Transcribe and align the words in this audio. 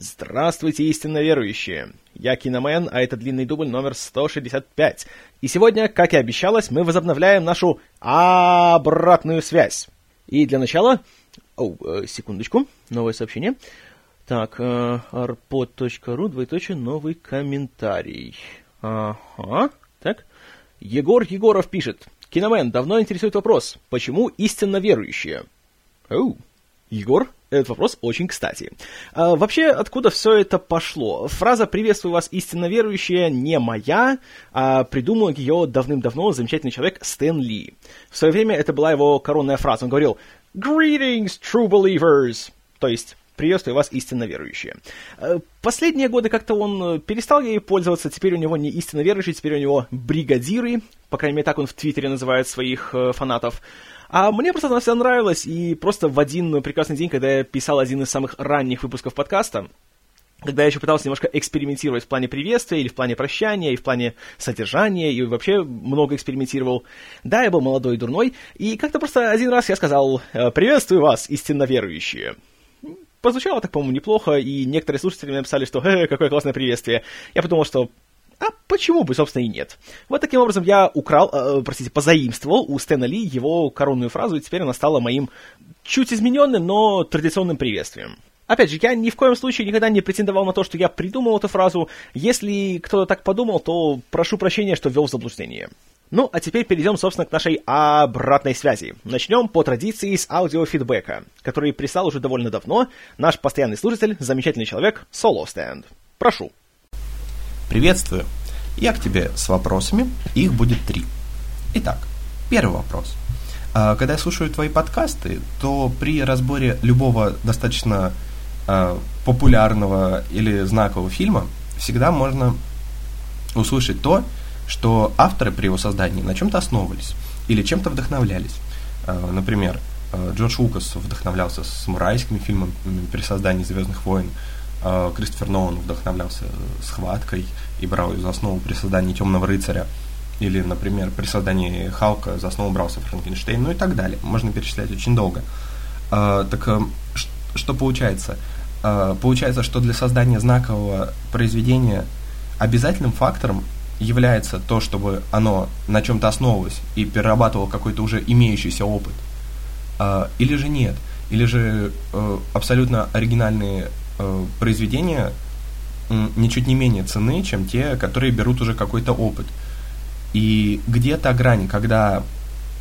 Здравствуйте, 0.00 0.84
истинно 0.84 1.20
верующие! 1.20 1.92
Я 2.14 2.36
Киномен, 2.36 2.88
а 2.92 3.00
это 3.02 3.16
длинный 3.16 3.44
дубль 3.44 3.66
номер 3.66 3.94
165. 3.94 5.08
И 5.40 5.48
сегодня, 5.48 5.88
как 5.88 6.14
и 6.14 6.16
обещалось, 6.16 6.70
мы 6.70 6.84
возобновляем 6.84 7.42
нашу 7.42 7.80
обратную 7.98 9.42
связь. 9.42 9.88
И 10.28 10.46
для 10.46 10.60
начала... 10.60 11.00
О, 11.56 11.74
э, 11.84 12.06
секундочку, 12.06 12.68
новое 12.90 13.12
сообщение. 13.12 13.56
Так, 14.24 14.60
э, 14.60 15.00
arpod.ru, 15.10 16.28
двоеточие, 16.28 16.76
новый 16.76 17.14
комментарий. 17.14 18.36
Ага, 18.80 19.70
так. 19.98 20.26
Егор 20.78 21.24
Егоров 21.28 21.66
пишет. 21.66 22.06
Киномен, 22.30 22.70
давно 22.70 23.00
интересует 23.00 23.34
вопрос, 23.34 23.78
почему 23.90 24.28
истинно 24.28 24.76
верующие? 24.76 25.42
Оу, 26.08 26.36
Егор, 26.88 27.28
этот 27.50 27.70
вопрос 27.70 27.98
очень 28.00 28.28
кстати. 28.28 28.70
А, 29.12 29.36
вообще, 29.36 29.68
откуда 29.68 30.10
все 30.10 30.34
это 30.34 30.58
пошло? 30.58 31.28
Фраза 31.28 31.66
«Приветствую 31.66 32.12
вас, 32.12 32.28
истинно 32.30 32.68
верующие» 32.68 33.30
не 33.30 33.58
моя, 33.58 34.18
а 34.52 34.84
придумал 34.84 35.30
ее 35.30 35.66
давным-давно 35.66 36.32
замечательный 36.32 36.70
человек 36.70 36.98
Стэн 37.02 37.40
Ли. 37.40 37.74
В 38.10 38.16
свое 38.16 38.32
время 38.32 38.56
это 38.56 38.72
была 38.72 38.92
его 38.92 39.18
коронная 39.18 39.56
фраза. 39.56 39.84
Он 39.84 39.90
говорил 39.90 40.18
«Greetings, 40.54 41.40
true 41.40 41.68
believers!» 41.68 42.50
То 42.78 42.88
есть 42.88 43.16
приветствую 43.38 43.74
вас, 43.74 43.88
истинно 43.92 44.24
верующие. 44.24 44.76
А, 45.16 45.38
последние 45.62 46.08
годы 46.08 46.28
как-то 46.28 46.54
он 46.54 47.00
перестал 47.00 47.40
ей 47.40 47.60
пользоваться, 47.60 48.10
теперь 48.10 48.34
у 48.34 48.38
него 48.38 48.58
не 48.58 48.68
истинно 48.68 49.00
верующие, 49.00 49.34
теперь 49.34 49.54
у 49.54 49.58
него 49.58 49.86
бригадиры, 49.90 50.82
по 51.08 51.16
крайней 51.16 51.36
мере, 51.36 51.44
так 51.44 51.58
он 51.58 51.66
в 51.66 51.72
Твиттере 51.72 52.10
называет 52.10 52.46
своих 52.46 52.94
э, 52.94 53.12
фанатов. 53.12 53.62
А 54.08 54.32
мне 54.32 54.52
просто 54.52 54.68
она 54.68 54.80
вся 54.80 54.94
нравилась, 54.94 55.44
и 55.44 55.74
просто 55.74 56.08
в 56.08 56.18
один 56.18 56.62
прекрасный 56.62 56.96
день, 56.96 57.10
когда 57.10 57.38
я 57.38 57.44
писал 57.44 57.78
один 57.78 58.02
из 58.02 58.10
самых 58.10 58.34
ранних 58.38 58.82
выпусков 58.82 59.12
подкаста, 59.12 59.68
когда 60.40 60.62
я 60.62 60.68
еще 60.68 60.80
пытался 60.80 61.06
немножко 61.06 61.28
экспериментировать 61.32 62.04
в 62.04 62.08
плане 62.08 62.28
приветствия, 62.28 62.80
или 62.80 62.88
в 62.88 62.94
плане 62.94 63.16
прощания, 63.16 63.72
и 63.72 63.76
в 63.76 63.82
плане 63.82 64.14
содержания, 64.38 65.12
и 65.12 65.22
вообще 65.22 65.62
много 65.62 66.14
экспериментировал. 66.14 66.84
Да, 67.22 67.42
я 67.42 67.50
был 67.50 67.60
молодой 67.60 67.96
и 67.96 67.98
дурной, 67.98 68.34
и 68.54 68.76
как-то 68.76 68.98
просто 68.98 69.30
один 69.30 69.50
раз 69.50 69.68
я 69.68 69.76
сказал 69.76 70.22
«Э, 70.32 70.50
«Приветствую 70.52 71.02
вас, 71.02 71.28
истинно 71.28 71.64
верующие». 71.64 72.36
Позвучало 73.20 73.60
так, 73.60 73.72
по-моему, 73.72 73.96
неплохо, 73.96 74.36
и 74.36 74.64
некоторые 74.64 75.00
слушатели 75.00 75.30
мне 75.30 75.38
написали, 75.38 75.64
что 75.64 75.80
«Э, 75.80 76.06
какое 76.06 76.30
классное 76.30 76.52
приветствие». 76.52 77.02
Я 77.34 77.42
подумал, 77.42 77.64
что 77.64 77.90
а 78.40 78.46
почему 78.68 79.04
бы, 79.04 79.14
собственно, 79.14 79.42
и 79.42 79.48
нет? 79.48 79.78
Вот 80.08 80.20
таким 80.20 80.40
образом 80.40 80.62
я 80.62 80.90
украл, 80.94 81.30
э, 81.32 81.62
простите, 81.62 81.90
позаимствовал 81.90 82.64
у 82.68 82.78
Стэна 82.78 83.04
Ли 83.04 83.18
его 83.18 83.70
коронную 83.70 84.10
фразу, 84.10 84.36
и 84.36 84.40
теперь 84.40 84.62
она 84.62 84.72
стала 84.72 85.00
моим 85.00 85.28
чуть 85.82 86.12
измененным, 86.12 86.66
но 86.66 87.04
традиционным 87.04 87.56
приветствием. 87.56 88.16
Опять 88.46 88.70
же, 88.70 88.78
я 88.80 88.94
ни 88.94 89.10
в 89.10 89.16
коем 89.16 89.36
случае 89.36 89.66
никогда 89.66 89.90
не 89.90 90.00
претендовал 90.00 90.46
на 90.46 90.52
то, 90.52 90.64
что 90.64 90.78
я 90.78 90.88
придумал 90.88 91.36
эту 91.36 91.48
фразу. 91.48 91.88
Если 92.14 92.78
кто-то 92.78 93.06
так 93.06 93.22
подумал, 93.22 93.60
то 93.60 94.00
прошу 94.10 94.38
прощения, 94.38 94.74
что 94.74 94.88
ввел 94.88 95.06
в 95.06 95.10
заблуждение. 95.10 95.68
Ну, 96.10 96.30
а 96.32 96.40
теперь 96.40 96.64
перейдем, 96.64 96.96
собственно, 96.96 97.26
к 97.26 97.32
нашей 97.32 97.60
обратной 97.66 98.54
связи. 98.54 98.94
Начнем 99.04 99.48
по 99.48 99.62
традиции 99.62 100.16
с 100.16 100.26
аудиофидбэка, 100.30 101.24
который 101.42 101.74
прислал 101.74 102.06
уже 102.06 102.20
довольно 102.20 102.50
давно 102.50 102.88
наш 103.18 103.38
постоянный 103.38 103.76
слушатель, 103.76 104.16
замечательный 104.18 104.64
человек 104.64 105.06
Solo 105.12 105.44
Stand. 105.44 105.84
Прошу. 106.16 106.50
Приветствую! 107.68 108.24
Я 108.78 108.94
к 108.94 109.00
тебе 109.00 109.30
с 109.36 109.48
вопросами, 109.50 110.08
их 110.34 110.54
будет 110.54 110.80
три. 110.86 111.04
Итак, 111.74 111.98
первый 112.48 112.76
вопрос. 112.76 113.14
А, 113.74 113.94
когда 113.94 114.14
я 114.14 114.18
слушаю 114.18 114.48
твои 114.48 114.70
подкасты, 114.70 115.40
то 115.60 115.92
при 116.00 116.22
разборе 116.22 116.78
любого 116.80 117.34
достаточно 117.44 118.12
а, 118.66 118.98
популярного 119.26 120.24
или 120.30 120.62
знакового 120.62 121.10
фильма 121.10 121.46
всегда 121.76 122.10
можно 122.10 122.56
услышать 123.54 124.00
то, 124.00 124.24
что 124.66 125.12
авторы 125.18 125.52
при 125.52 125.66
его 125.66 125.76
создании 125.76 126.22
на 126.22 126.34
чем-то 126.34 126.56
основывались 126.56 127.14
или 127.48 127.62
чем-то 127.62 127.90
вдохновлялись. 127.90 128.54
А, 129.06 129.30
например, 129.30 129.78
Джордж 130.34 130.54
Лукас 130.58 130.94
вдохновлялся 130.94 131.62
самурайскими 131.64 132.38
фильмами 132.38 132.72
при 133.12 133.20
создании 133.20 133.62
Звездных 133.62 134.06
войн, 134.06 134.30
Кристофер 135.16 135.48
Нолан 135.48 135.76
вдохновлялся 135.76 136.44
схваткой 136.82 137.46
и 137.80 137.86
брал 137.86 138.12
ее 138.12 138.20
за 138.20 138.30
основу 138.30 138.60
при 138.60 138.74
создании 138.74 139.12
Темного 139.12 139.46
рыцаря. 139.46 139.86
Или, 140.40 140.60
например, 140.60 141.10
при 141.10 141.26
создании 141.26 141.88
Халка 141.88 142.38
за 142.38 142.48
основу 142.48 142.70
брался 142.70 143.00
Франкенштейн, 143.00 143.60
ну 143.60 143.72
и 143.72 143.74
так 143.74 143.96
далее. 143.96 144.18
Можно 144.22 144.52
перечислять 144.52 144.90
очень 144.90 145.16
долго. 145.16 145.42
А, 146.10 146.44
так 146.44 146.68
э, 146.68 146.80
что 147.56 147.74
получается? 147.74 148.36
А, 148.84 149.16
получается, 149.16 149.64
что 149.64 149.80
для 149.80 149.94
создания 149.94 150.38
знакового 150.38 151.12
произведения 151.32 152.04
обязательным 152.58 153.10
фактором 153.10 153.64
является 153.98 154.60
то, 154.60 154.80
чтобы 154.80 155.22
оно 155.32 155.68
на 155.88 156.02
чем-то 156.02 156.28
основывалось 156.28 156.80
и 156.94 157.04
перерабатывало 157.04 157.68
какой-то 157.68 158.02
уже 158.02 158.22
имеющийся 158.24 158.84
опыт. 158.84 159.14
Или 160.38 160.54
же 160.54 160.68
нет. 160.68 160.94
Или 161.30 161.44
же 161.44 161.92
э, 162.12 162.38
абсолютно 162.54 163.08
оригинальные 163.12 163.88
произведения 164.58 165.32
ничуть 166.36 166.66
не 166.66 166.74
менее 166.74 167.04
ценны, 167.04 167.42
чем 167.42 167.66
те, 167.66 167.96
которые 167.96 168.32
берут 168.32 168.60
уже 168.60 168.74
какой-то 168.74 169.12
опыт. 169.12 169.46
И 170.32 170.80
где 170.86 171.16
то 171.16 171.32
грань, 171.32 171.68
когда 171.68 172.22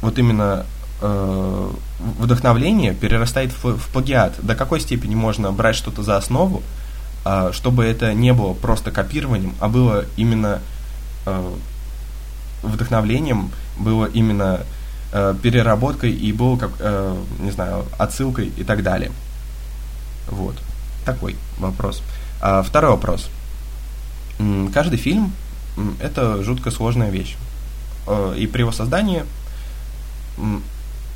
вот 0.01 0.17
именно 0.17 0.65
э, 1.01 1.71
вдохновление 2.19 2.93
перерастает 2.93 3.51
в, 3.51 3.77
в 3.77 3.87
плагиат? 3.91 4.35
До 4.41 4.55
какой 4.55 4.79
степени 4.79 5.15
можно 5.15 5.51
брать 5.51 5.75
что-то 5.75 6.03
за 6.03 6.17
основу, 6.17 6.61
э, 7.25 7.51
чтобы 7.53 7.85
это 7.85 8.13
не 8.13 8.33
было 8.33 8.53
просто 8.53 8.91
копированием, 8.91 9.53
а 9.59 9.69
было 9.69 10.05
именно 10.17 10.61
э, 11.25 11.53
вдохновлением, 12.63 13.51
было 13.77 14.05
именно 14.05 14.61
э, 15.13 15.35
переработкой 15.41 16.11
и 16.11 16.31
было, 16.33 16.57
как, 16.57 16.71
э, 16.79 17.17
не 17.39 17.51
знаю, 17.51 17.85
отсылкой 17.97 18.51
и 18.57 18.63
так 18.63 18.83
далее. 18.83 19.11
Вот 20.29 20.55
такой 21.07 21.37
вопрос. 21.57 22.03
А, 22.41 22.61
второй 22.61 22.91
вопрос. 22.91 23.29
Каждый 24.73 24.99
фильм– 24.99 25.31
это 26.01 26.43
жутко 26.43 26.69
сложная 26.69 27.09
вещь. 27.09 27.37
А, 28.05 28.33
и 28.33 28.45
при 28.45 28.59
его 28.59 28.71
создании 28.71 29.23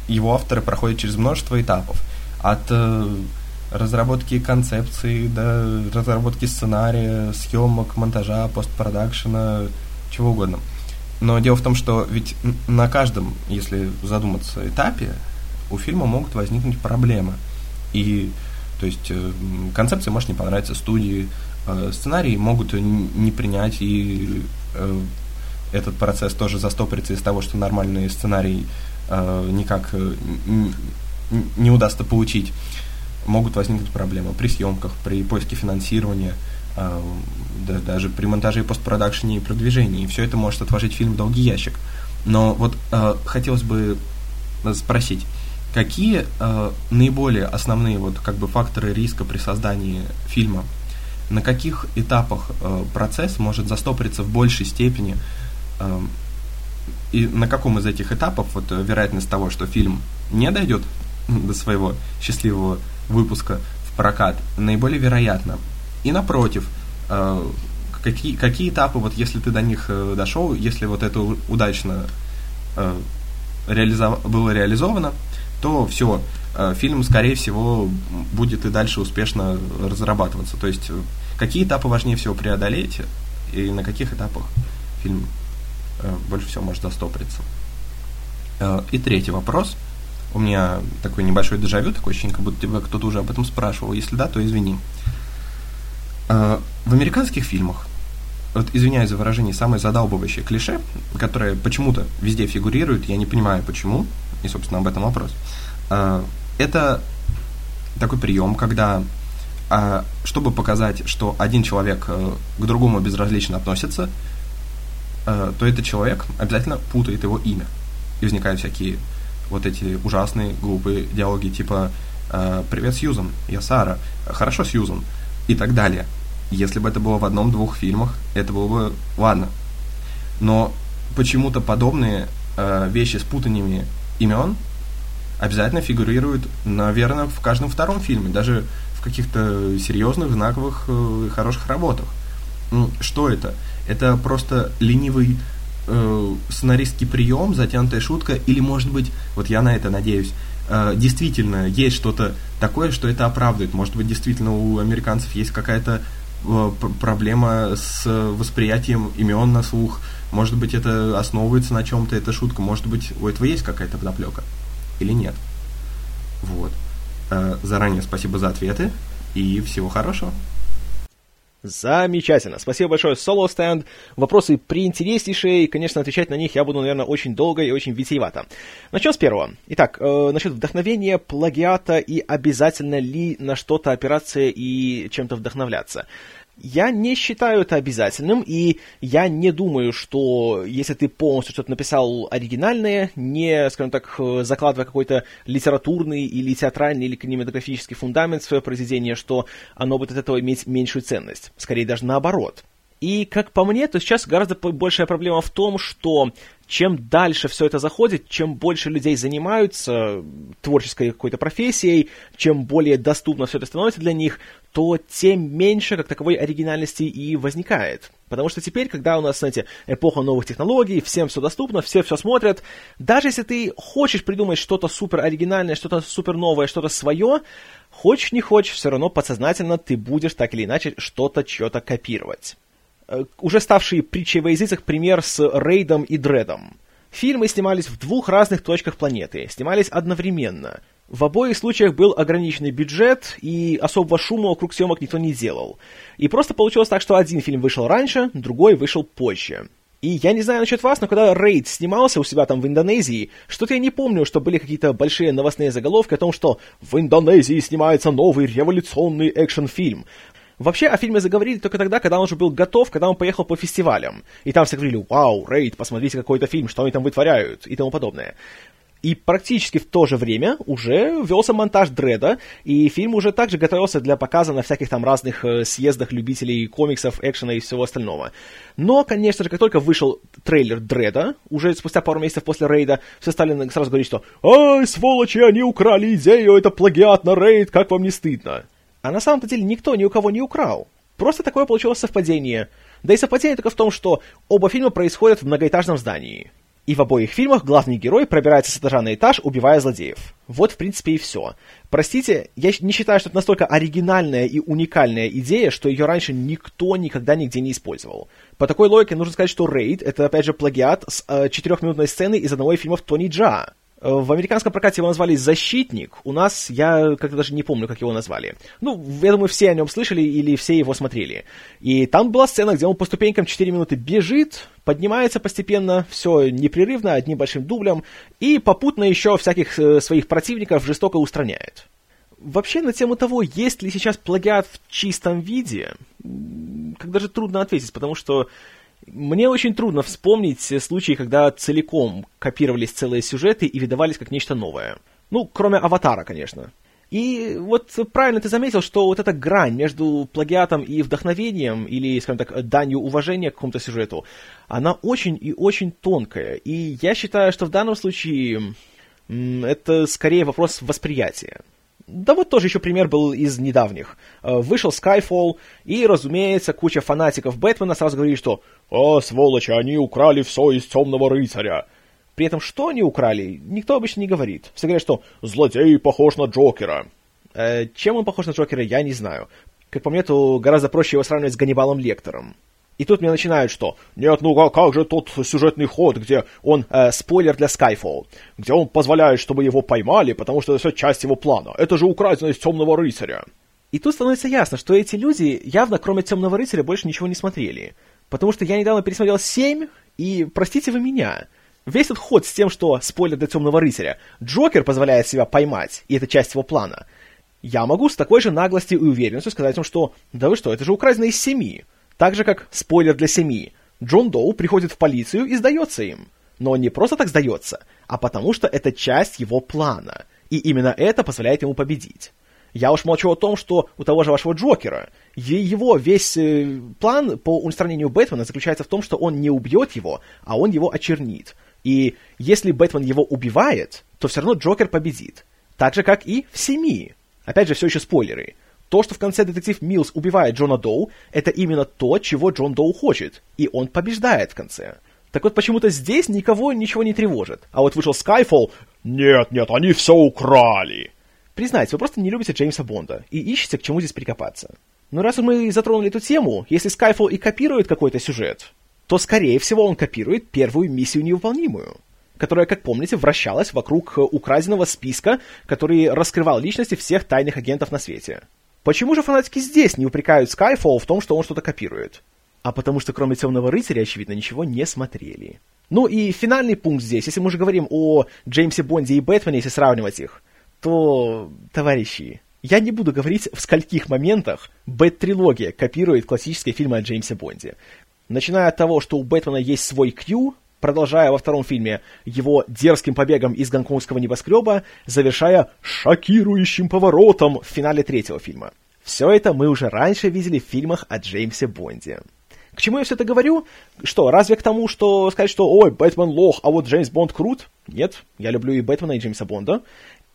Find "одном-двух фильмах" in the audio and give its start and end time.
127.23-128.15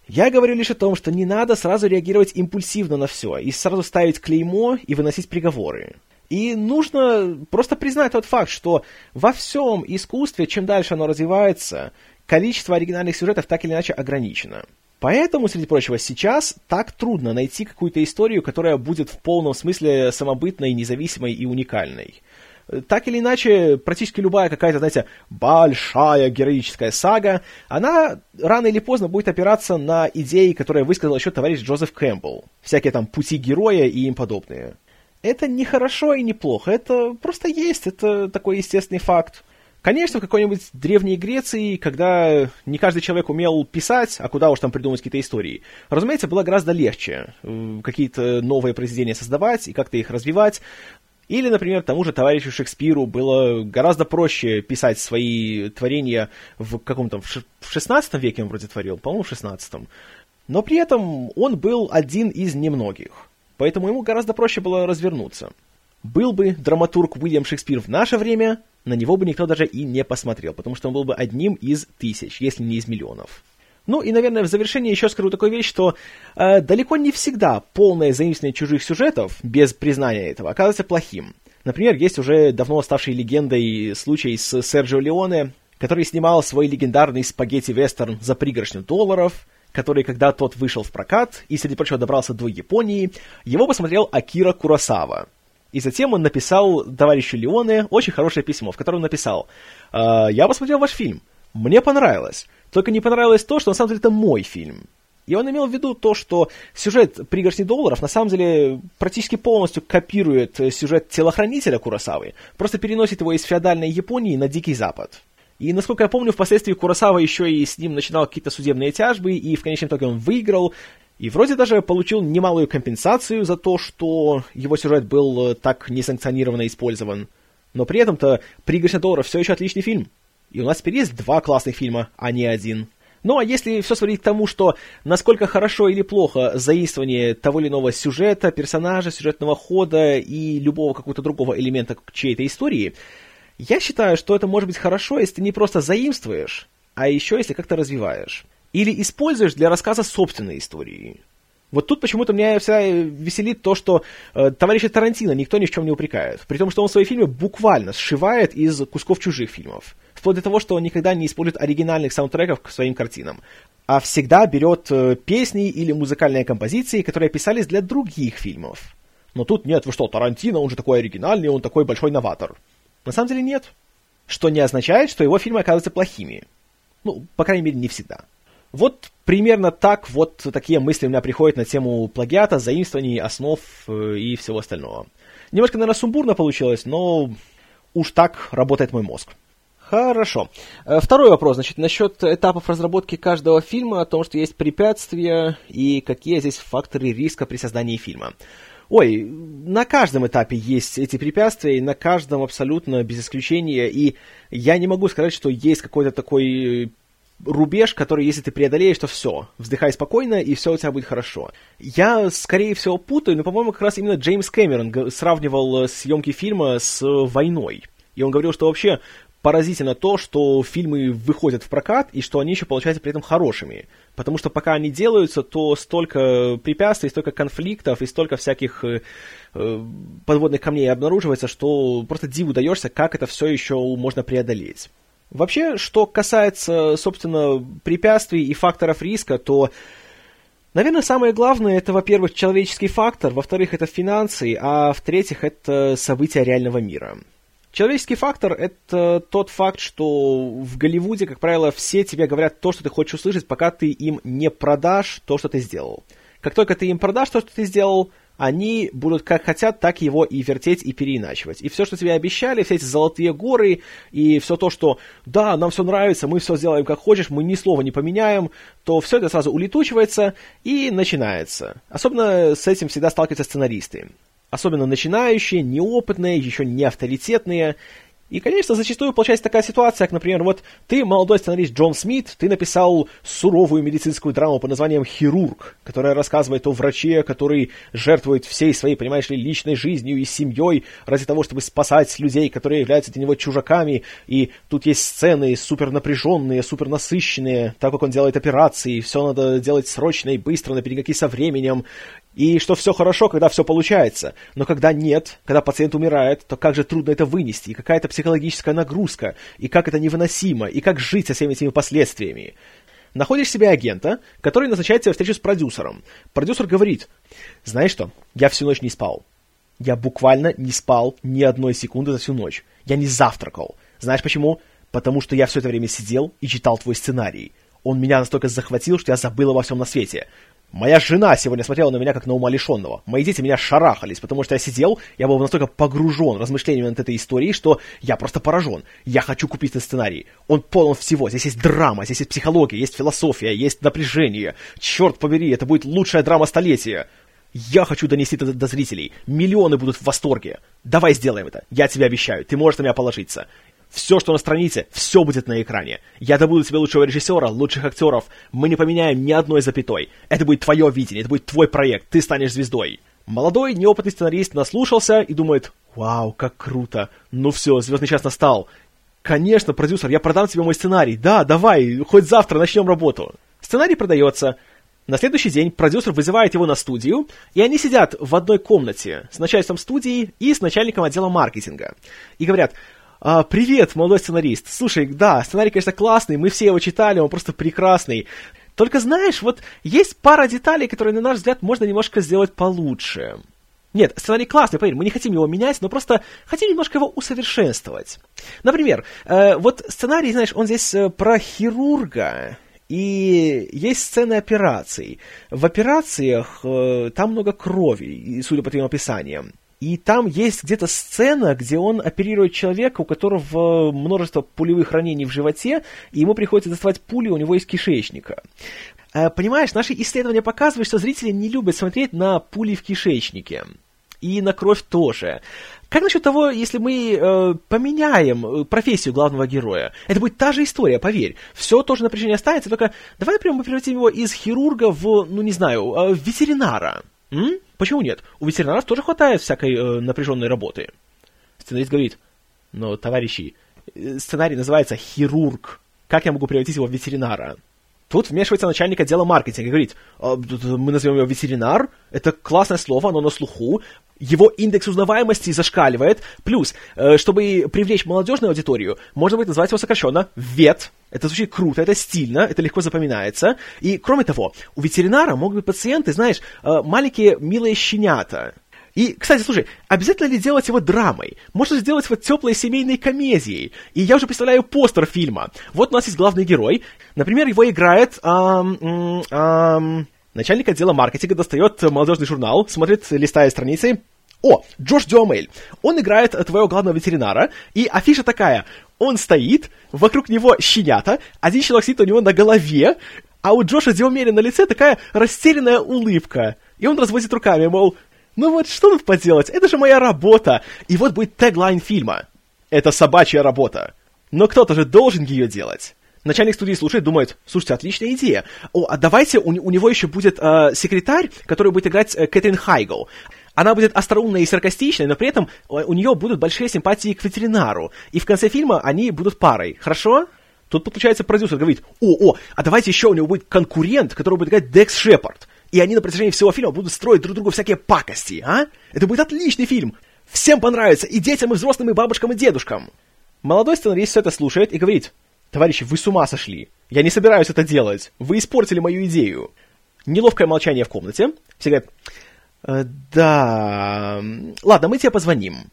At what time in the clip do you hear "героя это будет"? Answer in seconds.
429.47-430.37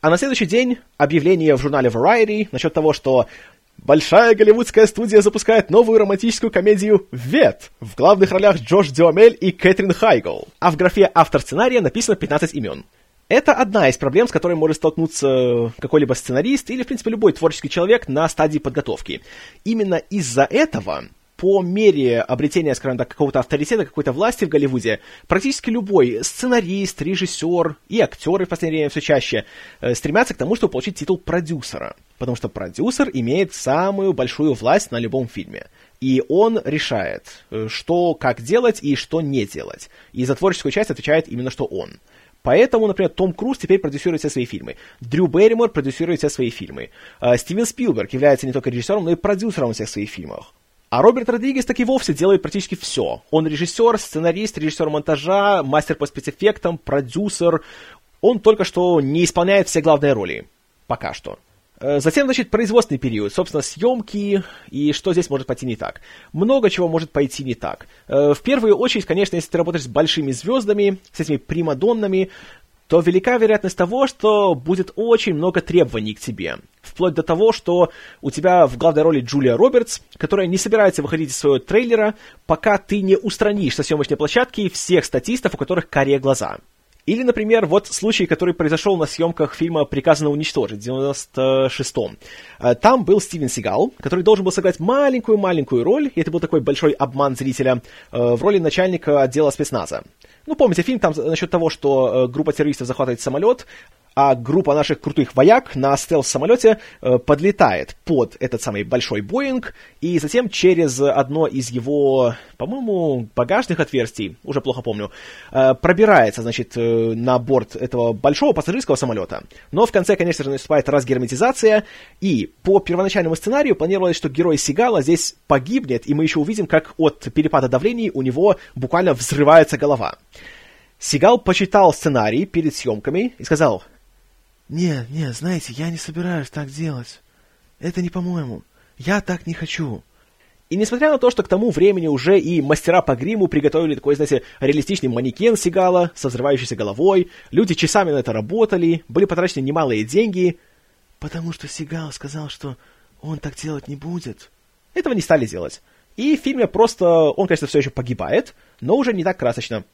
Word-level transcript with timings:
А 0.00 0.10
на 0.10 0.18
следующий 0.18 0.46
день 0.46 0.78
объявление 0.98 1.56
в 1.56 1.60
журнале 1.60 1.88
Variety 1.88 2.48
насчет 2.52 2.74
того, 2.74 2.92
что 2.92 3.26
большая 3.84 4.34
голливудская 4.34 4.86
студия 4.86 5.20
запускает 5.20 5.70
новую 5.70 5.98
романтическую 5.98 6.50
комедию 6.50 7.06
«Вет» 7.12 7.70
в 7.80 7.94
главных 7.94 8.32
ролях 8.32 8.56
Джош 8.56 8.88
Дюамель 8.88 9.36
и 9.40 9.52
Кэтрин 9.52 9.92
Хайгл, 9.92 10.48
а 10.58 10.70
в 10.70 10.76
графе 10.76 11.10
«Автор 11.14 11.40
сценария» 11.40 11.80
написано 11.80 12.16
15 12.16 12.54
имен. 12.54 12.84
Это 13.28 13.52
одна 13.52 13.88
из 13.88 13.96
проблем, 13.96 14.28
с 14.28 14.32
которой 14.32 14.54
может 14.54 14.76
столкнуться 14.76 15.72
какой-либо 15.78 16.12
сценарист 16.14 16.70
или, 16.70 16.82
в 16.82 16.86
принципе, 16.86 17.10
любой 17.10 17.32
творческий 17.32 17.70
человек 17.70 18.08
на 18.08 18.28
стадии 18.28 18.58
подготовки. 18.58 19.22
Именно 19.64 19.94
из-за 19.94 20.42
этого 20.42 21.04
по 21.36 21.62
мере 21.62 22.20
обретения, 22.20 22.74
скажем 22.74 22.98
так, 22.98 23.08
какого-то 23.08 23.40
авторитета, 23.40 23.84
какой-то 23.84 24.12
власти 24.12 24.44
в 24.44 24.48
Голливуде, 24.48 25.00
практически 25.26 25.70
любой 25.70 26.22
сценарист, 26.22 27.02
режиссер 27.02 27.76
и 27.88 28.00
актеры 28.00 28.46
в 28.46 28.48
последнее 28.48 28.82
время 28.82 28.90
все 28.90 29.00
чаще 29.00 29.44
э, 29.80 29.94
стремятся 29.94 30.34
к 30.34 30.36
тому, 30.36 30.56
чтобы 30.56 30.72
получить 30.72 30.96
титул 30.96 31.18
продюсера. 31.18 31.96
Потому 32.18 32.36
что 32.36 32.48
продюсер 32.48 33.10
имеет 33.12 33.52
самую 33.52 34.12
большую 34.12 34.54
власть 34.54 34.92
на 34.92 34.98
любом 34.98 35.28
фильме. 35.28 35.66
И 36.00 36.22
он 36.28 36.60
решает, 36.64 37.44
э, 37.50 37.66
что, 37.68 38.14
как 38.14 38.40
делать 38.42 38.78
и 38.82 38.94
что 38.94 39.20
не 39.20 39.44
делать. 39.46 39.90
И 40.12 40.24
за 40.24 40.34
творческую 40.34 40.72
часть 40.72 40.90
отвечает 40.90 41.28
именно 41.28 41.50
что 41.50 41.64
он. 41.64 41.98
Поэтому, 42.42 42.86
например, 42.86 43.10
Том 43.10 43.32
Круз 43.32 43.56
теперь 43.56 43.78
продюсирует 43.78 44.20
все 44.20 44.28
свои 44.28 44.44
фильмы. 44.44 44.76
Дрю 45.00 45.26
Берримор 45.26 45.70
продюсирует 45.70 46.18
все 46.18 46.28
свои 46.28 46.50
фильмы. 46.50 46.90
Э, 47.20 47.36
Стивен 47.38 47.66
Спилберг 47.66 48.12
является 48.12 48.46
не 48.46 48.52
только 48.52 48.70
режиссером, 48.70 49.04
но 49.04 49.12
и 49.12 49.16
продюсером 49.16 49.72
всех 49.72 49.88
своих 49.88 50.10
фильмов. 50.10 50.52
А 50.94 51.02
Роберт 51.02 51.28
Родригес 51.28 51.64
так 51.64 51.80
и 51.80 51.84
вовсе 51.84 52.14
делает 52.14 52.40
практически 52.40 52.76
все. 52.76 53.20
Он 53.32 53.48
режиссер, 53.48 53.98
сценарист, 53.98 54.56
режиссер 54.58 54.88
монтажа, 54.90 55.64
мастер 55.64 55.96
по 55.96 56.06
спецэффектам, 56.06 56.78
продюсер. 56.78 57.62
Он 58.20 58.38
только 58.38 58.62
что 58.62 59.00
не 59.00 59.24
исполняет 59.24 59.66
все 59.66 59.80
главные 59.80 60.12
роли. 60.12 60.46
Пока 60.86 61.12
что. 61.12 61.40
Э, 61.80 61.98
затем, 61.98 62.28
значит, 62.28 62.50
производственный 62.50 62.98
период, 62.98 63.34
собственно, 63.34 63.60
съемки 63.60 64.44
и 64.70 64.92
что 64.92 65.12
здесь 65.12 65.28
может 65.30 65.48
пойти 65.48 65.66
не 65.66 65.74
так. 65.74 66.00
Много 66.32 66.70
чего 66.70 66.86
может 66.86 67.10
пойти 67.10 67.42
не 67.42 67.56
так. 67.56 67.88
Э, 68.06 68.32
в 68.32 68.40
первую 68.42 68.76
очередь, 68.76 69.04
конечно, 69.04 69.34
если 69.34 69.50
ты 69.50 69.58
работаешь 69.58 69.86
с 69.86 69.88
большими 69.88 70.30
звездами, 70.30 70.98
с 71.10 71.18
этими 71.18 71.38
примадоннами, 71.38 72.30
то 72.86 73.00
велика 73.00 73.36
вероятность 73.38 73.76
того, 73.76 74.06
что 74.06 74.54
будет 74.54 74.92
очень 74.94 75.34
много 75.34 75.60
требований 75.60 76.14
к 76.14 76.20
тебе. 76.20 76.58
Вплоть 76.94 77.14
до 77.14 77.24
того, 77.24 77.50
что 77.50 77.90
у 78.22 78.30
тебя 78.30 78.68
в 78.68 78.78
главной 78.78 79.02
роли 79.02 79.20
Джулия 79.20 79.56
Робертс, 79.56 80.00
которая 80.16 80.46
не 80.46 80.56
собирается 80.56 81.02
выходить 81.02 81.30
из 81.30 81.36
своего 81.36 81.58
трейлера, 81.58 82.14
пока 82.46 82.78
ты 82.78 83.02
не 83.02 83.16
устранишь 83.16 83.74
со 83.74 83.82
съемочной 83.82 84.16
площадки 84.16 84.68
всех 84.68 85.04
статистов, 85.04 85.54
у 85.54 85.56
которых 85.56 85.88
карие 85.88 86.20
глаза. 86.20 86.58
Или, 87.06 87.22
например, 87.24 87.66
вот 87.66 87.88
случай, 87.88 88.26
который 88.26 88.54
произошел 88.54 88.96
на 88.96 89.06
съемках 89.06 89.54
фильма 89.54 89.84
«Приказано 89.84 90.30
уничтожить» 90.30 90.86
в 90.86 90.88
96-м. 90.88 92.16
Э, 92.60 92.74
там 92.76 93.04
был 93.04 93.20
Стивен 93.20 93.48
Сигал, 93.48 93.92
который 94.00 94.22
должен 94.22 94.44
был 94.44 94.52
сыграть 94.52 94.80
маленькую-маленькую 94.80 95.84
роль, 95.84 96.10
и 96.14 96.20
это 96.20 96.30
был 96.30 96.40
такой 96.40 96.60
большой 96.60 96.92
обман 96.92 97.36
зрителя, 97.36 97.82
э, 98.10 98.18
в 98.18 98.42
роли 98.42 98.58
начальника 98.58 99.20
отдела 99.20 99.50
спецназа. 99.50 100.02
Ну, 100.46 100.54
помните 100.54 100.82
фильм 100.82 100.98
там 100.98 101.12
насчет 101.16 101.50
того, 101.50 101.68
что 101.68 102.24
э, 102.24 102.28
группа 102.28 102.52
террористов 102.52 102.86
захватывает 102.86 103.20
самолет, 103.20 103.66
а 104.14 104.34
группа 104.34 104.74
наших 104.74 105.00
крутых 105.00 105.34
вояк 105.34 105.74
на 105.74 105.96
стелс-самолете 105.96 106.78
э, 107.00 107.18
подлетает 107.18 107.96
под 108.04 108.36
этот 108.40 108.62
самый 108.62 108.84
большой 108.84 109.20
Боинг, 109.20 109.74
и 110.00 110.18
затем 110.18 110.48
через 110.48 111.00
одно 111.00 111.46
из 111.46 111.70
его, 111.70 112.34
по-моему, 112.56 113.28
багажных 113.34 113.80
отверстий, 113.80 114.36
уже 114.44 114.60
плохо 114.60 114.82
помню, 114.82 115.10
э, 115.52 115.74
пробирается, 115.74 116.42
значит, 116.42 116.76
э, 116.76 117.14
на 117.14 117.38
борт 117.38 117.76
этого 117.76 118.12
большого 118.12 118.52
пассажирского 118.52 118.96
самолета. 118.96 119.44
Но 119.72 119.86
в 119.86 119.92
конце, 119.92 120.16
конечно 120.16 120.44
же, 120.44 120.50
наступает 120.50 120.88
разгерметизация, 120.88 121.84
и 122.20 122.52
по 122.62 122.78
первоначальному 122.80 123.34
сценарию 123.36 123.74
планировалось, 123.76 124.16
что 124.16 124.28
герой 124.28 124.58
Сигала 124.58 125.02
здесь 125.02 125.36
погибнет, 125.46 126.06
и 126.06 126.14
мы 126.14 126.22
еще 126.22 126.38
увидим, 126.38 126.66
как 126.66 126.94
от 126.98 127.26
перепада 127.34 127.68
давлений 127.68 128.10
у 128.14 128.22
него 128.22 128.56
буквально 128.74 129.14
взрывается 129.14 129.76
голова. 129.76 130.18
Сигал 130.98 131.38
почитал 131.38 131.92
сценарий 131.92 132.46
перед 132.46 132.74
съемками 132.74 133.34
и 133.36 133.44
сказал, 133.44 133.82
«Не, 134.68 135.06
не, 135.10 135.32
знаете, 135.32 135.72
я 135.72 135.90
не 135.90 135.98
собираюсь 135.98 136.50
так 136.50 136.68
делать. 136.70 137.20
Это 137.80 138.02
не 138.02 138.10
по-моему. 138.10 138.62
Я 138.96 139.20
так 139.20 139.46
не 139.46 139.54
хочу». 139.54 140.02
И 140.70 140.76
несмотря 140.76 141.10
на 141.10 141.18
то, 141.18 141.30
что 141.30 141.42
к 141.42 141.48
тому 141.48 141.70
времени 141.70 142.06
уже 142.06 142.38
и 142.38 142.62
мастера 142.62 143.02
по 143.02 143.14
гриму 143.14 143.48
приготовили 143.48 143.94
такой, 143.94 144.14
знаете, 144.14 144.42
реалистичный 144.60 145.10
манекен 145.10 145.56
Сигала 145.56 146.10
со 146.14 146.28
взрывающейся 146.28 146.74
головой, 146.74 147.30
люди 147.50 147.74
часами 147.74 148.10
на 148.10 148.16
это 148.16 148.32
работали, 148.32 149.04
были 149.08 149.26
потрачены 149.26 149.62
немалые 149.62 150.04
деньги, 150.04 150.58
потому 151.20 151.52
что 151.52 151.68
Сигал 151.68 152.12
сказал, 152.12 152.48
что 152.48 152.76
он 153.20 153.38
так 153.38 153.54
делать 153.56 153.88
не 153.88 153.96
будет. 153.96 154.50
Этого 154.94 155.12
не 155.12 155.20
стали 155.20 155.44
делать. 155.46 155.82
И 156.16 156.36
в 156.36 156.40
фильме 156.40 156.66
просто 156.66 157.06
он, 157.06 157.46
конечно, 157.46 157.66
все 157.66 157.78
еще 157.78 157.90
погибает, 157.90 158.54
но 158.80 158.96
уже 158.96 159.12
не 159.12 159.24
так 159.24 159.36
красочно. 159.36 159.84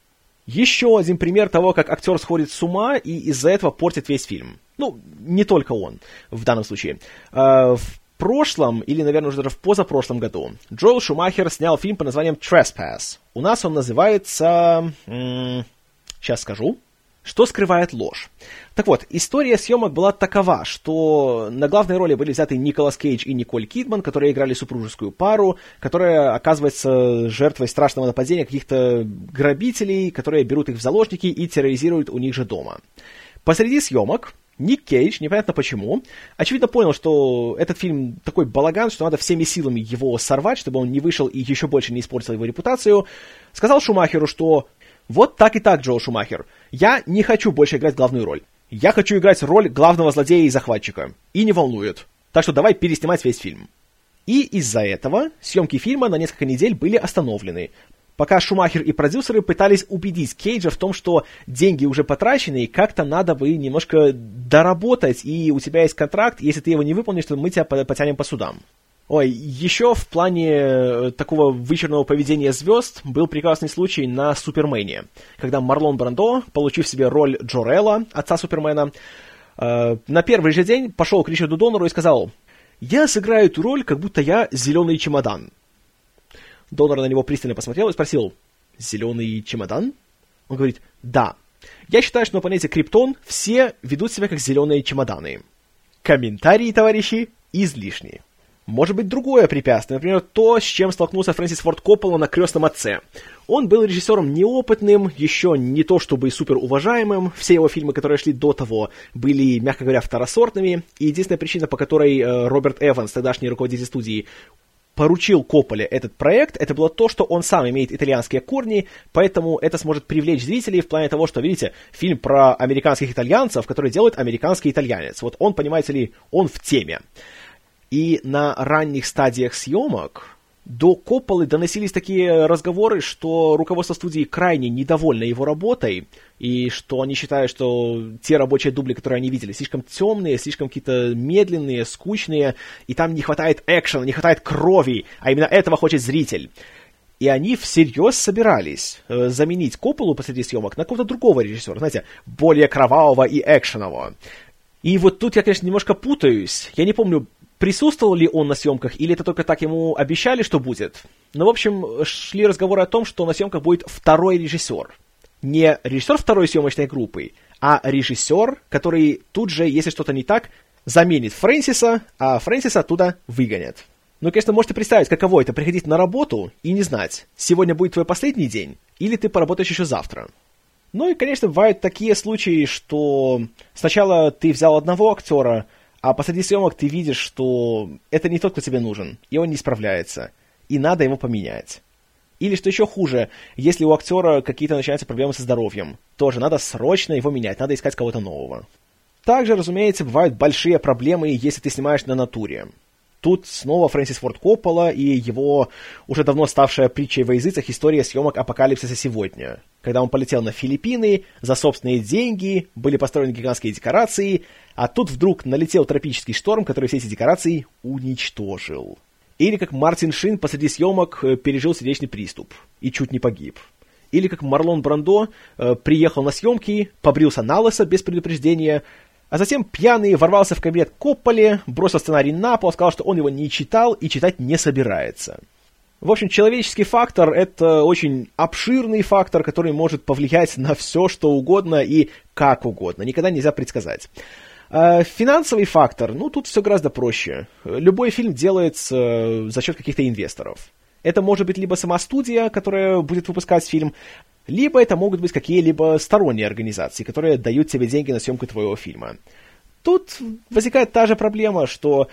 Еще 0.46 0.98
один 0.98 1.18
пример 1.18 1.48
того, 1.48 1.72
как 1.72 1.90
актер 1.90 2.18
сходит 2.18 2.50
с 2.50 2.62
ума 2.62 2.96
и 2.96 3.18
из-за 3.30 3.50
этого 3.50 3.70
портит 3.70 4.08
весь 4.08 4.24
фильм. 4.24 4.58
Ну, 4.78 4.98
не 5.20 5.44
только 5.44 5.72
он 5.72 6.00
в 6.30 6.44
данном 6.44 6.64
случае. 6.64 6.98
А, 7.32 7.76
в 7.76 8.00
прошлом, 8.18 8.80
или, 8.80 9.02
наверное, 9.02 9.28
уже 9.28 9.38
даже 9.38 9.50
в 9.50 9.58
позапрошлом 9.58 10.18
году, 10.18 10.52
Джоэл 10.72 11.00
Шумахер 11.00 11.50
снял 11.50 11.78
фильм 11.78 11.96
под 11.96 12.06
названием 12.06 12.34
Trespass. 12.34 13.18
У 13.34 13.40
нас 13.40 13.64
он 13.64 13.74
называется... 13.74 14.92
Сейчас 15.06 16.42
скажу. 16.42 16.76
Что 17.22 17.44
скрывает 17.44 17.92
ложь? 17.92 18.30
Так 18.74 18.86
вот, 18.86 19.04
история 19.10 19.58
съемок 19.58 19.92
была 19.92 20.10
такова, 20.10 20.64
что 20.64 21.48
на 21.50 21.68
главной 21.68 21.98
роли 21.98 22.14
были 22.14 22.32
взяты 22.32 22.56
Николас 22.56 22.96
Кейдж 22.96 23.24
и 23.26 23.34
Николь 23.34 23.66
Кидман, 23.66 24.00
которые 24.00 24.32
играли 24.32 24.54
супружескую 24.54 25.10
пару, 25.10 25.58
которая 25.80 26.34
оказывается 26.34 27.28
жертвой 27.28 27.68
страшного 27.68 28.06
нападения 28.06 28.46
каких-то 28.46 29.04
грабителей, 29.04 30.10
которые 30.10 30.44
берут 30.44 30.70
их 30.70 30.76
в 30.78 30.82
заложники 30.82 31.26
и 31.26 31.46
терроризируют 31.46 32.08
у 32.08 32.18
них 32.18 32.34
же 32.34 32.46
дома. 32.46 32.78
Посреди 33.44 33.80
съемок 33.80 34.34
Ник 34.60 34.84
Кейдж, 34.84 35.18
непонятно 35.20 35.54
почему, 35.54 36.02
очевидно 36.36 36.68
понял, 36.68 36.92
что 36.92 37.56
этот 37.58 37.78
фильм 37.78 38.16
такой 38.24 38.44
балаган, 38.44 38.90
что 38.90 39.04
надо 39.04 39.16
всеми 39.16 39.44
силами 39.44 39.80
его 39.80 40.16
сорвать, 40.18 40.58
чтобы 40.58 40.80
он 40.80 40.90
не 40.90 41.00
вышел 41.00 41.26
и 41.26 41.38
еще 41.38 41.66
больше 41.66 41.94
не 41.94 42.00
испортил 42.00 42.34
его 42.34 42.44
репутацию, 42.44 43.06
сказал 43.54 43.80
Шумахеру, 43.80 44.26
что 44.26 44.68
вот 45.10 45.34
так 45.34 45.56
и 45.56 45.58
так, 45.58 45.80
Джоэл 45.80 45.98
Шумахер. 45.98 46.46
Я 46.70 47.02
не 47.04 47.24
хочу 47.24 47.50
больше 47.50 47.78
играть 47.78 47.96
главную 47.96 48.24
роль. 48.24 48.42
Я 48.70 48.92
хочу 48.92 49.18
играть 49.18 49.42
роль 49.42 49.68
главного 49.68 50.12
злодея 50.12 50.44
и 50.44 50.50
захватчика. 50.50 51.14
И 51.34 51.44
не 51.44 51.50
волнует. 51.50 52.06
Так 52.30 52.44
что 52.44 52.52
давай 52.52 52.74
переснимать 52.74 53.24
весь 53.24 53.38
фильм. 53.38 53.68
И 54.26 54.42
из-за 54.42 54.82
этого 54.82 55.30
съемки 55.40 55.78
фильма 55.78 56.08
на 56.08 56.14
несколько 56.14 56.44
недель 56.44 56.76
были 56.76 56.94
остановлены. 56.94 57.70
пока 58.16 58.38
Шумахер 58.38 58.82
и 58.82 58.92
продюсеры 58.92 59.42
пытались 59.42 59.84
убедить 59.88 60.36
Кейджа 60.36 60.70
в 60.70 60.76
том, 60.76 60.92
что 60.92 61.24
деньги 61.48 61.86
уже 61.86 62.04
потрачены, 62.04 62.62
и 62.62 62.66
как-то 62.68 63.02
надо 63.02 63.34
бы 63.34 63.48
немножко 63.56 64.12
доработать, 64.12 65.24
и 65.24 65.50
у 65.50 65.58
тебя 65.58 65.82
есть 65.82 65.94
контракт, 65.94 66.40
если 66.40 66.60
ты 66.60 66.70
его 66.70 66.84
не 66.84 66.94
выполнишь, 66.94 67.24
то 67.24 67.34
мы 67.34 67.50
тебя 67.50 67.64
потянем 67.64 68.14
по 68.14 68.22
судам. 68.22 68.60
Ой, 69.10 69.28
еще 69.28 69.96
в 69.96 70.06
плане 70.06 70.50
э, 70.52 71.10
такого 71.10 71.50
вычурного 71.50 72.04
поведения 72.04 72.52
звезд 72.52 73.00
был 73.02 73.26
прекрасный 73.26 73.68
случай 73.68 74.06
на 74.06 74.36
Супермене, 74.36 75.06
когда 75.36 75.60
Марлон 75.60 75.96
Брандо, 75.96 76.44
получив 76.52 76.86
себе 76.86 77.08
роль 77.08 77.36
Джорелла, 77.42 78.04
отца 78.12 78.36
Супермена, 78.36 78.92
э, 79.58 79.96
на 80.06 80.22
первый 80.22 80.52
же 80.52 80.62
день 80.62 80.92
пошел 80.92 81.24
к 81.24 81.28
Ричарду 81.28 81.56
Донору 81.56 81.86
и 81.86 81.88
сказал, 81.88 82.30
«Я 82.78 83.08
сыграю 83.08 83.46
эту 83.46 83.62
роль, 83.62 83.82
как 83.82 83.98
будто 83.98 84.20
я 84.20 84.46
зеленый 84.52 84.96
чемодан». 84.96 85.50
Донор 86.70 86.98
на 86.98 87.06
него 87.06 87.24
пристально 87.24 87.56
посмотрел 87.56 87.88
и 87.88 87.92
спросил, 87.92 88.32
«Зеленый 88.78 89.42
чемодан?» 89.42 89.92
Он 90.46 90.56
говорит, 90.56 90.80
«Да. 91.02 91.34
Я 91.88 92.00
считаю, 92.00 92.26
что 92.26 92.36
на 92.36 92.42
планете 92.42 92.68
Криптон 92.68 93.16
все 93.24 93.74
ведут 93.82 94.12
себя 94.12 94.28
как 94.28 94.38
зеленые 94.38 94.84
чемоданы». 94.84 95.42
Комментарии, 96.04 96.70
товарищи, 96.70 97.30
излишние. 97.52 98.20
Может 98.70 98.94
быть, 98.94 99.08
другое 99.08 99.48
препятствие, 99.48 99.96
например, 99.96 100.20
то, 100.20 100.60
с 100.60 100.62
чем 100.62 100.92
столкнулся 100.92 101.32
Фрэнсис 101.32 101.58
Форд 101.58 101.80
Коппола 101.80 102.18
на 102.18 102.28
«Крестном 102.28 102.64
отце». 102.64 103.00
Он 103.48 103.66
был 103.66 103.82
режиссером 103.82 104.32
неопытным, 104.32 105.10
еще 105.16 105.56
не 105.58 105.82
то 105.82 105.98
чтобы 105.98 106.30
супер 106.30 106.56
уважаемым. 106.56 107.32
Все 107.34 107.54
его 107.54 107.66
фильмы, 107.66 107.92
которые 107.92 108.16
шли 108.16 108.32
до 108.32 108.52
того, 108.52 108.90
были, 109.12 109.58
мягко 109.58 109.82
говоря, 109.82 110.00
второсортными. 110.00 110.84
И 111.00 111.06
единственная 111.06 111.38
причина, 111.38 111.66
по 111.66 111.76
которой 111.76 112.20
э, 112.20 112.46
Роберт 112.46 112.76
Эванс, 112.80 113.10
тогдашний 113.10 113.48
руководитель 113.48 113.86
студии, 113.86 114.26
поручил 114.94 115.42
Копполе 115.42 115.84
этот 115.84 116.14
проект, 116.14 116.56
это 116.56 116.72
было 116.72 116.88
то, 116.88 117.08
что 117.08 117.24
он 117.24 117.42
сам 117.42 117.68
имеет 117.68 117.90
итальянские 117.90 118.40
корни, 118.40 118.86
поэтому 119.12 119.58
это 119.58 119.78
сможет 119.78 120.06
привлечь 120.06 120.44
зрителей 120.44 120.80
в 120.80 120.88
плане 120.88 121.08
того, 121.08 121.26
что, 121.26 121.40
видите, 121.40 121.72
фильм 121.90 122.18
про 122.18 122.54
американских 122.54 123.10
итальянцев, 123.10 123.66
который 123.66 123.90
делает 123.90 124.18
американский 124.18 124.70
итальянец. 124.70 125.22
Вот 125.22 125.34
он, 125.40 125.54
понимаете 125.54 125.92
ли, 125.92 126.12
он 126.30 126.46
в 126.48 126.60
теме. 126.60 127.00
И 127.90 128.20
на 128.22 128.54
ранних 128.54 129.04
стадиях 129.04 129.52
съемок 129.54 130.36
до 130.64 130.94
Копполы 130.94 131.46
доносились 131.46 131.90
такие 131.90 132.46
разговоры, 132.46 133.00
что 133.00 133.56
руководство 133.56 133.94
студии 133.94 134.22
крайне 134.22 134.68
недовольно 134.68 135.24
его 135.24 135.44
работой, 135.44 136.06
и 136.38 136.70
что 136.70 137.02
они 137.02 137.14
считают, 137.14 137.50
что 137.50 138.10
те 138.22 138.36
рабочие 138.36 138.72
дубли, 138.72 138.94
которые 138.94 139.18
они 139.18 139.30
видели, 139.30 139.50
слишком 139.50 139.82
темные, 139.82 140.38
слишком 140.38 140.68
какие-то 140.68 141.12
медленные, 141.16 141.84
скучные, 141.84 142.54
и 142.86 142.94
там 142.94 143.14
не 143.14 143.22
хватает 143.22 143.64
экшена, 143.66 144.04
не 144.04 144.12
хватает 144.12 144.40
крови, 144.40 145.06
а 145.18 145.32
именно 145.32 145.46
этого 145.46 145.76
хочет 145.76 146.00
зритель. 146.00 146.50
И 147.18 147.26
они 147.26 147.56
всерьез 147.56 148.16
собирались 148.16 149.02
э, 149.08 149.28
заменить 149.28 149.76
Копполу 149.76 150.14
посреди 150.14 150.44
съемок 150.44 150.76
на 150.76 150.84
какого-то 150.84 151.04
другого 151.04 151.40
режиссера, 151.40 151.78
знаете, 151.78 152.04
более 152.24 152.68
кровавого 152.68 153.24
и 153.24 153.42
экшенового. 153.44 154.14
И 154.82 154.96
вот 154.96 155.18
тут 155.18 155.36
я, 155.36 155.42
конечно, 155.42 155.66
немножко 155.66 155.94
путаюсь. 155.94 156.70
Я 156.76 156.84
не 156.84 156.94
помню, 156.94 157.26
Присутствовал 157.60 158.14
ли 158.14 158.26
он 158.26 158.48
на 158.48 158.54
съемках, 158.54 158.98
или 158.98 159.12
это 159.12 159.22
только 159.22 159.44
так 159.44 159.60
ему 159.60 159.94
обещали, 159.94 160.42
что 160.42 160.58
будет? 160.58 161.02
Ну, 161.34 161.44
в 161.44 161.48
общем, 161.50 162.06
шли 162.06 162.46
разговоры 162.46 162.80
о 162.80 162.86
том, 162.86 163.04
что 163.04 163.26
на 163.26 163.34
съемках 163.34 163.60
будет 163.60 163.82
второй 163.86 164.38
режиссер. 164.38 164.94
Не 165.42 165.78
режиссер 165.84 166.16
второй 166.16 166.48
съемочной 166.48 166.86
группы, 166.86 167.32
а 167.60 167.78
режиссер, 167.82 168.62
который 168.70 169.20
тут 169.32 169.50
же, 169.50 169.68
если 169.68 169.90
что-то 169.90 170.14
не 170.14 170.22
так, 170.22 170.48
заменит 170.86 171.34
Фрэнсиса, 171.34 172.00
а 172.18 172.38
Фрэнсиса 172.38 172.80
оттуда 172.80 173.18
выгонят. 173.26 173.84
Ну, 174.22 174.32
конечно, 174.32 174.54
можете 174.54 174.72
представить, 174.72 175.10
каково 175.10 175.42
это 175.42 175.52
приходить 175.52 175.86
на 175.86 175.98
работу 175.98 176.52
и 176.62 176.72
не 176.72 176.82
знать, 176.82 177.26
сегодня 177.36 177.74
будет 177.74 177.92
твой 177.92 178.06
последний 178.06 178.46
день, 178.46 178.78
или 178.98 179.16
ты 179.16 179.28
поработаешь 179.28 179.68
еще 179.68 179.84
завтра. 179.84 180.30
Ну 180.94 181.10
и, 181.10 181.14
конечно, 181.14 181.48
бывают 181.48 181.82
такие 181.82 182.14
случаи, 182.14 182.64
что 182.64 183.42
сначала 183.74 184.30
ты 184.30 184.50
взял 184.50 184.76
одного 184.76 185.12
актера, 185.12 185.66
а 186.00 186.14
посреди 186.14 186.42
съемок 186.42 186.74
ты 186.74 186.88
видишь, 186.88 187.18
что 187.18 187.90
это 188.10 188.28
не 188.28 188.38
тот, 188.38 188.52
кто 188.52 188.60
тебе 188.60 188.80
нужен, 188.80 189.18
и 189.30 189.38
он 189.38 189.50
не 189.50 189.56
справляется, 189.56 190.30
и 190.68 190.78
надо 190.78 191.04
его 191.04 191.16
поменять. 191.16 191.82
Или, 192.38 192.54
что 192.54 192.70
еще 192.70 192.86
хуже, 192.86 193.28
если 193.56 193.84
у 193.84 193.92
актера 193.92 194.40
какие-то 194.40 194.74
начинаются 194.74 195.06
проблемы 195.06 195.34
со 195.34 195.42
здоровьем, 195.42 195.98
тоже 196.16 196.40
надо 196.40 196.56
срочно 196.56 197.12
его 197.12 197.30
менять, 197.30 197.58
надо 197.60 197.74
искать 197.74 197.94
кого-то 197.94 198.20
нового. 198.20 198.66
Также, 199.24 199.56
разумеется, 199.56 200.04
бывают 200.04 200.34
большие 200.34 200.78
проблемы, 200.78 201.28
если 201.28 201.60
ты 201.60 201.68
снимаешь 201.68 202.06
на 202.06 202.14
натуре. 202.14 202.68
Тут 203.20 203.46
снова 203.46 203.88
Фрэнсис 203.88 204.16
Форд 204.16 204.38
Коппола 204.38 204.90
и 204.90 205.02
его 205.02 205.68
уже 206.08 206.24
давно 206.24 206.46
ставшая 206.46 206.88
притчей 206.88 207.22
во 207.22 207.34
языцах 207.34 207.68
история 207.68 208.02
съемок 208.02 208.38
«Апокалипсиса 208.38 208.96
сегодня», 208.96 209.60
когда 209.82 210.02
он 210.02 210.08
полетел 210.08 210.40
на 210.40 210.52
Филиппины 210.52 211.24
за 211.42 211.54
собственные 211.54 211.98
деньги, 211.98 212.68
были 212.74 212.96
построены 212.96 213.32
гигантские 213.32 213.74
декорации, 213.74 214.44
а 214.80 214.88
тут 214.88 215.10
вдруг 215.10 215.44
налетел 215.44 215.84
тропический 215.84 216.32
шторм, 216.32 216.64
который 216.64 216.86
все 216.86 216.96
эти 216.96 217.06
декорации 217.06 217.66
уничтожил. 217.82 218.98
Или 219.36 219.58
как 219.58 219.72
Мартин 219.72 220.10
Шин 220.10 220.38
посреди 220.38 220.70
съемок 220.70 221.22
э, 221.22 221.36
пережил 221.36 221.74
сердечный 221.74 222.08
приступ 222.08 222.54
и 222.80 222.90
чуть 222.90 223.12
не 223.12 223.18
погиб. 223.18 223.58
Или 224.10 224.26
как 224.26 224.40
Марлон 224.40 224.80
Брандо 224.80 225.28
э, 225.58 225.74
приехал 225.74 226.22
на 226.22 226.30
съемки, 226.30 226.92
побрился 227.02 227.42
на 227.42 227.60
лысо 227.60 227.84
без 227.84 228.02
предупреждения, 228.02 228.82
а 229.28 229.36
затем 229.36 229.64
пьяный 229.64 230.14
ворвался 230.14 230.54
в 230.54 230.62
кабинет 230.62 230.94
Копполи, 230.98 231.60
бросил 231.66 231.98
сценарий 231.98 232.32
на 232.32 232.56
пол, 232.56 232.72
сказал, 232.72 232.90
что 232.90 233.04
он 233.04 233.18
его 233.18 233.28
не 233.28 233.50
читал 233.50 233.92
и 233.92 234.08
читать 234.08 234.40
не 234.40 234.56
собирается. 234.56 235.40
В 236.00 236.10
общем, 236.10 236.30
человеческий 236.30 236.84
фактор— 236.84 237.30
это 237.34 237.82
очень 237.82 238.30
обширный 238.36 239.02
фактор, 239.02 239.42
который 239.42 239.72
может 239.72 240.06
повлиять 240.06 240.56
на 240.56 240.74
все, 240.74 241.08
что 241.08 241.32
угодно 241.32 241.82
и 241.82 242.08
как 242.32 242.64
угодно. 242.64 243.02
Никогда 243.02 243.28
нельзя 243.28 243.52
предсказать. 243.52 244.08
А 244.70 245.02
финансовый 245.02 245.64
фактор, 245.64 246.14
ну, 246.14 246.30
тут 246.30 246.46
все 246.46 246.62
гораздо 246.62 246.90
проще. 246.90 247.48
Любой 247.64 248.10
фильм 248.10 248.32
делается 248.32 248.96
э, 248.96 249.48
за 249.50 249.60
счет 249.62 249.76
каких-то 249.76 250.08
инвесторов. 250.08 250.70
Это 251.02 251.22
может 251.22 251.46
быть 251.46 251.58
либо 251.58 251.74
сама 251.74 251.98
студия, 251.98 252.50
которая 252.50 253.00
будет 253.00 253.26
выпускать 253.26 253.66
фильм, 253.66 253.94
либо 254.46 254.80
это 254.80 254.96
могут 254.96 255.20
быть 255.20 255.32
какие-либо 255.32 255.98
сторонние 255.98 256.46
организации, 256.46 257.02
которые 257.02 257.36
дают 257.36 257.68
тебе 257.68 257.88
деньги 257.88 258.12
на 258.12 258.20
съемку 258.20 258.46
твоего 258.46 258.76
фильма. 258.76 259.16
Тут 259.82 260.18
возникает 260.50 260.92
та 260.92 261.06
же 261.06 261.16
проблема, 261.16 261.66
что, 261.66 262.08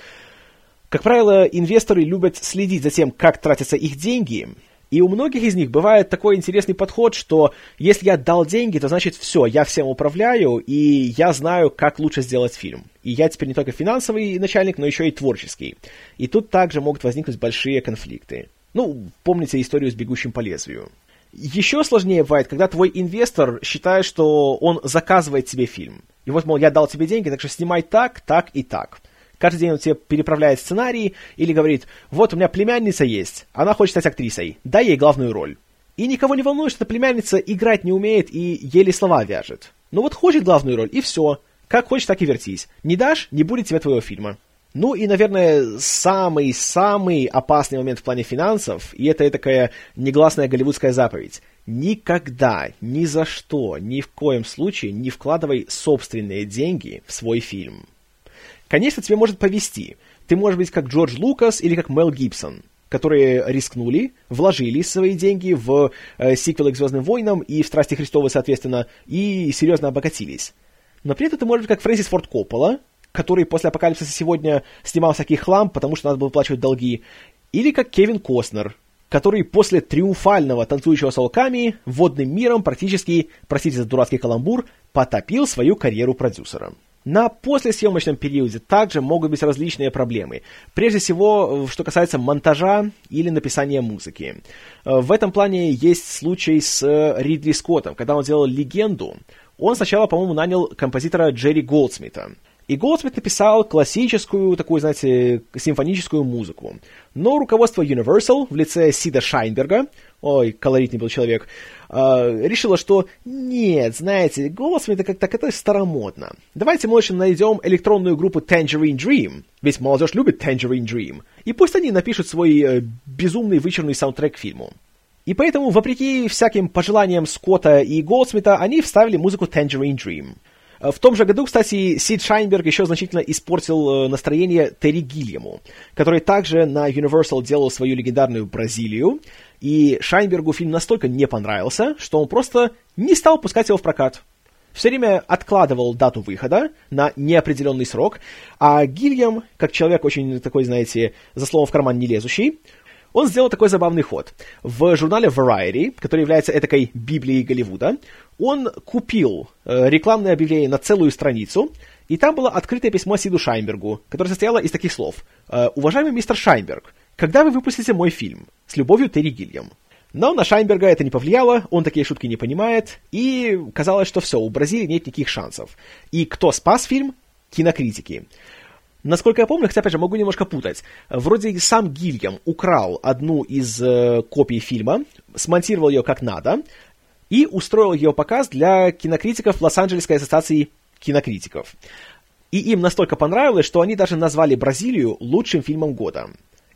как 0.90 1.04
правило, 1.04 1.44
инвесторы 1.44 2.04
любят 2.04 2.38
следить 2.38 2.82
за 2.82 2.90
тем, 2.90 3.12
как 3.12 3.40
тратятся 3.40 3.76
их 3.76 3.98
деньги, 3.98 4.50
и 4.90 5.02
у 5.02 5.08
многих 5.08 5.44
из 5.44 5.56
них 5.56 5.70
бывает 5.70 6.10
такой 6.10 6.36
интересный 6.36 6.74
подход, 6.74 7.14
что 7.14 7.54
если 7.78 8.06
я 8.06 8.18
дал 8.18 8.46
деньги, 8.46 8.80
то 8.80 8.88
значит 8.88 9.16
все, 9.16 9.46
я 9.46 9.64
всем 9.64 9.88
управляю, 9.88 10.58
и 10.58 10.74
я 11.18 11.34
знаю, 11.34 11.70
как 11.70 12.00
лучше 12.00 12.22
сделать 12.22 12.56
фильм. 12.56 12.86
И 13.04 13.12
я 13.12 13.30
теперь 13.30 13.50
не 13.50 13.54
только 13.54 13.72
финансовый 13.72 14.40
начальник, 14.40 14.78
но 14.78 14.86
еще 14.86 15.08
и 15.08 15.12
творческий. 15.12 15.76
И 16.18 16.28
тут 16.28 16.50
также 16.50 16.82
могут 16.82 17.04
возникнуть 17.04 17.40
большие 17.40 17.82
конфликты. 17.82 18.50
Ну, 18.74 19.10
помните 19.24 19.60
историю 19.60 19.92
с 19.92 19.96
«Бегущим 19.96 20.32
по 20.32 20.40
лезвию». 20.40 20.90
Еще 21.34 21.84
сложнее 21.84 22.24
бывает, 22.24 22.48
когда 22.48 22.68
твой 22.68 22.90
инвестор 22.94 23.60
считает, 23.62 24.06
что 24.06 24.56
он 24.56 24.80
заказывает 24.84 25.46
тебе 25.46 25.66
фильм. 25.66 26.04
И 26.26 26.32
вот, 26.32 26.46
мол, 26.46 26.58
я 26.58 26.72
дал 26.72 26.88
тебе 26.88 27.06
деньги, 27.06 27.30
так 27.30 27.40
что 27.40 27.50
снимай 27.50 27.82
так, 27.82 28.22
так 28.22 28.50
и 28.54 28.64
так. 28.64 29.02
Каждый 29.38 29.60
день 29.60 29.72
он 29.72 29.78
тебе 29.78 29.96
переправляет 29.96 30.60
сценарий 30.60 31.14
или 31.36 31.54
говорит, 31.54 31.88
вот 32.12 32.34
у 32.34 32.38
меня 32.38 32.48
племянница 32.48 33.06
есть, 33.06 33.46
она 33.54 33.74
хочет 33.74 33.92
стать 33.92 34.06
актрисой, 34.08 34.58
дай 34.64 34.86
ей 34.86 34.98
главную 34.98 35.34
роль. 35.34 35.58
И 35.96 36.08
никого 36.08 36.36
не 36.36 36.44
волнует, 36.44 36.72
что 36.72 36.84
эта 36.84 36.90
племянница 36.90 37.38
играть 37.38 37.84
не 37.84 37.92
умеет 37.92 38.34
и 38.34 38.60
еле 38.62 38.94
слова 38.94 39.24
вяжет. 39.24 39.74
Ну 39.92 40.02
вот 40.04 40.14
хочет 40.14 40.44
главную 40.44 40.78
роль, 40.78 40.90
и 40.92 41.02
все. 41.02 41.42
Как 41.68 41.88
хочешь, 41.88 42.06
так 42.06 42.22
и 42.22 42.26
вертись. 42.26 42.68
Не 42.84 42.96
дашь, 42.96 43.28
не 43.32 43.44
будет 43.44 43.68
тебе 43.68 43.80
твоего 43.80 44.00
фильма. 44.00 44.38
Ну 44.74 44.94
и, 44.94 45.08
наверное, 45.08 45.80
самый-самый 45.80 47.26
опасный 47.26 47.80
момент 47.80 48.00
в 48.00 48.04
плане 48.04 48.22
финансов, 48.22 48.94
и 48.94 49.06
это 49.08 49.30
такая 49.32 49.72
негласная 49.96 50.48
голливудская 50.48 50.92
заповедь. 50.92 51.42
Никогда, 51.66 52.70
ни 52.80 53.06
за 53.06 53.26
что, 53.26 53.80
ни 53.80 54.02
в 54.02 54.08
коем 54.10 54.46
случае 54.46 54.92
не 54.92 55.10
вкладывай 55.10 55.66
собственные 55.68 56.46
деньги 56.46 57.02
в 57.08 57.14
свой 57.14 57.40
фильм. 57.40 57.88
Конечно, 58.68 59.02
тебе 59.02 59.16
может 59.16 59.40
повести. 59.40 59.98
Ты 60.28 60.36
можешь 60.36 60.58
быть 60.58 60.72
как 60.72 60.88
Джордж 60.88 61.16
Лукас 61.18 61.62
или 61.62 61.76
как 61.76 61.90
Мел 61.90 62.12
Гибсон, 62.12 62.64
которые 62.90 63.44
рискнули, 63.48 64.14
вложили 64.30 64.82
свои 64.82 65.14
деньги 65.14 65.54
в 65.54 65.92
э, 66.18 66.36
сиквелы 66.36 66.74
к 66.74 66.78
«Звездным 66.78 67.04
войнам» 67.04 67.40
и 67.40 67.62
в 67.62 67.68
«Страсти 67.68 67.96
Христовы», 67.96 68.30
соответственно, 68.30 68.88
и 69.06 69.52
серьезно 69.54 69.88
обогатились. 69.88 70.54
Но 71.04 71.16
при 71.16 71.28
этом 71.28 71.40
ты 71.40 71.46
можешь 71.46 71.64
быть 71.64 71.70
как 71.70 71.82
Фрэнсис 71.82 72.08
Форд 72.08 72.28
Коппола, 72.28 72.80
который 73.14 73.46
после 73.46 73.70
«Апокалипсиса 73.70 74.12
сегодня» 74.12 74.64
снимал 74.84 75.14
всякий 75.14 75.38
хлам, 75.38 75.70
потому 75.70 75.96
что 75.96 76.10
надо 76.10 76.20
было 76.20 76.28
выплачивать 76.28 76.60
долги, 76.60 77.04
или 77.54 77.72
как 77.72 77.90
Кевин 77.90 78.20
Костнер, 78.20 78.76
который 79.08 79.46
после 79.46 79.80
триумфального 79.80 80.66
танцующего 80.66 81.12
с 81.12 81.18
волками 81.18 81.78
водным 81.86 82.36
миром 82.36 82.64
практически, 82.64 83.30
простите 83.48 83.78
за 83.78 83.86
дурацкий 83.86 84.18
каламбур, 84.18 84.66
потопил 84.92 85.48
свою 85.48 85.78
карьеру 85.78 86.14
продюсера. 86.14 86.74
На 87.08 87.30
послесъемочном 87.30 88.18
периоде 88.18 88.60
также 88.60 89.00
могут 89.00 89.32
быть 89.32 89.42
различные 89.42 89.92
проблемы. 89.92 90.42
Прежде 90.74 91.00
всего, 91.00 91.66
что 91.72 91.86
касается 91.86 92.18
монтажа 92.18 92.92
или 93.10 93.30
написания 93.30 93.80
музыки. 93.80 94.44
Э, 94.84 95.00
в 95.00 95.14
этом 95.14 95.32
плане 95.32 95.72
есть 95.72 96.12
случай 96.12 96.60
с 96.60 96.86
Ридли 97.18 97.54
Скоттом. 97.54 97.96
Когда 97.96 98.14
он 98.14 98.26
делал 98.26 98.44
«Легенду», 98.44 99.16
он 99.58 99.78
сначала, 99.78 100.08
по-моему, 100.08 100.34
нанял 100.34 100.68
композитора 100.68 101.30
Джерри 101.30 101.62
Голдсмита. 101.62 102.32
И 102.68 102.76
Голдсмит 102.76 103.16
написал 103.16 103.64
классическую, 103.64 104.58
такую, 104.58 104.82
знаете, 104.82 105.42
симфоническую 105.56 106.26
музыку. 106.26 106.76
Но 107.16 107.38
руководство 107.40 107.82
Universal 107.82 108.48
в 108.50 108.56
лице 108.56 108.92
Сида 108.92 109.22
Шайнберга, 109.22 109.86
ой, 110.22 110.52
колоритный 110.52 111.00
был 111.00 111.08
человек, 111.08 111.48
э, 111.90 112.48
решило, 112.48 112.76
что 112.76 113.08
нет, 113.24 113.96
знаете, 113.96 114.50
Голдсмит 114.50 115.06
как 115.06 115.18
так 115.18 115.34
это 115.34 115.50
старомодно. 115.52 116.34
Давайте 116.56 116.90
мы 116.90 116.96
лучше 116.96 117.14
найдем 117.14 117.62
электронную 117.64 118.18
группу 118.18 118.40
Tangerine 118.40 118.98
Dream, 118.98 119.44
ведь 119.62 119.80
молодежь 119.80 120.14
любит 120.14 120.44
Tangerine 120.44 120.86
Dream, 120.86 121.22
и 121.46 121.54
пусть 121.54 121.76
они 121.78 121.92
напишут 121.92 122.28
свой 122.28 122.60
э, 122.60 122.82
безумный 123.06 123.60
вычурный 123.60 123.96
саундтрек 123.96 124.36
к 124.36 124.40
фильму. 124.40 124.74
И 125.26 125.34
поэтому, 125.34 125.70
вопреки 125.70 126.28
всяким 126.28 126.68
пожеланиям 126.68 127.26
Скотта 127.26 127.80
и 127.80 128.02
Голдсмита, 128.02 128.58
они 128.58 128.82
вставили 128.82 129.16
музыку 129.16 129.46
Tangerine 129.46 129.96
Dream— 129.96 130.36
в 130.80 131.00
том 131.00 131.16
же 131.16 131.26
году, 131.26 131.46
кстати, 131.46 131.98
Сид 131.98 132.22
Шайнберг 132.22 132.66
еще 132.66 132.86
значительно 132.86 133.20
испортил 133.20 134.06
э, 134.06 134.08
настроение 134.08 134.72
Терри 134.80 135.00
Гильяму, 135.00 135.62
который 135.94 136.20
также 136.20 136.66
на 136.66 136.90
Universal 136.90 137.44
делал 137.44 137.72
свою 137.72 137.96
легендарную 137.96 138.46
Бразилию, 138.46 139.20
и 139.60 139.98
Шайнбергу 140.02 140.54
фильм 140.54 140.72
настолько 140.72 141.08
не 141.08 141.28
понравился, 141.28 141.96
что 141.98 142.22
он 142.22 142.28
просто 142.28 142.72
не 142.96 143.16
стал 143.16 143.40
пускать 143.40 143.70
его 143.70 143.78
в 143.78 143.82
прокат. 143.82 144.22
Все 144.78 144.90
время 144.90 145.24
откладывал 145.26 145.96
дату 145.96 146.22
выхода 146.22 146.70
на 146.92 147.12
неопределенный 147.16 147.86
срок, 147.86 148.20
а 148.60 148.86
Гильям, 148.86 149.44
как 149.58 149.72
человек 149.72 150.06
очень 150.06 150.40
такой, 150.40 150.66
знаете, 150.66 151.14
за 151.34 151.48
словом 151.48 151.66
в 151.66 151.72
карман 151.72 151.98
не 151.98 152.06
лезущий, 152.06 152.60
он 153.14 153.28
сделал 153.28 153.50
такой 153.50 153.70
забавный 153.70 154.02
ход. 154.02 154.34
В 154.64 154.96
журнале 154.96 155.30
Variety, 155.30 155.96
который 156.00 156.22
является 156.22 156.58
этакой 156.58 156.92
библией 156.94 157.44
Голливуда, 157.44 157.98
он 158.40 158.70
купил 158.86 159.50
э, 159.66 159.90
рекламное 159.90 160.34
объявление 160.34 160.70
на 160.70 160.78
целую 160.78 161.12
страницу, 161.12 161.72
и 162.08 162.18
там 162.18 162.36
было 162.36 162.50
открытое 162.50 162.92
письмо 162.92 163.18
Сиду 163.18 163.40
Шайнбергу, 163.40 164.02
которое 164.10 164.30
состояло 164.30 164.60
из 164.60 164.72
таких 164.72 164.92
слов. 164.92 165.26
«Э, 165.50 165.70
«Уважаемый 165.76 166.12
мистер 166.12 166.36
Шайнберг, 166.36 166.94
когда 167.16 167.44
вы 167.44 167.52
выпустите 167.52 167.94
мой 167.94 168.10
фильм? 168.10 168.48
С 168.68 168.78
любовью, 168.78 169.10
Терри 169.10 169.30
Гильям». 169.30 169.72
Но 170.14 170.34
на 170.34 170.44
Шайнберга 170.44 170.88
это 170.88 171.04
не 171.04 171.10
повлияло, 171.10 171.68
он 171.70 171.84
такие 171.84 172.06
шутки 172.06 172.28
не 172.28 172.38
понимает, 172.38 173.00
и 173.12 173.60
казалось, 173.74 174.08
что 174.08 174.22
все, 174.22 174.40
у 174.40 174.50
Бразилии 174.50 174.86
нет 174.86 175.06
никаких 175.06 175.28
шансов. 175.28 175.78
И 176.12 176.26
кто 176.26 176.52
спас 176.52 176.86
фильм? 176.86 177.14
Кинокритики. 177.52 178.26
Насколько 179.08 179.42
я 179.42 179.48
помню, 179.48 179.68
хотя, 179.68 179.80
опять 179.80 179.94
же, 179.94 179.98
могу 179.98 180.18
немножко 180.18 180.44
путать. 180.44 180.84
Вроде 181.10 181.58
сам 181.60 181.94
Гильям 181.94 182.40
украл 182.44 183.00
одну 183.02 183.44
из 183.44 183.82
э, 183.82 184.22
копий 184.30 184.60
фильма, 184.60 185.06
смонтировал 185.34 185.88
ее 185.88 186.04
как 186.04 186.22
надо 186.22 186.62
и 187.30 187.46
устроил 187.46 187.94
ее 187.94 188.12
показ 188.12 188.50
для 188.50 188.92
кинокритиков 188.92 189.62
Лос-Анджелесской 189.62 190.18
ассоциации 190.18 190.70
кинокритиков. 191.00 191.76
И 192.52 192.60
им 192.60 192.82
настолько 192.82 193.16
понравилось, 193.16 193.66
что 193.66 193.80
они 193.80 193.96
даже 193.96 194.18
назвали 194.18 194.56
Бразилию 194.56 195.16
лучшим 195.22 195.62
фильмом 195.64 195.94
года. 195.94 196.30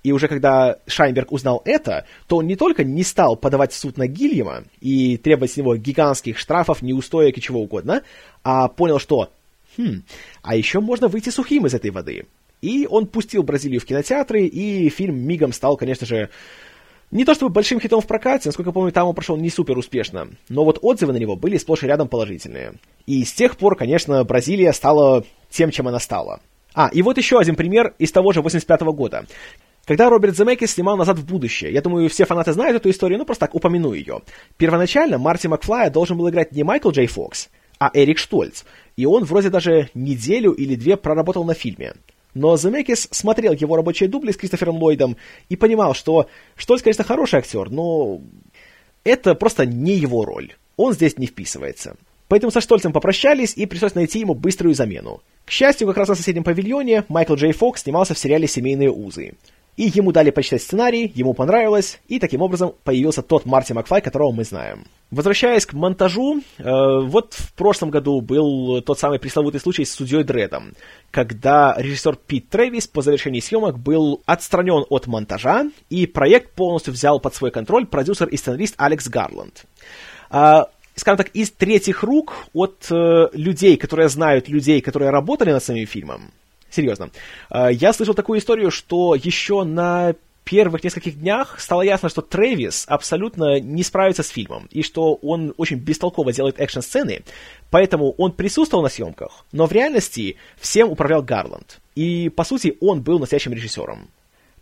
И 0.03 0.13
уже 0.13 0.29
когда 0.29 0.77
Шайнберг 0.87 1.33
узнал 1.33 1.61
это, 1.65 2.05
то 2.27 2.37
он 2.37 2.47
не 2.47 2.55
только 2.55 2.85
не 2.85 3.03
стал 3.03 3.35
подавать 3.35 3.73
в 3.73 3.75
суд 3.75 3.97
на 3.97 4.07
Гильяма 4.07 4.63
и 4.79 5.17
требовать 5.17 5.51
с 5.51 5.57
него 5.57 5.75
гигантских 5.75 6.37
штрафов, 6.37 6.81
неустоек 6.81 7.37
и 7.37 7.41
чего 7.41 7.61
угодно, 7.61 8.03
а 8.41 8.69
понял, 8.69 8.99
что 8.99 9.31
Хм, 9.77 10.03
а 10.41 10.55
еще 10.55 10.79
можно 10.79 11.07
выйти 11.07 11.29
сухим 11.29 11.65
из 11.65 11.73
этой 11.73 11.91
воды. 11.91 12.25
И 12.61 12.87
он 12.89 13.07
пустил 13.07 13.43
Бразилию 13.43 13.81
в 13.81 13.85
кинотеатры, 13.85 14.45
и 14.45 14.89
фильм 14.89 15.17
мигом 15.17 15.51
стал, 15.51 15.77
конечно 15.77 16.05
же, 16.05 16.29
не 17.11 17.25
то 17.25 17.33
чтобы 17.33 17.51
большим 17.51 17.79
хитом 17.79 17.99
в 17.99 18.07
прокате, 18.07 18.47
насколько 18.47 18.69
я 18.69 18.73
помню, 18.73 18.91
там 18.91 19.07
он 19.07 19.13
прошел 19.13 19.35
не 19.35 19.49
супер 19.49 19.77
успешно, 19.77 20.29
но 20.47 20.63
вот 20.63 20.79
отзывы 20.81 21.11
на 21.11 21.17
него 21.17 21.35
были 21.35 21.57
сплошь 21.57 21.83
и 21.83 21.87
рядом 21.87 22.07
положительные. 22.07 22.75
И 23.05 23.25
с 23.25 23.33
тех 23.33 23.57
пор, 23.57 23.75
конечно, 23.75 24.23
Бразилия 24.23 24.71
стала 24.71 25.25
тем, 25.49 25.71
чем 25.71 25.87
она 25.89 25.99
стала. 25.99 26.39
А, 26.73 26.89
и 26.93 27.01
вот 27.01 27.17
еще 27.17 27.37
один 27.37 27.55
пример 27.55 27.93
из 27.99 28.11
того 28.13 28.31
же 28.31 28.41
85 28.41 28.81
-го 28.81 28.93
года. 28.93 29.25
Когда 29.85 30.09
Роберт 30.09 30.37
Земекис 30.37 30.73
снимал 30.73 30.95
«Назад 30.95 31.17
в 31.17 31.25
будущее», 31.25 31.73
я 31.73 31.81
думаю, 31.81 32.07
все 32.07 32.25
фанаты 32.25 32.53
знают 32.53 32.77
эту 32.77 32.89
историю, 32.89 33.17
но 33.17 33.25
просто 33.25 33.47
так 33.47 33.55
упомяну 33.55 33.93
ее. 33.93 34.21
Первоначально 34.55 35.17
Марти 35.17 35.47
Макфлая 35.47 35.89
должен 35.89 36.17
был 36.17 36.29
играть 36.29 36.53
не 36.53 36.63
Майкл 36.63 36.91
Джей 36.91 37.07
Фокс, 37.07 37.49
а 37.81 37.89
Эрик 37.95 38.19
Штольц, 38.19 38.63
и 38.95 39.07
он 39.07 39.23
вроде 39.23 39.49
даже 39.49 39.89
неделю 39.95 40.51
или 40.51 40.75
две 40.75 40.97
проработал 40.97 41.43
на 41.43 41.55
фильме. 41.55 41.95
Но 42.35 42.55
Земекис 42.55 43.07
смотрел 43.09 43.53
его 43.53 43.75
рабочие 43.75 44.07
дубли 44.07 44.31
с 44.31 44.37
Кристофером 44.37 44.77
Ллойдом 44.77 45.17
и 45.49 45.55
понимал, 45.55 45.95
что 45.95 46.29
Штольц, 46.55 46.83
конечно, 46.83 47.03
хороший 47.03 47.39
актер, 47.39 47.71
но 47.71 48.21
это 49.03 49.33
просто 49.33 49.65
не 49.65 49.93
его 49.93 50.25
роль. 50.25 50.53
Он 50.77 50.93
здесь 50.93 51.17
не 51.17 51.25
вписывается. 51.25 51.95
Поэтому 52.27 52.51
со 52.51 52.61
Штольцем 52.61 52.93
попрощались 52.93 53.53
и 53.55 53.65
пришлось 53.65 53.95
найти 53.95 54.19
ему 54.19 54.35
быструю 54.35 54.75
замену. 54.75 55.23
К 55.45 55.49
счастью, 55.49 55.87
как 55.87 55.97
раз 55.97 56.09
на 56.09 56.15
соседнем 56.15 56.43
павильоне 56.43 57.03
Майкл 57.09 57.33
Джей 57.33 57.51
Фокс 57.51 57.81
снимался 57.81 58.13
в 58.13 58.19
сериале 58.19 58.47
«Семейные 58.47 58.91
узы». 58.91 59.33
И 59.81 59.85
ему 59.85 60.11
дали 60.11 60.29
почитать 60.29 60.61
сценарий, 60.61 61.11
ему 61.15 61.33
понравилось, 61.33 62.01
и 62.07 62.19
таким 62.19 62.43
образом 62.43 62.75
появился 62.83 63.23
тот 63.23 63.47
Марти 63.47 63.73
Макфлай, 63.73 63.99
которого 63.99 64.31
мы 64.31 64.43
знаем. 64.43 64.85
Возвращаясь 65.09 65.65
к 65.65 65.73
монтажу, 65.73 66.43
э, 66.59 66.63
вот 66.63 67.33
в 67.33 67.51
прошлом 67.53 67.89
году 67.89 68.21
был 68.21 68.83
тот 68.83 68.99
самый 68.99 69.17
пресловутый 69.17 69.59
случай 69.59 69.83
с 69.83 69.95
судьей 69.95 70.23
Дредом, 70.23 70.73
когда 71.09 71.73
режиссер 71.79 72.15
Пит 72.15 72.47
Трэвис 72.49 72.85
по 72.85 73.01
завершении 73.01 73.39
съемок 73.39 73.79
был 73.79 74.21
отстранен 74.27 74.85
от 74.87 75.07
монтажа, 75.07 75.71
и 75.89 76.05
проект 76.05 76.53
полностью 76.53 76.93
взял 76.93 77.19
под 77.19 77.33
свой 77.33 77.49
контроль 77.49 77.87
продюсер 77.87 78.27
и 78.27 78.37
сценарист 78.37 78.75
Алекс 78.77 79.07
Гарланд. 79.07 79.65
Э, 80.29 80.65
скажем 80.95 81.17
так, 81.17 81.29
из 81.29 81.49
третьих 81.49 82.03
рук 82.03 82.35
от 82.53 82.85
э, 82.91 83.29
людей, 83.33 83.77
которые 83.77 84.09
знают 84.09 84.47
людей, 84.47 84.79
которые 84.79 85.09
работали 85.09 85.51
над 85.51 85.63
самим 85.63 85.87
фильмом, 85.87 86.29
Серьезно. 86.71 87.11
А, 87.49 87.69
я 87.69 87.93
слышал 87.93 88.15
такую 88.15 88.39
историю, 88.39 88.71
что 88.71 89.13
еще 89.13 89.63
на 89.63 90.15
первых 90.43 90.83
нескольких 90.83 91.19
днях 91.19 91.59
стало 91.59 91.83
ясно, 91.83 92.09
что 92.09 92.21
Трэвис 92.21 92.85
абсолютно 92.87 93.59
не 93.59 93.83
справится 93.83 94.23
с 94.23 94.29
фильмом, 94.29 94.67
и 94.71 94.81
что 94.81 95.15
он 95.15 95.53
очень 95.57 95.77
бестолково 95.77 96.33
делает 96.33 96.59
экшн-сцены, 96.59 97.23
поэтому 97.69 98.11
он 98.17 98.31
присутствовал 98.31 98.83
на 98.83 98.89
съемках, 98.89 99.45
но 99.51 99.67
в 99.67 99.71
реальности 99.71 100.37
всем 100.59 100.89
управлял 100.89 101.21
Гарланд. 101.21 101.79
И, 101.95 102.29
по 102.29 102.43
сути, 102.43 102.75
он 102.81 103.01
был 103.01 103.19
настоящим 103.19 103.53
режиссером. 103.53 104.09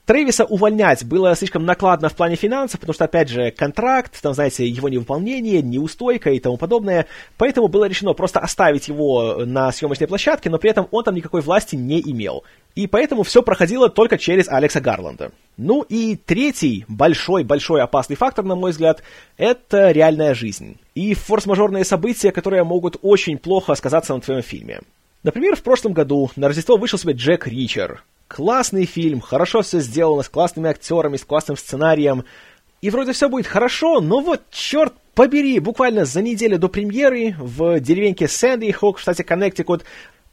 Трэвиса 0.09 0.43
увольнять 0.43 1.05
было 1.05 1.35
слишком 1.35 1.65
накладно 1.65 2.09
в 2.09 2.15
плане 2.15 2.35
финансов, 2.35 2.79
потому 2.79 2.95
что, 2.95 3.05
опять 3.05 3.29
же, 3.29 3.51
контракт, 3.51 4.19
там, 4.19 4.33
знаете, 4.33 4.67
его 4.67 4.89
невыполнение, 4.89 5.61
неустойка 5.61 6.31
и 6.31 6.39
тому 6.39 6.57
подобное. 6.57 7.05
Поэтому 7.37 7.67
было 7.67 7.85
решено 7.85 8.13
просто 8.13 8.39
оставить 8.39 8.87
его 8.87 9.43
на 9.45 9.71
съемочной 9.71 10.07
площадке, 10.07 10.49
но 10.49 10.57
при 10.57 10.71
этом 10.71 10.87
он 10.89 11.03
там 11.03 11.13
никакой 11.13 11.41
власти 11.41 11.75
не 11.75 12.01
имел. 12.01 12.43
И 12.73 12.87
поэтому 12.87 13.21
все 13.21 13.43
проходило 13.43 13.87
только 13.87 14.17
через 14.17 14.47
Алекса 14.49 14.81
Гарланда. 14.81 15.31
Ну 15.57 15.83
и 15.83 16.15
третий 16.15 16.85
большой-большой 16.87 17.83
опасный 17.83 18.15
фактор, 18.15 18.43
на 18.43 18.55
мой 18.55 18.71
взгляд, 18.71 19.03
это 19.37 19.91
реальная 19.91 20.33
жизнь. 20.33 20.79
И 20.95 21.13
форс-мажорные 21.13 21.85
события, 21.85 22.31
которые 22.31 22.63
могут 22.63 22.97
очень 23.03 23.37
плохо 23.37 23.75
сказаться 23.75 24.15
на 24.15 24.21
твоем 24.21 24.41
фильме. 24.41 24.79
Например, 25.23 25.55
в 25.55 25.63
прошлом 25.63 25.93
году 25.93 26.31
на 26.35 26.47
Рождество 26.47 26.77
вышел 26.77 26.97
себе 26.97 27.13
Джек 27.13 27.45
Ричер, 27.45 28.03
классный 28.27 28.85
фильм, 28.85 29.19
хорошо 29.19 29.61
все 29.61 29.79
сделано, 29.81 30.23
с 30.23 30.29
классными 30.29 30.69
актерами, 30.69 31.17
с 31.17 31.25
классным 31.25 31.57
сценарием. 31.57 32.23
И 32.81 32.89
вроде 32.89 33.11
все 33.11 33.27
будет 33.27 33.45
хорошо, 33.45 33.99
но 33.99 34.21
вот, 34.21 34.43
черт 34.49 34.93
побери, 35.13 35.59
буквально 35.59 36.05
за 36.05 36.21
неделю 36.21 36.57
до 36.57 36.69
премьеры 36.69 37.35
в 37.37 37.81
деревеньке 37.81 38.29
Сэнди 38.29 38.71
Хок 38.71 38.97
в 38.97 39.01
штате 39.01 39.25
Коннектикут 39.25 39.83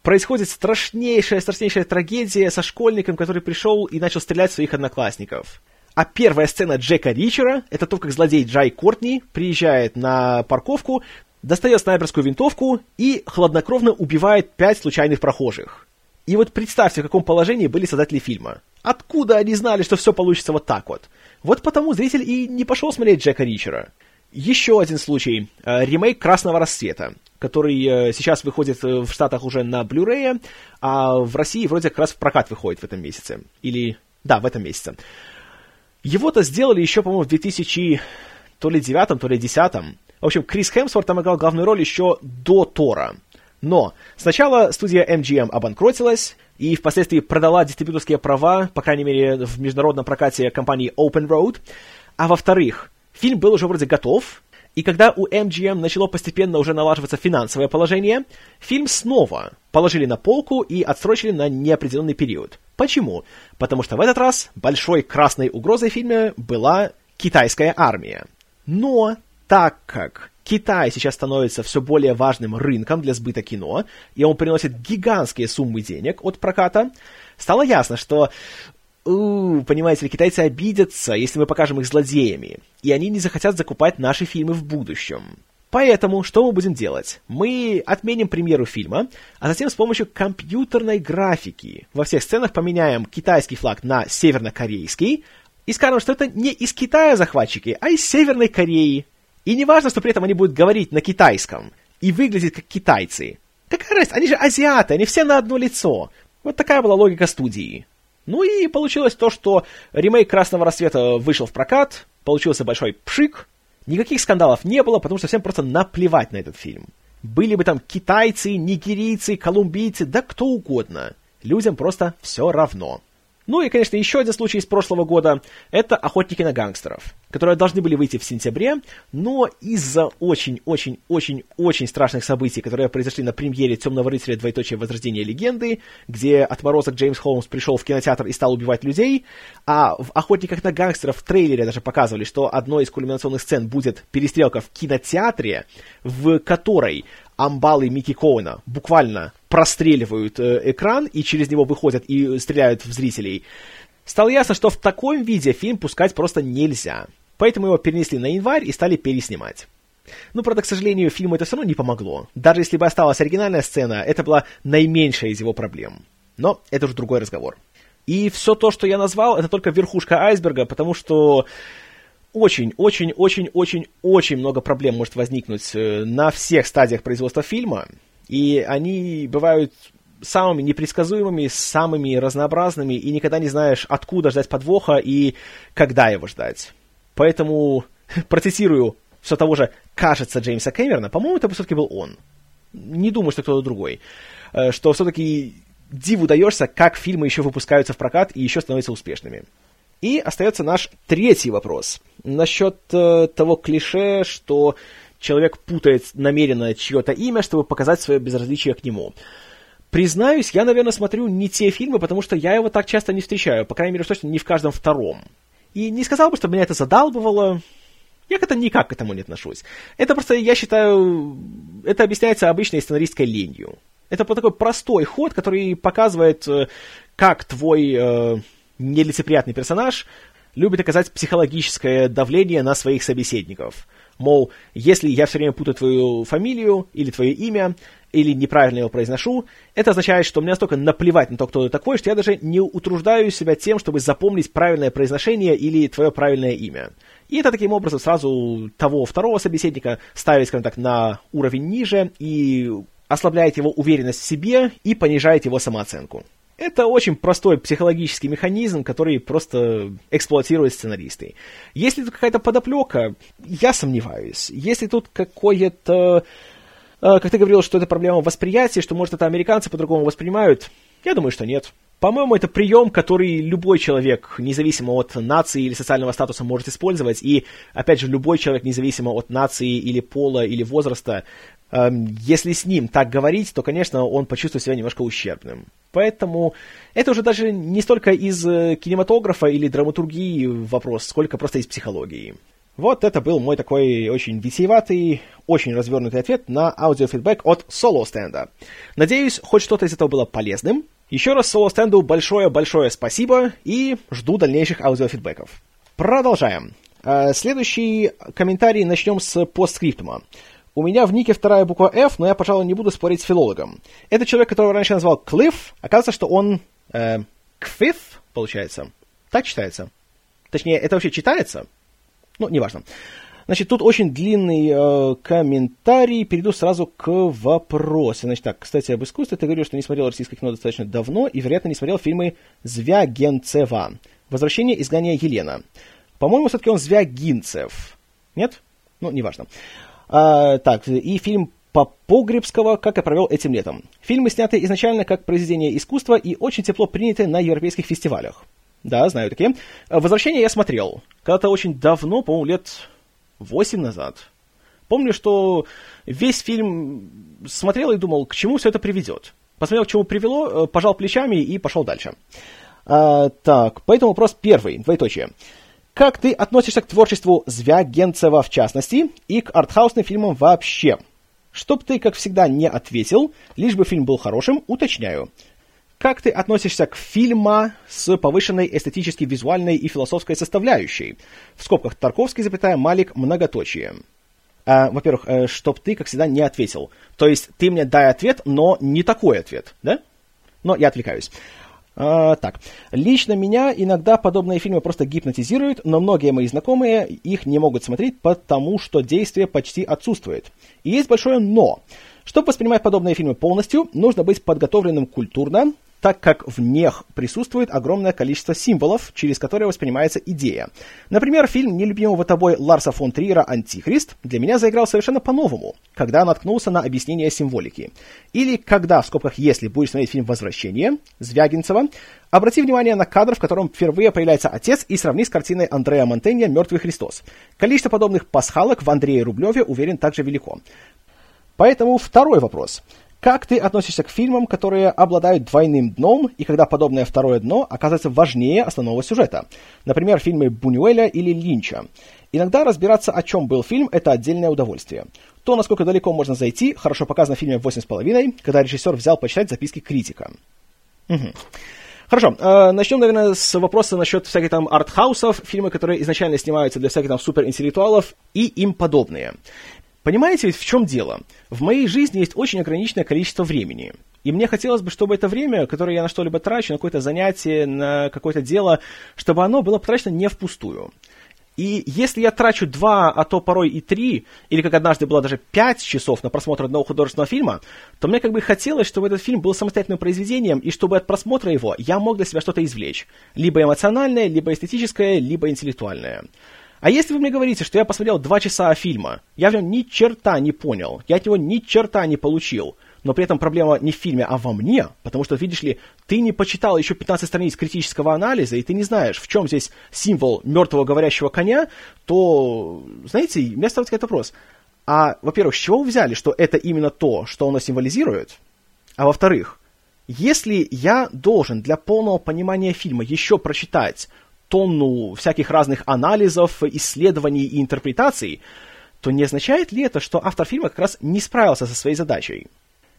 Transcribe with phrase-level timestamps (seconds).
[0.03, 5.61] происходит страшнейшая, страшнейшая трагедия со школьником, который пришел и начал стрелять в своих одноклассников.
[5.95, 11.03] А первая сцена Джека Ричера— это то, как злодей Джай Кортни приезжает на парковку,
[11.41, 15.87] достает снайперскую винтовку и хладнокровно убивает пять случайных прохожих.
[16.25, 18.61] И вот представьте, в каком положении были создатели фильма.
[18.83, 21.09] Откуда они знали, что все получится вот так вот?
[21.41, 23.93] Вот потому зритель и не пошел смотреть Джека Ричера.
[24.33, 25.47] Еще один случай.
[25.63, 30.41] Э, ремейк «Красного рассвета», который э, сейчас выходит э, в Штатах уже на Blu-ray,
[30.81, 33.41] а в России вроде как раз в прокат выходит в этом месяце.
[33.61, 33.97] Или...
[34.25, 34.97] Да, в этом месяце.
[36.03, 38.01] Его-то сделали еще, по-моему, в 2000...
[38.59, 39.97] То ли девятом, то ли десятом.
[40.21, 43.15] В общем, Крис Хемсворт там играл главную роль еще до Тора.
[43.61, 50.05] Но сначала студия MGM обанкротилась и впоследствии продала дистрибьюторские права, по крайней мере, в международном
[50.05, 51.57] прокате компании Open Road.
[52.17, 54.43] А во-вторых, фильм был уже вроде готов,
[54.75, 58.25] и когда у MGM начало постепенно уже налаживаться финансовое положение,
[58.59, 62.59] фильм снова положили на полку и отсрочили на неопределенный период.
[62.75, 63.23] Почему?
[63.57, 68.25] Потому что в этот раз большой красной угрозой фильма была китайская армия.
[68.67, 73.85] Но так как Китай сейчас становится все более важным рынком для сбыта кино,
[74.15, 76.91] и он приносит гигантские суммы денег от проката,
[77.37, 78.29] стало ясно, что
[79.05, 83.99] у, понимаете ли, китайцы обидятся, если мы покажем их злодеями, и они не захотят закупать
[83.99, 85.21] наши фильмы в будущем.
[85.69, 87.19] Поэтому что мы будем делать?
[87.27, 89.07] Мы отменим премьеру фильма,
[89.39, 95.25] а затем с помощью компьютерной графики во всех сценах поменяем китайский флаг на севернокорейский
[95.65, 99.05] и скажем, что это не из Китая захватчики, а из Северной Кореи.
[99.47, 101.71] И не важно, что при этом они будут говорить на китайском
[102.01, 103.39] и выглядеть как китайцы.
[103.69, 104.15] Какая разница?
[104.15, 106.11] Они же азиаты, они все на одно лицо.
[106.43, 107.87] Вот такая была логика студии.
[108.25, 113.47] Ну и получилось то, что ремейк «Красного рассвета» вышел в прокат, получился большой пшик,
[113.85, 116.83] никаких скандалов не было, потому что всем просто наплевать на этот фильм.
[117.23, 121.13] Были бы там китайцы, нигерийцы, колумбийцы, да кто угодно.
[121.41, 122.99] Людям просто все равно.
[123.47, 125.41] Ну и, конечно, еще один случай из прошлого года—
[125.71, 128.75] это «Охотники на гангстеров», которые должны были выйти в сентябре,
[129.13, 134.35] но из-за очень-очень-очень-очень страшных событий, которые произошли на премьере «Темного рыцаря.
[134.37, 134.77] Двоеточие.
[134.77, 135.79] Возрождение легенды»,
[136.09, 139.25] где отморозок Джеймс Холмс пришел в кинотеатр и стал убивать людей,
[139.65, 144.03] а в «Охотниках на гангстеров» в трейлере даже показывали, что одной из кульминационных сцен будет
[144.11, 145.65] перестрелка в кинотеатре,
[146.03, 147.05] в которой
[147.37, 153.43] амбалы Микки Коуна буквально простреливают э, экран и через него выходят и стреляют в зрителей,
[154.05, 157.07] стало ясно, что в таком виде фильм пускать просто нельзя.
[157.37, 159.67] Поэтому его перенесли на январь и стали переснимать.
[160.33, 162.27] Ну, правда, к сожалению, фильму это все равно не помогло.
[162.33, 166.05] Даже если бы осталась оригинальная сцена, это была наименьшая из его проблем.
[166.37, 167.57] Но это уже другой разговор.
[168.05, 171.45] И все то, что я назвал, это только верхушка айсберга, потому что
[172.33, 177.87] очень-очень-очень-очень-очень много проблем может возникнуть э, на всех стадиях производства фильма,
[178.27, 179.73] и они бывают
[180.21, 185.35] самыми непредсказуемыми, самыми разнообразными, и никогда не знаешь, откуда ждать подвоха и
[185.73, 186.73] когда его ждать.
[187.15, 187.85] Поэтому
[188.29, 192.17] процитирую все того же, кажется, Джеймса Кэмерона, по-моему, это все-таки был он.
[192.73, 193.99] Не думаю, что кто-то другой.
[194.53, 195.53] Э, что все-таки
[195.91, 199.43] диву даешься, как фильмы еще выпускаются в прокат и еще становятся успешными.
[200.01, 202.01] И остается наш третий вопрос.
[202.23, 204.75] Насчет э, того клише, что
[205.19, 209.13] человек путает намеренно чье-то имя, чтобы показать свое безразличие к нему.
[209.89, 213.65] Признаюсь, я, наверное, смотрю не те фильмы, потому что я его так часто не встречаю,
[213.65, 215.21] по крайней мере, точно не в каждом втором.
[215.73, 217.61] И не сказал бы, что меня это задалбывало.
[218.29, 219.63] Я как-то никак к этому не отношусь.
[219.97, 221.37] Это просто, я считаю,
[221.85, 223.77] это объясняется обычной сценаристской ленью.
[224.09, 226.67] Это такой простой ход, который показывает, э,
[227.15, 228.37] как твой э,
[228.79, 230.05] нелицеприятный персонаж
[230.55, 233.87] любит оказать психологическое давление на своих собеседников.
[234.17, 237.75] Мол, если я все время путаю твою фамилию или твое имя,
[238.11, 239.45] или неправильно его произношу,
[239.75, 242.59] это означает, что мне настолько наплевать на то, кто ты такой, что я даже не
[242.59, 246.91] утруждаю себя тем, чтобы запомнить правильное произношение или твое правильное имя.
[247.27, 252.71] И это таким образом сразу того второго собеседника ставит, скажем так, на уровень ниже и
[253.07, 256.23] ослабляет его уверенность в себе и понижает его самооценку.
[256.57, 261.35] Это очень простой психологический механизм, который просто эксплуатируют сценаристы.
[261.75, 263.13] Если тут какая-то подоплека,
[263.45, 264.49] я сомневаюсь.
[264.49, 266.23] Если тут какое-то...
[266.99, 270.71] Э, как ты говорил, что это проблема восприятия, что, может, это американцы по-другому воспринимают,
[271.03, 271.71] я думаю, что нет.
[271.99, 277.23] По-моему, это прием, который любой человек, независимо от нации или социального статуса, может использовать.
[277.23, 281.23] И, опять же, любой человек, независимо от нации или пола или возраста,
[281.71, 285.65] эм, если с ним так говорить, то, конечно, он почувствует себя немножко ущербным.
[285.91, 286.53] Поэтому
[286.93, 292.35] это уже даже не столько из э, кинематографа или драматургии вопрос, сколько просто из психологии.
[292.77, 298.49] Вот это был мой такой очень витиеватый, очень развернутый ответ на аудиофидбэк от Соло Стенда.
[298.95, 300.83] Надеюсь, хоть что-то из этого было полезным.
[301.09, 305.49] Еще раз Соло Стенду большое-большое спасибо и жду дальнейших аудиофидбэков.
[305.95, 306.75] Продолжаем.
[307.03, 310.21] Э, следующий комментарий начнем с постскриптума.
[310.75, 313.79] У меня в нике вторая буква F, но я, пожалуй, не буду спорить с филологом.
[314.11, 315.73] Это человек, которого раньше назвал Клифф.
[315.81, 316.61] Оказывается, что он
[316.93, 317.21] э,
[317.57, 318.91] Кфиф, получается.
[319.31, 319.89] Так читается.
[320.51, 321.65] Точнее, это вообще читается?
[322.39, 322.83] Ну, неважно.
[323.47, 326.25] Значит, тут очень длинный э, комментарий.
[326.25, 328.21] Перейду сразу к вопросу.
[328.23, 329.37] Значит, так, кстати, об искусстве.
[329.37, 333.93] Ты говорил, что не смотрел российское кино достаточно давно и, вероятно, не смотрел фильмы Звягенцева.
[334.29, 335.61] «Возвращение изгнания Елена».
[336.19, 337.97] По-моему, все-таки он Звягинцев.
[338.35, 338.61] Нет?
[338.99, 339.45] Ну, неважно.
[340.09, 341.51] А, так, и фильм
[342.07, 343.83] Погребского «Как я провел этим летом».
[344.01, 348.43] Фильмы сняты изначально как произведение искусства и очень тепло приняты на европейских фестивалях.
[348.83, 349.55] Да, знаю такие.
[349.89, 351.01] «Возвращение» я смотрел.
[351.23, 352.89] Когда-то очень давно, по-моему, лет
[353.39, 354.29] восемь назад.
[354.87, 355.65] Помню, что
[356.05, 357.09] весь фильм
[357.45, 359.33] смотрел и думал, к чему все это приведет.
[359.59, 362.13] Посмотрел, к чему привело, э, пожал плечами и пошел дальше.
[362.85, 365.31] А, так, поэтому вопрос первый, двоеточие.
[365.93, 370.97] Как ты относишься к творчеству Звягенцева в частности и к артхаусным фильмам вообще?
[371.51, 375.31] Чтоб ты, как всегда, не ответил, лишь бы фильм был хорошим, уточняю.
[375.97, 381.17] Как ты относишься к фильму с повышенной эстетически визуальной и философской составляющей?
[381.55, 383.95] В скобках Тарковский, запятая, Малик, многоточие.
[384.67, 386.91] А, во-первых, э, чтоб ты, как всегда, не ответил.
[387.15, 389.99] То есть ты мне дай ответ, но не такой ответ, да?
[390.63, 391.31] Но я отвлекаюсь.
[391.95, 392.59] А, так,
[392.91, 398.19] лично меня иногда подобные фильмы просто гипнотизируют, но многие мои знакомые их не могут смотреть,
[398.21, 400.51] потому что действие почти отсутствует.
[400.83, 401.79] И есть большое «но».
[402.23, 408.13] Чтобы воспринимать подобные фильмы полностью, нужно быть подготовленным культурно, так как в них присутствует огромное
[408.13, 410.69] количество символов, через которые воспринимается идея.
[411.09, 416.71] Например, фильм нелюбимого тобой Ларса фон Триера «Антихрист» для меня заиграл совершенно по-новому, когда наткнулся
[416.71, 417.91] на объяснение символики.
[418.33, 421.87] Или когда, в скобках «если» будешь смотреть фильм «Возвращение» Звягинцева,
[422.29, 426.47] обрати внимание на кадр, в котором впервые появляется отец, и сравни с картиной Андрея Монтенья
[426.47, 427.23] «Мертвый Христос».
[427.57, 430.59] Количество подобных пасхалок в Андрее Рублеве, уверен, также велико.
[431.55, 432.83] Поэтому второй вопрос.
[433.19, 438.09] Как ты относишься к фильмам, которые обладают двойным дном, и когда подобное второе дно оказывается
[438.09, 439.47] важнее основного сюжета?
[439.85, 441.85] Например, фильмы Бунюэля или Линча.
[442.31, 445.05] Иногда разбираться, о чем был фильм, это отдельное удовольствие.
[445.43, 449.17] То, насколько далеко можно зайти, хорошо показано в фильме «Восемь с половиной», когда режиссер взял
[449.17, 450.29] почитать записки критика.
[451.09, 451.33] Угу.
[452.09, 456.87] Хорошо, э, начнем, наверное, с вопроса насчет всяких там артхаусов, фильмы, которые изначально снимаются для
[456.87, 459.33] всяких там суперинтеллектуалов и им подобные.
[460.07, 461.19] Понимаете ведь в чем дело?
[461.49, 463.91] В моей жизни есть очень ограниченное количество времени.
[464.23, 467.65] И мне хотелось бы, чтобы это время, которое я на что-либо трачу, на какое-то занятие,
[467.65, 468.79] на какое-то дело,
[469.17, 470.93] чтобы оно было потрачено не впустую.
[471.57, 475.41] И если я трачу два, а то порой и три, или как однажды было даже
[475.51, 477.59] пять часов на просмотр одного художественного фильма,
[477.99, 481.51] то мне как бы хотелось, чтобы этот фильм был самостоятельным произведением, и чтобы от просмотра
[481.51, 483.07] его я мог для себя что-то извлечь.
[483.35, 486.23] Либо эмоциональное, либо эстетическое, либо интеллектуальное.
[486.79, 489.81] А если вы мне говорите, что я посмотрел два часа фильма, я в нем ни
[489.81, 493.91] черта не понял, я от него ни черта не получил, но при этом проблема не
[493.91, 497.55] в фильме, а во мне, потому что, видишь ли, ты не почитал еще 15 страниц
[497.55, 501.67] критического анализа, и ты не знаешь, в чем здесь символ мертвого говорящего коня,
[502.05, 504.33] то, знаете, у меня ставится вопрос.
[504.85, 508.37] А, во-первых, с чего вы взяли, что это именно то, что оно символизирует?
[508.95, 509.59] А во-вторых,
[510.07, 514.07] если я должен для полного понимания фильма еще прочитать
[514.49, 518.41] тонну всяких разных анализов, исследований и интерпретаций,
[519.01, 522.47] то не означает ли это, что автор фильма как раз не справился со своей задачей?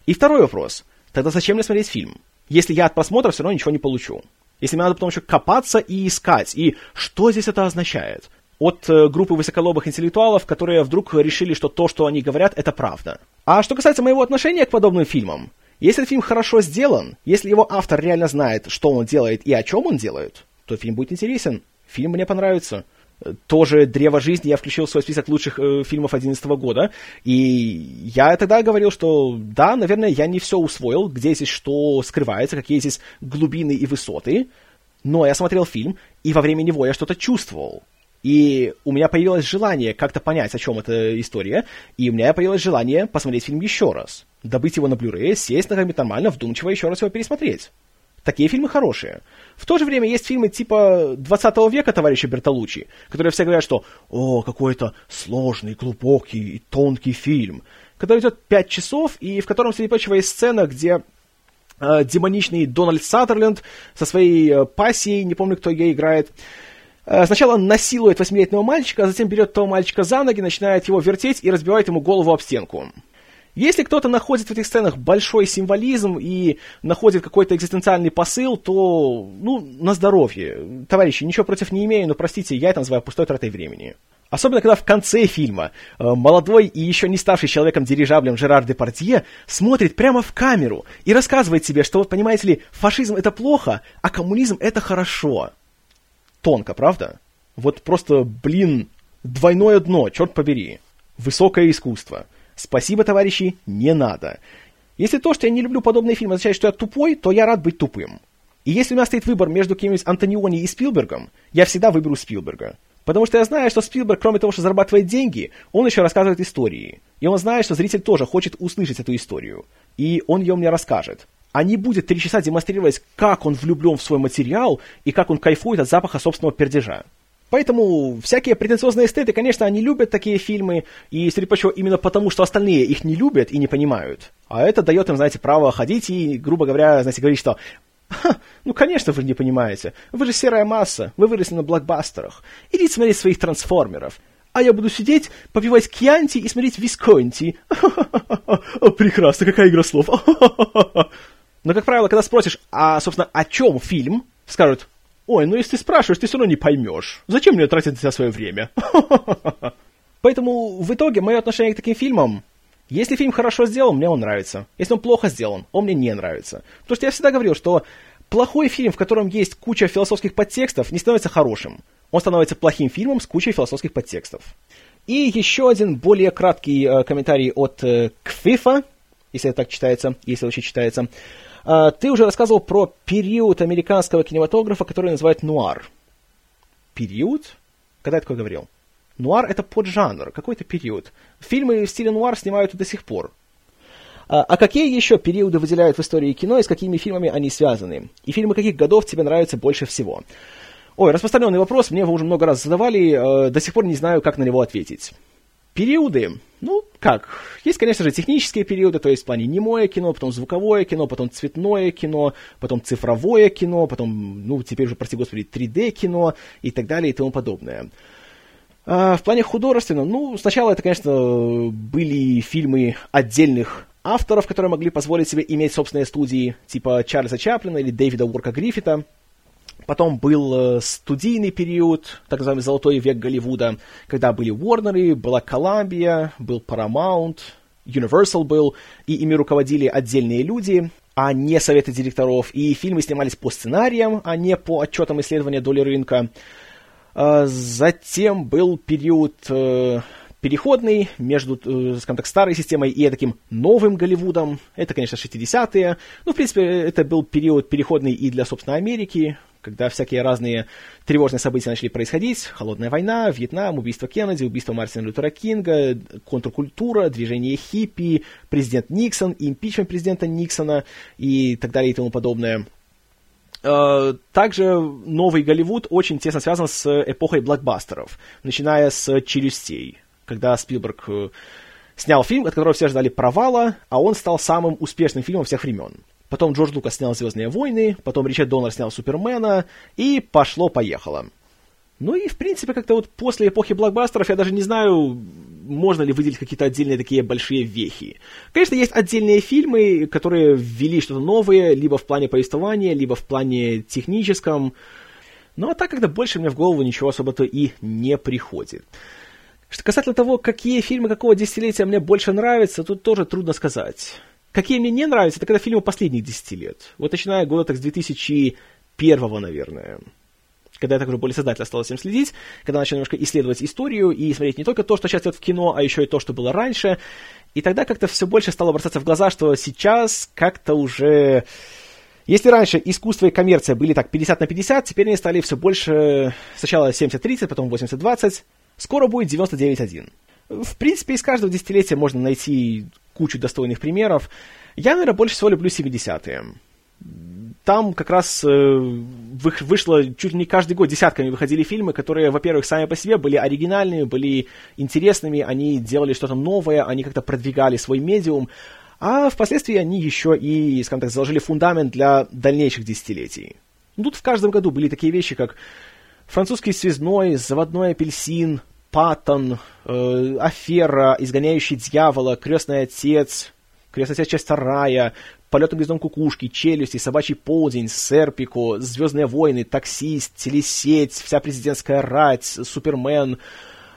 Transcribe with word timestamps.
И 0.07 0.15
второй 0.15 0.41
вопрос. 0.41 0.85
Тогда 1.13 1.31
зачем 1.31 1.57
мне 1.57 1.65
смотреть 1.65 1.89
фильм? 1.89 2.17
Если 2.49 2.73
я 2.73 2.87
от 2.87 2.95
просмотра 2.95 3.31
все 3.31 3.43
равно 3.43 3.55
ничего 3.55 3.71
не 3.71 3.79
получу. 3.79 4.23
Если 4.61 4.77
мне 4.77 4.85
надо 4.85 4.95
потом 4.95 5.11
еще 5.11 5.21
копаться 5.21 5.79
и 5.79 6.07
искать. 6.07 6.55
И 6.57 6.77
что 6.95 7.31
здесь 7.31 7.49
это 7.49 7.67
означает? 7.67 8.31
От 8.59 8.89
э, 8.89 9.09
группы 9.09 9.35
высоколобых 9.35 9.87
интеллектуалов, 9.87 10.47
которые 10.47 10.83
вдруг 10.83 11.15
решили, 11.15 11.55
что 11.55 11.69
то, 11.69 11.87
что 11.87 12.07
они 12.07 12.23
говорят, 12.23 12.55
это 12.57 12.73
правда. 12.73 13.21
А 13.45 13.63
что 13.63 13.75
касается 13.75 14.03
моего 14.03 14.23
отношения 14.23 14.67
к 14.67 14.71
подобным 14.71 15.05
фильмам, 15.05 15.51
если 15.79 16.05
фильм 16.05 16.23
хорошо 16.23 16.61
сделан, 16.61 17.17
если 17.25 17.51
его 17.51 17.67
автор 17.71 18.01
реально 18.01 18.27
знает, 18.27 18.65
что 18.69 18.91
он 18.91 19.05
делает 19.05 19.47
и 19.47 19.53
о 19.53 19.63
чем 19.63 19.87
он 19.87 19.97
делает, 19.97 20.45
то 20.69 20.77
фильм 20.77 20.95
будет 20.95 21.13
интересен. 21.13 21.63
Фильм 21.87 22.13
мне 22.13 22.27
понравится. 22.27 22.85
Тоже 23.49 23.87
«Древо 23.87 24.21
жизни» 24.21 24.49
я 24.49 24.57
включил 24.57 24.87
в 24.87 24.91
свой 24.91 25.03
список 25.03 25.29
лучших 25.29 25.59
э, 25.59 25.83
фильмов 25.83 26.13
2011 26.13 26.45
года. 26.61 26.93
И 27.25 27.33
я 27.35 28.37
тогда 28.37 28.63
говорил, 28.63 28.93
что 28.93 29.37
да, 29.37 29.75
наверное, 29.75 30.09
я 30.09 30.27
не 30.29 30.39
все 30.39 30.57
усвоил, 30.59 31.09
где 31.09 31.35
здесь 31.35 31.49
что 31.49 32.01
скрывается, 32.03 32.57
какие 32.57 32.79
здесь 32.79 33.01
глубины 33.21 33.73
и 33.73 33.87
высоты. 33.87 34.49
Но 35.03 35.27
я 35.27 35.35
смотрел 35.35 35.65
фильм, 35.65 35.97
и 36.23 36.33
во 36.33 36.43
время 36.43 36.63
него 36.63 36.87
я 36.87 36.93
что-то 36.93 37.17
чувствовал. 37.17 37.83
И 38.23 38.75
у 38.85 38.93
меня 38.93 39.09
появилось 39.09 39.45
желание 39.45 39.95
как-то 39.95 40.21
понять, 40.21 40.55
о 40.55 40.59
чем 40.59 40.79
эта 40.79 41.19
история, 41.21 41.65
и 41.97 42.11
у 42.11 42.13
меня 42.13 42.33
появилось 42.33 42.63
желание 42.63 43.07
посмотреть 43.07 43.45
фильм 43.45 43.61
еще 43.61 43.93
раз. 43.93 44.27
Добыть 44.43 44.77
его 44.77 44.89
на 44.89 44.95
Blu-ray, 44.95 45.35
сесть 45.35 45.71
на 45.71 45.77
нормально, 45.77 46.31
вдумчиво 46.31 46.69
еще 46.69 46.89
раз 46.89 47.01
его 47.01 47.11
пересмотреть. 47.11 47.71
Такие 48.25 48.49
фильмы 48.49 48.69
хорошие. 48.69 49.23
В 49.57 49.65
то 49.67 49.79
же 49.79 49.85
время 49.85 50.09
есть 50.09 50.27
фильмы 50.27 50.49
типа 50.49 51.15
20 51.17 51.57
века 51.73 51.93
товарища 51.93 52.29
Бертолуччи, 52.29 52.89
которые 53.09 53.31
все 53.31 53.45
говорят, 53.45 53.65
что 53.65 53.85
«О, 54.09 54.43
какой-то 54.43 54.95
сложный, 55.09 55.75
глубокий 55.75 56.57
и 56.57 56.59
тонкий 56.59 57.13
фильм», 57.13 57.63
который 57.97 58.21
идет 58.21 58.43
5 58.45 58.69
часов, 58.69 59.17
и 59.21 59.41
в 59.41 59.47
котором, 59.47 59.73
среди 59.73 59.89
прочего, 59.89 60.15
есть 60.15 60.29
сцена, 60.29 60.67
где 60.67 61.03
э, 61.81 62.05
демоничный 62.05 62.67
Дональд 62.67 63.03
Саттерленд 63.03 63.63
со 63.95 64.05
своей 64.05 64.51
э, 64.51 64.65
пассией, 64.65 65.25
не 65.25 65.35
помню, 65.35 65.57
кто 65.57 65.71
ее 65.71 65.93
играет, 65.93 66.31
э, 67.07 67.27
сначала 67.27 67.57
насилует 67.57 68.19
восьмилетнего 68.19 68.63
мальчика, 68.63 69.05
а 69.05 69.07
затем 69.07 69.29
берет 69.29 69.53
того 69.53 69.67
мальчика 69.67 70.03
за 70.03 70.23
ноги, 70.23 70.41
начинает 70.41 70.87
его 70.87 71.01
вертеть 71.01 71.41
и 71.43 71.51
разбивает 71.51 71.89
ему 71.89 72.01
голову 72.01 72.33
об 72.33 72.41
стенку. 72.41 72.93
Если 73.59 73.83
кто-то 73.83 74.09
находит 74.09 74.47
в 74.47 74.53
этих 74.53 74.67
сценах 74.67 74.97
большой 74.97 75.45
символизм 75.45 76.17
и 76.17 76.59
находит 76.83 77.25
какой-то 77.25 77.57
экзистенциальный 77.57 78.13
посыл, 78.13 78.57
то, 78.57 79.29
ну, 79.41 79.59
на 79.59 79.95
здоровье. 79.95 80.85
Товарищи, 80.89 81.25
ничего 81.25 81.43
против 81.43 81.73
не 81.73 81.85
имею, 81.87 82.07
но, 82.07 82.15
простите, 82.15 82.55
я 82.55 82.71
это 82.71 82.79
называю 82.79 83.03
пустой 83.03 83.27
тратой 83.27 83.51
времени. 83.51 83.97
Особенно, 84.31 84.61
когда 84.61 84.77
в 84.77 84.85
конце 84.85 85.27
фильма 85.27 85.73
э, 85.99 86.05
молодой 86.05 86.67
и 86.67 86.81
еще 86.81 87.09
не 87.09 87.17
ставший 87.17 87.49
человеком 87.49 87.83
дирижаблем 87.83 88.37
Жерар 88.37 88.65
Депардье 88.65 89.25
смотрит 89.49 89.97
прямо 89.97 90.23
в 90.23 90.33
камеру 90.33 90.85
и 91.05 91.13
рассказывает 91.13 91.65
себе, 91.65 91.83
что 91.83 91.99
вот, 91.99 92.09
понимаете 92.09 92.47
ли, 92.47 92.63
фашизм 92.71 93.17
это 93.17 93.33
плохо, 93.33 93.81
а 94.03 94.11
коммунизм 94.11 94.57
это 94.61 94.81
хорошо. 94.81 95.51
Тонко, 96.43 96.75
правда? 96.75 97.19
Вот 97.57 97.83
просто, 97.83 98.23
блин, 98.23 98.89
двойное 99.25 99.81
дно, 99.81 100.11
черт 100.11 100.33
побери. 100.33 100.79
Высокое 101.17 101.69
искусство. 101.69 102.27
Спасибо, 102.59 103.05
товарищи, 103.05 103.57
не 103.67 103.95
надо. 103.95 104.41
Если 104.97 105.19
то, 105.19 105.33
что 105.33 105.47
я 105.47 105.53
не 105.53 105.63
люблю 105.63 105.81
подобные 105.81 106.17
фильмы, 106.17 106.35
означает, 106.35 106.57
что 106.57 106.67
я 106.67 106.73
тупой, 106.73 107.15
то 107.15 107.31
я 107.31 107.47
рад 107.47 107.63
быть 107.63 107.79
тупым. 107.79 108.21
И 108.65 108.73
если 108.73 108.95
у 108.95 108.97
меня 108.97 109.07
стоит 109.07 109.27
выбор 109.27 109.49
между 109.49 109.77
кем-нибудь 109.77 110.03
Антониони 110.05 110.61
и 110.61 110.67
Спилбергом, 110.67 111.31
я 111.53 111.65
всегда 111.65 111.93
выберу 111.93 112.17
Спилберга. 112.17 112.77
Потому 113.05 113.25
что 113.27 113.39
я 113.39 113.45
знаю, 113.45 113.71
что 113.71 113.81
Спилберг, 113.81 114.21
кроме 114.21 114.41
того, 114.41 114.53
что 114.53 114.61
зарабатывает 114.61 115.07
деньги, 115.07 115.53
он 115.73 115.87
еще 115.87 116.03
рассказывает 116.03 116.41
истории. 116.41 117.01
И 117.21 117.27
он 117.29 117.39
знает, 117.39 117.65
что 117.65 117.77
зритель 117.77 118.01
тоже 118.01 118.27
хочет 118.27 118.57
услышать 118.59 118.99
эту 118.99 119.15
историю. 119.15 119.65
И 119.97 120.23
он 120.27 120.41
ее 120.41 120.57
мне 120.57 120.69
расскажет. 120.69 121.29
А 121.53 121.63
не 121.63 121.77
будет 121.77 122.09
три 122.09 122.19
часа 122.19 122.43
демонстрировать, 122.43 123.01
как 123.17 123.47
он 123.47 123.55
влюблен 123.55 123.97
в 123.97 124.03
свой 124.03 124.19
материал 124.19 124.81
и 125.05 125.13
как 125.13 125.31
он 125.31 125.39
кайфует 125.39 125.81
от 125.81 125.89
запаха 125.89 126.19
собственного 126.19 126.53
пердежа. 126.53 127.05
Поэтому 127.51 128.21
всякие 128.23 128.55
претенциозные 128.55 129.07
эстеты, 129.07 129.33
конечно, 129.33 129.65
они 129.65 129.81
любят 129.81 130.11
такие 130.11 130.39
фильмы, 130.39 130.85
и, 131.11 131.31
среди 131.31 131.47
прочего, 131.47 131.71
именно 131.71 131.97
потому, 131.97 132.31
что 132.31 132.43
остальные 132.43 132.85
их 132.85 133.05
не 133.05 133.15
любят 133.15 133.51
и 133.51 133.59
не 133.59 133.67
понимают. 133.67 134.33
А 134.49 134.67
это 134.67 134.83
дает 134.83 135.09
им, 135.09 135.17
знаете, 135.17 135.39
право 135.39 135.73
ходить 135.73 136.11
и, 136.11 136.37
грубо 136.37 136.67
говоря, 136.67 137.03
знаете, 137.03 137.21
говорить, 137.21 137.39
что 137.39 137.57
Ха, 138.11 138.37
ну, 138.65 138.73
конечно, 138.73 139.13
вы 139.13 139.23
не 139.23 139.35
понимаете. 139.35 139.93
Вы 140.13 140.27
же 140.27 140.33
серая 140.33 140.65
масса, 140.65 141.13
вы 141.17 141.27
выросли 141.27 141.55
на 141.55 141.63
блокбастерах. 141.63 142.43
Идите 142.73 142.95
смотреть 142.95 143.19
своих 143.19 143.39
трансформеров. 143.39 144.19
А 144.53 144.63
я 144.63 144.73
буду 144.73 144.89
сидеть, 144.89 145.31
попивать 145.53 145.91
кьянти 145.91 146.39
и 146.39 146.49
смотреть 146.49 146.79
висконти. 146.79 147.59
Прекрасно, 148.97 149.47
какая 149.47 149.69
игра 149.69 149.83
слов. 149.83 150.09
Но, 151.65 151.75
как 151.75 151.85
правило, 151.85 152.09
когда 152.09 152.23
спросишь, 152.23 152.59
а, 152.73 152.99
собственно, 153.01 153.29
о 153.33 153.45
чем 153.45 153.79
фильм, 153.79 154.25
скажут, 154.47 154.89
ой, 155.29 155.47
ну 155.47 155.55
если 155.57 155.73
ты 155.73 155.77
спрашиваешь, 155.79 156.19
ты 156.19 156.27
все 156.27 156.39
равно 156.39 156.51
не 156.51 156.57
поймешь. 156.57 157.23
Зачем 157.29 157.55
мне 157.55 157.69
тратить 157.69 157.93
на 157.93 157.99
себя 157.99 158.11
свое 158.11 158.31
время? 158.33 158.71
Поэтому 160.21 160.83
в 160.83 160.93
итоге 160.93 161.21
мое 161.21 161.39
отношение 161.39 161.75
к 161.75 161.77
таким 161.77 161.95
фильмам 161.95 162.43
если 162.91 163.17
фильм 163.17 163.33
хорошо 163.33 163.67
сделан, 163.67 163.97
мне 163.97 164.09
он 164.09 164.21
нравится. 164.21 164.67
Если 164.79 164.95
он 164.95 165.01
плохо 165.01 165.29
сделан, 165.29 165.67
он 165.73 165.85
мне 165.85 165.95
не 165.95 166.15
нравится. 166.15 166.63
Потому 166.83 166.97
что 166.97 167.07
я 167.07 167.13
всегда 167.13 167.31
говорил, 167.31 167.55
что 167.55 167.83
плохой 168.31 168.69
фильм, 168.69 168.93
в 168.93 168.97
котором 168.97 169.29
есть 169.29 169.57
куча 169.57 169.89
философских 169.89 170.35
подтекстов, 170.35 170.91
не 170.91 170.99
становится 170.99 171.29
хорошим. 171.29 171.81
Он 172.11 172.21
становится 172.21 172.57
плохим 172.57 172.89
фильмом 172.89 173.21
с 173.21 173.27
кучей 173.27 173.53
философских 173.53 173.93
подтекстов. 173.93 174.43
И 175.07 175.31
еще 175.35 175.69
один 175.69 175.97
более 175.97 176.31
краткий 176.31 176.87
э, 176.87 177.05
комментарий 177.05 177.53
от 177.53 177.85
э, 177.85 178.11
Кфифа, 178.23 178.83
если 179.33 179.51
это 179.51 179.59
так 179.59 179.69
читается, 179.69 180.17
если 180.25 180.47
вообще 180.47 180.63
читается. 180.63 181.09
Э, 181.65 181.91
ты 181.99 182.11
уже 182.11 182.25
рассказывал 182.25 182.61
про 182.61 182.93
период 183.05 183.61
американского 183.61 184.25
кинематографа, 184.25 184.85
который 184.85 185.11
называют 185.11 185.43
нуар. 185.43 185.89
Период? 186.95 187.57
Когда 188.03 188.17
я 188.17 188.21
такое 188.21 188.37
говорил? 188.37 188.67
Нуар— 189.19 189.47
это 189.51 189.63
поджанр, 189.63 190.31
какой-то 190.31 190.65
период. 190.65 191.13
Фильмы 191.41 191.85
в 191.85 191.91
стиле 191.91 192.11
нуар 192.11 192.39
снимают 192.39 192.75
до 192.75 192.85
сих 192.85 193.05
пор. 193.05 193.33
А, 194.29 194.43
а 194.43 194.57
какие 194.57 194.95
еще 194.95 195.19
периоды 195.19 195.59
выделяют 195.59 195.97
в 195.97 196.01
истории 196.01 196.33
кино 196.33 196.59
и 196.59 196.63
с 196.63 196.69
какими 196.69 196.97
фильмами 196.99 197.31
они 197.31 197.51
связаны? 197.51 198.11
И 198.25 198.33
фильмы 198.33 198.55
каких 198.55 198.77
годов 198.77 199.07
тебе 199.07 199.23
нравятся 199.23 199.57
больше 199.57 199.87
всего? 199.87 200.23
Ой, 200.97 201.13
распространенный 201.13 201.59
вопрос, 201.59 201.91
мне 201.91 202.01
его 202.01 202.13
уже 202.13 202.25
много 202.25 202.47
раз 202.47 202.63
задавали, 202.63 203.47
э, 203.47 203.51
до 203.51 203.61
сих 203.61 203.73
пор 203.73 203.87
не 203.87 203.95
знаю, 203.95 204.21
как 204.21 204.37
на 204.37 204.45
него 204.45 204.61
ответить. 204.61 205.13
Периоды, 205.79 206.41
ну, 206.61 206.83
как, 206.99 207.29
есть, 207.65 207.79
конечно 207.79 208.03
же, 208.03 208.11
технические 208.11 208.65
периоды, 208.65 208.99
то 208.99 209.09
есть 209.09 209.23
в 209.23 209.27
плане 209.27 209.47
немое 209.47 209.87
кино, 209.87 210.13
потом 210.13 210.33
звуковое 210.33 210.85
кино, 210.85 211.07
потом 211.07 211.31
цветное 211.31 211.93
кино, 211.93 212.35
потом 212.59 212.83
цифровое 212.83 213.49
кино, 213.49 213.87
потом, 213.87 214.45
ну, 214.45 214.61
теперь 214.65 214.87
уже, 214.87 214.97
прости 214.97 215.15
господи, 215.15 215.47
3D 215.49 215.91
кино 215.91 216.35
и 216.63 216.73
так 216.73 216.89
далее 216.89 217.11
и 217.11 217.13
тому 217.13 217.31
подобное. 217.31 217.91
А, 218.87 219.17
в 219.17 219.23
плане 219.23 219.45
художественном, 219.45 220.09
ну, 220.09 220.37
сначала 220.37 220.73
это, 220.73 220.83
конечно, 220.83 221.71
были 221.71 222.41
фильмы 222.41 222.97
отдельных 223.13 223.87
авторов, 224.03 224.49
которые 224.49 224.71
могли 224.71 224.91
позволить 224.91 225.29
себе 225.29 225.45
иметь 225.47 225.75
собственные 225.75 226.07
студии, 226.07 226.57
типа 226.67 227.05
Чарльза 227.07 227.39
Чаплина 227.39 227.79
или 227.79 227.93
Дэвида 227.93 228.25
Уорка 228.25 228.51
Гриффита. 228.51 229.05
Потом 229.89 230.19
был 230.19 230.77
э, 230.77 230.81
студийный 230.83 231.51
период, 231.51 232.21
так 232.29 232.41
называемый 232.41 232.61
«Золотой 232.61 232.99
век 232.99 233.17
Голливуда», 233.17 233.79
когда 234.07 234.35
были 234.35 234.51
Уорнеры, 234.51 235.15
была 235.15 235.41
Колумбия, 235.41 236.35
был 236.39 236.61
Paramount, 236.61 237.39
Universal 237.87 238.45
был, 238.45 238.75
и 239.07 239.15
ими 239.15 239.33
руководили 239.33 239.87
отдельные 239.87 240.43
люди, 240.43 240.91
а 241.15 241.33
не 241.33 241.59
советы 241.59 241.91
директоров, 241.91 242.51
и 242.53 242.75
фильмы 242.75 243.01
снимались 243.01 243.35
по 243.35 243.49
сценариям, 243.49 244.21
а 244.25 244.37
не 244.37 244.59
по 244.59 244.83
отчетам 244.83 245.23
исследования 245.23 245.63
доли 245.63 245.81
рынка. 245.81 246.29
А, 247.15 247.47
затем 247.47 248.45
был 248.45 248.77
период 248.77 249.37
э, 249.49 250.03
переходный 250.43 251.09
между, 251.17 251.55
э, 251.57 251.99
скажем 251.99 252.17
так, 252.17 252.27
старой 252.27 252.55
системой 252.55 252.91
и 252.91 253.09
таким 253.09 253.39
новым 253.49 253.97
Голливудом. 253.97 254.61
Это, 254.77 254.93
конечно, 254.93 255.17
60-е. 255.17 255.97
Ну, 256.27 256.33
в 256.33 256.37
принципе, 256.37 256.63
это 256.63 257.05
был 257.05 257.23
период 257.23 257.71
переходный 257.71 258.13
и 258.13 258.31
для, 258.31 258.45
собственно, 258.45 258.77
Америки, 258.77 259.39
когда 259.61 259.89
всякие 259.89 260.23
разные 260.23 260.67
тревожные 261.05 261.41
события 261.41 261.71
начали 261.71 261.89
происходить. 261.89 262.45
Холодная 262.47 262.91
война, 262.91 263.31
Вьетнам, 263.31 263.79
убийство 263.79 264.09
Кеннеди, 264.09 264.45
убийство 264.45 264.73
Мартина 264.73 265.07
Лютера 265.07 265.31
Кинга, 265.31 265.99
контркультура, 266.25 267.09
движение 267.09 267.57
хиппи, 267.57 268.25
президент 268.49 268.91
Никсон, 268.91 269.35
импичмент 269.39 269.89
президента 269.89 270.27
Никсона 270.27 270.85
и 271.17 271.57
так 271.57 271.71
далее 271.71 271.91
и 271.91 271.95
тому 271.95 272.11
подобное. 272.11 272.67
Э, 273.63 274.15
также 274.33 274.79
новый 274.79 275.43
Голливуд 275.43 275.87
очень 275.91 276.19
тесно 276.19 276.41
связан 276.41 276.69
с 276.69 276.87
эпохой 277.03 277.41
блокбастеров, 277.41 278.19
начиная 278.43 278.91
с 278.91 279.21
«Челюстей», 279.23 279.99
когда 280.25 280.57
Спилберг 280.57 281.09
э, 281.09 281.29
снял 281.97 282.23
фильм, 282.23 282.47
от 282.47 282.55
которого 282.55 282.73
все 282.73 282.89
ждали 282.89 283.09
провала, 283.09 283.77
а 283.89 284.01
он 284.01 284.15
стал 284.15 284.39
самым 284.39 284.77
успешным 284.79 285.25
фильмом 285.25 285.45
всех 285.45 285.65
времен. 285.65 285.95
Потом 286.29 286.53
Джордж 286.53 286.73
Лукас 286.75 286.97
снял 286.97 287.15
«Звездные 287.15 287.49
войны», 287.49 287.97
потом 288.05 288.27
Ричард 288.27 288.49
Доннер 288.49 288.71
снял 288.71 288.91
«Супермена», 288.91 289.65
и 289.97 290.21
пошло-поехало. 290.21 291.27
Ну 292.01 292.15
и, 292.15 292.29
в 292.29 292.37
принципе, 292.37 292.75
как-то 292.75 292.95
вот 292.95 293.09
после 293.09 293.49
эпохи 293.49 293.73
блокбастеров 293.73 294.29
я 294.29 294.37
даже 294.37 294.53
не 294.53 294.63
знаю, 294.63 295.19
можно 295.67 296.03
ли 296.03 296.13
выделить 296.13 296.39
какие-то 296.39 296.67
отдельные 296.67 296.97
такие 296.97 297.23
большие 297.23 297.65
вехи. 297.65 298.21
Конечно, 298.53 298.77
есть 298.77 298.93
отдельные 298.93 299.41
фильмы, 299.41 300.07
которые 300.07 300.55
ввели 300.55 301.01
что-то 301.01 301.21
новое, 301.21 301.75
либо 301.75 301.99
в 301.99 302.05
плане 302.05 302.29
повествования, 302.29 302.95
либо 302.95 303.17
в 303.17 303.25
плане 303.25 303.81
техническом. 303.81 304.75
Но 305.57 305.71
а 305.71 305.75
так 305.75 305.91
как-то 305.91 306.07
больше 306.07 306.39
мне 306.39 306.51
в 306.51 306.55
голову 306.55 306.83
ничего 306.83 307.09
особо-то 307.09 307.43
и 307.43 307.73
не 307.81 308.17
приходит. 308.17 308.85
Что 309.69 309.83
касательно 309.83 310.15
того, 310.15 310.39
какие 310.39 310.81
фильмы 310.81 311.09
какого 311.09 311.35
десятилетия 311.35 311.85
мне 311.85 311.99
больше 311.99 312.33
нравятся, 312.33 312.85
тут 312.85 313.03
тоже 313.03 313.25
трудно 313.25 313.53
сказать. 313.53 314.15
Какие 314.53 314.79
мне 314.79 314.91
не 314.91 315.07
нравятся, 315.07 315.39
это 315.39 315.47
когда 315.47 315.59
фильмы 315.59 315.81
последних 315.81 316.25
десяти 316.25 316.57
лет. 316.57 316.95
Вот 316.99 317.13
начиная 317.13 317.47
года 317.47 317.65
так 317.65 317.77
с 317.77 317.81
2001, 317.81 319.41
наверное 319.41 319.99
когда 320.79 320.95
я 320.95 320.99
так 320.99 321.09
уже 321.09 321.19
более 321.19 321.35
сознательно 321.35 321.65
стал 321.65 321.83
этим 321.83 321.99
следить, 321.99 322.33
когда 322.65 322.81
начал 322.81 322.97
немножко 322.97 323.17
исследовать 323.17 323.63
историю 323.63 324.11
и 324.11 324.33
смотреть 324.33 324.59
не 324.59 324.65
только 324.65 324.83
то, 324.83 324.97
что 324.97 325.09
сейчас 325.09 325.23
идет 325.23 325.37
в 325.37 325.41
кино, 325.41 325.75
а 325.77 325.83
еще 325.83 326.05
и 326.05 326.07
то, 326.07 326.21
что 326.21 326.33
было 326.33 326.53
раньше. 326.53 326.99
И 327.55 327.63
тогда 327.63 327.85
как-то 327.85 328.07
все 328.07 328.27
больше 328.27 328.53
стало 328.53 328.73
бросаться 328.73 329.01
в 329.01 329.05
глаза, 329.05 329.31
что 329.31 329.55
сейчас 329.57 330.31
как-то 330.35 330.75
уже... 330.75 331.45
Если 332.27 332.51
раньше 332.51 332.81
искусство 332.85 333.27
и 333.27 333.31
коммерция 333.31 333.75
были 333.75 333.95
так 333.95 334.11
50 334.11 334.41
на 334.41 334.47
50, 334.47 334.85
теперь 334.85 335.07
они 335.07 335.17
стали 335.17 335.41
все 335.41 335.57
больше... 335.57 336.35
Сначала 336.57 336.91
70-30, 336.91 337.49
потом 337.49 337.73
80-20. 337.73 338.43
Скоро 338.77 339.07
будет 339.07 339.33
99-1. 339.33 340.11
В 340.49 340.77
принципе, 340.77 341.15
из 341.15 341.23
каждого 341.23 341.53
десятилетия 341.53 341.97
можно 341.97 342.21
найти 342.21 342.87
кучу 343.15 343.39
достойных 343.39 343.81
примеров. 343.81 344.31
Я, 344.77 344.93
наверное, 344.93 345.15
больше 345.15 345.35
всего 345.35 345.51
люблю 345.51 345.69
70-е 345.69 346.45
там 347.69 347.93
как 347.93 348.09
раз 348.09 348.45
э, 348.45 348.49
вышло 348.49 350.03
чуть 350.15 350.33
ли 350.33 350.39
не 350.39 350.47
каждый 350.47 350.73
год 350.73 350.89
десятками 350.89 351.29
выходили 351.29 351.63
фильмы, 351.63 351.93
которые, 351.93 352.31
во-первых, 352.31 352.65
сами 352.65 352.87
по 352.87 352.97
себе 352.97 353.19
были 353.19 353.37
оригинальными, 353.37 354.05
были 354.05 354.47
интересными, 354.79 355.41
они 355.41 355.79
делали 355.79 356.15
что-то 356.15 356.35
новое, 356.35 356.83
они 356.83 357.03
как-то 357.03 357.21
продвигали 357.21 357.77
свой 357.77 357.99
медиум, 357.99 358.49
а 359.01 359.29
впоследствии 359.29 359.77
они 359.77 360.01
еще 360.01 360.35
и, 360.35 360.83
скажем 360.83 361.03
так, 361.03 361.11
заложили 361.11 361.41
фундамент 361.41 361.93
для 361.93 362.27
дальнейших 362.33 362.85
десятилетий. 362.85 363.57
Тут 364.03 364.17
в 364.17 364.23
каждом 364.23 364.51
году 364.51 364.71
были 364.71 364.89
такие 364.89 365.13
вещи, 365.13 365.35
как 365.35 365.57
французский 366.27 366.73
связной, 366.73 367.37
заводной 367.37 367.91
апельсин, 367.91 368.63
Паттон, 368.91 369.59
э, 369.85 370.37
Афера, 370.41 371.17
Изгоняющий 371.19 371.77
дьявола, 371.77 372.37
Крестный 372.37 372.83
отец, 372.83 373.53
Крестный 373.91 374.15
отец 374.15 374.29
часть 374.29 374.45
вторая, 374.45 375.13
Полет 375.51 375.73
на 375.73 375.77
гнездом 375.77 375.99
кукушки, 375.99 376.49
Челюсти, 376.49 376.99
Собачий 376.99 377.35
полдень, 377.35 377.89
Серпико, 377.89 378.79
Звездные 378.81 379.27
войны, 379.27 379.65
Таксист, 379.65 380.37
Телесеть, 380.37 381.13
Вся 381.13 381.41
президентская 381.41 382.03
рать, 382.03 382.45
Супермен, 382.45 383.35
э, 383.35 383.37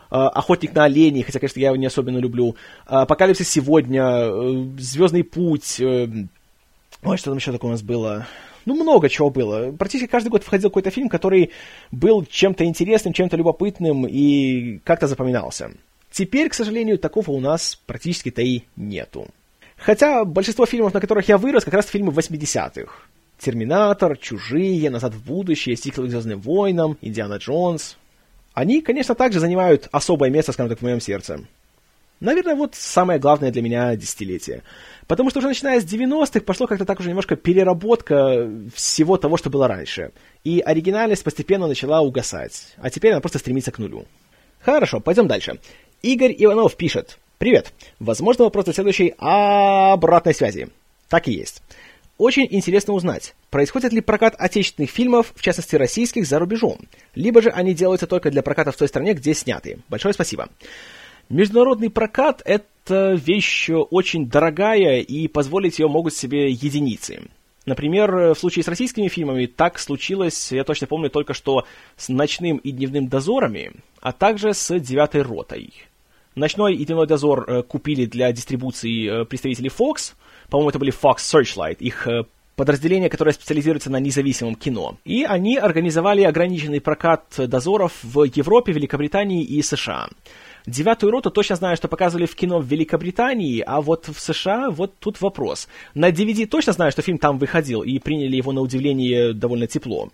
Охотник 0.10 0.74
на 0.74 0.86
оленей, 0.86 1.24
хотя, 1.24 1.40
конечно, 1.40 1.60
я 1.60 1.68
его 1.68 1.78
не 1.78 1.86
особенно 1.86 2.18
люблю, 2.18 2.52
э, 2.52 2.56
Апокалипсис 2.88 3.50
сегодня, 3.50 4.04
э, 4.04 4.66
Звездный 4.78 5.24
путь, 5.24 5.80
ой, 5.80 7.18
что 7.18 7.32
там 7.32 7.38
еще 7.38 7.52
такое 7.52 7.70
у 7.70 7.74
нас 7.74 7.82
было? 7.82 8.28
Ну, 8.66 8.76
много 8.76 9.10
чего 9.10 9.30
было. 9.30 9.72
Практически 9.72 10.10
каждый 10.10 10.30
год 10.30 10.44
входил 10.44 10.70
какой-то 10.70 10.92
фильм, 10.92 11.10
который 11.10 11.52
был 11.92 12.26
чем-то 12.26 12.64
интересным, 12.66 13.14
чем-то 13.14 13.38
любопытным 13.38 14.06
и 14.08 14.80
как-то 14.84 15.08
запоминался. 15.08 15.72
Теперь, 16.12 16.50
к 16.50 16.54
сожалению, 16.54 17.00
такого 17.00 17.32
у 17.32 17.40
нас 17.40 17.80
практически-то 17.86 18.42
и 18.42 18.64
нету. 18.76 19.28
Хотя 19.78 20.26
большинство 20.26 20.66
фильмов, 20.66 20.94
на 20.94 21.00
которых 21.00 21.28
я 21.28 21.38
вырос, 21.38 21.64
как 21.64 21.74
раз 21.74 21.88
фильмы 21.88 22.12
80-х. 22.12 22.92
«Терминатор», 23.40 24.16
«Чужие», 24.18 24.92
«Назад 24.92 25.16
в 25.16 25.26
будущее», 25.26 25.76
«Сиквел 25.76 26.06
к 26.06 26.10
«Звездным 26.12 26.40
войнам», 26.40 26.98
«Индиана 27.02 27.38
Джонс». 27.38 27.98
Они, 28.54 28.82
конечно, 28.82 29.16
также 29.16 29.40
занимают 29.40 29.88
особое 29.92 30.30
место, 30.30 30.52
скажем 30.52 30.70
так, 30.70 30.80
в 30.80 30.84
моем 30.84 31.02
сердце. 31.02 31.46
Наверное, 32.20 32.56
вот 32.56 32.76
самое 32.76 33.20
главное 33.20 33.52
для 33.52 33.64
меня 33.64 33.96
десятилетие. 33.96 34.62
Потому 35.12 35.30
что 35.30 35.40
уже 35.40 35.50
начиная 35.50 35.82
с 35.82 35.84
90-х 35.84 36.40
пошло 36.40 36.68
как-то 36.68 36.86
так 36.86 36.98
уже 37.02 37.10
немножко 37.10 37.36
переработка 37.36 38.50
всего 38.74 39.18
того, 39.18 39.36
что 39.36 39.50
было 39.50 39.68
раньше. 39.68 40.14
И 40.46 40.62
оригинальность 40.62 41.26
постепенно 41.26 41.68
начала 41.68 42.00
угасать. 42.00 42.76
А 42.78 42.90
теперь 42.90 43.12
она 43.12 43.20
просто 43.20 43.38
стремится 43.38 43.74
к 43.74 43.78
нулю. 43.78 44.06
Хорошо, 44.62 45.02
пойдем 45.02 45.28
дальше. 45.28 45.60
Игорь 46.02 46.34
Иванов 46.38 46.78
пишет. 46.78 47.20
Привет. 47.40 47.74
Возможно, 48.00 48.46
вопрос 48.46 48.64
для 48.64 48.74
следующей 48.74 49.14
обратной 49.18 50.34
связи. 50.34 50.70
Так 51.10 51.28
и 51.28 51.34
есть. 51.34 51.62
Очень 52.18 52.48
интересно 52.50 52.94
узнать, 52.94 53.36
происходит 53.50 53.92
ли 53.92 54.00
прокат 54.00 54.36
отечественных 54.38 54.92
фильмов, 54.92 55.34
в 55.36 55.42
частности 55.42 55.76
российских, 55.76 56.26
за 56.26 56.40
рубежом, 56.40 56.88
либо 57.16 57.42
же 57.42 57.50
они 57.50 57.74
делаются 57.74 58.08
только 58.08 58.32
для 58.32 58.44
проката 58.44 58.72
в 58.72 58.78
той 58.78 58.88
стране, 58.88 59.14
где 59.14 59.34
сняты. 59.34 59.80
Большое 59.90 60.14
спасибо. 60.14 60.48
Международный 61.28 61.90
прокат– 61.90 62.42
это 62.46 62.66
вещь 62.90 63.70
очень 63.70 64.28
дорогая, 64.28 65.00
и 65.00 65.28
позволить 65.28 65.80
ее 65.80 65.88
могут 65.88 66.14
себе 66.14 66.50
единицы. 66.50 67.22
Например, 67.66 68.34
в 68.34 68.36
случае 68.36 68.64
с 68.64 68.68
российскими 68.68 69.08
фильмами 69.08 69.46
так 69.46 69.78
случилось, 69.78 70.52
я 70.52 70.64
точно 70.64 70.88
помню, 70.88 71.10
только 71.10 71.34
что 71.34 71.66
с 71.96 72.10
«Ночным 72.10 72.58
и 72.58 72.72
дневным 72.72 73.08
дозорами», 73.08 73.74
а 74.02 74.12
также 74.12 74.54
с 74.54 74.80
«Девятой 74.80 75.22
ротой». 75.22 75.74
«Ночной 76.34 76.76
и 76.76 76.86
дневной 76.86 77.08
дозор» 77.08 77.46
э, 77.48 77.62
купили 77.62 78.06
для 78.06 78.32
дистрибуции 78.32 79.22
э, 79.22 79.26
представители 79.26 79.70
Fox– 79.70 80.14
по-моему, 80.52 80.70
это 80.70 80.80
были 80.80 80.92
Fox 80.92 81.20
Searchlight, 81.20 81.78
их 81.80 82.08
э, 82.08 82.26
подразделение, 82.58 83.10
которое 83.10 83.32
специализируется 83.32 83.90
на 83.90 84.02
независимом 84.02 84.56
кино. 84.56 84.98
И 85.06 85.24
они 85.24 85.58
организовали 85.58 86.24
ограниченный 86.24 86.82
прокат 86.82 87.24
дозоров 87.38 87.94
в 88.04 88.26
Европе, 88.26 88.74
Великобритании 88.74 89.46
и 89.46 89.62
США. 89.62 90.10
Девятую 90.66 91.12
роту 91.12 91.32
точно 91.32 91.56
знаю, 91.56 91.78
что 91.78 91.88
показывали 91.88 92.26
в 92.26 92.36
кино 92.36 92.60
в 92.60 92.66
Великобритании, 92.66 93.64
а 93.66 93.82
вот 93.82 94.08
в 94.08 94.20
США 94.20 94.70
вот 94.70 94.98
тут 95.00 95.22
вопрос. 95.22 95.68
На 95.94 96.12
DVD 96.12 96.46
точно 96.46 96.74
знаю, 96.74 96.92
что 96.92 97.02
фильм 97.02 97.18
там 97.18 97.38
выходил, 97.38 97.82
и 97.82 98.00
приняли 98.00 98.36
его 98.36 98.52
на 98.52 98.62
удивление 98.62 99.34
довольно 99.34 99.68
тепло. 99.68 100.10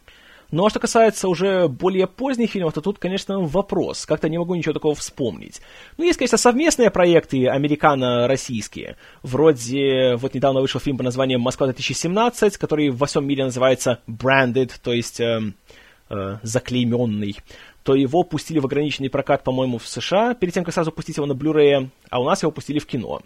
Ну 0.49 0.65
а 0.65 0.69
что 0.69 0.79
касается 0.79 1.27
уже 1.27 1.67
более 1.67 2.07
поздних 2.07 2.51
фильмов, 2.51 2.73
то 2.73 2.79
тут, 2.79 2.99
конечно, 2.99 3.41
вопрос. 3.41 4.05
Как-то 4.05 4.29
не 4.29 4.37
могу 4.37 4.55
ничего 4.55 4.73
такого 4.73 4.95
вспомнить. 4.95 5.61
Ну, 5.97 6.05
есть, 6.05 6.17
конечно, 6.17 6.37
совместные 6.37 6.89
проекты 6.89 7.47
американо-российские. 7.47 8.95
Вроде, 9.23 10.15
вот 10.15 10.33
недавно 10.33 10.61
вышел 10.61 10.79
фильм 10.79 10.97
по 10.97 11.03
названием 11.03 11.41
«Москва-2017», 11.41 12.57
который 12.57 12.89
во 12.89 13.07
всем 13.07 13.27
мире 13.27 13.43
называется 13.43 13.99
«Branded», 14.07 14.71
то 14.81 14.93
есть 14.93 15.19
э, 15.19 15.51
э, 16.09 16.37
заклейменный 16.43 17.35
то 17.87 17.95
его 17.95 18.23
пустили 18.23 18.59
в 18.59 18.65
ограниченный 18.65 19.09
прокат, 19.09 19.45
по-моему, 19.45 19.77
в 19.77 19.87
США, 19.87 20.33
перед 20.33 20.53
тем, 20.53 20.65
как 20.65 20.73
сразу 20.73 20.91
пустить 20.91 21.15
его 21.15 21.25
на 21.25 21.31
Blu-ray, 21.31 21.87
а 22.09 22.19
у 22.19 22.25
нас 22.25 22.43
его 22.43 22.51
пустили 22.51 22.79
в 22.79 22.85
кино. 22.85 23.21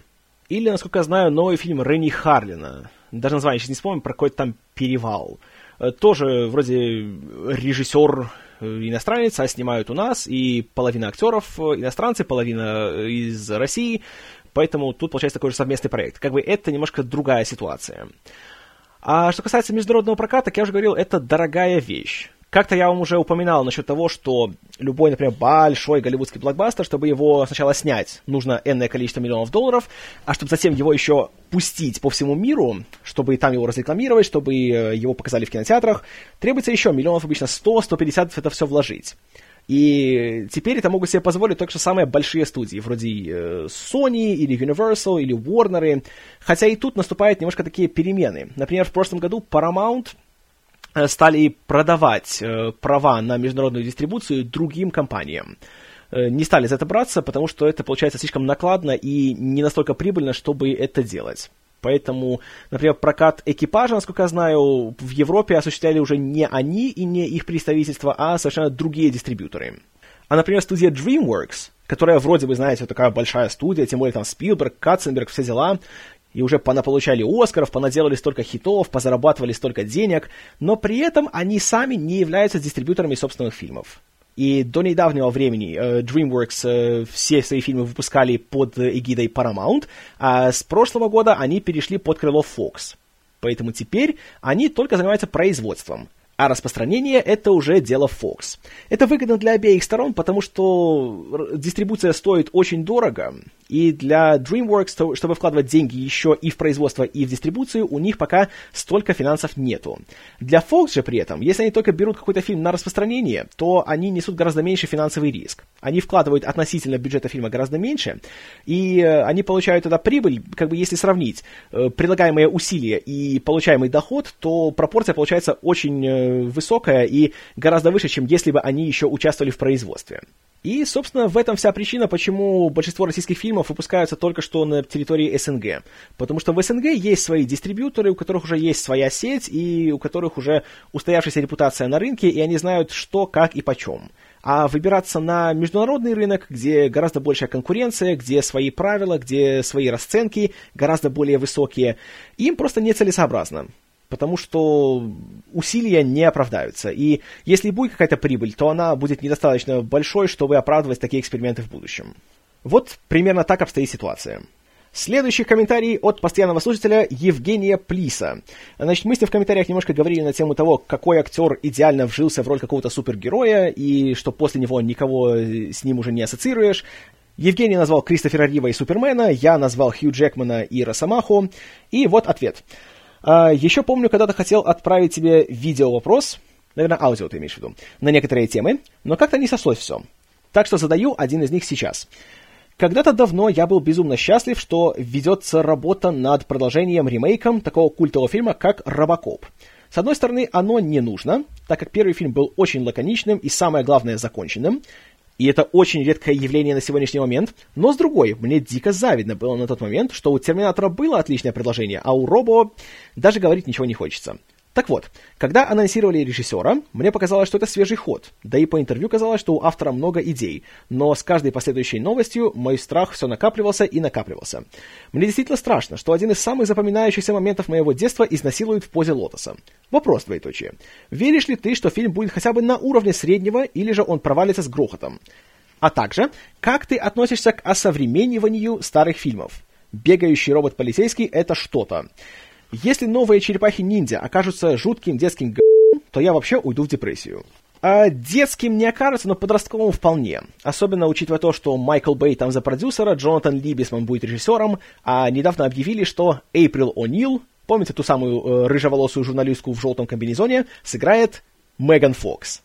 Или, 0.50 0.70
насколько 0.70 1.00
я 1.00 1.04
знаю, 1.04 1.32
новый 1.32 1.58
фильм 1.58 1.82
Ренни 1.82 2.10
Харлина. 2.10 2.92
Даже 3.12 3.34
название 3.34 3.58
сейчас 3.58 3.70
не 3.70 3.74
вспомню, 3.74 4.02
про 4.02 4.14
какой-то 4.14 4.36
там 4.36 4.56
перевал. 4.76 5.40
Э, 5.80 5.90
тоже 5.90 6.46
вроде 6.46 6.76
режиссер 6.78 8.30
э, 8.60 8.66
иностранец, 8.66 9.40
а 9.40 9.48
снимают 9.48 9.90
у 9.90 9.96
нас, 9.96 10.28
и 10.28 10.62
половина 10.76 11.08
актеров 11.08 11.60
э, 11.60 11.64
иностранцы, 11.78 12.24
половина 12.24 13.04
из 13.08 13.50
России, 13.50 14.04
поэтому 14.54 14.94
тут 14.94 15.10
получается 15.10 15.40
такой 15.40 15.50
же 15.50 15.56
совместный 15.56 15.90
проект. 15.90 16.20
Как 16.20 16.34
бы 16.34 16.40
это 16.40 16.72
немножко 16.72 17.02
другая 17.02 17.46
ситуация. 17.46 18.10
А 19.02 19.32
что 19.32 19.42
касается 19.42 19.74
международного 19.74 20.16
проката, 20.16 20.52
как 20.52 20.58
я 20.58 20.64
уже 20.64 20.72
говорил, 20.72 20.94
это 20.94 21.20
дорогая 21.20 21.80
вещь. 21.80 22.30
Как-то 22.52 22.76
я 22.76 22.90
вам 22.90 23.00
уже 23.00 23.18
упоминал 23.18 23.64
насчет 23.64 23.86
того, 23.86 24.10
что 24.10 24.52
любой, 24.78 25.10
например, 25.10 25.34
большой 25.34 26.02
голливудский 26.02 26.42
блокбастер, 26.42 26.84
чтобы 26.84 27.08
его 27.08 27.46
сначала 27.46 27.74
снять, 27.74 28.22
нужно 28.28 28.62
энное 28.66 28.90
количество 28.90 29.22
миллионов 29.22 29.52
долларов, 29.52 29.88
а 30.26 30.34
чтобы 30.34 30.50
затем 30.50 30.76
его 30.76 30.92
еще 30.92 31.30
пустить 31.50 32.02
по 32.02 32.10
всему 32.10 32.36
миру, 32.36 32.84
чтобы 33.04 33.38
там 33.38 33.54
его 33.54 33.68
разрекламировать, 33.68 34.26
чтобы 34.26 34.54
э, 34.54 34.96
его 34.98 35.14
показали 35.14 35.46
в 35.46 35.50
кинотеатрах, 35.50 36.04
требуется 36.42 36.74
еще 36.74 36.92
миллионов 36.92 37.24
обычно 37.24 37.46
100-150 37.46 38.34
это 38.36 38.50
все 38.50 38.66
вложить. 38.66 39.16
И 39.70 40.48
теперь 40.52 40.78
это 40.78 40.90
могут 40.90 41.10
себе 41.10 41.22
позволить 41.22 41.58
только 41.58 41.80
самые 41.80 42.06
большие 42.06 42.46
студии, 42.46 42.80
вроде 42.80 43.08
э, 43.10 43.68
Sony 43.68 44.34
или 44.34 44.60
Universal 44.60 45.22
или 45.22 45.34
Warner. 45.34 46.04
Хотя 46.42 46.68
и 46.68 46.76
тут 46.76 46.98
наступают 46.98 47.40
немножко 47.40 47.64
такие 47.64 47.88
перемены. 47.88 48.50
Например, 48.58 48.84
в 48.84 48.92
прошлом 48.92 49.20
году 49.20 49.42
Paramount 49.50 50.08
стали 51.08 51.56
продавать 51.68 52.42
э, 52.42 52.72
права 52.80 53.22
на 53.22 53.38
международную 53.38 53.84
дистрибуцию 53.84 54.46
другим 54.46 54.92
компаниям. 54.92 55.58
Э, 56.12 56.30
не 56.30 56.44
стали 56.44 56.68
за 56.68 56.76
это 56.76 56.86
браться, 56.86 57.22
потому 57.22 57.48
что 57.48 57.68
это 57.68 57.84
получается 57.84 58.20
слишком 58.20 58.46
накладно 58.46 58.92
и 58.92 59.34
не 59.34 59.64
настолько 59.64 59.94
прибыльно, 59.94 60.34
чтобы 60.34 60.74
это 60.74 61.04
делать. 61.04 61.52
Поэтому, 61.82 62.42
например, 62.70 62.94
прокат 62.94 63.42
экипажа, 63.46 63.96
насколько 63.96 64.22
я 64.22 64.28
знаю, 64.28 64.96
в 65.00 65.10
Европе 65.10 65.58
осуществляли 65.58 66.00
уже 66.00 66.18
не 66.18 66.46
они 66.46 66.90
и 66.90 67.06
не 67.06 67.28
их 67.28 67.46
представительство, 67.46 68.14
а 68.16 68.38
совершенно 68.38 68.70
другие 68.70 69.10
дистрибьюторы. 69.10 69.80
А, 70.28 70.36
например, 70.36 70.62
студия 70.62 70.92
DreamWorks, 70.92 71.72
которая 71.88 72.20
вроде 72.20 72.48
бы, 72.48 72.56
знаете, 72.56 72.86
такая 72.86 73.10
большая 73.10 73.50
студия, 73.50 73.86
тем 73.86 74.00
более 74.00 74.14
там 74.14 74.24
Спилберг, 74.24 74.80
Катценберг, 74.80 75.30
все 75.30 75.44
дела, 75.44 75.80
и 76.34 76.42
уже 76.42 76.60
понаполучали 76.60 77.24
Оскаров, 77.24 77.72
понаделали 77.72 78.16
столько 78.16 78.44
хитов, 78.44 78.90
позарабатывали 78.90 79.52
столько 79.52 79.84
денег, 79.84 80.30
но 80.60 80.76
при 80.76 81.00
этом 81.00 81.30
они 81.34 81.60
сами 81.60 81.96
не 81.96 82.20
являются 82.20 82.60
дистрибьюторами 82.60 83.16
собственных 83.16 83.54
фильмов. 83.54 84.02
И 84.38 84.64
до 84.64 84.82
недавнего 84.82 85.30
времени 85.30 85.78
э, 85.78 86.02
DreamWorks 86.02 86.70
э, 86.70 87.06
все 87.12 87.44
свои 87.44 87.60
фильмы 87.60 87.84
выпускали 87.84 88.38
под 88.38 88.78
эгидой 88.78 89.28
Paramount, 89.28 89.88
а 90.20 90.52
с 90.52 90.64
прошлого 90.64 91.10
года 91.10 91.34
они 91.34 91.60
перешли 91.60 91.98
под 91.98 92.18
крыло 92.18 92.42
Fox. 92.42 92.96
Поэтому 93.42 93.72
теперь 93.72 94.18
они 94.42 94.70
только 94.70 94.98
занимаются 94.98 95.28
производством– 95.28 96.08
а 96.42 96.48
распространение— 96.48 97.20
это 97.22 97.52
уже 97.52 97.82
дело 97.82 98.08
Fox. 98.08 98.58
Это 98.90 99.06
выгодно 99.06 99.38
для 99.38 99.52
обеих 99.52 99.84
сторон, 99.84 100.16
потому 100.16 100.42
что 100.42 101.48
дистрибуция 101.54 102.14
стоит 102.14 102.50
очень 102.52 102.84
дорого, 102.84 103.36
и 103.72 103.94
для 103.94 104.36
DreamWorks, 104.36 105.16
чтобы 105.16 105.34
вкладывать 105.34 105.68
деньги 105.68 105.96
еще 105.96 106.38
и 106.40 106.50
в 106.50 106.58
производство, 106.58 107.04
и 107.04 107.26
в 107.26 107.30
дистрибуцию, 107.30 107.88
у 107.90 108.00
них 108.00 108.18
пока 108.18 108.50
столько 108.74 109.14
финансов 109.14 109.56
нету. 109.56 110.00
Для 110.42 110.60
Fox 110.60 110.94
же 110.94 111.04
при 111.04 111.20
этом, 111.20 111.40
если 111.40 111.64
они 111.64 111.72
только 111.72 111.94
берут 111.94 112.18
какой-то 112.18 112.42
фильм 112.42 112.64
на 112.64 112.74
распространение, 112.74 113.48
то 113.56 113.84
они 113.88 114.10
несут 114.10 114.36
гораздо 114.36 114.62
меньше 114.62 114.88
финансовый 114.88 115.32
риск. 115.32 115.64
Они 115.80 116.02
вкладывают 116.02 116.44
относительно 116.44 116.98
бюджета 116.98 117.30
фильма 117.30 117.50
гораздо 117.50 117.78
меньше, 117.78 118.20
и 118.66 119.00
э, 119.00 119.24
они 119.24 119.42
получают 119.42 119.84
тогда 119.84 119.98
прибыль, 119.98 120.44
как 120.56 120.68
бы 120.68 120.76
если 120.76 120.98
сравнить 120.98 121.44
э, 121.72 121.90
прилагаемые 121.90 122.50
усилия 122.50 122.98
и 122.98 123.40
получаемый 123.40 123.88
доход, 123.88 124.34
то 124.40 124.72
пропорция 124.72 125.14
получается 125.14 125.54
очень 125.62 126.06
э, 126.06 126.31
высокая 126.32 127.06
и 127.06 127.34
гораздо 127.56 127.92
выше, 127.92 128.08
чем 128.08 128.26
если 128.26 128.52
бы 128.52 128.60
они 128.60 128.86
еще 128.86 129.06
участвовали 129.06 129.52
в 129.52 129.58
производстве. 129.58 130.22
И, 130.64 130.86
собственно, 130.86 131.28
в 131.28 131.38
этом 131.38 131.56
вся 131.56 131.72
причина, 131.72 132.08
почему 132.08 132.70
большинство 132.70 133.08
российских 133.08 133.38
фильмов 133.40 133.70
выпускаются 133.70 134.16
только 134.16 134.44
что 134.44 134.64
на 134.66 134.84
территории 134.84 135.36
СНГ. 135.36 135.84
Потому 136.18 136.40
что 136.40 136.54
в 136.54 136.62
СНГ 136.62 136.86
есть 136.86 137.24
свои 137.24 137.46
дистрибьюторы, 137.46 138.12
у 138.12 138.16
которых 138.16 138.44
уже 138.44 138.60
есть 138.60 138.84
своя 138.84 139.10
сеть, 139.10 139.50
и 139.50 139.92
у 139.92 139.98
которых 139.98 140.38
уже 140.38 140.64
устоявшаяся 140.92 141.42
репутация 141.42 141.88
на 141.88 141.98
рынке, 141.98 142.30
и 142.30 142.40
они 142.40 142.58
знают, 142.58 142.92
что, 142.92 143.26
как 143.26 143.56
и 143.56 143.64
почем. 143.64 144.12
А 144.44 144.68
выбираться 144.68 145.20
на 145.20 145.54
международный 145.54 146.14
рынок, 146.14 146.46
где 146.50 146.90
гораздо 146.90 147.20
большая 147.20 147.50
конкуренция, 147.50 148.16
где 148.16 148.44
свои 148.44 148.70
правила, 148.70 149.18
где 149.18 149.64
свои 149.64 149.88
расценки 149.90 150.54
гораздо 150.76 151.10
более 151.10 151.40
высокие, 151.40 151.98
им 152.38 152.56
просто 152.56 152.82
нецелесообразно 152.82 153.68
потому 154.12 154.38
что 154.38 155.10
усилия 155.54 156.04
не 156.04 156.24
оправдаются. 156.24 156.90
И 156.90 157.22
если 157.46 157.72
будет 157.72 157.94
какая-то 157.94 158.18
прибыль, 158.18 158.54
то 158.54 158.70
она 158.70 158.96
будет 158.96 159.24
недостаточно 159.24 159.82
большой, 159.82 160.28
чтобы 160.28 160.58
оправдывать 160.58 161.00
такие 161.00 161.22
эксперименты 161.22 161.64
в 161.64 161.70
будущем. 161.70 162.14
Вот 162.64 163.00
примерно 163.08 163.44
так 163.44 163.64
обстоит 163.64 163.90
ситуация. 163.90 164.44
Следующий 164.94 165.46
комментарий 165.46 165.98
от 165.98 166.20
постоянного 166.20 166.60
слушателя 166.60 167.08
Евгения 167.10 167.78
Плиса. 167.78 168.42
Значит, 168.78 169.06
мы 169.06 169.16
с 169.16 169.22
ним 169.22 169.28
в 169.28 169.32
комментариях 169.32 169.70
немножко 169.70 169.94
говорили 169.94 170.20
на 170.22 170.34
тему 170.34 170.54
того, 170.54 170.78
какой 170.78 171.18
актер 171.18 171.58
идеально 171.64 172.08
вжился 172.08 172.44
в 172.44 172.48
роль 172.50 172.60
какого-то 172.60 172.90
супергероя, 172.90 173.70
и 173.70 174.14
что 174.16 174.34
после 174.34 174.60
него 174.60 174.82
никого 174.82 175.38
с 175.38 175.86
ним 175.86 176.00
уже 176.00 176.12
не 176.12 176.22
ассоциируешь. 176.22 176.84
Евгений 177.38 177.78
назвал 177.78 178.02
Кристофера 178.02 178.44
Рива 178.44 178.68
и 178.68 178.74
Супермена, 178.74 179.32
я 179.32 179.58
назвал 179.58 179.92
Хью 179.92 180.12
Джекмана 180.12 180.64
и 180.64 180.84
Росомаху, 180.84 181.50
и 181.90 182.06
вот 182.06 182.28
ответ. 182.28 182.62
А, 183.24 183.54
еще 183.54 183.84
помню, 183.84 184.10
когда-то 184.10 184.34
хотел 184.34 184.62
отправить 184.62 185.14
тебе 185.14 185.46
видео-вопрос, 185.48 186.40
наверное, 186.76 187.02
аудио 187.02 187.30
ты 187.30 187.38
имеешь 187.38 187.54
в 187.54 187.58
виду, 187.58 187.76
на 188.00 188.10
некоторые 188.10 188.48
темы, 188.48 188.80
но 189.04 189.18
как-то 189.18 189.38
не 189.38 189.48
сослось 189.48 189.78
все. 189.78 190.02
Так 190.52 190.66
что 190.66 190.78
задаю 190.78 191.16
один 191.18 191.44
из 191.44 191.52
них 191.52 191.64
сейчас. 191.64 192.08
Когда-то 192.78 193.14
давно 193.14 193.48
я 193.48 193.68
был 193.68 193.80
безумно 193.80 194.18
счастлив, 194.18 194.60
что 194.60 194.96
ведется 194.98 195.62
работа 195.62 196.10
над 196.12 196.48
продолжением 196.48 197.08
ремейком 197.08 197.62
такого 197.62 197.90
культового 197.90 198.28
фильма, 198.28 198.54
как 198.54 198.82
«Робокоп». 198.86 199.46
С 199.92 199.98
одной 199.98 200.16
стороны, 200.16 200.48
оно 200.52 200.80
не 200.80 201.02
нужно, 201.02 201.44
так 201.68 201.80
как 201.80 201.92
первый 201.92 202.14
фильм 202.14 202.32
был 202.32 202.54
очень 202.56 202.82
лаконичным 202.84 203.38
и, 203.38 203.50
самое 203.50 203.84
главное, 203.84 204.18
законченным. 204.18 204.82
И 205.42 205.48
это 205.48 205.64
очень 205.64 206.04
редкое 206.04 206.36
явление 206.36 206.76
на 206.76 206.82
сегодняшний 206.82 207.20
момент. 207.20 207.56
Но 207.74 207.94
с 207.94 207.98
другой, 207.98 208.36
мне 208.40 208.60
дико 208.60 208.92
завидно 208.92 209.34
было 209.34 209.56
на 209.56 209.66
тот 209.66 209.82
момент, 209.82 210.12
что 210.14 210.32
у 210.32 210.38
Терминатора 210.38 210.88
было 210.88 211.18
отличное 211.18 211.52
предложение, 211.52 212.00
а 212.04 212.14
у 212.14 212.28
Робо 212.28 212.74
даже 213.16 213.40
говорить 213.40 213.66
ничего 213.66 213.86
не 213.86 213.96
хочется. 213.96 214.38
Так 214.74 214.88
вот, 214.88 215.12
когда 215.38 215.68
анонсировали 215.68 216.20
режиссера, 216.20 216.78
мне 216.94 217.12
показалось, 217.12 217.50
что 217.50 217.58
это 217.58 217.66
свежий 217.66 217.98
ход, 217.98 218.32
да 218.44 218.58
и 218.58 218.66
по 218.66 218.80
интервью 218.80 219.10
казалось, 219.10 219.42
что 219.42 219.56
у 219.56 219.64
автора 219.64 219.92
много 219.92 220.22
идей, 220.22 220.64
но 220.90 221.14
с 221.14 221.24
каждой 221.24 221.52
последующей 221.52 222.00
новостью 222.00 222.54
мой 222.56 222.78
страх 222.78 223.12
все 223.12 223.28
накапливался 223.28 223.84
и 223.84 224.00
накапливался. 224.00 224.64
Мне 225.12 225.26
действительно 225.26 225.58
страшно, 225.58 225.98
что 225.98 226.14
один 226.14 226.32
из 226.32 226.40
самых 226.40 226.68
запоминающихся 226.68 227.34
моментов 227.34 227.68
моего 227.68 227.92
детства 227.92 228.24
изнасилуют 228.24 228.86
в 228.86 228.90
позе 228.90 229.12
лотоса. 229.12 229.58
Вопрос, 229.90 230.24
двоеточие. 230.24 230.76
Веришь 231.10 231.50
ли 231.50 231.58
ты, 231.58 231.76
что 231.76 231.90
фильм 231.90 232.14
будет 232.14 232.32
хотя 232.32 232.54
бы 232.54 232.62
на 232.62 232.78
уровне 232.78 233.12
среднего, 233.12 233.64
или 233.64 233.92
же 233.92 234.04
он 234.08 234.20
провалится 234.20 234.62
с 234.62 234.70
грохотом? 234.70 235.20
А 235.82 235.90
также, 235.90 236.32
как 236.62 236.86
ты 236.86 236.96
относишься 236.96 237.52
к 237.52 237.62
осовремениванию 237.66 238.82
старых 238.82 239.18
фильмов? 239.18 239.64
Бегающий 239.92 240.54
робот-полицейский— 240.54 241.26
это 241.32 241.56
что-то. 241.56 242.08
Если 242.72 243.06
новые 243.06 243.42
черепахи-ниндзя 243.42 244.20
окажутся 244.20 244.78
жутким 244.78 245.18
детским 245.18 245.52
г***, 245.52 245.62
то 246.12 246.22
я 246.22 246.32
вообще 246.32 246.58
уйду 246.58 246.84
в 246.84 246.88
депрессию. 246.88 247.46
А 247.82 248.10
детским 248.10 248.78
не 248.78 248.86
окажется, 248.86 249.28
но 249.28 249.36
подростковым 249.36 249.92
вполне. 249.92 250.42
Особенно 250.64 251.08
учитывая 251.08 251.40
то, 251.40 251.52
что 251.52 251.76
Майкл 251.78 252.14
Бэй 252.14 252.36
там 252.36 252.52
за 252.52 252.62
продюсера, 252.62 253.16
Джонатан 253.16 253.60
Либисман 253.60 254.06
будет 254.06 254.24
режиссером, 254.24 254.80
а 255.04 255.30
недавно 255.30 255.66
объявили, 255.66 256.04
что 256.04 256.42
Эйприл 256.54 256.94
О'Нил, 256.96 257.42
помните 257.66 257.94
ту 257.94 258.04
самую 258.04 258.42
э, 258.42 258.68
рыжеволосую 258.68 259.24
журналистку 259.24 259.74
в 259.74 259.82
желтом 259.82 260.06
комбинезоне, 260.06 260.66
сыграет 260.84 261.44
Меган 261.78 262.14
Фокс. 262.14 262.62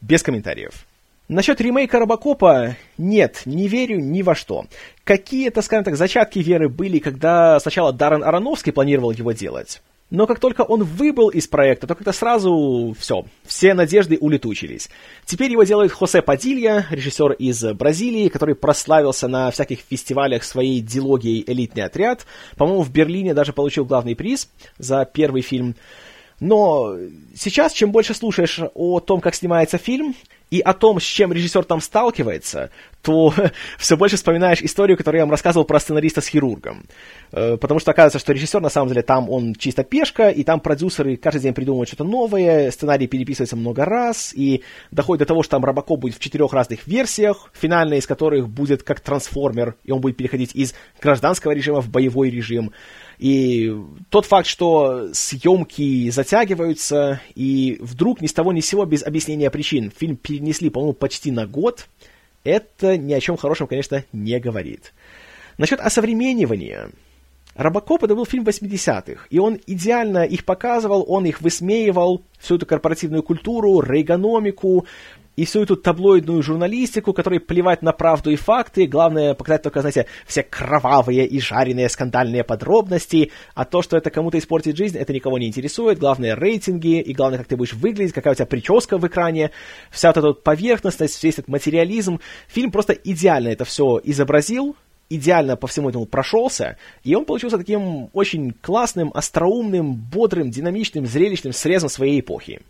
Без 0.00 0.22
комментариев. 0.22 0.86
Насчет 1.30 1.60
ремейка 1.60 2.00
Робокопа 2.00 2.76
нет, 2.98 3.42
не 3.44 3.68
верю 3.68 4.00
ни 4.00 4.20
во 4.22 4.34
что. 4.34 4.64
Какие-то, 5.04 5.62
скажем 5.62 5.84
так, 5.84 5.94
зачатки 5.94 6.40
веры 6.40 6.68
были, 6.68 6.98
когда 6.98 7.60
сначала 7.60 7.92
Даррен 7.92 8.24
Аронофский 8.24 8.72
планировал 8.72 9.12
его 9.12 9.30
делать. 9.30 9.80
Но 10.10 10.26
как 10.26 10.40
только 10.40 10.62
он 10.62 10.82
выбыл 10.82 11.28
из 11.28 11.46
проекта, 11.46 11.86
то 11.86 11.94
как-то 11.94 12.10
сразу 12.10 12.96
все, 12.98 13.26
все 13.44 13.74
надежды 13.74 14.18
улетучились. 14.20 14.90
Теперь 15.24 15.52
его 15.52 15.62
делает 15.62 15.92
Хосе 15.92 16.20
Падилья, 16.20 16.88
режиссер 16.90 17.34
из 17.34 17.62
Бразилии, 17.74 18.26
который 18.26 18.56
прославился 18.56 19.28
на 19.28 19.52
всяких 19.52 19.78
фестивалях 19.88 20.42
своей 20.42 20.80
дилогией 20.80 21.44
«Элитный 21.46 21.84
отряд». 21.84 22.26
По-моему, 22.56 22.82
в 22.82 22.90
Берлине 22.90 23.34
даже 23.34 23.52
получил 23.52 23.84
главный 23.84 24.16
приз 24.16 24.50
за 24.78 25.04
первый 25.04 25.42
фильм. 25.42 25.76
Но 26.40 26.96
сейчас, 27.36 27.72
чем 27.72 27.92
больше 27.92 28.14
слушаешь 28.14 28.60
о 28.74 28.98
том, 28.98 29.20
как 29.20 29.36
снимается 29.36 29.78
фильм, 29.78 30.16
и 30.50 30.60
о 30.60 30.74
том, 30.74 31.00
с 31.00 31.04
чем 31.04 31.32
режиссер 31.32 31.64
там 31.64 31.80
сталкивается, 31.80 32.70
то 33.02 33.32
все 33.78 33.96
больше 33.96 34.16
вспоминаешь 34.16 34.62
историю, 34.62 34.96
которую 34.96 35.20
я 35.20 35.24
вам 35.24 35.30
рассказывал 35.30 35.64
про 35.64 35.78
сценариста 35.80 36.20
с 36.20 36.26
хирургом. 36.26 36.84
Э, 37.32 37.56
потому 37.56 37.80
что 37.80 37.92
оказывается, 37.92 38.18
что 38.18 38.32
режиссер 38.32 38.60
на 38.60 38.68
самом 38.68 38.88
деле 38.88 39.02
там 39.02 39.30
он 39.30 39.54
чисто 39.54 39.84
пешка, 39.84 40.28
и 40.30 40.42
там 40.42 40.60
продюсеры 40.60 41.16
каждый 41.16 41.42
день 41.42 41.54
придумывают 41.54 41.88
что-то 41.88 42.04
новое, 42.04 42.70
сценарий 42.70 43.06
переписывается 43.06 43.56
много 43.56 43.84
раз, 43.84 44.32
и 44.34 44.62
доходит 44.90 45.20
до 45.20 45.26
того, 45.26 45.42
что 45.42 45.52
там 45.52 45.64
Робокоп 45.64 46.00
будет 46.00 46.16
в 46.16 46.20
четырех 46.20 46.52
разных 46.52 46.86
версиях, 46.86 47.50
финальная 47.54 47.98
из 47.98 48.06
которых 48.06 48.48
будет 48.48 48.82
как 48.82 49.00
трансформер, 49.00 49.76
и 49.84 49.92
он 49.92 50.00
будет 50.00 50.16
переходить 50.16 50.54
из 50.54 50.74
гражданского 51.00 51.52
режима 51.52 51.80
в 51.80 51.88
боевой 51.88 52.30
режим. 52.30 52.72
И 53.20 53.70
тот 54.08 54.24
факт, 54.24 54.46
что 54.46 55.10
съемки 55.12 56.08
затягиваются, 56.08 57.20
и 57.34 57.76
вдруг 57.82 58.22
ни 58.22 58.26
с 58.26 58.32
того 58.32 58.50
ни 58.54 58.60
с 58.60 58.66
сего 58.66 58.86
без 58.86 59.02
объяснения 59.02 59.50
причин 59.50 59.92
фильм 59.94 60.16
перенесли, 60.16 60.70
по-моему, 60.70 60.94
почти 60.94 61.30
на 61.30 61.46
год, 61.46 61.86
это 62.44 62.96
ни 62.96 63.12
о 63.12 63.20
чем 63.20 63.36
хорошем, 63.36 63.66
конечно, 63.66 64.04
не 64.14 64.40
говорит. 64.40 64.94
Насчет 65.58 65.80
осовременивания. 65.80 66.88
Робокоп 67.56 68.04
это 68.04 68.14
был 68.14 68.24
фильм 68.24 68.44
80-х, 68.44 69.26
и 69.28 69.38
он 69.38 69.60
идеально 69.66 70.24
их 70.24 70.46
показывал, 70.46 71.04
он 71.06 71.26
их 71.26 71.42
высмеивал, 71.42 72.22
всю 72.38 72.56
эту 72.56 72.64
корпоративную 72.64 73.22
культуру, 73.22 73.82
рейгономику, 73.82 74.86
и 75.40 75.46
всю 75.46 75.62
эту 75.62 75.74
таблоидную 75.74 76.42
журналистику, 76.42 77.14
которой 77.14 77.40
плевать 77.40 77.80
на 77.80 77.92
правду 77.92 78.30
и 78.30 78.36
факты, 78.36 78.86
главное 78.86 79.32
показать 79.32 79.62
только, 79.62 79.80
знаете, 79.80 80.04
все 80.26 80.42
кровавые 80.42 81.26
и 81.26 81.40
жареные 81.40 81.88
скандальные 81.88 82.44
подробности, 82.44 83.32
а 83.54 83.64
то, 83.64 83.80
что 83.80 83.96
это 83.96 84.10
кому-то 84.10 84.38
испортит 84.38 84.76
жизнь, 84.76 84.98
это 84.98 85.14
никого 85.14 85.38
не 85.38 85.46
интересует, 85.46 85.98
главное 85.98 86.36
рейтинги, 86.36 87.00
и 87.00 87.14
главное, 87.14 87.38
как 87.38 87.46
ты 87.46 87.56
будешь 87.56 87.72
выглядеть, 87.72 88.12
какая 88.12 88.32
у 88.32 88.34
тебя 88.34 88.44
прическа 88.44 88.98
в 88.98 89.06
экране, 89.06 89.50
вся 89.90 90.08
вот 90.12 90.18
эта 90.18 90.32
поверхностность, 90.34 91.24
весь 91.24 91.38
этот 91.38 91.48
материализм. 91.48 92.20
Фильм 92.48 92.70
просто 92.70 92.92
идеально 92.92 93.48
это 93.48 93.64
все 93.64 93.98
изобразил, 94.04 94.76
идеально 95.08 95.56
по 95.56 95.68
всему 95.68 95.88
этому 95.88 96.04
прошелся, 96.04 96.76
и 97.02 97.14
он 97.14 97.24
получился 97.24 97.56
таким 97.56 98.10
очень 98.12 98.52
классным, 98.60 99.10
остроумным, 99.14 99.94
бодрым, 99.94 100.50
динамичным, 100.50 101.06
зрелищным 101.06 101.54
срезом 101.54 101.88
своей 101.88 102.20
эпохи. 102.20 102.60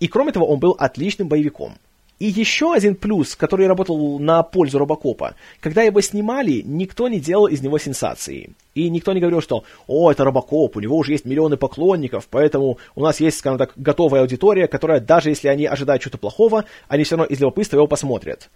И 0.00 0.08
кроме 0.08 0.32
того, 0.32 0.46
он 0.46 0.58
был 0.58 0.74
отличным 0.78 1.28
боевиком. 1.28 1.74
И 2.18 2.26
еще 2.26 2.72
один 2.72 2.94
плюс, 2.94 3.36
который 3.36 3.66
работал 3.66 4.18
на 4.18 4.42
пользу 4.42 4.78
Робокопа. 4.78 5.34
Когда 5.60 5.82
его 5.82 6.00
снимали, 6.00 6.62
никто 6.64 7.08
не 7.08 7.20
делал 7.20 7.46
из 7.46 7.60
него 7.60 7.78
сенсации. 7.78 8.54
И 8.74 8.88
никто 8.88 9.12
не 9.12 9.20
говорил, 9.20 9.42
что 9.42 9.64
«О, 9.86 10.10
это 10.10 10.24
Робокоп, 10.24 10.76
у 10.76 10.80
него 10.80 10.96
уже 10.96 11.12
есть 11.12 11.26
миллионы 11.26 11.56
поклонников, 11.56 12.26
поэтому 12.30 12.78
у 12.94 13.02
нас 13.02 13.20
есть, 13.20 13.38
скажем 13.38 13.58
так, 13.58 13.72
готовая 13.76 14.22
аудитория, 14.22 14.66
которая, 14.66 15.00
даже 15.00 15.28
если 15.30 15.48
они 15.48 15.66
ожидают 15.66 16.02
чего-то 16.02 16.18
плохого, 16.18 16.64
они 16.88 17.04
все 17.04 17.16
равно 17.16 17.26
из 17.26 17.40
любопытства 17.40 17.76
его 17.76 17.86
посмотрят». 17.86 18.48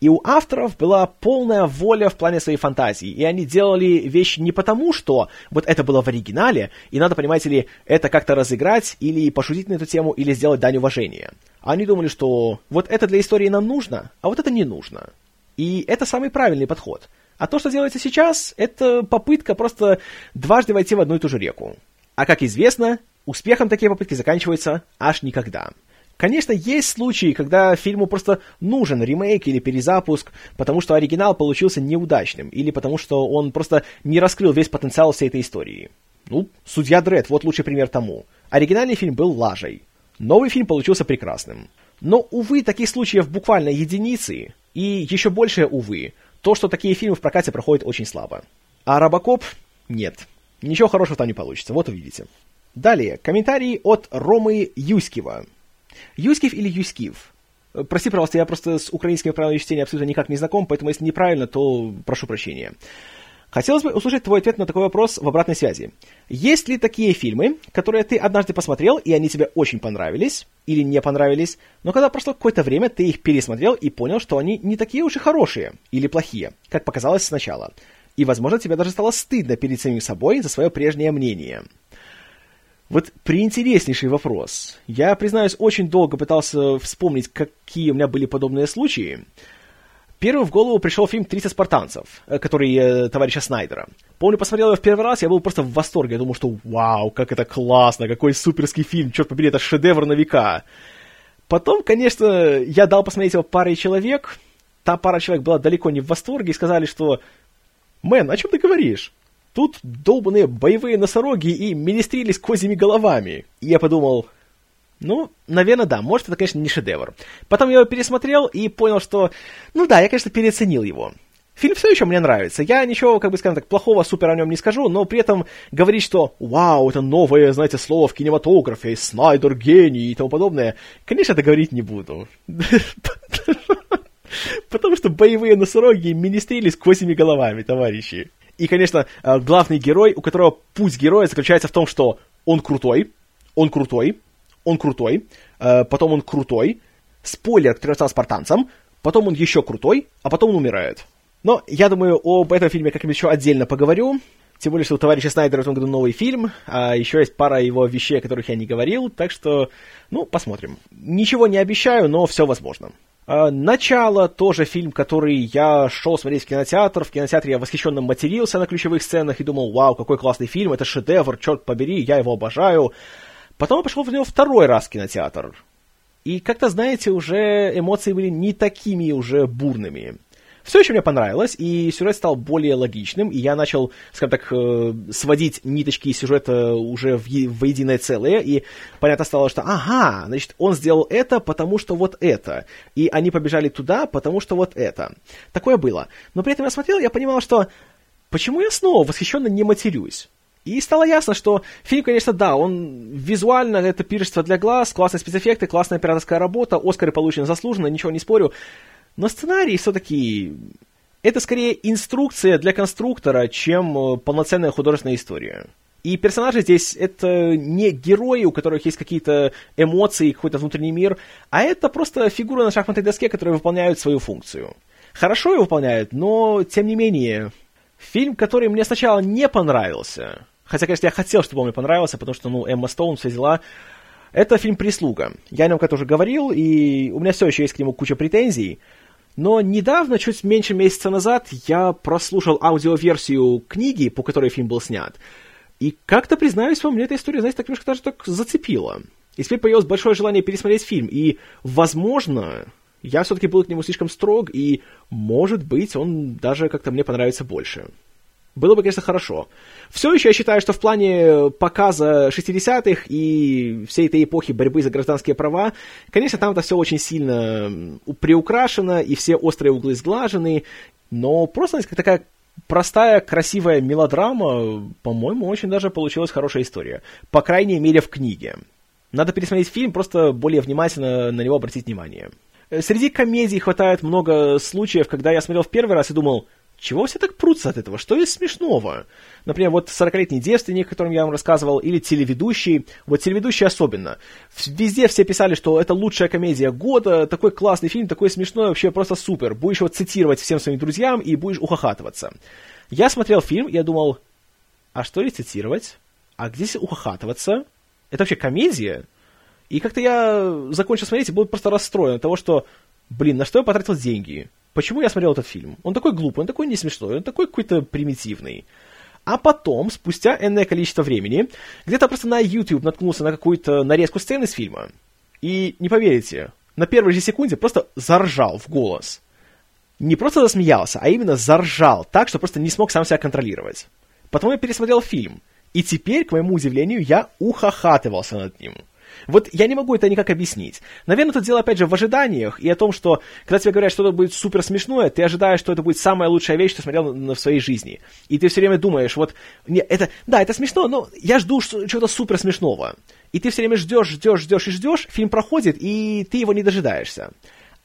И 0.00 0.08
у 0.08 0.20
авторов 0.24 0.76
была 0.76 1.06
полная 1.06 1.64
воля 1.64 2.08
в 2.10 2.16
плане 2.16 2.38
своей 2.40 2.58
фантазии. 2.58 3.08
И 3.08 3.24
они 3.24 3.46
делали 3.46 4.08
вещи 4.08 4.40
не 4.40 4.52
потому, 4.52 4.92
что 4.92 5.28
вот 5.50 5.64
это 5.66 5.82
было 5.84 6.02
в 6.02 6.08
оригинале, 6.08 6.70
и 6.90 6.98
надо, 6.98 7.14
понимаете 7.14 7.48
ли, 7.48 7.66
это 7.86 8.08
как-то 8.08 8.34
разыграть, 8.34 8.96
или 9.00 9.30
пошутить 9.30 9.68
на 9.68 9.74
эту 9.74 9.86
тему, 9.86 10.12
или 10.12 10.34
сделать 10.34 10.60
дань 10.60 10.76
уважения. 10.76 11.30
Они 11.60 11.86
думали, 11.86 12.08
что 12.08 12.60
вот 12.68 12.90
это 12.90 13.06
для 13.06 13.20
истории 13.20 13.48
нам 13.48 13.66
нужно, 13.66 14.10
а 14.20 14.28
вот 14.28 14.38
это 14.38 14.50
не 14.50 14.64
нужно. 14.64 15.10
И 15.56 15.84
это 15.88 16.04
самый 16.04 16.30
правильный 16.30 16.66
подход. 16.66 17.08
А 17.38 17.46
то, 17.46 17.58
что 17.58 17.70
делается 17.70 17.98
сейчас, 17.98 18.54
это 18.56 19.02
попытка 19.02 19.54
просто 19.54 19.98
дважды 20.34 20.74
войти 20.74 20.94
в 20.94 21.00
одну 21.00 21.16
и 21.16 21.18
ту 21.18 21.28
же 21.28 21.38
реку. 21.38 21.76
А 22.14 22.24
как 22.26 22.42
известно, 22.42 22.98
успехом 23.24 23.68
такие 23.68 23.90
попытки 23.90 24.14
заканчиваются 24.14 24.82
аж 24.98 25.22
никогда. 25.22 25.70
Конечно, 26.16 26.52
есть 26.52 26.88
случаи, 26.88 27.32
когда 27.32 27.76
фильму 27.76 28.06
просто 28.06 28.40
нужен 28.60 29.02
ремейк 29.02 29.46
или 29.46 29.58
перезапуск, 29.58 30.32
потому 30.56 30.80
что 30.80 30.94
оригинал 30.94 31.34
получился 31.34 31.80
неудачным, 31.80 32.48
или 32.48 32.70
потому 32.70 32.96
что 32.96 33.28
он 33.28 33.52
просто 33.52 33.84
не 34.02 34.18
раскрыл 34.18 34.52
весь 34.52 34.70
потенциал 34.70 35.12
всей 35.12 35.28
этой 35.28 35.42
истории. 35.42 35.90
Ну, 36.28 36.48
«Судья 36.64 37.02
Дред»— 37.02 37.28
вот 37.28 37.44
лучший 37.44 37.64
пример 37.64 37.88
тому. 37.88 38.24
Оригинальный 38.50 38.94
фильм 38.94 39.14
был 39.14 39.30
лажей. 39.32 39.82
Новый 40.18 40.48
фильм 40.48 40.66
получился 40.66 41.04
прекрасным. 41.04 41.68
Но, 42.00 42.26
увы, 42.30 42.62
таких 42.62 42.88
случаев 42.88 43.28
буквально 43.28 43.68
единицы, 43.68 44.54
и 44.74 45.06
еще 45.08 45.30
больше, 45.30 45.66
увы, 45.66 46.14
то, 46.40 46.54
что 46.54 46.68
такие 46.68 46.94
фильмы 46.94 47.16
в 47.16 47.20
прокате 47.20 47.52
проходят 47.52 47.86
очень 47.86 48.06
слабо. 48.06 48.42
А 48.84 48.98
«Робокоп»— 48.98 49.44
нет. 49.88 50.26
Ничего 50.62 50.88
хорошего 50.88 51.16
там 51.16 51.26
не 51.26 51.34
получится, 51.34 51.74
вот 51.74 51.88
увидите. 51.88 52.26
Далее, 52.74 53.18
комментарий 53.22 53.80
от 53.82 54.08
Ромы 54.10 54.70
Юськива. 54.74 55.46
Юскив 56.16 56.54
или 56.54 56.68
Юскив? 56.68 57.32
Э, 57.74 57.84
прости, 57.84 58.10
пожалуйста, 58.10 58.38
я 58.38 58.46
просто 58.46 58.78
с 58.78 58.88
украинскими 58.90 59.32
правилами 59.32 59.58
чтения 59.58 59.82
абсолютно 59.82 60.08
никак 60.08 60.28
не 60.28 60.36
знаком, 60.36 60.66
поэтому 60.66 60.90
если 60.90 61.04
неправильно, 61.04 61.46
то 61.46 61.94
прошу 62.04 62.26
прощения. 62.26 62.72
Хотелось 63.50 63.82
бы 63.82 63.92
услышать 63.92 64.24
твой 64.24 64.40
ответ 64.40 64.58
на 64.58 64.66
такой 64.66 64.82
вопрос 64.82 65.18
в 65.18 65.26
обратной 65.26 65.54
связи. 65.54 65.92
Есть 66.28 66.68
ли 66.68 66.78
такие 66.78 67.12
фильмы, 67.12 67.56
которые 67.72 68.04
ты 68.04 68.16
однажды 68.16 68.52
посмотрел, 68.52 68.98
и 68.98 69.12
они 69.12 69.28
тебе 69.28 69.50
очень 69.54 69.78
понравились, 69.78 70.46
или 70.66 70.82
не 70.82 71.00
понравились, 71.00 71.56
но 71.82 71.92
когда 71.92 72.08
прошло 72.08 72.34
какое-то 72.34 72.62
время, 72.62 72.88
ты 72.88 73.08
их 73.08 73.22
пересмотрел 73.22 73.74
и 73.74 73.88
понял, 73.88 74.20
что 74.20 74.38
они 74.38 74.58
не 74.58 74.76
такие 74.76 75.04
уж 75.04 75.16
и 75.16 75.20
хорошие, 75.20 75.72
или 75.90 76.06
плохие, 76.06 76.52
как 76.68 76.84
показалось 76.84 77.22
сначала. 77.22 77.72
И, 78.16 78.24
возможно, 78.24 78.58
тебе 78.58 78.76
даже 78.76 78.90
стало 78.90 79.10
стыдно 79.10 79.56
перед 79.56 79.80
самим 79.80 80.00
собой 80.00 80.40
за 80.40 80.48
свое 80.48 80.70
прежнее 80.70 81.12
мнение. 81.12 81.62
Вот 82.88 83.12
приинтереснейший 83.24 84.08
вопрос. 84.08 84.78
Я, 84.86 85.14
признаюсь, 85.16 85.56
очень 85.58 85.88
долго 85.88 86.16
пытался 86.16 86.78
вспомнить, 86.78 87.28
какие 87.28 87.90
у 87.90 87.94
меня 87.94 88.06
были 88.06 88.26
подобные 88.26 88.66
случаи. 88.66 89.24
Первым 90.18 90.46
в 90.46 90.50
голову 90.50 90.78
пришел 90.78 91.06
фильм 91.06 91.24
«30 91.24 91.50
спартанцев», 91.50 92.22
э, 92.26 92.38
который 92.38 92.74
э, 92.74 93.08
товарища 93.10 93.40
Снайдера. 93.40 93.86
Помню, 94.18 94.38
посмотрел 94.38 94.68
его 94.68 94.76
в 94.76 94.80
первый 94.80 95.02
раз, 95.02 95.20
я 95.20 95.28
был 95.28 95.40
просто 95.40 95.62
в 95.62 95.72
восторге. 95.72 96.14
Я 96.14 96.18
думал, 96.18 96.34
что 96.34 96.56
вау, 96.64 97.10
как 97.10 97.32
это 97.32 97.44
классно, 97.44 98.08
какой 98.08 98.32
суперский 98.32 98.82
фильм, 98.82 99.10
черт 99.10 99.28
побери, 99.28 99.48
это 99.48 99.58
шедевр 99.58 100.06
на 100.06 100.14
века. 100.14 100.62
Потом, 101.48 101.82
конечно, 101.82 102.24
я 102.58 102.86
дал 102.86 103.04
посмотреть 103.04 103.34
его 103.34 103.42
паре 103.42 103.76
человек. 103.76 104.38
Та 104.84 104.96
пара 104.96 105.20
человек 105.20 105.44
была 105.44 105.58
далеко 105.58 105.90
не 105.90 106.00
в 106.00 106.06
восторге 106.06 106.52
и 106.52 106.54
сказали, 106.54 106.86
что 106.86 107.20
«Мэн, 108.02 108.30
о 108.30 108.36
чем 108.36 108.50
ты 108.50 108.58
говоришь? 108.58 109.12
Тут 109.56 109.78
долбанные 109.82 110.46
боевые 110.46 110.98
носороги 110.98 111.48
и 111.48 111.72
министрили 111.72 112.30
с 112.30 112.38
козьими 112.38 112.74
головами. 112.74 113.46
И 113.62 113.68
я 113.68 113.78
подумал, 113.78 114.26
ну, 115.00 115.30
наверное, 115.46 115.86
да, 115.86 116.02
может, 116.02 116.28
это, 116.28 116.36
конечно, 116.36 116.58
не 116.58 116.68
шедевр. 116.68 117.14
Потом 117.48 117.70
я 117.70 117.76
его 117.76 117.86
пересмотрел 117.86 118.44
и 118.44 118.68
понял, 118.68 119.00
что, 119.00 119.30
ну 119.72 119.86
да, 119.86 120.00
я, 120.00 120.10
конечно, 120.10 120.30
переоценил 120.30 120.82
его. 120.82 121.14
Фильм 121.54 121.74
все 121.74 121.88
еще 121.88 122.04
мне 122.04 122.20
нравится. 122.20 122.62
Я 122.62 122.84
ничего, 122.84 123.18
как 123.18 123.30
бы, 123.30 123.38
скажем 123.38 123.54
так, 123.54 123.66
плохого 123.66 124.02
супер 124.02 124.28
о 124.28 124.36
нем 124.36 124.50
не 124.50 124.56
скажу, 124.56 124.90
но 124.90 125.06
при 125.06 125.20
этом 125.20 125.46
говорить, 125.72 126.02
что 126.02 126.34
«Вау, 126.38 126.90
это 126.90 127.00
новое, 127.00 127.50
знаете, 127.54 127.78
слово 127.78 128.08
в 128.08 128.12
кинематографе, 128.12 128.94
Снайдер 128.94 129.54
гений» 129.54 130.10
и 130.10 130.14
тому 130.14 130.28
подобное, 130.28 130.76
конечно, 131.06 131.32
это 131.32 131.42
говорить 131.42 131.72
не 131.72 131.80
буду. 131.80 132.28
Потому 134.68 134.96
что 134.96 135.08
боевые 135.08 135.56
носороги 135.56 136.12
министрили 136.12 136.68
с 136.68 136.76
косими 136.76 137.14
головами, 137.14 137.62
товарищи. 137.62 138.30
И, 138.58 138.66
конечно, 138.66 139.06
э, 139.22 139.38
главный 139.40 139.78
герой, 139.78 140.12
у 140.14 140.22
которого 140.22 140.58
путь 140.74 140.98
героя 140.98 141.26
заключается 141.26 141.68
в 141.68 141.72
том, 141.72 141.86
что 141.86 142.18
он 142.44 142.60
крутой, 142.60 143.12
он 143.54 143.68
крутой, 143.68 144.18
он 144.64 144.78
крутой, 144.78 145.26
э, 145.58 145.84
потом 145.84 146.12
он 146.12 146.22
крутой, 146.22 146.80
спойлер, 147.22 147.74
который 147.74 147.94
стал 147.94 148.08
спартанцем, 148.08 148.68
потом 149.02 149.28
он 149.28 149.34
еще 149.34 149.62
крутой, 149.62 150.08
а 150.22 150.30
потом 150.30 150.50
он 150.50 150.56
умирает. 150.56 151.06
Но 151.42 151.62
я 151.66 151.88
думаю, 151.88 152.20
об 152.24 152.52
этом 152.52 152.70
фильме 152.70 152.90
как-нибудь 152.90 153.16
еще 153.16 153.28
отдельно 153.28 153.66
поговорю. 153.66 154.20
Тем 154.58 154.72
более, 154.72 154.86
что 154.86 154.94
у 154.94 154.98
товарища 154.98 155.28
Снайдера 155.28 155.60
в 155.60 155.62
этом 155.62 155.74
году 155.74 155.86
новый 155.86 156.12
фильм, 156.12 156.50
а 156.66 156.96
еще 156.96 157.18
есть 157.18 157.36
пара 157.36 157.60
его 157.60 157.86
вещей, 157.86 158.18
о 158.18 158.20
которых 158.22 158.48
я 158.48 158.56
не 158.56 158.64
говорил, 158.64 159.10
так 159.10 159.30
что, 159.30 159.68
ну, 160.10 160.24
посмотрим. 160.24 160.78
Ничего 160.90 161.46
не 161.46 161.58
обещаю, 161.58 162.08
но 162.08 162.24
все 162.24 162.46
возможно. 162.46 162.90
А, 163.26 163.50
Начало 163.50 164.28
тоже 164.28 164.64
фильм, 164.64 164.92
который 164.92 165.36
я 165.36 165.88
шел 165.88 166.16
смотреть 166.16 166.44
в 166.44 166.46
кинотеатр. 166.46 167.04
В 167.04 167.10
кинотеатре 167.10 167.52
я 167.52 167.58
восхищенно 167.58 168.00
матерился 168.00 168.58
на 168.58 168.66
ключевых 168.66 169.02
сценах 169.02 169.40
и 169.40 169.44
думал, 169.44 169.72
вау, 169.72 169.94
какой 169.94 170.16
классный 170.16 170.46
фильм, 170.46 170.72
это 170.72 170.84
шедевр, 170.84 171.36
черт 171.36 171.64
побери, 171.64 172.00
я 172.00 172.18
его 172.18 172.32
обожаю. 172.32 172.92
Потом 173.58 173.78
я 173.78 173.82
пошел 173.82 174.04
в 174.04 174.12
него 174.12 174.24
второй 174.24 174.66
раз 174.66 174.86
в 174.86 174.90
кинотеатр. 174.90 175.56
И 176.24 176.40
как-то, 176.40 176.68
знаете, 176.68 177.10
уже 177.10 177.72
эмоции 177.76 178.12
были 178.12 178.28
не 178.28 178.52
такими 178.52 179.12
уже 179.12 179.46
бурными. 179.46 180.16
Все 180.66 180.80
еще 180.80 180.92
мне 180.92 181.00
понравилось, 181.00 181.54
и 181.56 181.92
сюжет 181.92 182.16
стал 182.16 182.34
более 182.34 182.74
логичным, 182.74 183.30
и 183.30 183.38
я 183.38 183.54
начал, 183.54 183.92
скажем 184.12 184.30
так, 184.30 184.48
э, 184.50 184.92
сводить 185.12 185.60
ниточки 185.64 186.12
сюжета 186.12 186.74
уже 186.74 187.16
в, 187.16 187.26
в 187.28 187.64
единое 187.64 187.98
целое, 187.98 188.40
и 188.40 188.64
понятно 188.98 189.24
стало, 189.24 189.48
что 189.48 189.62
ага, 189.62 190.24
значит, 190.26 190.56
он 190.58 190.74
сделал 190.74 191.06
это, 191.08 191.38
потому 191.38 191.78
что 191.78 191.94
вот 191.94 192.16
это, 192.18 192.66
и 192.96 193.08
они 193.12 193.30
побежали 193.30 193.68
туда, 193.68 194.06
потому 194.06 194.40
что 194.40 194.56
вот 194.56 194.72
это. 194.74 195.14
Такое 195.52 195.76
было. 195.76 196.08
Но 196.34 196.42
при 196.42 196.52
этом 196.52 196.64
я 196.64 196.70
смотрел, 196.70 196.98
я 196.98 197.10
понимал, 197.10 197.40
что 197.40 197.68
почему 198.30 198.60
я 198.60 198.72
снова 198.72 199.06
восхищенно 199.06 199.46
не 199.46 199.62
матерюсь? 199.62 200.28
И 200.64 200.80
стало 200.80 201.06
ясно, 201.06 201.32
что 201.34 201.62
фильм, 201.84 202.02
конечно, 202.02 202.32
да, 202.32 202.56
он 202.56 203.10
визуально 203.12 203.76
это 203.76 204.02
пиршество 204.02 204.42
для 204.42 204.58
глаз, 204.58 204.92
классные 204.92 205.20
спецэффекты, 205.20 205.68
классная 205.68 205.98
операторская 205.98 206.40
работа, 206.40 206.76
Оскары 206.76 207.12
получены 207.12 207.46
заслуженно, 207.46 207.86
ничего 207.86 208.10
не 208.10 208.18
спорю. 208.18 208.52
Но 209.16 209.28
сценарий 209.28 209.76
все-таки 209.76 210.54
это 211.22 211.40
скорее 211.40 211.76
инструкция 211.82 212.58
для 212.58 212.72
конструктора, 212.72 213.48
чем 213.48 213.96
э, 213.96 214.16
полноценная 214.18 214.70
художественная 214.70 215.16
история. 215.16 215.66
И 216.04 216.16
персонажи 216.16 216.60
здесь 216.60 216.94
это 216.94 217.56
не 217.56 217.90
герои, 217.90 218.44
у 218.44 218.52
которых 218.52 218.84
есть 218.84 218.96
какие-то 218.96 219.52
эмоции, 219.76 220.30
какой-то 220.30 220.58
внутренний 220.58 220.92
мир, 220.92 221.16
а 221.50 221.62
это 221.62 221.88
просто 221.88 222.30
фигуры 222.30 222.62
на 222.62 222.70
шахматной 222.70 223.02
доске, 223.02 223.28
которые 223.28 223.54
выполняют 223.54 223.98
свою 223.98 224.20
функцию. 224.20 224.76
Хорошо 225.14 225.54
ее 225.54 225.60
выполняют, 225.60 226.12
но 226.12 226.62
тем 226.62 226.86
не 226.86 226.94
менее, 226.94 227.50
фильм, 227.98 228.36
который 228.36 228.68
мне 228.68 228.84
сначала 228.84 229.18
не 229.18 229.48
понравился, 229.48 230.46
хотя, 230.64 230.86
конечно, 230.86 231.06
я 231.06 231.10
хотел, 231.10 231.42
чтобы 231.42 231.62
он 231.62 231.66
мне 231.66 231.72
понравился, 231.72 232.18
потому 232.18 232.34
что, 232.34 232.50
ну, 232.50 232.66
Эмма 232.66 232.86
Стоун, 232.86 233.16
все 233.16 233.30
дела, 233.30 233.60
это 234.30 234.58
фильм 234.58 234.76
«Прислуга». 234.76 235.32
Я 235.50 235.64
о 235.64 235.68
нем 235.68 235.78
как-то 235.78 235.96
уже 235.96 236.04
говорил, 236.04 236.52
и 236.52 237.10
у 237.10 237.18
меня 237.18 237.32
все 237.32 237.46
еще 237.46 237.62
есть 237.62 237.74
к 237.74 237.78
нему 237.80 237.92
куча 237.92 238.14
претензий, 238.14 238.78
но 239.36 239.60
недавно, 239.60 240.18
чуть 240.18 240.44
меньше 240.44 240.74
месяца 240.74 241.10
назад, 241.10 241.48
я 241.68 241.92
прослушал 241.92 242.58
аудиоверсию 242.60 243.62
книги, 243.68 244.08
по 244.08 244.22
которой 244.22 244.48
фильм 244.50 244.66
был 244.66 244.80
снят. 244.80 245.14
И 245.78 245.96
как-то, 246.06 246.36
признаюсь 246.36 246.82
вам, 246.82 246.94
мне 246.94 247.04
эта 247.04 247.16
история, 247.16 247.40
знаете, 247.40 247.58
так 247.58 247.68
немножко 247.68 247.86
даже 247.86 248.02
так 248.02 248.22
зацепила. 248.24 249.02
И 249.36 249.42
теперь 249.42 249.58
появилось 249.58 249.84
большое 249.84 250.14
желание 250.14 250.42
пересмотреть 250.42 250.82
фильм. 250.82 251.06
И, 251.06 251.36
возможно, 251.62 252.66
я 253.02 253.22
все-таки 253.22 253.46
был 253.46 253.62
к 253.62 253.68
нему 253.68 253.82
слишком 253.82 254.08
строг, 254.08 254.48
и, 254.54 254.82
может 255.10 255.64
быть, 255.64 255.94
он 255.96 256.36
даже 256.36 256.70
как-то 256.70 256.90
мне 256.90 257.04
понравится 257.04 257.44
больше. 257.44 257.90
Было 258.56 258.74
бы, 258.74 258.82
конечно, 258.82 259.02
хорошо. 259.02 259.48
Все 259.90 260.12
еще 260.14 260.30
я 260.30 260.32
считаю, 260.32 260.62
что 260.62 260.72
в 260.72 260.80
плане 260.80 261.50
показа 261.50 262.28
60-х 262.28 263.02
и 263.08 263.84
всей 263.86 264.06
этой 264.06 264.24
эпохи 264.24 264.52
борьбы 264.52 264.82
за 264.82 264.88
гражданские 264.88 265.36
права, 265.36 265.74
конечно, 266.10 266.38
там 266.38 266.52
это 266.52 266.62
все 266.62 266.74
очень 266.74 266.98
сильно 266.98 267.98
приукрашено, 268.18 269.00
и 269.00 269.14
все 269.14 269.36
острые 269.36 269.72
углы 269.72 269.94
сглажены, 269.94 270.64
но 271.10 271.46
просто 271.46 271.82
как 271.82 271.96
такая 271.96 272.24
простая, 272.66 273.20
красивая 273.20 273.82
мелодрама, 273.82 274.90
по-моему, 275.02 275.46
очень 275.46 275.68
даже 275.68 275.90
получилась 275.90 276.30
хорошая 276.30 276.62
история. 276.62 277.02
По 277.30 277.42
крайней 277.42 277.78
мере, 277.78 278.00
в 278.00 278.08
книге. 278.08 278.56
Надо 279.12 279.34
пересмотреть 279.34 279.68
фильм, 279.68 279.92
просто 279.92 280.32
более 280.32 280.62
внимательно 280.62 281.30
на 281.30 281.42
него 281.42 281.56
обратить 281.56 281.84
внимание. 281.84 282.30
Среди 282.80 283.10
комедий 283.10 283.58
хватает 283.58 284.02
много 284.02 284.58
случаев, 284.58 285.08
когда 285.08 285.30
я 285.30 285.42
смотрел 285.42 285.62
в 285.62 285.70
первый 285.70 285.92
раз 285.92 286.10
и 286.10 286.14
думал, 286.14 286.46
чего 286.86 287.04
все 287.06 287.18
так 287.18 287.36
прутся 287.36 287.70
от 287.70 287.78
этого? 287.78 287.98
Что 287.98 288.14
есть 288.14 288.34
смешного? 288.34 289.06
Например, 289.44 289.70
вот 289.70 289.88
40-летний 289.88 290.38
девственник, 290.38 290.86
о 290.86 290.90
котором 290.90 291.10
я 291.10 291.22
вам 291.22 291.32
рассказывал, 291.32 291.78
или 291.80 291.98
телеведущий. 291.98 292.86
Вот 293.06 293.16
телеведущий 293.20 293.66
особенно. 293.66 294.18
Везде 294.66 295.08
все 295.08 295.24
писали, 295.24 295.56
что 295.56 295.80
это 295.80 295.94
лучшая 295.94 296.28
комедия 296.28 296.70
года, 296.70 297.26
такой 297.26 297.50
классный 297.50 297.88
фильм, 297.88 298.06
такой 298.06 298.30
смешной, 298.30 298.68
вообще 298.68 298.92
просто 298.92 299.16
супер. 299.16 299.54
Будешь 299.54 299.80
его 299.80 299.88
цитировать 299.88 300.38
всем 300.38 300.60
своим 300.60 300.78
друзьям 300.78 301.18
и 301.18 301.34
будешь 301.34 301.58
ухахатываться. 301.58 302.32
Я 302.88 303.10
смотрел 303.10 303.40
фильм, 303.40 303.66
я 303.66 303.82
думал, 303.82 304.18
а 304.92 305.02
что 305.02 305.22
рецитировать? 305.22 305.98
А 306.36 306.50
где 306.50 306.66
здесь 306.66 306.76
ухахатываться? 306.76 307.64
Это 308.12 308.22
вообще 308.22 308.36
комедия? 308.36 309.06
И 309.70 309.80
как-то 309.80 310.00
я 310.00 310.68
закончил 310.70 311.08
смотреть 311.08 311.30
и 311.30 311.32
был 311.32 311.46
просто 311.46 311.68
расстроен 311.68 312.14
от 312.14 312.22
того, 312.22 312.36
что, 312.36 312.64
блин, 313.10 313.38
на 313.38 313.44
что 313.44 313.58
я 313.58 313.64
потратил 313.64 313.96
деньги? 313.96 314.48
Почему 314.76 315.00
я 315.00 315.08
смотрел 315.08 315.32
этот 315.32 315.46
фильм? 315.46 315.78
Он 315.84 315.94
такой 315.94 316.12
глупый, 316.12 316.42
он 316.42 316.46
такой 316.46 316.66
не 316.66 316.76
смешной, 316.76 317.16
он 317.16 317.22
такой 317.22 317.46
какой-то 317.46 317.80
примитивный. 317.80 318.66
А 319.24 319.38
потом, 319.38 319.90
спустя 319.90 320.36
энное 320.38 320.66
количество 320.66 321.02
времени, 321.02 321.48
где-то 321.86 322.08
просто 322.08 322.28
на 322.28 322.40
YouTube 322.40 322.84
наткнулся 322.84 323.24
на 323.24 323.30
какую-то 323.30 323.84
нарезку 323.84 324.18
сцены 324.18 324.46
с 324.46 324.52
фильма. 324.52 324.90
И, 325.40 325.76
не 325.78 325.88
поверите, 325.88 326.52
на 326.76 326.86
первой 326.86 327.14
же 327.14 327.22
секунде 327.22 327.56
просто 327.56 327.86
заржал 327.96 328.58
в 328.58 328.68
голос. 328.68 329.22
Не 329.98 330.14
просто 330.14 330.42
засмеялся, 330.42 330.98
а 331.00 331.08
именно 331.08 331.36
заржал 331.36 332.04
так, 332.04 332.28
что 332.28 332.38
просто 332.38 332.60
не 332.60 332.68
смог 332.68 332.90
сам 332.90 333.06
себя 333.06 333.16
контролировать. 333.16 333.86
Потом 334.30 334.50
я 334.50 334.58
пересмотрел 334.58 335.00
фильм, 335.00 335.40
и 335.72 335.82
теперь, 335.82 336.26
к 336.26 336.32
моему 336.32 336.52
удивлению, 336.52 337.02
я 337.02 337.30
ухахатывался 337.38 338.36
над 338.36 338.60
ним. 338.60 338.74
Вот 339.26 339.48
я 339.52 339.66
не 339.66 339.74
могу 339.74 339.94
это 339.94 340.08
никак 340.08 340.30
объяснить. 340.30 340.80
Наверное, 341.06 341.32
тут 341.32 341.44
дело, 341.44 341.60
опять 341.60 341.78
же, 341.78 341.86
в 341.86 341.94
ожиданиях 341.94 342.60
и 342.60 342.68
о 342.68 342.76
том, 342.76 342.92
что, 342.92 343.22
когда 343.44 343.58
тебе 343.58 343.72
говорят, 343.72 343.92
что 343.92 344.04
это 344.04 344.12
будет 344.12 344.32
супер 344.32 344.62
смешное, 344.62 345.10
ты 345.10 345.22
ожидаешь, 345.22 345.60
что 345.60 345.72
это 345.72 345.82
будет 345.82 345.98
самая 345.98 346.28
лучшая 346.28 346.56
вещь, 346.56 346.72
что 346.72 346.82
смотрел 346.82 347.14
на, 347.14 347.34
в 347.34 347.40
своей 347.40 347.60
жизни. 347.60 348.00
И 348.28 348.38
ты 348.38 348.48
все 348.48 348.60
время 348.60 348.78
думаешь, 348.78 349.16
вот, 349.16 349.34
не, 349.66 349.80
это, 349.80 350.08
да, 350.26 350.42
это 350.42 350.52
смешно, 350.52 350.88
но 350.88 351.08
я 351.20 351.38
жду 351.38 351.60
чего-то 351.60 352.06
супер 352.06 352.38
смешного. 352.38 352.96
И 353.32 353.40
ты 353.40 353.50
все 353.50 353.62
время 353.62 353.76
ждешь, 353.76 354.08
ждешь, 354.08 354.40
ждешь 354.40 354.68
и 354.68 354.70
ждешь, 354.70 355.06
фильм 355.10 355.28
проходит, 355.28 355.76
и 355.78 356.26
ты 356.30 356.38
его 356.38 356.52
не 356.52 356.62
дожидаешься. 356.62 357.30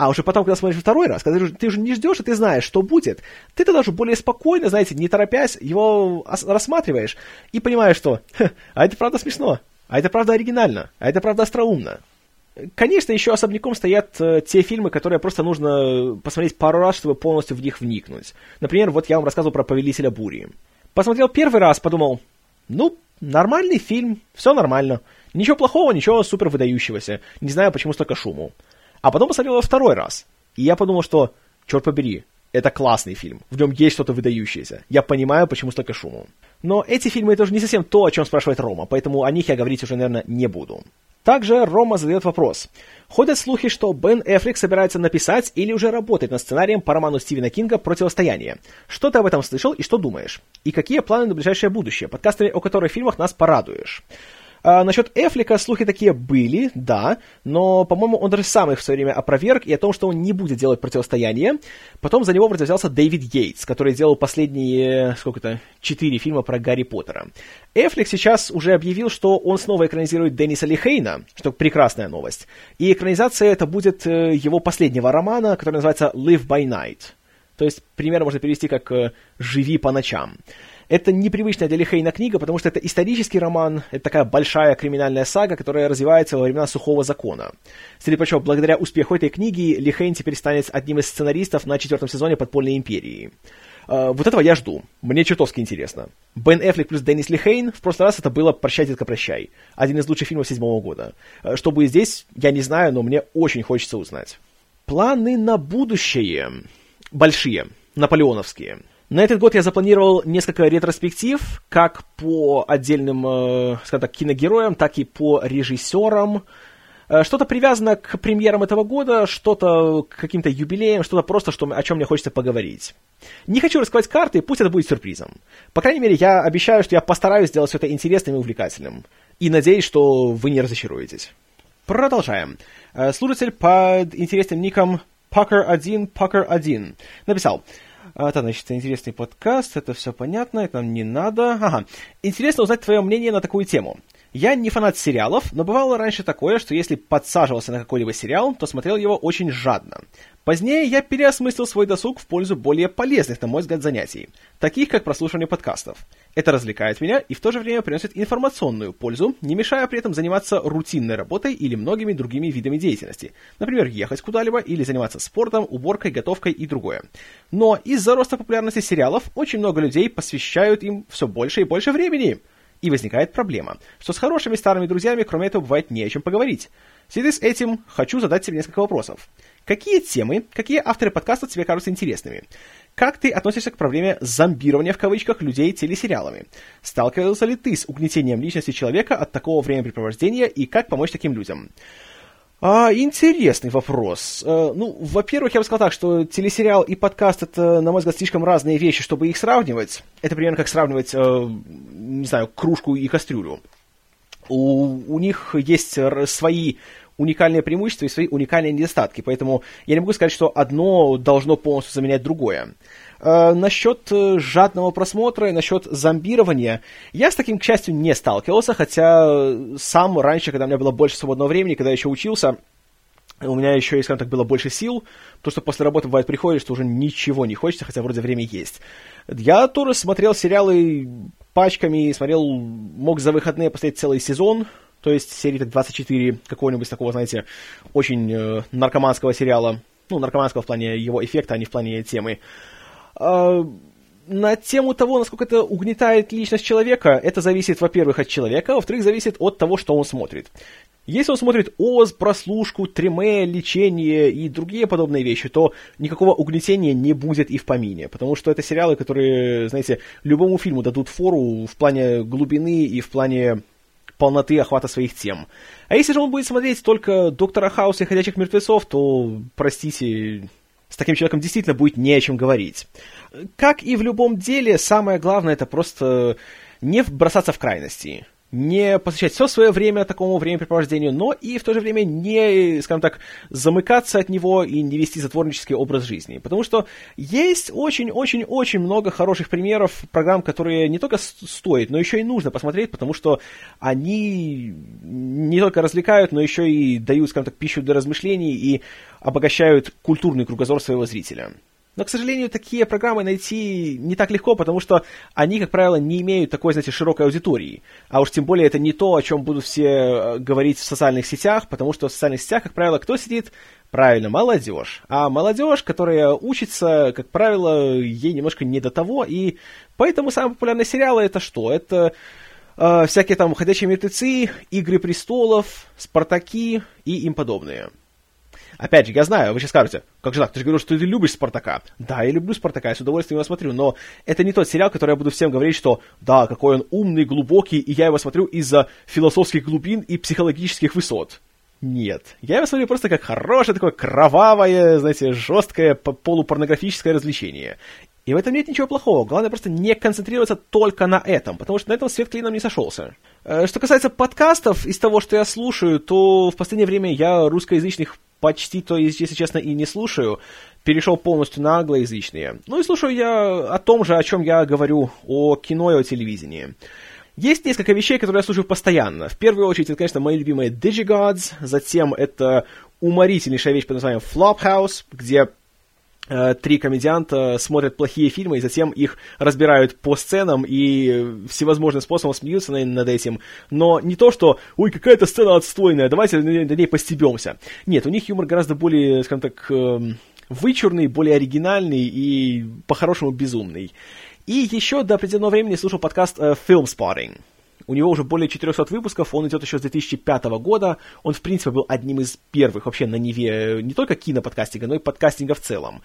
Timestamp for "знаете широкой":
306.72-307.26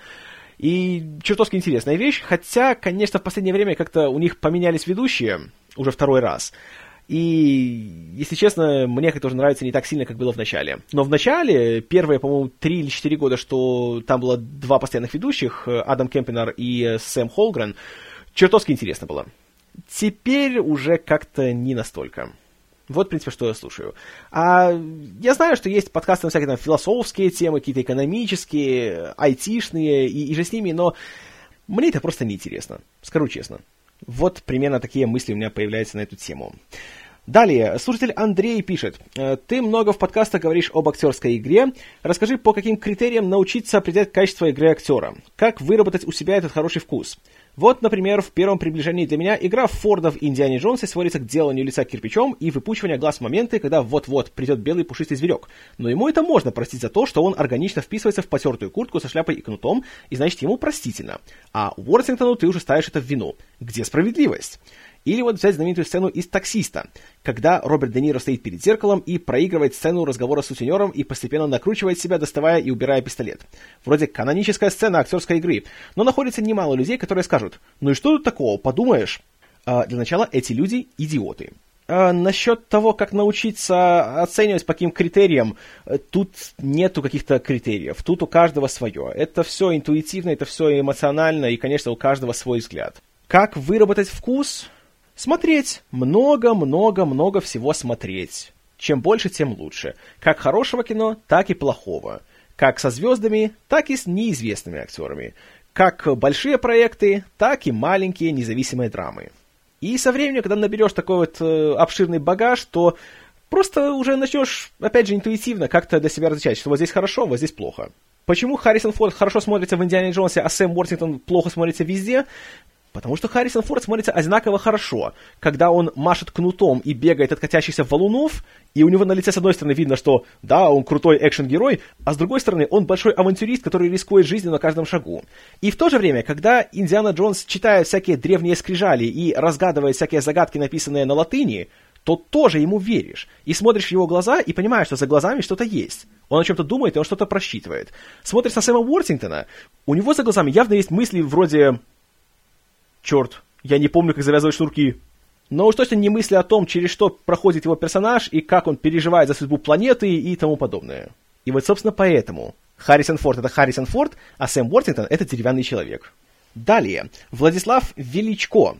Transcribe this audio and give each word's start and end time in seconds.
И 0.59 1.05
чертовски 1.23 1.57
интересная 1.57 1.97
вещь, 1.97 2.23
хотя, 2.23 2.75
конечно, 2.75 3.21
в 3.21 3.23
последнее 3.23 3.53
время 3.53 3.75
как-то 3.75 4.09
у 4.09 4.19
них 4.19 4.39
поменялись 4.39 4.87
ведущие 4.87 5.51
уже 5.77 5.91
второй 5.91 6.21
раз. 6.21 6.53
И, 7.09 8.13
если 8.15 8.35
честно, 8.35 8.87
мне 8.89 9.11
это 9.11 9.21
тоже 9.21 9.37
нравится 9.37 9.65
не 9.65 9.71
так 9.71 9.87
сильно, 9.87 10.05
как 10.05 10.17
было 10.17 10.33
в 10.33 10.37
начале. 10.37 10.79
Но 10.93 11.05
в 11.05 11.09
начале, 11.09 11.81
первые, 11.81 12.19
по-моему, 12.19 12.49
три 12.49 12.81
или 12.81 12.89
четыре 12.89 13.17
года, 13.17 13.37
что 13.37 14.03
там 14.05 14.21
было 14.21 14.37
два 14.37 14.79
постоянных 14.79 15.15
ведущих, 15.15 15.69
Адам 15.69 16.09
Кемпинар 16.09 16.51
и 16.51 16.97
Сэм 16.99 17.29
Холгрен, 17.29 17.77
чертовски 18.35 18.73
интересно 18.73 19.07
было. 19.07 19.27
Теперь 19.89 20.59
уже 20.59 20.99
как-то 20.99 21.53
не 21.53 21.75
настолько. 21.75 22.33
Вот, 22.89 23.07
в 23.07 23.11
принципе, 23.11 23.33
что 23.33 23.49
я 23.49 23.55
слушаю. 23.55 23.95
А 24.31 24.73
я 25.21 25.35
знаю, 25.35 25.57
что 25.57 25.69
есть 25.69 25.91
подкасты 25.91 26.27
на 26.27 26.31
всякие 26.31 26.47
там 26.47 26.57
философские 26.57 27.31
темы, 27.31 27.59
какие-то 27.59 27.83
экономические, 27.83 29.15
айтишные 29.17 30.09
и, 30.09 30.31
и 30.31 30.35
же 30.35 30.45
с 30.45 30.53
ними, 30.53 30.73
но 30.73 30.95
мне 31.67 31.89
это 31.89 32.01
просто 32.01 32.25
неинтересно. 32.25 32.81
Скажу 33.03 33.27
честно. 33.27 33.59
Вот 34.07 34.43
примерно 34.45 34.79
такие 34.79 35.07
мысли 35.07 35.33
у 35.33 35.37
меня 35.37 35.51
появляются 35.51 35.97
на 35.97 36.03
эту 36.03 36.17
тему. 36.17 36.55
Далее, 37.27 37.77
слушатель 37.81 38.13
Андрей 38.13 38.63
пишет. 38.63 39.01
«Э, 39.17 39.37
Ты 39.37 39.61
много 39.61 39.93
в 39.93 39.99
подкастах 39.99 40.43
говоришь 40.43 40.71
об 40.73 40.89
актерской 40.89 41.37
игре. 41.37 41.73
Расскажи, 42.05 42.39
по 42.39 42.53
каким 42.53 42.77
критериям 42.77 43.29
научиться 43.29 43.79
определять 43.79 44.13
качество 44.13 44.47
игры 44.47 44.71
актера? 44.71 45.17
Как 45.35 45.61
выработать 45.61 46.07
у 46.07 46.13
себя 46.13 46.37
этот 46.37 46.53
хороший 46.53 46.81
вкус? 46.81 47.19
Вот, 47.57 47.81
например, 47.81 48.21
в 48.21 48.33
первом 48.33 48.59
приближении 48.59 49.07
для 49.07 49.17
меня 49.17 49.39
игра 49.41 49.67
Форда 49.67 50.11
в 50.11 50.19
Индиане 50.21 50.59
Джонсе 50.59 50.87
сводится 50.87 51.19
к 51.19 51.25
деланию 51.25 51.65
лица 51.65 51.85
кирпичом 51.85 52.35
и 52.35 52.51
выпучиванию 52.51 52.99
глаз 52.99 53.17
в 53.17 53.21
моменты, 53.23 53.59
когда 53.59 53.81
вот-вот 53.81 54.31
придет 54.33 54.59
белый 54.59 54.85
пушистый 54.85 55.17
зверек. 55.17 55.49
Но 55.79 55.89
ему 55.89 56.07
это 56.07 56.23
можно 56.23 56.53
простить 56.53 56.83
за 56.83 56.91
то, 56.91 57.07
что 57.07 57.25
он 57.25 57.35
органично 57.37 57.81
вписывается 57.81 58.21
в 58.21 58.29
потертую 58.29 58.71
куртку 58.71 59.01
со 59.01 59.09
шляпой 59.09 59.37
и 59.37 59.41
кнутом, 59.41 59.85
и 60.11 60.17
значит 60.17 60.43
ему 60.43 60.59
простительно. 60.59 61.19
А 61.55 61.73
Уортингтону 61.79 62.35
ты 62.35 62.47
уже 62.47 62.61
ставишь 62.61 62.89
это 62.89 63.01
в 63.01 63.05
вину. 63.05 63.37
Где 63.59 63.87
справедливость? 63.87 64.61
Или 65.07 65.23
вот 65.23 65.37
взять 65.37 65.55
знаменитую 65.55 65.85
сцену 65.85 66.09
из 66.09 66.27
«Таксиста», 66.27 66.89
когда 67.23 67.61
Роберт 67.61 67.93
Де 67.93 68.01
Ниро 68.01 68.19
стоит 68.19 68.43
перед 68.43 68.63
зеркалом 68.63 68.99
и 68.99 69.19
проигрывает 69.19 69.75
сцену 69.75 70.05
разговора 70.05 70.43
с 70.43 70.47
сутенером 70.47 70.91
и 70.91 71.05
постепенно 71.05 71.47
накручивает 71.47 72.01
себя, 72.01 72.19
доставая 72.19 72.61
и 72.61 72.73
убирая 72.73 73.01
пистолет. 73.03 73.43
Вроде 73.85 74.09
каноническая 74.09 74.69
сцена 74.69 74.99
актерской 74.99 75.39
игры, 75.39 75.63
но 75.95 76.03
находится 76.03 76.43
немало 76.43 76.75
людей, 76.75 76.99
которые 76.99 77.23
скажут 77.23 77.61
«Ну 77.81 77.91
и 77.91 77.95
что 77.95 78.17
тут 78.17 78.25
такого, 78.25 78.59
подумаешь?» 78.59 79.21
а, 79.65 79.87
Для 79.87 79.97
начала, 79.97 80.29
эти 80.33 80.53
люди– 80.53 80.89
идиоты. 80.99 81.53
А 81.87 82.13
насчет 82.13 82.67
того, 82.67 82.93
как 82.93 83.13
научиться 83.13 84.21
оценивать 84.21 84.67
по 84.67 84.73
каким 84.73 84.91
критериям, 84.91 85.57
э, 85.85 85.99
тут 85.99 86.31
нету 86.59 87.01
каких-то 87.01 87.39
критериев. 87.39 88.03
Тут 88.03 88.25
у 88.25 88.27
каждого 88.27 88.67
свое. 88.67 89.13
Это 89.15 89.45
все 89.45 89.73
интуитивно, 89.73 90.31
это 90.31 90.47
все 90.47 90.81
эмоционально, 90.81 91.47
и, 91.47 91.57
конечно, 91.57 91.93
у 91.93 91.97
каждого 91.97 92.33
свой 92.33 92.59
взгляд. 92.59 92.97
Как 93.29 93.57
выработать 93.57 94.09
вкус? 94.09 94.69
Смотреть. 95.17 95.83
Много-много-много 95.91 97.41
всего 97.41 97.73
смотреть. 97.73 98.53
Чем 98.77 99.01
больше, 99.01 99.31
тем 99.31 99.55
лучше. 99.59 99.95
Как 100.21 100.39
хорошего 100.39 100.85
кино, 100.85 101.17
так 101.27 101.49
и 101.49 101.55
плохого. 101.55 102.21
Как 102.55 102.79
со 102.79 102.91
звездами, 102.91 103.53
так 103.67 103.89
и 103.89 103.97
с 103.97 104.07
неизвестными 104.07 104.79
актерами. 104.79 105.35
Как 105.73 106.07
большие 106.17 106.59
проекты, 106.59 107.25
так 107.39 107.67
и 107.67 107.73
маленькие 107.73 108.33
независимые 108.33 108.91
драмы. 108.91 109.31
И 109.81 109.97
со 109.99 110.13
временем, 110.13 110.43
когда 110.43 110.57
наберешь 110.57 110.93
такой 110.93 111.17
вот 111.17 111.37
э, 111.41 111.75
обширный 111.75 112.19
багаж, 112.19 112.65
то 112.65 112.97
просто 113.49 113.93
уже 113.93 114.17
начнешь, 114.17 114.73
опять 114.81 115.07
же, 115.07 115.15
интуитивно 115.15 115.69
как-то 115.69 115.99
для 116.01 116.11
себя 116.11 116.29
различать, 116.29 116.59
что 116.59 116.71
вот 116.71 116.77
здесь 116.77 116.91
хорошо, 116.91 117.27
вот 117.27 117.39
здесь 117.39 117.53
плохо. 117.53 117.91
Почему 118.27 118.57
Харрисон 118.57 118.93
Форд 118.93 119.15
хорошо 119.15 119.41
смотрится 119.41 119.77
в 119.77 119.85
«Индиане 119.85 120.11
Джонсе», 120.11 120.41
а 120.41 120.49
Сэм 120.49 120.77
Уортингтон 120.77 121.21
плохо 121.21 121.49
смотрится 121.49 121.85
везде? 121.85 122.27
Потому 122.97 123.15
что 123.15 123.29
Харрисон 123.29 123.61
Форд 123.61 123.83
смотрится 123.83 124.11
одинаково 124.11 124.59
хорошо, 124.59 125.13
когда 125.39 125.71
он 125.71 125.91
машет 125.97 126.31
кнутом 126.31 126.79
и 126.79 126.95
бегает 126.95 127.31
от 127.31 127.39
катящихся 127.39 127.85
валунов, 127.85 128.43
и 128.73 128.83
у 128.85 128.89
него 128.89 129.05
на 129.05 129.13
лице 129.13 129.33
с 129.33 129.37
одной 129.37 129.53
стороны 129.53 129.75
видно, 129.75 129.97
что 129.97 130.25
да, 130.41 130.71
он 130.71 130.83
крутой 130.83 131.19
экшен-герой, 131.19 131.83
а 132.07 132.15
с 132.15 132.17
другой 132.17 132.41
стороны 132.41 132.67
он 132.71 132.87
большой 132.87 133.13
авантюрист, 133.13 133.63
который 133.63 133.91
рискует 133.91 134.25
жизнью 134.25 134.51
на 134.51 134.59
каждом 134.59 134.87
шагу. 134.87 135.25
И 135.61 135.71
в 135.71 135.77
то 135.77 135.91
же 135.91 135.99
время, 135.99 136.23
когда 136.23 136.67
Индиана 136.73 137.11
Джонс 137.11 137.45
читает 137.45 137.87
всякие 137.87 138.17
древние 138.17 138.57
скрижали 138.57 139.05
и 139.05 139.35
разгадывает 139.35 139.97
всякие 139.97 140.23
загадки, 140.23 140.57
написанные 140.57 141.05
на 141.05 141.13
латыни, 141.13 141.69
то 142.03 142.17
тоже 142.17 142.61
ему 142.61 142.79
веришь. 142.79 143.29
И 143.45 143.53
смотришь 143.53 143.89
в 143.89 143.93
его 143.93 144.07
глаза 144.07 144.41
и 144.41 144.55
понимаешь, 144.55 144.87
что 144.87 144.97
за 144.97 145.07
глазами 145.07 145.43
что-то 145.43 145.65
есть. 145.65 146.07
Он 146.31 146.41
о 146.41 146.45
чем-то 146.45 146.65
думает, 146.65 146.97
и 146.97 146.99
он 146.99 147.05
что-то 147.05 147.27
просчитывает. 147.27 147.93
Смотришь 148.23 148.55
на 148.55 148.63
Сэма 148.63 148.79
Уортингтона, 148.79 149.47
у 149.85 149.95
него 149.95 150.15
за 150.15 150.23
глазами 150.23 150.51
явно 150.51 150.75
есть 150.75 150.91
мысли 150.91 151.21
вроде 151.21 151.81
Черт, 153.07 153.45
я 153.63 153.79
не 153.79 153.87
помню, 153.87 154.15
как 154.15 154.25
завязывать 154.25 154.57
шнурки. 154.57 155.01
Но 155.49 155.69
уж 155.69 155.77
точно 155.77 155.95
не 155.95 156.09
мысли 156.09 156.35
о 156.35 156.43
том, 156.43 156.67
через 156.67 156.91
что 156.91 157.09
проходит 157.09 157.65
его 157.65 157.77
персонаж 157.77 158.29
и 158.33 158.41
как 158.41 158.67
он 158.67 158.77
переживает 158.77 159.29
за 159.29 159.35
судьбу 159.35 159.59
планеты 159.59 160.13
и 160.13 160.35
тому 160.35 160.57
подобное. 160.57 161.11
И 161.45 161.53
вот, 161.53 161.65
собственно, 161.65 161.93
поэтому 161.93 162.57
Харрисон 162.77 163.17
Форд— 163.17 163.39
это 163.39 163.49
Харрисон 163.49 163.87
Форд, 163.87 164.17
а 164.39 164.49
Сэм 164.49 164.73
Уортингтон— 164.73 165.07
это 165.11 165.25
деревянный 165.25 165.63
человек. 165.63 166.13
Далее. 166.57 167.09
Владислав 167.31 167.93
Величко 167.95 168.77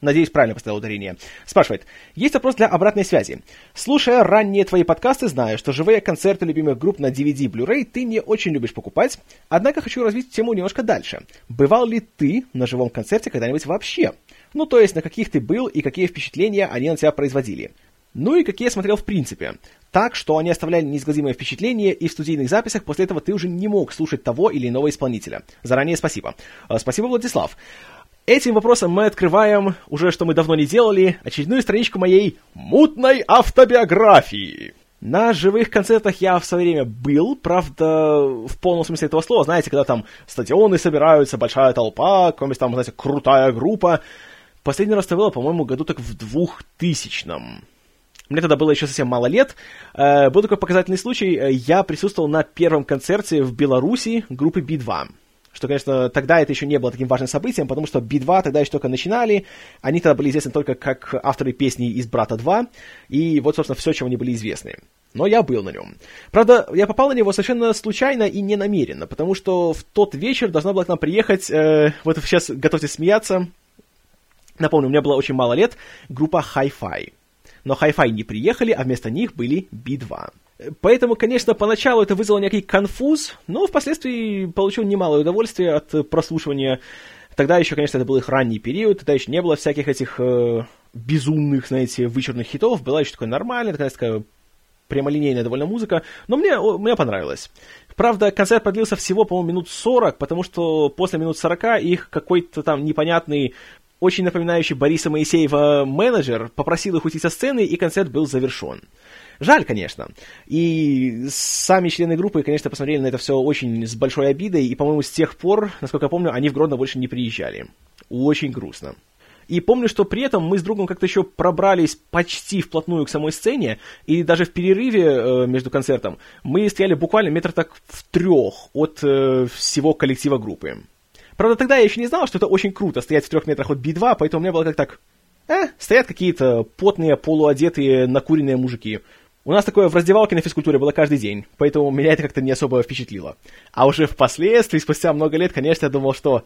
Надеюсь, 0.00 0.30
правильно 0.30 0.54
поставил 0.54 0.76
ударение. 0.76 1.16
Спрашивает. 1.44 1.84
Есть 2.14 2.34
вопрос 2.34 2.54
для 2.54 2.68
обратной 2.68 3.04
связи. 3.04 3.40
Слушая 3.74 4.22
ранние 4.22 4.64
твои 4.64 4.84
подкасты, 4.84 5.26
знаю, 5.26 5.58
что 5.58 5.72
живые 5.72 6.00
концерты 6.00 6.46
любимых 6.46 6.78
групп 6.78 7.00
на 7.00 7.10
DVD 7.10 7.50
Blu-ray 7.50 7.84
ты 7.84 8.04
не 8.04 8.20
очень 8.20 8.52
любишь 8.52 8.72
покупать, 8.72 9.18
однако 9.48 9.80
хочу 9.80 10.04
развить 10.04 10.30
тему 10.30 10.52
немножко 10.52 10.84
дальше. 10.84 11.22
Бывал 11.48 11.84
ли 11.84 11.98
ты 12.00 12.44
на 12.52 12.66
живом 12.66 12.90
концерте 12.90 13.30
когда-нибудь 13.30 13.66
вообще? 13.66 14.12
Ну, 14.54 14.66
то 14.66 14.80
есть, 14.80 14.94
на 14.94 15.02
каких 15.02 15.30
ты 15.30 15.40
был 15.40 15.66
и 15.66 15.82
какие 15.82 16.06
впечатления 16.06 16.66
они 16.66 16.90
на 16.90 16.96
тебя 16.96 17.10
производили? 17.10 17.72
Ну 18.14 18.36
и 18.36 18.44
какие 18.44 18.66
я 18.66 18.70
смотрел 18.70 18.96
в 18.96 19.04
принципе. 19.04 19.54
Так, 19.90 20.14
что 20.14 20.38
они 20.38 20.50
оставляли 20.50 20.84
неизгладимое 20.84 21.34
впечатление, 21.34 21.92
и 21.92 22.08
в 22.08 22.12
студийных 22.12 22.48
записях 22.48 22.84
после 22.84 23.04
этого 23.04 23.20
ты 23.20 23.32
уже 23.32 23.48
не 23.48 23.68
мог 23.68 23.92
слушать 23.92 24.22
того 24.22 24.50
или 24.50 24.68
иного 24.68 24.90
исполнителя. 24.90 25.42
Заранее 25.62 25.96
спасибо. 25.96 26.34
А, 26.68 26.78
спасибо, 26.78 27.06
Владислав. 27.06 27.56
Этим 28.28 28.52
вопросом 28.52 28.90
мы 28.90 29.06
открываем, 29.06 29.74
уже 29.88 30.10
что 30.10 30.26
мы 30.26 30.34
давно 30.34 30.54
не 30.54 30.66
делали, 30.66 31.18
очередную 31.24 31.62
страничку 31.62 31.98
моей 31.98 32.38
мутной 32.52 33.24
автобиографии. 33.26 34.74
На 35.00 35.32
живых 35.32 35.70
концертах 35.70 36.20
я 36.20 36.38
в 36.38 36.44
свое 36.44 36.64
время 36.64 36.84
был, 36.84 37.36
правда, 37.36 38.20
в 38.20 38.58
полном 38.60 38.84
смысле 38.84 39.06
этого 39.06 39.22
слова, 39.22 39.44
знаете, 39.44 39.70
когда 39.70 39.84
там 39.84 40.04
стадионы 40.26 40.76
собираются, 40.76 41.38
большая 41.38 41.72
толпа, 41.72 42.32
какая-нибудь 42.32 42.58
там, 42.58 42.72
знаете, 42.74 42.92
крутая 42.94 43.50
группа. 43.50 44.02
Последний 44.62 44.94
раз 44.94 45.06
это 45.06 45.16
было, 45.16 45.30
по-моему, 45.30 45.64
году 45.64 45.86
так 45.86 45.98
в 45.98 46.14
двухтысячном. 46.14 47.64
Мне 48.28 48.40
тогда 48.42 48.56
было 48.56 48.72
еще 48.72 48.86
совсем 48.86 49.08
мало 49.08 49.24
лет. 49.24 49.56
Э, 49.94 50.28
был 50.28 50.42
такой 50.42 50.58
показательный 50.58 50.98
случай. 50.98 51.50
Я 51.50 51.82
присутствовал 51.82 52.28
на 52.28 52.42
первом 52.42 52.84
концерте 52.84 53.42
в 53.42 53.54
Беларуси 53.54 54.26
группы 54.28 54.60
Би-2 54.60 55.08
что, 55.58 55.66
конечно, 55.66 56.08
тогда 56.08 56.40
это 56.40 56.52
еще 56.52 56.66
не 56.66 56.78
было 56.78 56.92
таким 56.92 57.08
важным 57.08 57.26
событием, 57.26 57.66
потому 57.66 57.88
что 57.88 58.00
Би-2 58.00 58.42
тогда 58.44 58.60
еще 58.60 58.70
только 58.70 58.86
начинали, 58.88 59.44
они 59.82 59.98
тогда 59.98 60.14
были 60.14 60.30
известны 60.30 60.52
только 60.52 60.76
как 60.76 61.16
авторы 61.20 61.52
песни 61.52 61.90
из 61.90 62.06
«Брата 62.06 62.36
2», 62.36 62.68
и 63.08 63.40
вот, 63.40 63.56
собственно, 63.56 63.74
все, 63.74 63.92
чем 63.92 64.06
они 64.06 64.16
были 64.16 64.34
известны. 64.34 64.76
Но 65.14 65.26
я 65.26 65.42
был 65.42 65.64
на 65.64 65.70
нем. 65.70 65.96
Правда, 66.30 66.68
я 66.72 66.86
попал 66.86 67.08
на 67.08 67.14
него 67.14 67.32
совершенно 67.32 67.72
случайно 67.72 68.22
и 68.22 68.40
не 68.40 68.54
намеренно, 68.54 69.08
потому 69.08 69.34
что 69.34 69.72
в 69.72 69.82
тот 69.82 70.14
вечер 70.14 70.48
должна 70.48 70.72
была 70.72 70.84
к 70.84 70.88
нам 70.88 70.98
приехать, 70.98 71.50
э, 71.50 71.92
вот 72.04 72.18
сейчас 72.18 72.50
готовьте 72.50 72.86
смеяться, 72.86 73.48
напомню, 74.60 74.86
у 74.86 74.90
меня 74.90 75.02
было 75.02 75.16
очень 75.16 75.34
мало 75.34 75.54
лет, 75.54 75.76
группа 76.08 76.44
Hi-Fi. 76.54 77.12
Но 77.64 77.74
Hi-Fi 77.74 78.10
не 78.10 78.22
приехали, 78.22 78.70
а 78.70 78.84
вместо 78.84 79.10
них 79.10 79.34
были 79.34 79.66
Би-2. 79.72 80.30
Поэтому, 80.80 81.14
конечно, 81.14 81.54
поначалу 81.54 82.02
это 82.02 82.14
вызвало 82.14 82.38
некий 82.38 82.62
конфуз, 82.62 83.36
но 83.46 83.66
впоследствии 83.66 84.46
получил 84.46 84.84
немалое 84.84 85.20
удовольствие 85.20 85.72
от 85.72 86.10
прослушивания. 86.10 86.80
Тогда 87.36 87.58
еще, 87.58 87.76
конечно, 87.76 87.98
это 87.98 88.04
был 88.04 88.16
их 88.16 88.28
ранний 88.28 88.58
период, 88.58 88.98
тогда 88.98 89.12
еще 89.12 89.30
не 89.30 89.40
было 89.40 89.54
всяких 89.54 89.86
этих 89.86 90.18
э, 90.18 90.64
безумных, 90.92 91.68
знаете, 91.68 92.08
вычурных 92.08 92.48
хитов, 92.48 92.82
была 92.82 93.00
еще 93.00 93.12
такая 93.12 93.28
нормальная, 93.28 93.72
такая, 93.72 93.90
такая 93.90 94.22
прямолинейная 94.88 95.44
довольно 95.44 95.66
музыка, 95.66 96.02
но 96.26 96.36
мне, 96.36 96.58
мне 96.58 96.96
понравилось. 96.96 97.50
Правда, 97.94 98.32
концерт 98.32 98.64
продлился 98.64 98.96
всего, 98.96 99.24
по-моему, 99.24 99.50
минут 99.50 99.68
40, 99.68 100.18
потому 100.18 100.42
что 100.42 100.88
после 100.88 101.20
минут 101.20 101.38
40 101.38 101.82
их 101.82 102.10
какой-то 102.10 102.64
там 102.64 102.84
непонятный 102.84 103.54
очень 104.00 104.24
напоминающий 104.24 104.74
Бориса 104.74 105.10
Моисеева 105.10 105.84
менеджер 105.84 106.50
попросил 106.54 106.96
их 106.96 107.04
уйти 107.04 107.18
со 107.18 107.30
сцены, 107.30 107.64
и 107.64 107.76
концерт 107.76 108.10
был 108.10 108.26
завершен. 108.26 108.82
Жаль, 109.40 109.64
конечно. 109.64 110.08
И 110.46 111.26
сами 111.30 111.88
члены 111.88 112.16
группы, 112.16 112.42
конечно, 112.42 112.70
посмотрели 112.70 112.98
на 112.98 113.06
это 113.06 113.18
все 113.18 113.36
очень 113.36 113.86
с 113.86 113.94
большой 113.94 114.28
обидой, 114.28 114.66
и, 114.66 114.74
по-моему, 114.74 115.02
с 115.02 115.10
тех 115.10 115.36
пор, 115.36 115.72
насколько 115.80 116.06
я 116.06 116.10
помню, 116.10 116.32
они 116.32 116.48
в 116.48 116.52
Гродно 116.52 116.76
больше 116.76 116.98
не 116.98 117.08
приезжали. 117.08 117.66
Очень 118.08 118.50
грустно. 118.50 118.94
И 119.48 119.60
помню, 119.60 119.88
что 119.88 120.04
при 120.04 120.22
этом 120.22 120.42
мы 120.42 120.58
с 120.58 120.62
другом 120.62 120.86
как-то 120.86 121.06
еще 121.06 121.24
пробрались 121.24 121.96
почти 122.10 122.60
вплотную 122.60 123.06
к 123.06 123.08
самой 123.08 123.32
сцене, 123.32 123.78
и 124.04 124.22
даже 124.22 124.44
в 124.44 124.52
перерыве 124.52 125.04
э, 125.04 125.46
между 125.46 125.70
концертом 125.70 126.18
мы 126.42 126.68
стояли 126.68 126.92
буквально 126.94 127.30
метр 127.30 127.52
так 127.52 127.72
в 127.86 128.04
трех 128.10 128.68
от 128.74 128.98
э, 129.02 129.46
всего 129.54 129.94
коллектива 129.94 130.36
группы. 130.36 130.82
Правда, 131.38 131.56
тогда 131.56 131.78
я 131.78 131.84
еще 131.84 132.00
не 132.00 132.08
знал, 132.08 132.26
что 132.26 132.36
это 132.36 132.46
очень 132.46 132.72
круто 132.72 133.00
стоять 133.00 133.24
в 133.24 133.30
трех 133.30 133.46
метрах 133.46 133.70
от 133.70 133.78
Би-2, 133.78 134.16
поэтому 134.18 134.40
у 134.40 134.42
меня 134.42 134.52
было 134.52 134.64
как 134.64 134.76
так... 134.76 135.00
Э, 135.48 135.68
стоят 135.78 136.06
какие-то 136.06 136.64
потные, 136.64 137.16
полуодетые, 137.16 138.06
накуренные 138.06 138.58
мужики. 138.58 139.00
У 139.48 139.52
нас 139.52 139.64
такое 139.64 139.88
в 139.88 139.94
раздевалке 139.94 140.34
на 140.34 140.42
физкультуре 140.42 140.78
было 140.78 140.92
каждый 140.92 141.16
день, 141.16 141.46
поэтому 141.56 141.90
меня 141.90 142.12
это 142.12 142.22
как-то 142.22 142.42
не 142.42 142.50
особо 142.50 142.82
впечатлило. 142.82 143.38
А 143.72 143.86
уже 143.86 144.06
впоследствии, 144.06 144.78
спустя 144.78 145.14
много 145.14 145.38
лет, 145.38 145.54
конечно, 145.54 145.86
я 145.86 145.90
думал, 145.90 146.12
что 146.12 146.44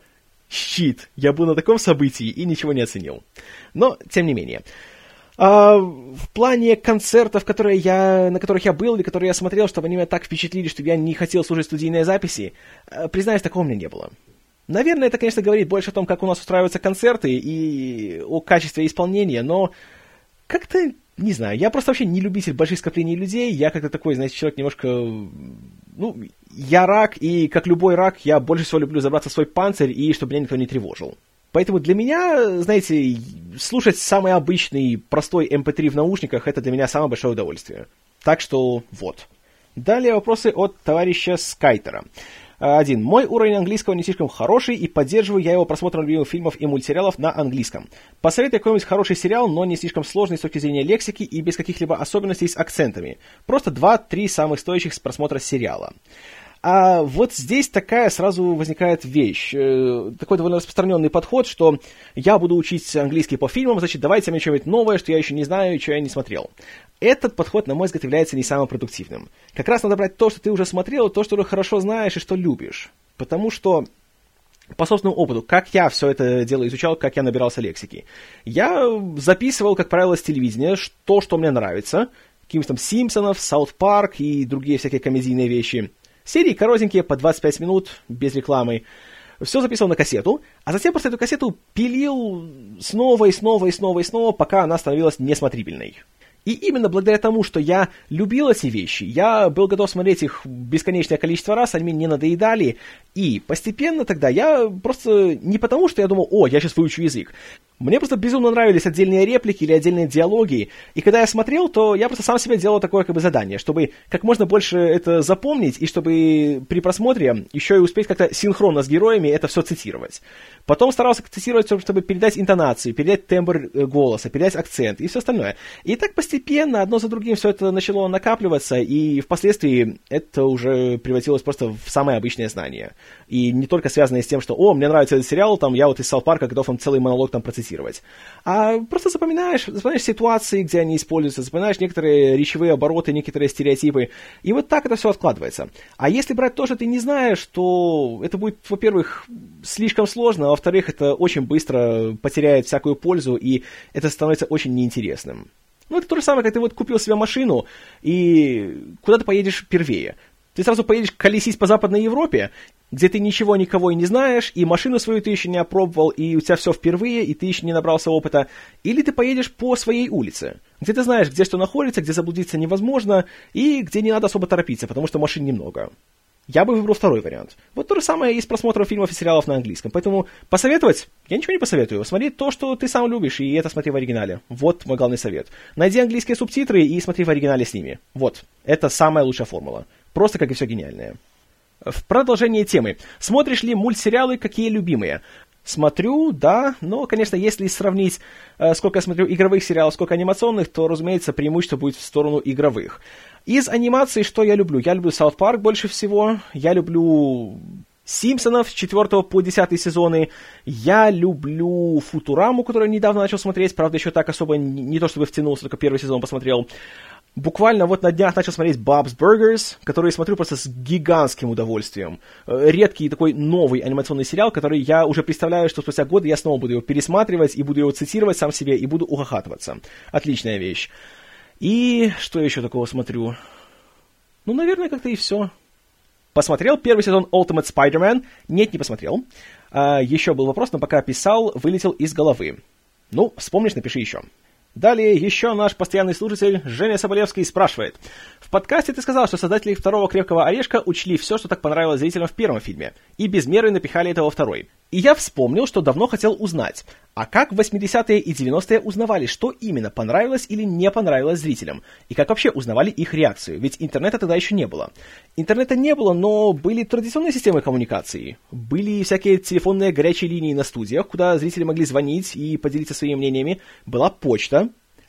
щит, 0.48 1.10
я 1.16 1.32
был 1.32 1.46
на 1.46 1.56
таком 1.56 1.80
событии 1.80 2.28
и 2.28 2.44
ничего 2.44 2.72
не 2.72 2.80
оценил. 2.80 3.24
Но, 3.74 3.98
тем 4.08 4.26
не 4.26 4.34
менее. 4.34 4.62
А, 5.36 5.78
в 5.78 6.28
плане 6.32 6.76
концертов, 6.76 7.44
которые 7.44 7.78
я, 7.78 8.30
на 8.30 8.38
которых 8.38 8.64
я 8.64 8.72
был 8.72 8.94
или 8.94 9.02
которые 9.02 9.26
я 9.26 9.34
смотрел, 9.34 9.66
чтобы 9.66 9.88
они 9.88 9.96
меня 9.96 10.06
так 10.06 10.22
впечатлили, 10.26 10.68
что 10.68 10.84
я 10.84 10.96
не 10.96 11.14
хотел 11.14 11.42
слушать 11.42 11.66
студийные 11.66 12.04
записи, 12.04 12.52
э, 12.86 13.08
признаюсь, 13.08 13.42
такого 13.42 13.64
у 13.64 13.66
меня 13.66 13.74
не 13.74 13.88
было. 13.88 14.12
Наверное, 14.68 15.08
это, 15.08 15.18
конечно, 15.18 15.42
говорит 15.42 15.66
больше 15.66 15.90
о 15.90 15.94
том, 15.94 16.06
как 16.06 16.22
у 16.22 16.26
нас 16.28 16.38
устраиваются 16.38 16.78
концерты 16.78 17.32
и 17.32 18.22
о 18.24 18.40
качестве 18.40 18.86
исполнения, 18.86 19.42
но 19.42 19.72
как-то 20.46 20.92
не 21.16 21.32
знаю, 21.32 21.58
я 21.58 21.70
просто 21.70 21.90
вообще 21.90 22.04
не 22.06 22.20
любитель 22.20 22.54
больших 22.54 22.78
скоплений 22.78 23.14
людей, 23.14 23.52
я 23.52 23.70
как-то 23.70 23.90
такой, 23.90 24.14
знаете, 24.14 24.34
человек 24.34 24.56
немножко, 24.58 24.88
ну, 24.88 26.16
я 26.50 26.86
рак, 26.86 27.16
и 27.18 27.48
как 27.48 27.66
любой 27.66 27.94
рак, 27.94 28.24
я 28.24 28.40
больше 28.40 28.64
всего 28.64 28.78
люблю 28.78 29.00
забраться 29.00 29.28
в 29.28 29.32
свой 29.32 29.46
панцирь, 29.46 29.90
и 29.90 30.12
чтобы 30.12 30.32
меня 30.32 30.42
никто 30.42 30.56
не 30.56 30.66
тревожил. 30.66 31.18
Поэтому 31.52 31.80
для 31.80 31.94
меня, 31.94 32.60
знаете, 32.62 33.18
слушать 33.58 33.98
самый 33.98 34.32
обычный, 34.32 34.96
простой 34.96 35.46
MP3 35.46 35.90
в 35.90 35.96
наушниках, 35.96 36.48
это 36.48 36.62
для 36.62 36.72
меня 36.72 36.88
самое 36.88 37.10
большое 37.10 37.34
удовольствие. 37.34 37.86
Так 38.24 38.40
что 38.40 38.82
вот. 38.90 39.28
Далее 39.76 40.14
вопросы 40.14 40.50
от 40.54 40.78
товарища 40.78 41.36
Скайтера. 41.36 42.04
Один. 42.64 43.02
Мой 43.02 43.24
уровень 43.24 43.56
английского 43.56 43.94
не 43.94 44.04
слишком 44.04 44.28
хороший, 44.28 44.76
и 44.76 44.86
поддерживаю 44.86 45.42
я 45.42 45.50
его 45.50 45.64
просмотром 45.64 46.04
любимых 46.04 46.28
фильмов 46.28 46.54
и 46.60 46.66
мультсериалов 46.66 47.18
на 47.18 47.36
английском. 47.36 47.88
Посоветуй 48.20 48.60
какой-нибудь 48.60 48.84
хороший 48.84 49.16
сериал, 49.16 49.48
но 49.48 49.64
не 49.64 49.76
слишком 49.76 50.04
сложный 50.04 50.38
с 50.38 50.42
точки 50.42 50.58
зрения 50.58 50.84
лексики 50.84 51.24
и 51.24 51.40
без 51.40 51.56
каких-либо 51.56 51.96
особенностей 51.96 52.46
с 52.46 52.56
акцентами. 52.56 53.18
Просто 53.46 53.72
два-три 53.72 54.28
самых 54.28 54.60
стоящих 54.60 54.94
с 54.94 55.00
просмотра 55.00 55.40
сериала. 55.40 55.92
А 56.62 57.02
вот 57.02 57.32
здесь 57.32 57.68
такая 57.68 58.08
сразу 58.08 58.54
возникает 58.54 59.04
вещь, 59.04 59.52
э, 59.52 60.12
такой 60.16 60.36
довольно 60.36 60.58
распространенный 60.58 61.10
подход, 61.10 61.48
что 61.48 61.78
я 62.14 62.38
буду 62.38 62.54
учить 62.54 62.94
английский 62.94 63.36
по 63.36 63.48
фильмам, 63.48 63.80
значит, 63.80 64.00
давайте 64.00 64.30
мне 64.30 64.38
что-нибудь 64.38 64.66
новое, 64.66 64.98
что 64.98 65.10
я 65.10 65.18
еще 65.18 65.34
не 65.34 65.42
знаю, 65.42 65.80
что 65.80 65.92
я 65.92 66.00
не 66.00 66.08
смотрел. 66.08 66.50
Этот 67.00 67.34
подход, 67.34 67.66
на 67.66 67.74
мой 67.74 67.86
взгляд, 67.86 68.04
является 68.04 68.36
не 68.36 68.44
самым 68.44 68.68
продуктивным. 68.68 69.28
Как 69.54 69.66
раз 69.66 69.82
надо 69.82 69.96
брать 69.96 70.16
то, 70.16 70.30
что 70.30 70.40
ты 70.40 70.52
уже 70.52 70.64
смотрел, 70.64 71.10
то, 71.10 71.24
что 71.24 71.36
ты 71.36 71.42
хорошо 71.42 71.80
знаешь 71.80 72.16
и 72.16 72.20
что 72.20 72.36
любишь. 72.36 72.92
Потому 73.16 73.50
что 73.50 73.84
по 74.76 74.86
собственному 74.86 75.20
опыту, 75.20 75.42
как 75.42 75.74
я 75.74 75.88
все 75.88 76.10
это 76.10 76.44
дело 76.44 76.66
изучал, 76.68 76.94
как 76.94 77.16
я 77.16 77.24
набирался 77.24 77.60
лексики. 77.60 78.04
Я 78.44 78.88
записывал, 79.16 79.74
как 79.74 79.88
правило, 79.88 80.16
с 80.16 80.22
телевидения 80.22 80.76
то, 81.04 81.20
что 81.20 81.38
мне 81.38 81.50
нравится, 81.50 82.08
каких-нибудь 82.42 82.68
там 82.68 82.76
Симпсонов, 82.76 83.40
Саут 83.40 83.74
Парк 83.74 84.20
и 84.20 84.44
другие 84.44 84.78
всякие 84.78 85.00
комедийные 85.00 85.48
вещи. 85.48 85.90
Серии 86.24 86.52
коротенькие, 86.52 87.02
по 87.02 87.16
25 87.16 87.60
минут, 87.60 87.90
без 88.08 88.34
рекламы. 88.34 88.84
Все 89.40 89.60
записывал 89.60 89.88
на 89.88 89.96
кассету, 89.96 90.40
а 90.64 90.72
затем 90.72 90.92
просто 90.92 91.08
эту 91.08 91.18
кассету 91.18 91.58
пилил 91.74 92.78
снова 92.80 93.24
и 93.24 93.32
снова 93.32 93.66
и 93.66 93.72
снова 93.72 93.98
и 93.98 94.04
снова, 94.04 94.32
пока 94.32 94.62
она 94.62 94.78
становилась 94.78 95.18
несмотрибельной. 95.18 95.98
И 96.44 96.52
именно 96.52 96.88
благодаря 96.88 97.18
тому, 97.18 97.42
что 97.44 97.60
я 97.60 97.88
любил 98.08 98.48
эти 98.48 98.66
вещи, 98.66 99.04
я 99.04 99.48
был 99.48 99.68
готов 99.68 99.88
смотреть 99.88 100.22
их 100.22 100.40
бесконечное 100.44 101.18
количество 101.18 101.54
раз, 101.54 101.74
они 101.74 101.84
мне 101.84 101.92
не 101.92 102.06
надоедали, 102.08 102.78
и 103.14 103.40
постепенно 103.46 104.04
тогда 104.04 104.28
я 104.28 104.68
просто 104.68 105.36
не 105.36 105.58
потому, 105.58 105.88
что 105.88 106.02
я 106.02 106.08
думал, 106.08 106.26
о, 106.30 106.46
я 106.46 106.60
сейчас 106.60 106.76
выучу 106.76 107.02
язык. 107.02 107.32
Мне 107.78 107.98
просто 107.98 108.16
безумно 108.16 108.50
нравились 108.50 108.86
отдельные 108.86 109.26
реплики 109.26 109.64
или 109.64 109.72
отдельные 109.72 110.06
диалоги, 110.06 110.68
и 110.94 111.00
когда 111.00 111.20
я 111.20 111.26
смотрел, 111.26 111.68
то 111.68 111.94
я 111.94 112.08
просто 112.08 112.24
сам 112.24 112.38
себе 112.38 112.56
делал 112.56 112.80
такое 112.80 113.04
как 113.04 113.14
бы 113.14 113.20
задание, 113.20 113.58
чтобы 113.58 113.92
как 114.08 114.22
можно 114.22 114.46
больше 114.46 114.78
это 114.78 115.22
запомнить, 115.22 115.78
и 115.78 115.86
чтобы 115.86 116.64
при 116.68 116.80
просмотре 116.80 117.46
еще 117.52 117.76
и 117.76 117.78
успеть 117.78 118.06
как-то 118.06 118.32
синхронно 118.32 118.82
с 118.82 118.88
героями 118.88 119.28
это 119.28 119.48
все 119.48 119.62
цитировать. 119.62 120.22
Потом 120.64 120.92
старался 120.92 121.22
цитировать, 121.28 121.66
чтобы 121.66 122.02
передать 122.02 122.38
интонацию, 122.38 122.94
передать 122.94 123.26
тембр 123.26 123.56
э, 123.56 123.86
голоса, 123.86 124.30
передать 124.30 124.56
акцент 124.56 125.00
и 125.00 125.08
все 125.08 125.18
остальное. 125.18 125.56
И 125.84 125.96
так 125.96 126.14
постепенно, 126.14 126.31
одно 126.82 126.98
за 126.98 127.08
другим, 127.08 127.36
все 127.36 127.50
это 127.50 127.70
начало 127.70 128.08
накапливаться, 128.08 128.76
и 128.76 129.20
впоследствии 129.20 129.98
это 130.08 130.44
уже 130.44 130.98
превратилось 130.98 131.42
просто 131.42 131.68
в 131.68 131.88
самое 131.90 132.18
обычное 132.18 132.48
знание. 132.48 132.92
И 133.28 133.52
не 133.52 133.66
только 133.66 133.88
связанное 133.88 134.22
с 134.22 134.26
тем, 134.26 134.40
что, 134.40 134.54
о, 134.54 134.74
мне 134.74 134.88
нравится 134.88 135.16
этот 135.16 135.28
сериал, 135.28 135.56
там, 135.58 135.74
я 135.74 135.86
вот 135.86 136.00
из 136.00 136.12
South 136.12 136.22
Парка 136.22 136.46
готов 136.46 136.66
там 136.66 136.78
целый 136.78 137.00
монолог 137.00 137.30
там 137.30 137.42
процитировать. 137.42 138.02
А 138.44 138.78
просто 138.78 139.10
запоминаешь, 139.10 139.66
запоминаешь 139.66 140.02
ситуации, 140.02 140.62
где 140.62 140.80
они 140.80 140.96
используются, 140.96 141.42
запоминаешь 141.42 141.80
некоторые 141.80 142.36
речевые 142.36 142.72
обороты, 142.72 143.12
некоторые 143.12 143.48
стереотипы, 143.48 144.10
и 144.42 144.52
вот 144.52 144.68
так 144.68 144.86
это 144.86 144.96
все 144.96 145.10
откладывается. 145.10 145.68
А 145.96 146.08
если 146.08 146.34
брать 146.34 146.54
то, 146.54 146.66
что 146.66 146.76
ты 146.76 146.86
не 146.86 146.98
знаешь, 146.98 147.44
то 147.46 148.20
это 148.22 148.38
будет, 148.38 148.58
во-первых, 148.68 149.26
слишком 149.62 150.06
сложно, 150.06 150.46
а 150.46 150.50
во-вторых, 150.50 150.88
это 150.88 151.14
очень 151.14 151.42
быстро 151.42 152.16
потеряет 152.20 152.66
всякую 152.66 152.96
пользу, 152.96 153.36
и 153.36 153.62
это 153.92 154.10
становится 154.10 154.46
очень 154.46 154.74
неинтересным. 154.74 155.48
Ну, 155.88 155.98
это 155.98 156.08
то 156.08 156.16
же 156.16 156.22
самое, 156.22 156.44
как 156.44 156.54
ты 156.54 156.60
вот 156.60 156.74
купил 156.74 156.98
себе 156.98 157.14
машину, 157.14 157.66
и 158.02 158.94
куда 159.02 159.18
ты 159.18 159.24
поедешь 159.24 159.66
первее? 159.68 160.16
Ты 160.54 160.64
сразу 160.64 160.84
поедешь 160.84 161.12
колесить 161.12 161.58
по 161.58 161.66
Западной 161.66 162.02
Европе, 162.02 162.50
где 162.90 163.08
ты 163.08 163.18
ничего 163.18 163.56
никого 163.56 163.90
и 163.90 163.94
не 163.94 164.04
знаешь, 164.04 164.52
и 164.54 164.66
машину 164.66 164.98
свою 164.98 165.22
ты 165.22 165.30
еще 165.30 165.48
не 165.48 165.56
опробовал, 165.56 166.10
и 166.10 166.36
у 166.36 166.40
тебя 166.40 166.56
все 166.56 166.74
впервые, 166.74 167.24
и 167.24 167.32
ты 167.32 167.46
еще 167.46 167.64
не 167.64 167.72
набрался 167.72 168.10
опыта. 168.10 168.48
Или 168.84 169.00
ты 169.00 169.12
поедешь 169.12 169.50
по 169.50 169.76
своей 169.76 170.10
улице, 170.10 170.60
где 170.80 170.92
ты 170.92 171.02
знаешь, 171.02 171.30
где 171.30 171.44
что 171.44 171.56
находится, 171.56 172.02
где 172.02 172.12
заблудиться 172.12 172.58
невозможно, 172.58 173.24
и 173.54 173.80
где 173.80 174.02
не 174.02 174.12
надо 174.12 174.26
особо 174.26 174.46
торопиться, 174.46 174.86
потому 174.86 175.06
что 175.06 175.18
машин 175.18 175.44
немного. 175.46 175.90
Я 176.48 176.64
бы 176.64 176.74
выбрал 176.74 176.94
второй 176.94 177.20
вариант. 177.20 177.56
Вот 177.74 177.86
то 177.86 177.94
же 177.94 178.02
самое 178.02 178.36
и 178.36 178.40
с 178.40 178.46
просмотром 178.46 178.84
фильмов 178.84 179.10
и 179.10 179.14
сериалов 179.14 179.46
на 179.46 179.54
английском. 179.54 179.92
Поэтому 179.92 180.26
посоветовать? 180.50 181.08
Я 181.28 181.36
ничего 181.36 181.52
не 181.52 181.58
посоветую. 181.58 182.04
Смотри 182.04 182.30
то, 182.30 182.50
что 182.50 182.74
ты 182.74 182.88
сам 182.88 183.10
любишь, 183.10 183.38
и 183.40 183.52
это 183.52 183.68
смотри 183.68 183.92
в 183.92 183.96
оригинале. 183.96 184.40
Вот 184.48 184.84
мой 184.84 184.96
главный 184.96 185.18
совет. 185.18 185.48
Найди 185.76 186.00
английские 186.00 186.36
субтитры 186.36 186.82
и 186.82 187.00
смотри 187.00 187.24
в 187.24 187.30
оригинале 187.30 187.64
с 187.64 187.74
ними. 187.74 188.00
Вот. 188.14 188.42
Это 188.64 188.88
самая 188.88 189.24
лучшая 189.24 189.46
формула. 189.46 189.86
Просто 190.12 190.38
как 190.38 190.50
и 190.50 190.54
все 190.54 190.66
гениальное. 190.66 191.14
В 191.84 192.04
продолжение 192.04 192.64
темы. 192.64 192.96
Смотришь 193.20 193.62
ли 193.62 193.74
мультсериалы, 193.74 194.36
какие 194.36 194.68
любимые? 194.68 195.20
Смотрю, 195.64 196.32
да, 196.32 196.74
но, 196.80 197.06
конечно, 197.06 197.36
если 197.36 197.68
сравнить, 197.68 198.18
э, 198.58 198.74
сколько 198.74 198.98
я 198.98 199.02
смотрю 199.02 199.26
игровых 199.28 199.62
сериалов, 199.62 199.94
сколько 199.94 200.14
анимационных, 200.14 200.68
то, 200.72 200.88
разумеется, 200.88 201.32
преимущество 201.32 201.76
будет 201.76 201.94
в 201.94 202.02
сторону 202.02 202.42
игровых. 202.44 203.00
Из 203.44 203.68
анимации 203.68 204.22
что 204.22 204.42
я 204.42 204.54
люблю? 204.54 204.78
Я 204.78 204.94
люблю 204.94 205.10
Саут 205.10 205.36
Парк 205.36 205.60
больше 205.60 205.88
всего, 205.88 206.38
я 206.54 206.72
люблю 206.72 207.58
Симпсонов 208.04 208.68
с 208.68 208.72
4 208.72 209.22
по 209.22 209.40
10 209.40 209.80
сезоны. 209.80 210.28
Я 210.64 211.10
люблю 211.10 212.00
Футураму, 212.00 212.64
которую 212.64 212.90
недавно 212.90 213.20
начал 213.20 213.38
смотреть, 213.38 213.74
правда, 213.74 213.96
еще 213.96 214.10
так 214.10 214.28
особо 214.28 214.56
не, 214.56 214.82
не 214.82 214.98
то 214.98 215.08
чтобы 215.08 215.26
втянулся, 215.26 215.62
только 215.62 215.76
первый 215.76 215.98
сезон 215.98 216.20
посмотрел. 216.20 216.68
Буквально 217.34 217.86
вот 217.86 218.02
на 218.02 218.12
днях 218.12 218.36
начал 218.36 218.52
смотреть 218.52 218.76
Bob's 218.76 219.16
Burgers, 219.16 219.76
который 219.84 220.12
смотрю 220.12 220.36
просто 220.36 220.56
с 220.56 220.66
гигантским 220.66 221.48
удовольствием. 221.48 222.20
Э, 222.46 222.70
редкий 222.70 223.08
такой 223.08 223.32
новый 223.32 223.80
анимационный 223.80 224.24
сериал, 224.24 224.50
который 224.50 224.80
я 224.80 225.06
уже 225.06 225.22
представляю, 225.22 225.70
что 225.70 225.80
спустя 225.80 226.04
годы 226.04 226.28
я 226.28 226.36
снова 226.36 226.58
буду 226.58 226.74
его 226.74 226.82
пересматривать 226.82 227.54
и 227.54 227.62
буду 227.62 227.80
его 227.80 227.90
цитировать 227.90 228.36
сам 228.36 228.52
себе 228.52 228.76
и 228.76 228.84
буду 228.84 229.06
ухахатываться. 229.06 229.78
Отличная 230.10 230.58
вещь. 230.58 230.90
И 231.62 232.10
что 232.18 232.40
еще 232.40 232.60
такого 232.60 232.86
смотрю? 232.86 233.36
Ну, 234.46 234.52
наверное, 234.52 234.88
как-то 234.88 235.08
и 235.08 235.14
все. 235.14 235.48
Посмотрел 236.32 236.76
первый 236.76 237.02
сезон 237.02 237.28
Ultimate 237.30 237.72
Spider-Man? 237.72 238.24
Нет, 238.48 238.72
не 238.72 238.80
посмотрел. 238.80 239.24
А, 239.70 240.02
еще 240.02 240.34
был 240.34 240.46
вопрос, 240.46 240.72
но 240.72 240.80
пока 240.80 241.00
писал, 241.02 241.52
вылетел 241.54 241.92
из 241.92 242.14
головы. 242.14 242.58
Ну, 243.12 243.32
вспомнишь, 243.36 243.76
напиши 243.76 244.00
еще. 244.00 244.22
Далее 244.74 245.14
еще 245.14 245.52
наш 245.52 245.76
постоянный 245.76 246.14
слушатель 246.14 246.62
Женя 246.64 246.96
Соболевский 246.96 247.44
спрашивает. 247.44 247.96
В 248.40 248.48
подкасте 248.48 248.94
ты 248.94 249.02
сказал, 249.02 249.26
что 249.26 249.36
создатели 249.36 249.74
второго 249.74 250.08
«Крепкого 250.08 250.46
орешка» 250.46 250.82
учли 250.86 251.18
все, 251.18 251.36
что 251.36 251.46
так 251.46 251.60
понравилось 251.60 252.00
зрителям 252.00 252.26
в 252.26 252.32
первом 252.32 252.60
фильме, 252.60 252.94
и 253.18 253.26
без 253.26 253.46
меры 253.46 253.70
напихали 253.70 254.10
это 254.10 254.22
во 254.22 254.30
второй. 254.30 254.70
И 254.90 254.98
я 254.98 255.14
вспомнил, 255.14 255.66
что 255.66 255.80
давно 255.80 256.06
хотел 256.06 256.36
узнать, 256.38 256.84
а 257.14 257.24
как 257.24 257.52
в 257.52 257.58
80-е 257.58 258.18
и 258.18 258.32
90-е 258.32 258.80
узнавали, 258.80 259.26
что 259.26 259.50
именно 259.50 259.90
понравилось 259.90 260.46
или 260.48 260.64
не 260.64 260.90
понравилось 260.90 261.40
зрителям, 261.40 261.82
и 262.10 262.14
как 262.14 262.28
вообще 262.28 262.50
узнавали 262.50 262.90
их 262.90 263.14
реакцию, 263.14 263.58
ведь 263.58 263.76
интернета 263.78 264.18
тогда 264.18 264.36
еще 264.36 264.54
не 264.54 264.66
было. 264.66 264.90
Интернета 265.36 265.76
не 265.76 265.94
было, 265.94 266.12
но 266.12 266.52
были 266.52 266.84
традиционные 266.84 267.32
системы 267.32 267.62
коммуникации, 267.62 268.36
были 268.50 269.02
всякие 269.02 269.38
телефонные 269.38 269.92
горячие 269.92 270.30
линии 270.30 270.52
на 270.52 270.62
студиях, 270.62 271.08
куда 271.08 271.38
зрители 271.38 271.64
могли 271.64 271.86
звонить 271.86 272.36
и 272.36 272.58
поделиться 272.58 272.92
своими 272.92 273.14
мнениями, 273.14 273.60
была 273.86 274.10
почта, 274.10 274.61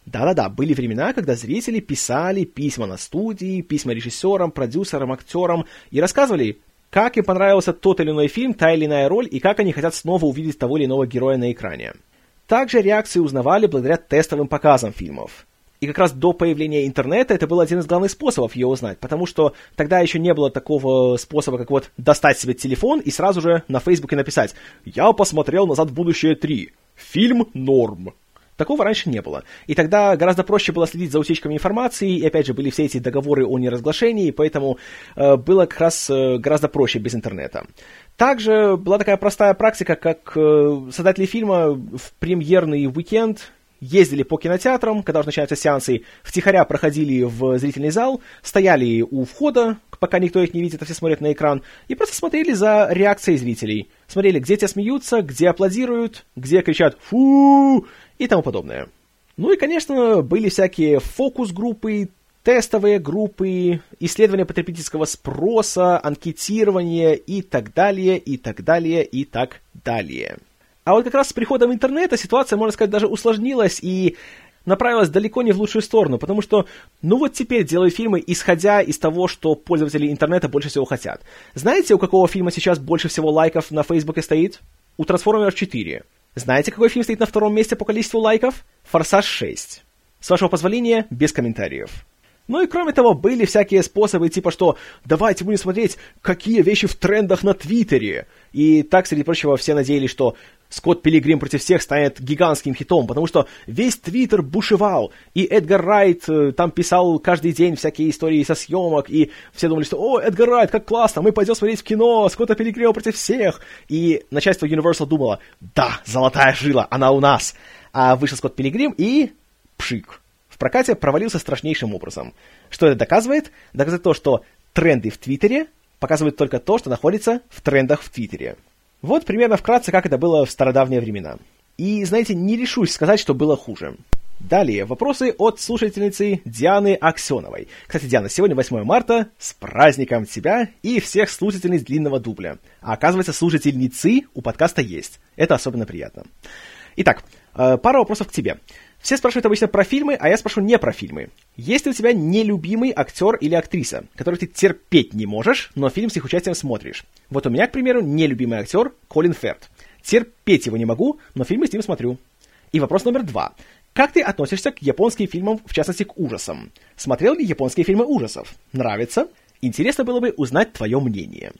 да-да-да, 0.05 0.49
были 0.49 0.73
времена, 0.73 1.13
когда 1.13 1.35
зрители 1.35 1.79
писали 1.79 2.43
письма 2.43 2.85
на 2.85 2.97
студии, 2.97 3.61
письма 3.61 3.93
режиссерам, 3.93 4.51
продюсерам, 4.51 5.11
актерам 5.11 5.65
и 5.91 6.01
рассказывали, 6.01 6.59
как 6.89 7.17
им 7.17 7.23
понравился 7.23 7.73
тот 7.73 7.99
или 7.99 8.11
иной 8.11 8.27
фильм, 8.27 8.53
та 8.53 8.73
или 8.73 8.85
иная 8.85 9.07
роль, 9.09 9.27
и 9.29 9.39
как 9.39 9.59
они 9.59 9.71
хотят 9.71 9.95
снова 9.95 10.25
увидеть 10.25 10.59
того 10.59 10.77
или 10.77 10.85
иного 10.85 11.07
героя 11.07 11.37
на 11.37 11.51
экране. 11.51 11.93
Также 12.47 12.81
реакции 12.81 13.19
узнавали 13.19 13.65
благодаря 13.65 13.97
тестовым 13.97 14.47
показам 14.47 14.91
фильмов. 14.91 15.47
И 15.79 15.87
как 15.87 15.97
раз 15.97 16.11
до 16.11 16.33
появления 16.33 16.85
интернета 16.85 17.33
это 17.33 17.47
был 17.47 17.59
один 17.59 17.79
из 17.79 17.85
главных 17.85 18.11
способов 18.11 18.55
ее 18.55 18.67
узнать, 18.67 18.99
потому 18.99 19.25
что 19.25 19.53
тогда 19.75 19.99
еще 19.99 20.19
не 20.19 20.33
было 20.33 20.49
такого 20.49 21.17
способа, 21.17 21.57
как 21.57 21.71
вот 21.71 21.91
достать 21.97 22.39
себе 22.39 22.53
телефон 22.53 22.99
и 22.99 23.11
сразу 23.11 23.41
же 23.41 23.63
на 23.67 23.79
Фейсбуке 23.79 24.15
написать 24.15 24.55
«Я 24.85 25.11
посмотрел 25.11 25.67
«Назад 25.67 25.89
в 25.89 25.93
будущее 25.93 26.35
3». 26.35 26.69
Фильм 26.95 27.49
норм». 27.53 28.13
Такого 28.57 28.83
раньше 28.83 29.09
не 29.09 29.21
было. 29.21 29.43
И 29.67 29.75
тогда 29.75 30.15
гораздо 30.15 30.43
проще 30.43 30.71
было 30.71 30.87
следить 30.87 31.11
за 31.11 31.19
утечками 31.19 31.55
информации, 31.55 32.17
и 32.17 32.25
опять 32.25 32.45
же 32.45 32.53
были 32.53 32.69
все 32.69 32.85
эти 32.85 32.99
договоры 32.99 33.45
о 33.45 33.57
неразглашении, 33.57 34.31
поэтому 34.31 34.77
э, 35.15 35.35
было 35.37 35.65
как 35.65 35.79
раз 35.79 36.09
э, 36.09 36.37
гораздо 36.37 36.67
проще 36.67 36.99
без 36.99 37.15
интернета. 37.15 37.65
Также 38.17 38.77
была 38.77 38.99
такая 38.99 39.17
простая 39.17 39.53
практика, 39.53 39.95
как 39.95 40.33
э, 40.35 40.89
создатели 40.91 41.25
фильма 41.25 41.71
в 41.71 42.13
премьерный 42.19 42.85
уикенд 42.87 43.51
ездили 43.83 44.23
по 44.23 44.37
кинотеатрам, 44.37 45.03
когда 45.03 45.19
уже 45.19 45.27
начинаются 45.27 45.55
сеансы, 45.55 46.03
втихаря 46.23 46.63
проходили 46.63 47.23
в 47.23 47.57
зрительный 47.59 47.89
зал, 47.89 48.21
стояли 48.41 49.01
у 49.01 49.25
входа, 49.25 49.77
пока 49.99 50.19
никто 50.19 50.41
их 50.41 50.53
не 50.53 50.61
видит, 50.61 50.81
а 50.81 50.85
все 50.85 50.93
смотрят 50.93 51.21
на 51.21 51.33
экран, 51.33 51.63
и 51.87 51.95
просто 51.95 52.15
смотрели 52.15 52.53
за 52.53 52.87
реакцией 52.91 53.37
зрителей. 53.37 53.89
Смотрели, 54.13 54.37
где 54.37 54.57
те 54.57 54.67
смеются, 54.67 55.23
где 55.23 55.49
аплодируют, 55.49 56.23
где 56.35 56.61
кричат 56.61 56.99
«фу», 57.01 57.87
и 58.19 58.27
тому 58.27 58.43
подобное. 58.43 58.87
Ну 59.37 59.51
и, 59.51 59.57
конечно, 59.57 60.21
были 60.21 60.49
всякие 60.49 60.99
фокус-группы, 60.99 62.09
тестовые 62.43 62.99
группы, 62.99 63.81
исследования 63.99 64.45
потребительского 64.45 65.05
спроса, 65.05 65.99
анкетирование 65.99 67.17
и 67.17 67.41
так 67.41 67.73
далее, 67.73 68.19
и 68.19 68.37
так 68.37 68.63
далее, 68.63 69.03
и 69.03 69.25
так 69.25 69.61
далее. 69.83 70.37
А 70.83 70.93
вот 70.93 71.05
как 71.05 71.15
раз 71.15 71.29
с 71.29 71.33
приходом 71.33 71.73
интернета 71.73 72.15
ситуация, 72.15 72.55
можно 72.55 72.73
сказать, 72.73 72.91
даже 72.91 73.07
усложнилась 73.07 73.79
и 73.81 74.17
направилась 74.65 75.09
далеко 75.09 75.41
не 75.41 75.51
в 75.51 75.59
лучшую 75.59 75.81
сторону, 75.81 76.17
потому 76.17 76.41
что, 76.41 76.65
ну 77.01 77.17
вот 77.17 77.33
теперь 77.33 77.65
делают 77.65 77.95
фильмы, 77.95 78.23
исходя 78.25 78.81
из 78.81 78.97
того, 78.97 79.27
что 79.27 79.55
пользователи 79.55 80.09
интернета 80.09 80.49
больше 80.49 80.69
всего 80.69 80.85
хотят. 80.85 81.21
Знаете, 81.53 81.93
у 81.93 81.99
какого 81.99 82.27
фильма 82.27 82.51
сейчас 82.51 82.79
больше 82.79 83.07
всего 83.07 83.31
лайков 83.31 83.71
на 83.71 83.83
Фейсбуке 83.83 84.21
стоит? 84.21 84.61
У 84.97 85.05
Трансформеров 85.05 85.55
4. 85.55 86.03
Знаете, 86.35 86.71
какой 86.71 86.89
фильм 86.89 87.03
стоит 87.03 87.19
на 87.19 87.25
втором 87.25 87.53
месте 87.53 87.75
по 87.75 87.85
количеству 87.85 88.19
лайков? 88.19 88.65
«Форсаж 88.83 89.43
6». 89.43 89.81
С 90.19 90.29
вашего 90.29 90.49
позволения, 90.49 91.05
без 91.09 91.31
комментариев. 91.31 92.05
Ну 92.47 92.61
и 92.61 92.67
кроме 92.67 92.91
того, 92.91 93.13
были 93.13 93.45
всякие 93.45 93.83
способы, 93.83 94.29
типа 94.29 94.51
что 94.51 94.77
давайте 95.05 95.45
будем 95.45 95.57
смотреть, 95.57 95.97
какие 96.21 96.61
вещи 96.61 96.87
в 96.87 96.95
трендах 96.95 97.43
на 97.43 97.53
Твиттере. 97.53 98.27
И 98.51 98.83
так, 98.83 99.07
среди 99.07 99.23
прочего, 99.23 99.55
все 99.55 99.73
надеялись, 99.73 100.09
что 100.09 100.35
Скотт 100.73 101.03
Пилигрим 101.03 101.39
против 101.39 101.61
всех 101.61 101.83
станет 101.83 102.19
гигантским 102.19 102.73
хитом, 102.73 103.05
потому 103.05 103.27
что 103.27 103.47
весь 103.67 103.95
Твиттер 103.97 104.41
бушевал, 104.41 105.11
и 105.35 105.43
Эдгар 105.43 105.85
Райт 105.85 106.27
э, 106.27 106.51
там 106.51 106.71
писал 106.71 107.19
каждый 107.19 107.53
день 107.53 107.75
всякие 107.75 108.09
истории 108.09 108.43
со 108.43 108.55
съемок, 108.55 109.07
и 109.07 109.29
все 109.53 109.67
думали, 109.67 109.85
что 109.85 109.97
«О, 109.97 110.19
Эдгар 110.19 110.49
Райт, 110.49 110.71
как 110.71 110.85
классно, 110.85 111.21
мы 111.21 111.31
пойдем 111.31 111.53
смотреть 111.53 111.81
в 111.81 111.83
кино, 111.83 112.27
Скотта 112.27 112.55
Пилигрима 112.55 112.91
против 112.91 113.15
всех!» 113.15 113.61
И 113.87 114.25
начальство 114.31 114.65
Universal 114.65 115.05
думало 115.05 115.37
«Да, 115.61 116.01
золотая 116.05 116.55
жила, 116.55 116.87
она 116.89 117.11
у 117.11 117.19
нас!» 117.19 117.53
А 117.91 118.15
вышел 118.15 118.35
Скотт 118.35 118.55
Пилигрим 118.55 118.95
и... 118.97 119.31
пшик 119.77 120.21
в 120.49 120.57
прокате 120.57 120.95
провалился 120.95 121.39
страшнейшим 121.39 121.93
образом. 121.93 122.33
Что 122.69 122.87
это 122.87 122.95
доказывает? 122.95 123.51
Доказывает 123.73 124.03
то, 124.03 124.13
что 124.13 124.43
тренды 124.71 125.09
в 125.09 125.17
Твиттере 125.17 125.67
показывают 125.99 126.35
только 126.35 126.59
то, 126.59 126.77
что 126.77 126.89
находится 126.89 127.41
в 127.49 127.61
трендах 127.61 128.01
в 128.01 128.09
Твиттере. 128.09 128.57
Вот 129.03 129.25
примерно 129.25 129.57
вкратце, 129.57 129.91
как 129.91 130.05
это 130.05 130.17
было 130.17 130.45
в 130.45 130.49
стародавние 130.49 131.01
времена. 131.01 131.35
И, 131.77 132.05
знаете, 132.05 132.33
не 132.33 132.55
решусь 132.55 132.93
сказать, 132.93 133.19
что 133.19 133.33
было 133.33 133.57
хуже. 133.57 133.97
Далее, 134.39 134.85
вопросы 134.85 135.35
от 135.37 135.59
слушательницы 135.59 136.41
Дианы 136.45 136.95
Аксеновой. 136.95 137.67
Кстати, 137.85 138.05
Диана, 138.05 138.29
сегодня 138.29 138.55
8 138.55 138.83
марта, 138.85 139.27
с 139.37 139.53
праздником 139.53 140.25
тебя 140.25 140.69
и 140.83 141.01
всех 141.01 141.29
слушательниц 141.29 141.83
длинного 141.83 142.21
дубля. 142.21 142.59
А 142.79 142.93
оказывается, 142.93 143.33
слушательницы 143.33 144.21
у 144.33 144.41
подкаста 144.41 144.81
есть. 144.81 145.19
Это 145.35 145.55
особенно 145.55 145.85
приятно. 145.85 146.23
Итак, 146.95 147.25
э, 147.55 147.77
пара 147.77 147.99
вопросов 147.99 148.29
к 148.29 148.31
тебе. 148.31 148.59
Все 149.03 149.17
спрашивают 149.17 149.45
обычно 149.45 149.67
про 149.67 149.83
фильмы, 149.83 150.15
а 150.17 150.29
я 150.29 150.37
спрошу 150.37 150.61
не 150.61 150.79
про 150.79 150.93
фильмы. 150.93 151.29
Есть 151.57 151.85
ли 151.85 151.91
у 151.91 151.93
тебя 151.93 152.13
нелюбимый 152.13 152.93
актер 152.95 153.35
или 153.35 153.53
актриса, 153.53 154.05
которых 154.15 154.39
ты 154.39 154.47
терпеть 154.47 155.13
не 155.13 155.25
можешь, 155.25 155.71
но 155.75 155.89
фильм 155.89 156.09
с 156.09 156.15
их 156.15 156.23
участием 156.23 156.55
смотришь? 156.55 157.03
Вот 157.29 157.45
у 157.45 157.49
меня, 157.49 157.67
к 157.67 157.73
примеру, 157.73 158.01
нелюбимый 158.01 158.59
актер 158.59 158.93
Колин 159.09 159.33
Ферт. 159.33 159.69
Терпеть 160.01 160.67
его 160.67 160.77
не 160.77 160.85
могу, 160.85 161.19
но 161.35 161.43
фильмы 161.43 161.67
с 161.67 161.73
ним 161.73 161.83
смотрю. 161.83 162.17
И 162.71 162.79
вопрос 162.79 163.03
номер 163.03 163.23
два. 163.23 163.55
Как 163.91 164.13
ты 164.13 164.21
относишься 164.21 164.71
к 164.71 164.81
японским 164.81 165.27
фильмам, 165.27 165.59
в 165.65 165.73
частности 165.73 166.03
к 166.03 166.17
ужасам? 166.17 166.71
Смотрел 166.95 167.33
ли 167.33 167.43
японские 167.43 167.83
фильмы 167.83 168.05
ужасов? 168.05 168.55
Нравится? 168.71 169.27
Интересно 169.59 170.05
было 170.05 170.21
бы 170.21 170.33
узнать 170.37 170.71
твое 170.71 170.97
мнение. 171.01 171.51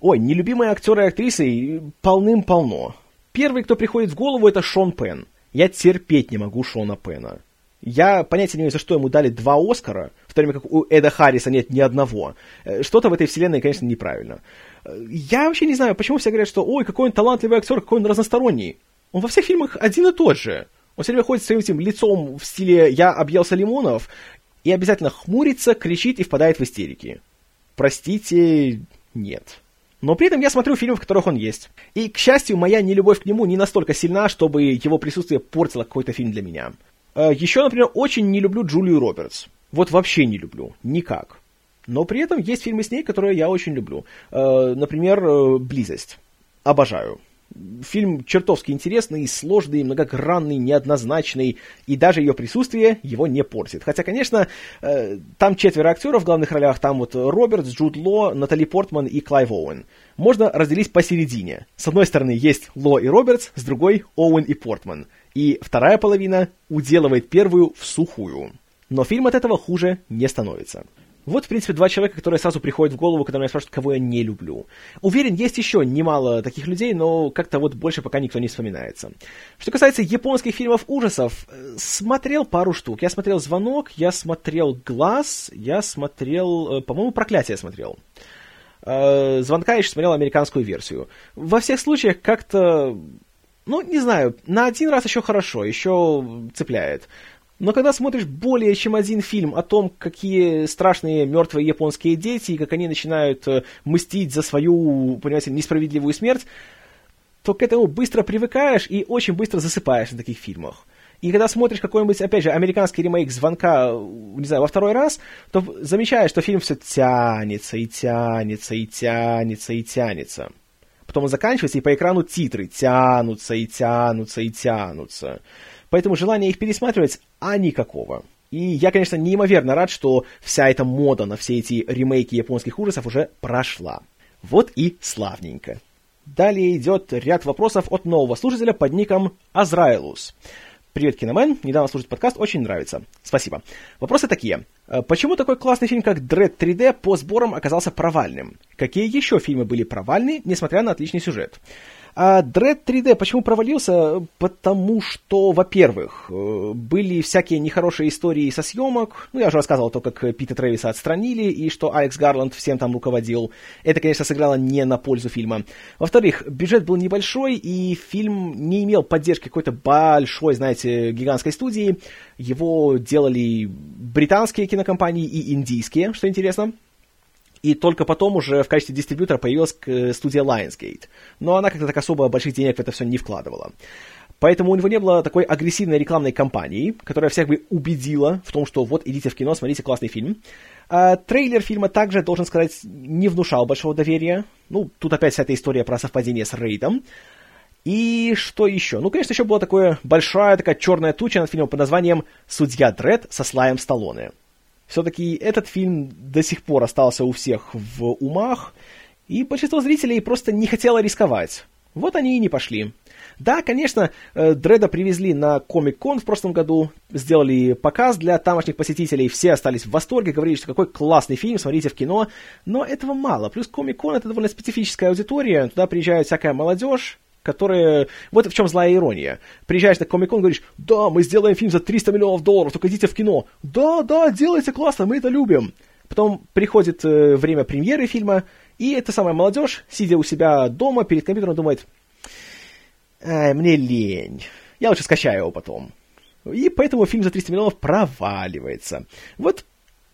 Ой, 0.00 0.18
нелюбимые 0.18 0.70
актеры 0.70 1.04
и 1.04 1.08
актрисы 1.08 1.82
полным-полно. 2.00 2.96
Первый, 3.32 3.62
кто 3.62 3.76
приходит 3.76 4.10
в 4.10 4.14
голову, 4.14 4.48
это 4.48 4.62
Шон 4.62 4.92
Пен– 4.92 5.26
я 5.52 5.68
терпеть 5.68 6.30
не 6.30 6.38
могу 6.38 6.62
Шона 6.62 6.96
Пена. 6.96 7.40
Я 7.80 8.24
понятия 8.24 8.58
не 8.58 8.62
имею, 8.62 8.72
за 8.72 8.78
что 8.78 8.94
ему 8.94 9.08
дали 9.08 9.28
два 9.28 9.56
Оскара, 9.56 10.10
в 10.26 10.34
то 10.34 10.40
время 10.40 10.54
как 10.54 10.64
у 10.64 10.84
Эда 10.90 11.10
Харриса 11.10 11.50
нет 11.50 11.70
ни 11.70 11.80
одного. 11.80 12.34
Э, 12.64 12.82
что-то 12.82 13.08
в 13.08 13.12
этой 13.12 13.26
вселенной, 13.26 13.60
конечно, 13.60 13.86
неправильно. 13.86 14.40
Э, 14.84 15.00
я 15.08 15.46
вообще 15.46 15.66
не 15.66 15.76
знаю, 15.76 15.94
почему 15.94 16.18
все 16.18 16.30
говорят, 16.30 16.48
что 16.48 16.64
ой, 16.64 16.84
какой 16.84 17.06
он 17.06 17.12
талантливый 17.12 17.58
актер, 17.58 17.80
какой 17.80 18.00
он 18.00 18.06
разносторонний. 18.06 18.78
Он 19.12 19.20
во 19.20 19.28
всех 19.28 19.44
фильмах 19.44 19.76
один 19.80 20.08
и 20.08 20.12
тот 20.12 20.36
же. 20.36 20.66
Он 20.96 21.04
все 21.04 21.12
время 21.12 21.24
ходит 21.24 21.44
своим 21.44 21.60
этим 21.60 21.78
лицом 21.78 22.38
в 22.38 22.44
стиле 22.44 22.90
«я 22.90 23.12
объелся 23.12 23.54
лимонов» 23.54 24.08
и 24.64 24.72
обязательно 24.72 25.10
хмурится, 25.10 25.74
кричит 25.74 26.18
и 26.18 26.24
впадает 26.24 26.58
в 26.58 26.62
истерики. 26.64 27.20
Простите, 27.76 28.80
нет. 29.14 29.60
Но 30.00 30.14
при 30.14 30.28
этом 30.28 30.40
я 30.40 30.50
смотрю 30.50 30.76
фильмы, 30.76 30.96
в 30.96 31.00
которых 31.00 31.26
он 31.26 31.34
есть. 31.34 31.70
И, 31.94 32.08
к 32.08 32.18
счастью, 32.18 32.56
моя 32.56 32.82
нелюбовь 32.82 33.20
к 33.20 33.26
нему 33.26 33.46
не 33.46 33.56
настолько 33.56 33.94
сильна, 33.94 34.28
чтобы 34.28 34.62
его 34.62 34.98
присутствие 34.98 35.40
портило 35.40 35.82
какой-то 35.82 36.12
фильм 36.12 36.30
для 36.30 36.42
меня. 36.42 36.72
Э, 37.14 37.32
Еще, 37.34 37.62
например, 37.62 37.90
очень 37.94 38.30
не 38.30 38.40
люблю 38.40 38.64
Джулию 38.64 39.00
Робертс. 39.00 39.46
Вот 39.72 39.90
вообще 39.90 40.24
не 40.26 40.38
люблю. 40.38 40.74
Никак. 40.82 41.40
Но 41.86 42.04
при 42.04 42.20
этом 42.20 42.38
есть 42.38 42.62
фильмы 42.62 42.82
с 42.82 42.90
ней, 42.90 43.02
которые 43.02 43.36
я 43.36 43.48
очень 43.48 43.74
люблю. 43.74 44.04
Э, 44.30 44.74
например, 44.76 45.24
э, 45.24 45.58
«Близость». 45.58 46.18
Обожаю. 46.62 47.18
Фильм 47.82 48.24
чертовски 48.24 48.72
интересный, 48.72 49.26
сложный, 49.26 49.82
многогранный, 49.82 50.56
неоднозначный, 50.56 51.58
и 51.86 51.96
даже 51.96 52.20
ее 52.20 52.34
присутствие 52.34 52.98
его 53.02 53.26
не 53.26 53.42
портит. 53.42 53.84
Хотя, 53.84 54.02
конечно, 54.02 54.48
э, 54.82 55.18
там 55.38 55.56
четверо 55.56 55.90
актеров 55.90 56.22
в 56.22 56.26
главных 56.26 56.52
ролях, 56.52 56.78
там 56.78 56.98
вот 56.98 57.14
Робертс, 57.14 57.70
Джуд 57.70 57.96
Ло, 57.96 58.34
Натали 58.34 58.64
Портман 58.64 59.06
и 59.06 59.20
Клайв 59.20 59.50
Оуэн. 59.50 59.86
Можно 60.16 60.50
разделить 60.50 60.92
посередине. 60.92 61.66
С 61.76 61.88
одной 61.88 62.06
стороны 62.06 62.32
есть 62.32 62.70
Ло 62.74 62.98
и 62.98 63.08
Робертс, 63.08 63.50
с 63.54 63.64
другой 63.64 64.04
Оуэн 64.14 64.44
и 64.44 64.54
Портман. 64.54 65.06
И 65.34 65.58
вторая 65.62 65.98
половина 65.98 66.50
уделывает 66.68 67.30
первую 67.30 67.72
в 67.76 67.84
сухую. 67.84 68.52
Но 68.90 69.04
фильм 69.04 69.26
от 69.26 69.34
этого 69.34 69.56
хуже 69.56 70.00
не 70.08 70.28
становится. 70.28 70.84
Вот, 71.28 71.44
в 71.44 71.48
принципе, 71.48 71.74
два 71.74 71.88
человека, 71.88 72.16
которые 72.16 72.40
сразу 72.40 72.58
приходят 72.58 72.94
в 72.94 72.96
голову, 72.96 73.24
когда 73.24 73.38
меня 73.38 73.48
спрашивают, 73.48 73.74
кого 73.74 73.92
я 73.92 73.98
не 73.98 74.22
люблю. 74.22 74.66
Уверен, 75.02 75.34
есть 75.34 75.58
еще 75.58 75.84
немало 75.84 76.42
таких 76.42 76.66
людей, 76.66 76.94
но 76.94 77.30
как-то 77.30 77.58
вот 77.58 77.74
больше 77.74 78.02
пока 78.02 78.18
никто 78.18 78.38
не 78.38 78.48
вспоминается. 78.48 79.12
Что 79.58 79.70
касается 79.70 80.02
японских 80.02 80.54
фильмов 80.54 80.84
ужасов, 80.86 81.46
э, 81.50 81.74
смотрел 81.76 82.44
пару 82.44 82.72
штук. 82.72 83.02
Я 83.02 83.10
смотрел 83.10 83.38
«Звонок», 83.38 83.90
я 83.92 84.10
смотрел 84.10 84.78
«Глаз», 84.86 85.50
я 85.52 85.82
смотрел, 85.82 86.78
э, 86.78 86.80
по-моему, 86.80 87.12
«Проклятие» 87.12 87.56
смотрел. 87.56 87.98
Э, 88.82 89.42
«Звонка» 89.42 89.72
я 89.72 89.78
еще 89.78 89.90
смотрел 89.90 90.12
американскую 90.12 90.64
версию. 90.64 91.08
Во 91.36 91.60
всех 91.60 91.78
случаях 91.78 92.20
как-то 92.22 92.96
ну, 93.68 93.82
не 93.82 94.00
знаю, 94.00 94.34
на 94.46 94.64
один 94.64 94.88
раз 94.88 95.04
еще 95.04 95.20
хорошо, 95.20 95.62
еще 95.62 96.24
цепляет. 96.54 97.06
Но 97.58 97.72
когда 97.72 97.92
смотришь 97.92 98.24
более 98.24 98.74
чем 98.74 98.94
один 98.94 99.20
фильм 99.20 99.54
о 99.54 99.62
том, 99.62 99.90
какие 99.90 100.66
страшные 100.66 101.26
мертвые 101.26 101.66
японские 101.66 102.14
дети, 102.14 102.52
и 102.52 102.56
как 102.56 102.72
они 102.72 102.86
начинают 102.86 103.48
э, 103.48 103.64
мстить 103.84 104.32
за 104.32 104.42
свою, 104.42 105.18
понимаете, 105.18 105.50
несправедливую 105.50 106.14
смерть, 106.14 106.46
то 107.42 107.54
к 107.54 107.62
этому 107.62 107.86
быстро 107.86 108.22
привыкаешь 108.22 108.86
и 108.88 109.04
очень 109.08 109.34
быстро 109.34 109.58
засыпаешь 109.58 110.12
на 110.12 110.18
таких 110.18 110.38
фильмах. 110.38 110.86
И 111.20 111.32
когда 111.32 111.48
смотришь 111.48 111.80
какой-нибудь, 111.80 112.20
опять 112.20 112.44
же, 112.44 112.50
американский 112.50 113.02
ремейк 113.02 113.32
«Звонка», 113.32 113.90
не 113.90 114.44
знаю, 114.44 114.62
во 114.62 114.68
второй 114.68 114.92
раз, 114.92 115.18
то 115.50 115.64
замечаешь, 115.80 116.30
что 116.30 116.42
фильм 116.42 116.60
все 116.60 116.76
тянется 116.76 117.76
и 117.76 117.86
тянется 117.86 118.76
и 118.76 118.86
тянется 118.86 119.72
и 119.72 119.82
тянется. 119.82 120.52
Потом 121.06 121.24
он 121.24 121.30
заканчивается, 121.30 121.78
и 121.78 121.80
по 121.80 121.92
экрану 121.92 122.22
титры 122.22 122.66
тянутся 122.66 123.54
и 123.54 123.66
тянутся 123.66 124.42
и 124.42 124.50
тянутся. 124.50 125.40
Поэтому 125.90 126.16
желания 126.16 126.48
их 126.48 126.58
пересматривать, 126.58 127.20
а 127.40 127.56
никакого. 127.56 128.24
И 128.50 128.58
я, 128.58 128.90
конечно, 128.90 129.16
неимоверно 129.16 129.74
рад, 129.74 129.90
что 129.90 130.24
вся 130.40 130.68
эта 130.68 130.84
мода 130.84 131.26
на 131.26 131.36
все 131.36 131.58
эти 131.58 131.84
ремейки 131.86 132.34
японских 132.34 132.78
ужасов 132.78 133.06
уже 133.06 133.30
прошла. 133.40 134.02
Вот 134.42 134.72
и 134.74 134.96
славненько. 135.00 135.80
Далее 136.24 136.76
идет 136.76 137.12
ряд 137.12 137.44
вопросов 137.44 137.86
от 137.90 138.04
нового 138.04 138.34
слушателя 138.34 138.72
под 138.72 138.92
ником 138.92 139.36
Азраилус. 139.52 140.34
Привет, 140.92 141.16
Киномен. 141.16 141.58
Недавно 141.62 141.88
слушать 141.88 142.08
подкаст, 142.08 142.38
очень 142.38 142.62
нравится. 142.62 143.02
Спасибо. 143.22 143.62
Вопросы 144.00 144.26
такие. 144.26 144.64
Э, 144.88 145.02
почему 145.02 145.36
такой 145.36 145.56
классный 145.56 145.86
фильм, 145.86 146.02
как 146.02 146.18
Dread 146.18 146.56
3D, 146.56 146.92
по 146.94 147.16
сборам 147.16 147.54
оказался 147.54 147.90
провальным? 147.90 148.58
Какие 148.76 149.14
еще 149.14 149.38
фильмы 149.38 149.64
были 149.64 149.84
провальны, 149.84 150.42
несмотря 150.44 150.82
на 150.82 150.92
отличный 150.92 151.20
сюжет? 151.20 151.60
А 152.20 152.42
Dread 152.42 152.80
3D 152.84 153.14
почему 153.14 153.42
провалился? 153.42 154.26
Потому 154.38 155.00
что, 155.00 155.52
во-первых, 155.52 156.26
э, 156.28 156.72
были 156.74 157.20
всякие 157.20 157.60
нехорошие 157.60 158.08
истории 158.08 158.50
со 158.50 158.62
съемок. 158.62 159.28
Ну, 159.32 159.38
я 159.38 159.46
уже 159.46 159.58
рассказывал 159.58 159.90
то, 159.90 160.00
как 160.00 160.36
Пита 160.36 160.56
Трэвиса 160.56 160.88
отстранили, 160.88 161.44
и 161.44 161.70
что 161.70 161.94
Алекс 161.94 162.16
Гарланд 162.16 162.54
всем 162.54 162.76
там 162.76 162.92
руководил. 162.92 163.52
Это, 163.84 164.00
конечно, 164.00 164.24
сыграло 164.24 164.54
не 164.54 164.84
на 164.84 164.98
пользу 164.98 165.28
фильма. 165.28 165.62
Во-вторых, 166.00 166.42
бюджет 166.48 166.84
был 166.84 166.96
небольшой, 166.96 167.54
и 167.54 167.94
фильм 167.94 168.68
не 168.68 168.82
имел 168.82 169.04
поддержки 169.04 169.44
какой-то 169.44 169.70
большой, 169.70 170.54
знаете, 170.54 171.12
гигантской 171.12 171.52
студии. 171.52 171.98
Его 172.36 172.96
делали 172.96 173.68
британские 173.70 174.66
кинокомпании 174.66 175.24
и 175.24 175.52
индийские, 175.52 176.12
что 176.14 176.26
интересно. 176.26 176.72
И 177.62 177.74
только 177.74 178.04
потом 178.04 178.36
уже 178.36 178.62
в 178.62 178.68
качестве 178.68 178.94
дистрибьютора 178.94 179.38
появилась 179.38 179.76
э, 179.86 180.12
студия 180.12 180.42
Lionsgate. 180.42 181.04
Но 181.40 181.56
она 181.56 181.70
как-то 181.70 181.86
так 181.86 181.96
особо 181.96 182.28
больших 182.28 182.54
денег 182.54 182.76
в 182.76 182.80
это 182.80 182.92
все 182.92 183.04
не 183.04 183.18
вкладывала. 183.18 183.72
Поэтому 184.40 184.70
у 184.70 184.76
него 184.76 184.86
не 184.86 185.00
было 185.00 185.22
такой 185.22 185.42
агрессивной 185.42 185.98
рекламной 185.98 186.30
кампании, 186.30 186.94
которая 187.02 187.28
всех 187.28 187.48
бы 187.48 187.64
убедила 187.70 188.40
в 188.44 188.52
том, 188.52 188.66
что 188.66 188.84
вот 188.84 189.02
идите 189.04 189.30
в 189.30 189.34
кино, 189.34 189.54
смотрите 189.54 189.82
классный 189.82 190.08
фильм. 190.08 190.36
А, 190.88 191.16
трейлер 191.16 191.60
фильма 191.60 191.88
также, 191.88 192.22
должен 192.22 192.46
сказать, 192.46 192.78
не 192.84 193.28
внушал 193.28 193.66
большого 193.66 193.94
доверия. 193.94 194.44
Ну, 194.68 194.90
тут 194.98 195.12
опять 195.12 195.32
вся 195.32 195.42
эта 195.42 195.54
история 195.54 195.82
про 195.82 195.98
совпадение 195.98 196.44
с 196.44 196.54
Рейдом. 196.54 197.02
И 197.84 198.34
что 198.36 198.66
еще? 198.66 199.00
Ну, 199.00 199.10
конечно, 199.10 199.32
еще 199.32 199.44
была 199.44 199.58
такая 199.58 199.98
большая 200.04 200.56
такая 200.56 200.74
черная 200.76 201.12
туча 201.12 201.40
над 201.40 201.50
фильмом 201.50 201.68
под 201.68 201.80
названием 201.80 202.24
«Судья 202.46 202.92
Дред» 202.92 203.26
со 203.30 203.42
Слаем 203.42 203.78
Сталлоне 203.78 204.30
все-таки 204.88 205.36
этот 205.36 205.68
фильм 205.68 206.10
до 206.16 206.42
сих 206.42 206.62
пор 206.64 206.82
остался 206.82 207.24
у 207.24 207.30
всех 207.30 207.72
в 207.72 208.04
умах, 208.14 208.74
и 209.28 209.44
большинство 209.44 209.80
зрителей 209.80 210.20
просто 210.20 210.50
не 210.50 210.66
хотело 210.66 211.00
рисковать. 211.00 211.66
Вот 211.94 212.16
они 212.16 212.36
и 212.36 212.40
не 212.40 212.48
пошли. 212.48 212.92
Да, 213.38 213.62
конечно, 213.62 214.10
э, 214.34 214.54
Дреда 214.54 214.88
привезли 214.88 215.34
на 215.34 215.60
Комик-кон 215.60 216.20
в 216.20 216.24
прошлом 216.24 216.52
году, 216.52 216.90
сделали 217.10 217.72
показ 217.72 218.16
для 218.16 218.38
тамошних 218.38 218.76
посетителей, 218.76 219.28
все 219.28 219.52
остались 219.52 219.86
в 219.86 219.90
восторге, 219.90 220.32
говорили, 220.32 220.56
что 220.56 220.66
какой 220.66 220.86
классный 220.86 221.36
фильм, 221.36 221.58
смотрите 221.58 221.88
в 221.88 221.94
кино, 221.94 222.28
но 222.64 222.84
этого 222.84 223.14
мало. 223.14 223.48
Плюс 223.48 223.66
Комик-кон 223.68 224.16
это 224.16 224.28
довольно 224.28 224.48
специфическая 224.48 225.10
аудитория, 225.10 225.68
туда 225.68 225.86
приезжает 225.86 226.26
всякая 226.26 226.52
молодежь, 226.52 227.18
которые... 227.48 228.08
Вот 228.30 228.46
в 228.46 228.52
чем 228.52 228.68
злая 228.68 228.92
ирония. 228.94 229.40
Приезжаешь 229.66 229.98
на 229.98 230.04
Комик-кон, 230.04 230.40
говоришь, 230.40 230.62
да, 230.76 231.08
мы 231.08 231.22
сделаем 231.22 231.56
фильм 231.56 231.70
за 231.70 231.80
300 231.80 232.12
миллионов 232.12 232.42
долларов, 232.42 232.72
только 232.72 232.88
идите 232.88 233.06
в 233.06 233.14
кино. 233.14 233.46
Да, 233.62 234.02
да, 234.02 234.30
делайте 234.30 234.72
классно, 234.72 235.06
мы 235.06 235.16
это 235.16 235.28
любим. 235.28 235.72
Потом 236.08 236.42
приходит 236.52 237.04
э, 237.04 237.36
время 237.36 237.64
премьеры 237.64 238.06
фильма, 238.06 238.44
и 238.78 238.92
эта 238.92 239.12
самая 239.12 239.34
молодежь, 239.34 239.84
сидя 239.88 240.18
у 240.18 240.22
себя 240.22 240.68
дома 240.68 241.04
перед 241.04 241.24
компьютером, 241.24 241.54
думает, 241.54 241.86
Ай, 243.24 243.54
мне 243.54 243.76
лень, 243.76 244.44
я 244.78 244.90
лучше 244.90 245.04
скачаю 245.04 245.38
его 245.38 245.50
потом. 245.50 245.92
И 246.44 246.68
поэтому 246.68 247.06
фильм 247.06 247.22
за 247.22 247.30
300 247.30 247.52
миллионов 247.52 247.76
проваливается. 247.78 249.06
Вот 249.38 249.64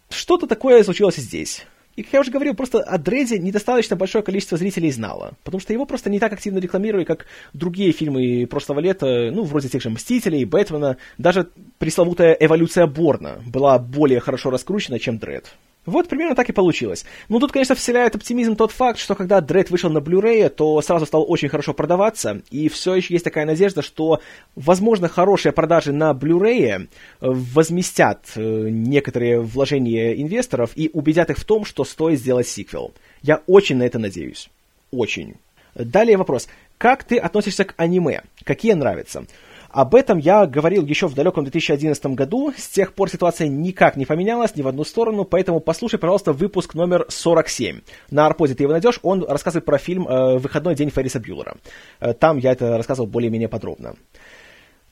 что-то 0.08 0.46
такое 0.46 0.84
случилось 0.84 1.16
здесь. 1.16 1.66
И, 1.96 2.02
как 2.02 2.12
я 2.12 2.20
уже 2.20 2.30
говорил, 2.30 2.54
просто 2.54 2.80
о 2.80 2.98
Дреде 2.98 3.38
недостаточно 3.38 3.96
большое 3.96 4.24
количество 4.24 4.58
зрителей 4.58 4.90
знало, 4.90 5.34
потому 5.44 5.60
что 5.60 5.72
его 5.72 5.86
просто 5.86 6.10
не 6.10 6.18
так 6.18 6.32
активно 6.32 6.58
рекламировали, 6.58 7.04
как 7.04 7.26
другие 7.52 7.92
фильмы 7.92 8.46
прошлого 8.46 8.80
лета, 8.80 9.30
ну, 9.32 9.44
вроде 9.44 9.68
тех 9.68 9.82
же 9.82 9.90
«Мстителей», 9.90 10.44
«Бэтмена», 10.44 10.96
даже 11.18 11.48
пресловутая 11.78 12.36
«Эволюция 12.38 12.86
Борна» 12.86 13.40
была 13.46 13.78
более 13.78 14.20
хорошо 14.20 14.50
раскручена, 14.50 14.98
чем 14.98 15.18
Дред. 15.18 15.54
Вот 15.86 16.08
примерно 16.08 16.34
так 16.34 16.48
и 16.48 16.52
получилось. 16.52 17.04
Ну, 17.28 17.38
тут, 17.40 17.52
конечно, 17.52 17.74
вселяет 17.74 18.14
оптимизм 18.14 18.56
тот 18.56 18.72
факт, 18.72 18.98
что 18.98 19.14
когда 19.14 19.40
Дред 19.40 19.70
вышел 19.70 19.90
на 19.90 19.98
Blu-ray, 19.98 20.48
то 20.48 20.80
сразу 20.80 21.04
стал 21.04 21.24
очень 21.28 21.48
хорошо 21.48 21.74
продаваться, 21.74 22.40
и 22.50 22.68
все 22.68 22.94
еще 22.94 23.14
есть 23.14 23.24
такая 23.24 23.44
надежда, 23.44 23.82
что, 23.82 24.20
возможно, 24.56 25.08
хорошие 25.08 25.52
продажи 25.52 25.92
на 25.92 26.12
Blu-ray 26.12 26.64
э, 26.64 26.86
возместят 27.20 28.32
э, 28.36 28.68
некоторые 28.70 29.40
вложения 29.40 30.14
инвесторов 30.14 30.70
и 30.74 30.90
убедят 30.92 31.30
их 31.30 31.38
в 31.38 31.44
том, 31.44 31.64
что 31.64 31.84
стоит 31.84 32.18
сделать 32.18 32.48
сиквел. 32.48 32.92
Я 33.22 33.42
очень 33.46 33.76
на 33.76 33.82
это 33.82 33.98
надеюсь. 33.98 34.48
Очень. 34.90 35.34
Далее 35.74 36.16
вопрос. 36.16 36.48
Как 36.78 37.04
ты 37.04 37.18
относишься 37.18 37.64
к 37.64 37.74
аниме? 37.76 38.22
Какие 38.44 38.72
нравятся? 38.72 39.26
Об 39.74 39.96
этом 39.96 40.18
я 40.18 40.46
говорил 40.46 40.86
еще 40.86 41.08
в 41.08 41.14
далеком 41.14 41.42
2011 41.42 42.06
году. 42.14 42.52
С 42.56 42.68
тех 42.68 42.94
пор 42.94 43.10
ситуация 43.10 43.48
никак 43.48 43.96
не 43.96 44.06
поменялась 44.06 44.54
ни 44.54 44.62
в 44.62 44.68
одну 44.68 44.84
сторону, 44.84 45.24
поэтому 45.24 45.58
послушай, 45.58 45.98
пожалуйста, 45.98 46.32
выпуск 46.32 46.74
номер 46.74 47.06
47. 47.08 47.80
На 48.08 48.26
Арподе 48.26 48.54
ты 48.54 48.62
его 48.62 48.72
найдешь. 48.72 49.00
Он 49.02 49.24
рассказывает 49.24 49.64
про 49.64 49.78
фильм 49.78 50.06
э, 50.06 50.38
«Выходной 50.38 50.76
день 50.76 50.90
Ферриса 50.90 51.18
Бьюлера». 51.18 51.56
Э, 51.98 52.14
там 52.14 52.38
я 52.38 52.52
это 52.52 52.76
рассказывал 52.76 53.08
более-менее 53.08 53.48
подробно. 53.48 53.96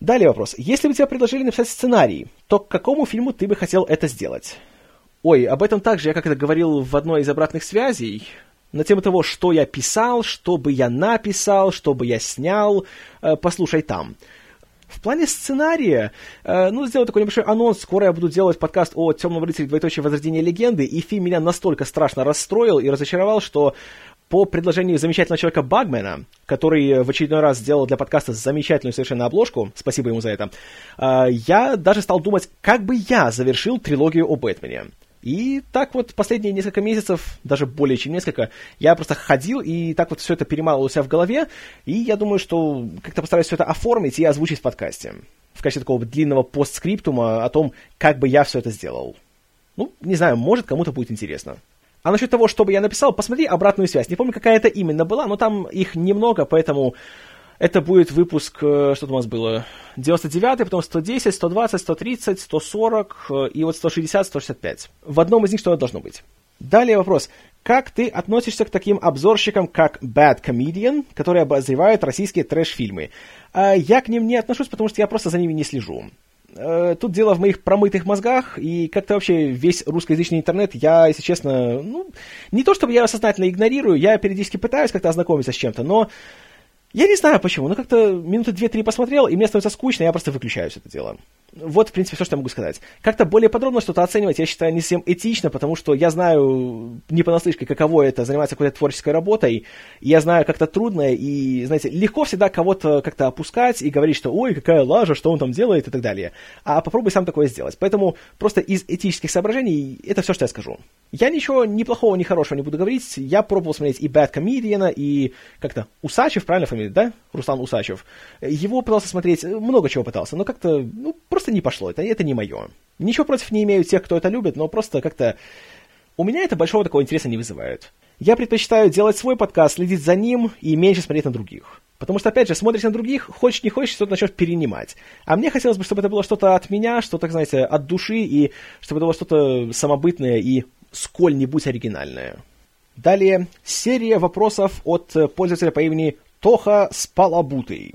Далее 0.00 0.26
вопрос. 0.26 0.56
Если 0.58 0.88
бы 0.88 0.94
тебе 0.94 1.06
предложили 1.06 1.44
написать 1.44 1.68
сценарий, 1.68 2.26
то 2.48 2.58
к 2.58 2.66
какому 2.66 3.06
фильму 3.06 3.32
ты 3.32 3.46
бы 3.46 3.54
хотел 3.54 3.84
это 3.84 4.08
сделать? 4.08 4.56
Ой, 5.22 5.44
об 5.44 5.62
этом 5.62 5.80
также 5.80 6.08
я 6.08 6.12
как-то 6.12 6.34
говорил 6.34 6.80
в 6.80 6.96
одной 6.96 7.20
из 7.20 7.28
обратных 7.28 7.62
связей 7.62 8.26
на 8.72 8.82
тему 8.82 9.00
того, 9.00 9.22
что 9.22 9.52
я 9.52 9.64
писал, 9.64 10.24
что 10.24 10.56
бы 10.56 10.72
я 10.72 10.90
написал, 10.90 11.70
что 11.70 11.94
бы 11.94 12.04
я 12.04 12.18
снял. 12.18 12.84
Э, 13.20 13.36
послушай 13.36 13.82
там. 13.82 14.16
В 14.92 15.00
плане 15.00 15.26
сценария, 15.26 16.12
э, 16.44 16.70
ну, 16.70 16.86
сделаю 16.86 17.06
такой 17.06 17.22
небольшой 17.22 17.44
анонс. 17.44 17.80
Скоро 17.80 18.06
я 18.06 18.12
буду 18.12 18.28
делать 18.28 18.58
подкаст 18.58 18.92
о 18.94 19.12
«Темном 19.14 19.42
рыцаре. 19.42 19.66
Двоеточие 19.68 20.02
возрождения 20.02 20.42
легенды», 20.42 20.84
и 20.84 21.00
фильм 21.00 21.24
меня 21.24 21.40
настолько 21.40 21.86
страшно 21.86 22.24
расстроил 22.24 22.78
и 22.78 22.90
разочаровал, 22.90 23.40
что 23.40 23.74
по 24.28 24.44
предложению 24.44 24.98
замечательного 24.98 25.38
человека 25.38 25.62
Багмена, 25.62 26.24
который 26.46 27.02
в 27.02 27.10
очередной 27.10 27.40
раз 27.40 27.58
сделал 27.58 27.86
для 27.86 27.96
подкаста 27.96 28.32
замечательную 28.32 28.92
совершенно 28.92 29.24
обложку, 29.24 29.72
спасибо 29.74 30.10
ему 30.10 30.20
за 30.20 30.30
это, 30.30 30.50
э, 30.98 31.26
я 31.30 31.76
даже 31.76 32.02
стал 32.02 32.20
думать, 32.20 32.50
как 32.60 32.84
бы 32.84 32.94
я 33.08 33.30
завершил 33.30 33.78
трилогию 33.78 34.26
о 34.26 34.36
Бэтмене. 34.36 34.86
И 35.22 35.62
так 35.70 35.94
вот 35.94 36.14
последние 36.14 36.52
несколько 36.52 36.80
месяцев, 36.80 37.38
даже 37.44 37.64
более 37.64 37.96
чем 37.96 38.12
несколько, 38.12 38.50
я 38.80 38.94
просто 38.96 39.14
ходил 39.14 39.60
и 39.60 39.94
так 39.94 40.10
вот 40.10 40.20
все 40.20 40.34
это 40.34 40.44
перемалывал 40.44 40.86
у 40.86 40.88
себя 40.88 41.04
в 41.04 41.08
голове, 41.08 41.46
и 41.86 41.92
я 41.92 42.16
думаю, 42.16 42.40
что 42.40 42.88
как-то 43.02 43.20
постараюсь 43.22 43.46
все 43.46 43.54
это 43.54 43.64
оформить 43.64 44.18
и 44.18 44.24
озвучить 44.24 44.58
в 44.58 44.62
подкасте. 44.62 45.14
В 45.54 45.62
качестве 45.62 45.80
такого 45.80 46.04
длинного 46.04 46.42
постскриптума 46.42 47.44
о 47.44 47.48
том, 47.50 47.72
как 47.98 48.18
бы 48.18 48.26
я 48.26 48.42
все 48.42 48.58
это 48.58 48.70
сделал. 48.70 49.16
Ну, 49.76 49.92
не 50.00 50.16
знаю, 50.16 50.36
может, 50.36 50.66
кому-то 50.66 50.90
будет 50.90 51.12
интересно. 51.12 51.56
А 52.02 52.10
насчет 52.10 52.30
того, 52.30 52.48
что 52.48 52.64
бы 52.64 52.72
я 52.72 52.80
написал, 52.80 53.12
посмотри 53.12 53.46
обратную 53.46 53.86
связь. 53.86 54.08
Не 54.08 54.16
помню, 54.16 54.32
какая 54.32 54.56
это 54.56 54.66
именно 54.66 55.04
была, 55.04 55.26
но 55.26 55.36
там 55.36 55.66
их 55.68 55.94
немного, 55.94 56.44
поэтому 56.44 56.94
это 57.62 57.80
будет 57.80 58.10
выпуск, 58.10 58.58
э, 58.60 58.94
что 58.96 59.06
у 59.06 59.14
нас 59.14 59.26
было, 59.26 59.64
99 59.96 60.64
потом 60.64 60.82
110, 60.82 61.32
120, 61.32 61.80
130, 61.80 62.40
140 62.40 63.30
и 63.54 63.62
вот 63.62 63.76
160, 63.76 64.26
165. 64.26 64.90
В 65.02 65.20
одном 65.20 65.44
из 65.44 65.52
них 65.52 65.60
что-то 65.60 65.76
должно 65.76 66.00
быть. 66.00 66.24
Далее 66.58 66.98
вопрос. 66.98 67.30
Как 67.62 67.92
ты 67.92 68.08
относишься 68.08 68.64
к 68.64 68.70
таким 68.70 68.98
обзорщикам, 69.00 69.68
как 69.68 70.02
Bad 70.02 70.42
Comedian, 70.44 71.04
которые 71.14 71.42
обозревают 71.42 72.02
российские 72.02 72.44
трэш-фильмы? 72.44 73.10
А 73.52 73.74
я 73.74 74.00
к 74.00 74.08
ним 74.08 74.26
не 74.26 74.36
отношусь, 74.36 74.66
потому 74.66 74.88
что 74.88 75.00
я 75.00 75.06
просто 75.06 75.30
за 75.30 75.38
ними 75.38 75.52
не 75.52 75.62
слежу. 75.62 76.06
Э, 76.56 76.96
тут 76.98 77.12
дело 77.12 77.34
в 77.34 77.40
моих 77.40 77.62
промытых 77.62 78.04
мозгах, 78.06 78.58
и 78.58 78.88
как-то 78.88 79.14
вообще 79.14 79.52
весь 79.52 79.86
русскоязычный 79.86 80.38
интернет 80.38 80.74
я, 80.74 81.06
если 81.06 81.22
честно, 81.22 81.80
ну, 81.80 82.10
не 82.50 82.64
то 82.64 82.74
чтобы 82.74 82.92
я 82.92 83.06
сознательно 83.06 83.48
игнорирую, 83.48 84.00
я 84.00 84.18
периодически 84.18 84.56
пытаюсь 84.56 84.90
как-то 84.90 85.10
ознакомиться 85.10 85.52
с 85.52 85.56
чем-то, 85.56 85.84
но 85.84 86.10
я 86.92 87.06
не 87.06 87.16
знаю 87.16 87.40
почему, 87.40 87.68
но 87.68 87.74
как-то 87.74 88.12
минуты 88.12 88.52
две-три 88.52 88.82
посмотрел, 88.82 89.26
и 89.26 89.36
мне 89.36 89.46
становится 89.46 89.70
скучно, 89.70 90.04
я 90.04 90.12
просто 90.12 90.30
выключаю 90.30 90.70
все 90.70 90.80
это 90.80 90.90
дело. 90.90 91.16
Вот, 91.54 91.90
в 91.90 91.92
принципе, 91.92 92.16
все, 92.16 92.24
что 92.24 92.34
я 92.34 92.38
могу 92.38 92.48
сказать. 92.48 92.80
Как-то 93.02 93.26
более 93.26 93.50
подробно 93.50 93.80
что-то 93.80 94.02
оценивать, 94.02 94.38
я 94.38 94.46
считаю, 94.46 94.72
не 94.72 94.80
совсем 94.80 95.02
этично, 95.04 95.50
потому 95.50 95.76
что 95.76 95.92
я 95.92 96.10
знаю 96.10 97.02
не 97.10 97.22
понаслышке, 97.22 97.66
каково 97.66 98.02
это 98.02 98.24
заниматься 98.24 98.54
какой-то 98.54 98.78
творческой 98.78 99.12
работой, 99.12 99.66
я 100.00 100.20
знаю, 100.20 100.46
как-то 100.46 100.66
трудно, 100.66 101.12
и, 101.12 101.64
знаете, 101.66 101.90
легко 101.90 102.24
всегда 102.24 102.48
кого-то 102.48 103.02
как-то 103.02 103.26
опускать 103.26 103.82
и 103.82 103.90
говорить, 103.90 104.16
что 104.16 104.32
ой, 104.32 104.54
какая 104.54 104.82
лажа, 104.82 105.14
что 105.14 105.30
он 105.30 105.38
там 105.38 105.52
делает 105.52 105.88
и 105.88 105.90
так 105.90 106.00
далее. 106.00 106.32
А 106.64 106.80
попробуй 106.80 107.10
сам 107.10 107.26
такое 107.26 107.48
сделать. 107.48 107.76
Поэтому 107.78 108.16
просто 108.38 108.60
из 108.60 108.84
этических 108.88 109.30
соображений 109.30 110.00
это 110.06 110.22
все, 110.22 110.32
что 110.32 110.44
я 110.44 110.48
скажу. 110.48 110.78
Я 111.10 111.28
ничего 111.28 111.66
ни 111.66 111.82
плохого, 111.84 112.16
ни 112.16 112.22
хорошего 112.22 112.56
не 112.56 112.62
буду 112.62 112.78
говорить. 112.78 113.14
Я 113.16 113.42
пробовал 113.42 113.74
смотреть 113.74 114.00
и 114.00 114.08
Bad 114.08 114.32
Comedian, 114.32 114.90
и 114.94 115.34
как-то 115.60 115.86
Усачев, 116.00 116.46
правильно 116.46 116.66
фамилия, 116.66 116.88
да? 116.90 117.12
Руслан 117.32 117.60
Усачев. 117.60 118.06
Его 118.40 118.80
пытался 118.80 119.08
смотреть, 119.08 119.44
много 119.44 119.88
чего 119.90 120.04
пытался, 120.04 120.36
но 120.36 120.44
как-то, 120.44 120.78
ну, 120.78 121.14
просто 121.28 121.41
не 121.50 121.60
пошло. 121.60 121.90
Это, 121.90 122.02
это 122.02 122.22
не 122.22 122.34
мое. 122.34 122.68
Ничего 122.98 123.24
против 123.24 123.50
не 123.50 123.64
имею 123.64 123.84
тех, 123.84 124.02
кто 124.02 124.16
это 124.16 124.28
любит, 124.28 124.56
но 124.56 124.68
просто 124.68 125.00
как-то... 125.00 125.36
У 126.16 126.24
меня 126.24 126.42
это 126.42 126.56
большого 126.56 126.84
такого 126.84 127.02
интереса 127.02 127.28
не 127.28 127.38
вызывает. 127.38 127.90
Я 128.18 128.36
предпочитаю 128.36 128.90
делать 128.90 129.16
свой 129.16 129.36
подкаст, 129.36 129.76
следить 129.76 130.02
за 130.02 130.14
ним 130.14 130.52
и 130.60 130.76
меньше 130.76 131.00
смотреть 131.00 131.24
на 131.24 131.32
других. 131.32 131.80
Потому 131.98 132.18
что, 132.18 132.28
опять 132.28 132.48
же, 132.48 132.54
смотришь 132.54 132.82
на 132.82 132.90
других, 132.90 133.30
хочешь 133.32 133.62
не 133.62 133.70
хочешь, 133.70 133.94
что-то 133.94 134.10
начнешь 134.10 134.32
перенимать. 134.32 134.96
А 135.24 135.36
мне 135.36 135.50
хотелось 135.50 135.78
бы, 135.78 135.84
чтобы 135.84 136.00
это 136.00 136.08
было 136.08 136.22
что-то 136.22 136.54
от 136.54 136.68
меня, 136.68 137.00
что-то, 137.00 137.28
знаете, 137.28 137.64
от 137.64 137.86
души, 137.86 138.18
и 138.18 138.52
чтобы 138.80 138.98
это 138.98 139.06
было 139.06 139.14
что-то 139.14 139.72
самобытное 139.72 140.38
и 140.38 140.64
сколь-нибудь 140.90 141.66
оригинальное. 141.66 142.36
Далее, 142.96 143.46
серия 143.64 144.18
вопросов 144.18 144.82
от 144.84 145.14
пользователя 145.34 145.70
по 145.70 145.80
имени 145.80 146.18
Тоха 146.40 146.88
Спалабутый. 146.92 147.94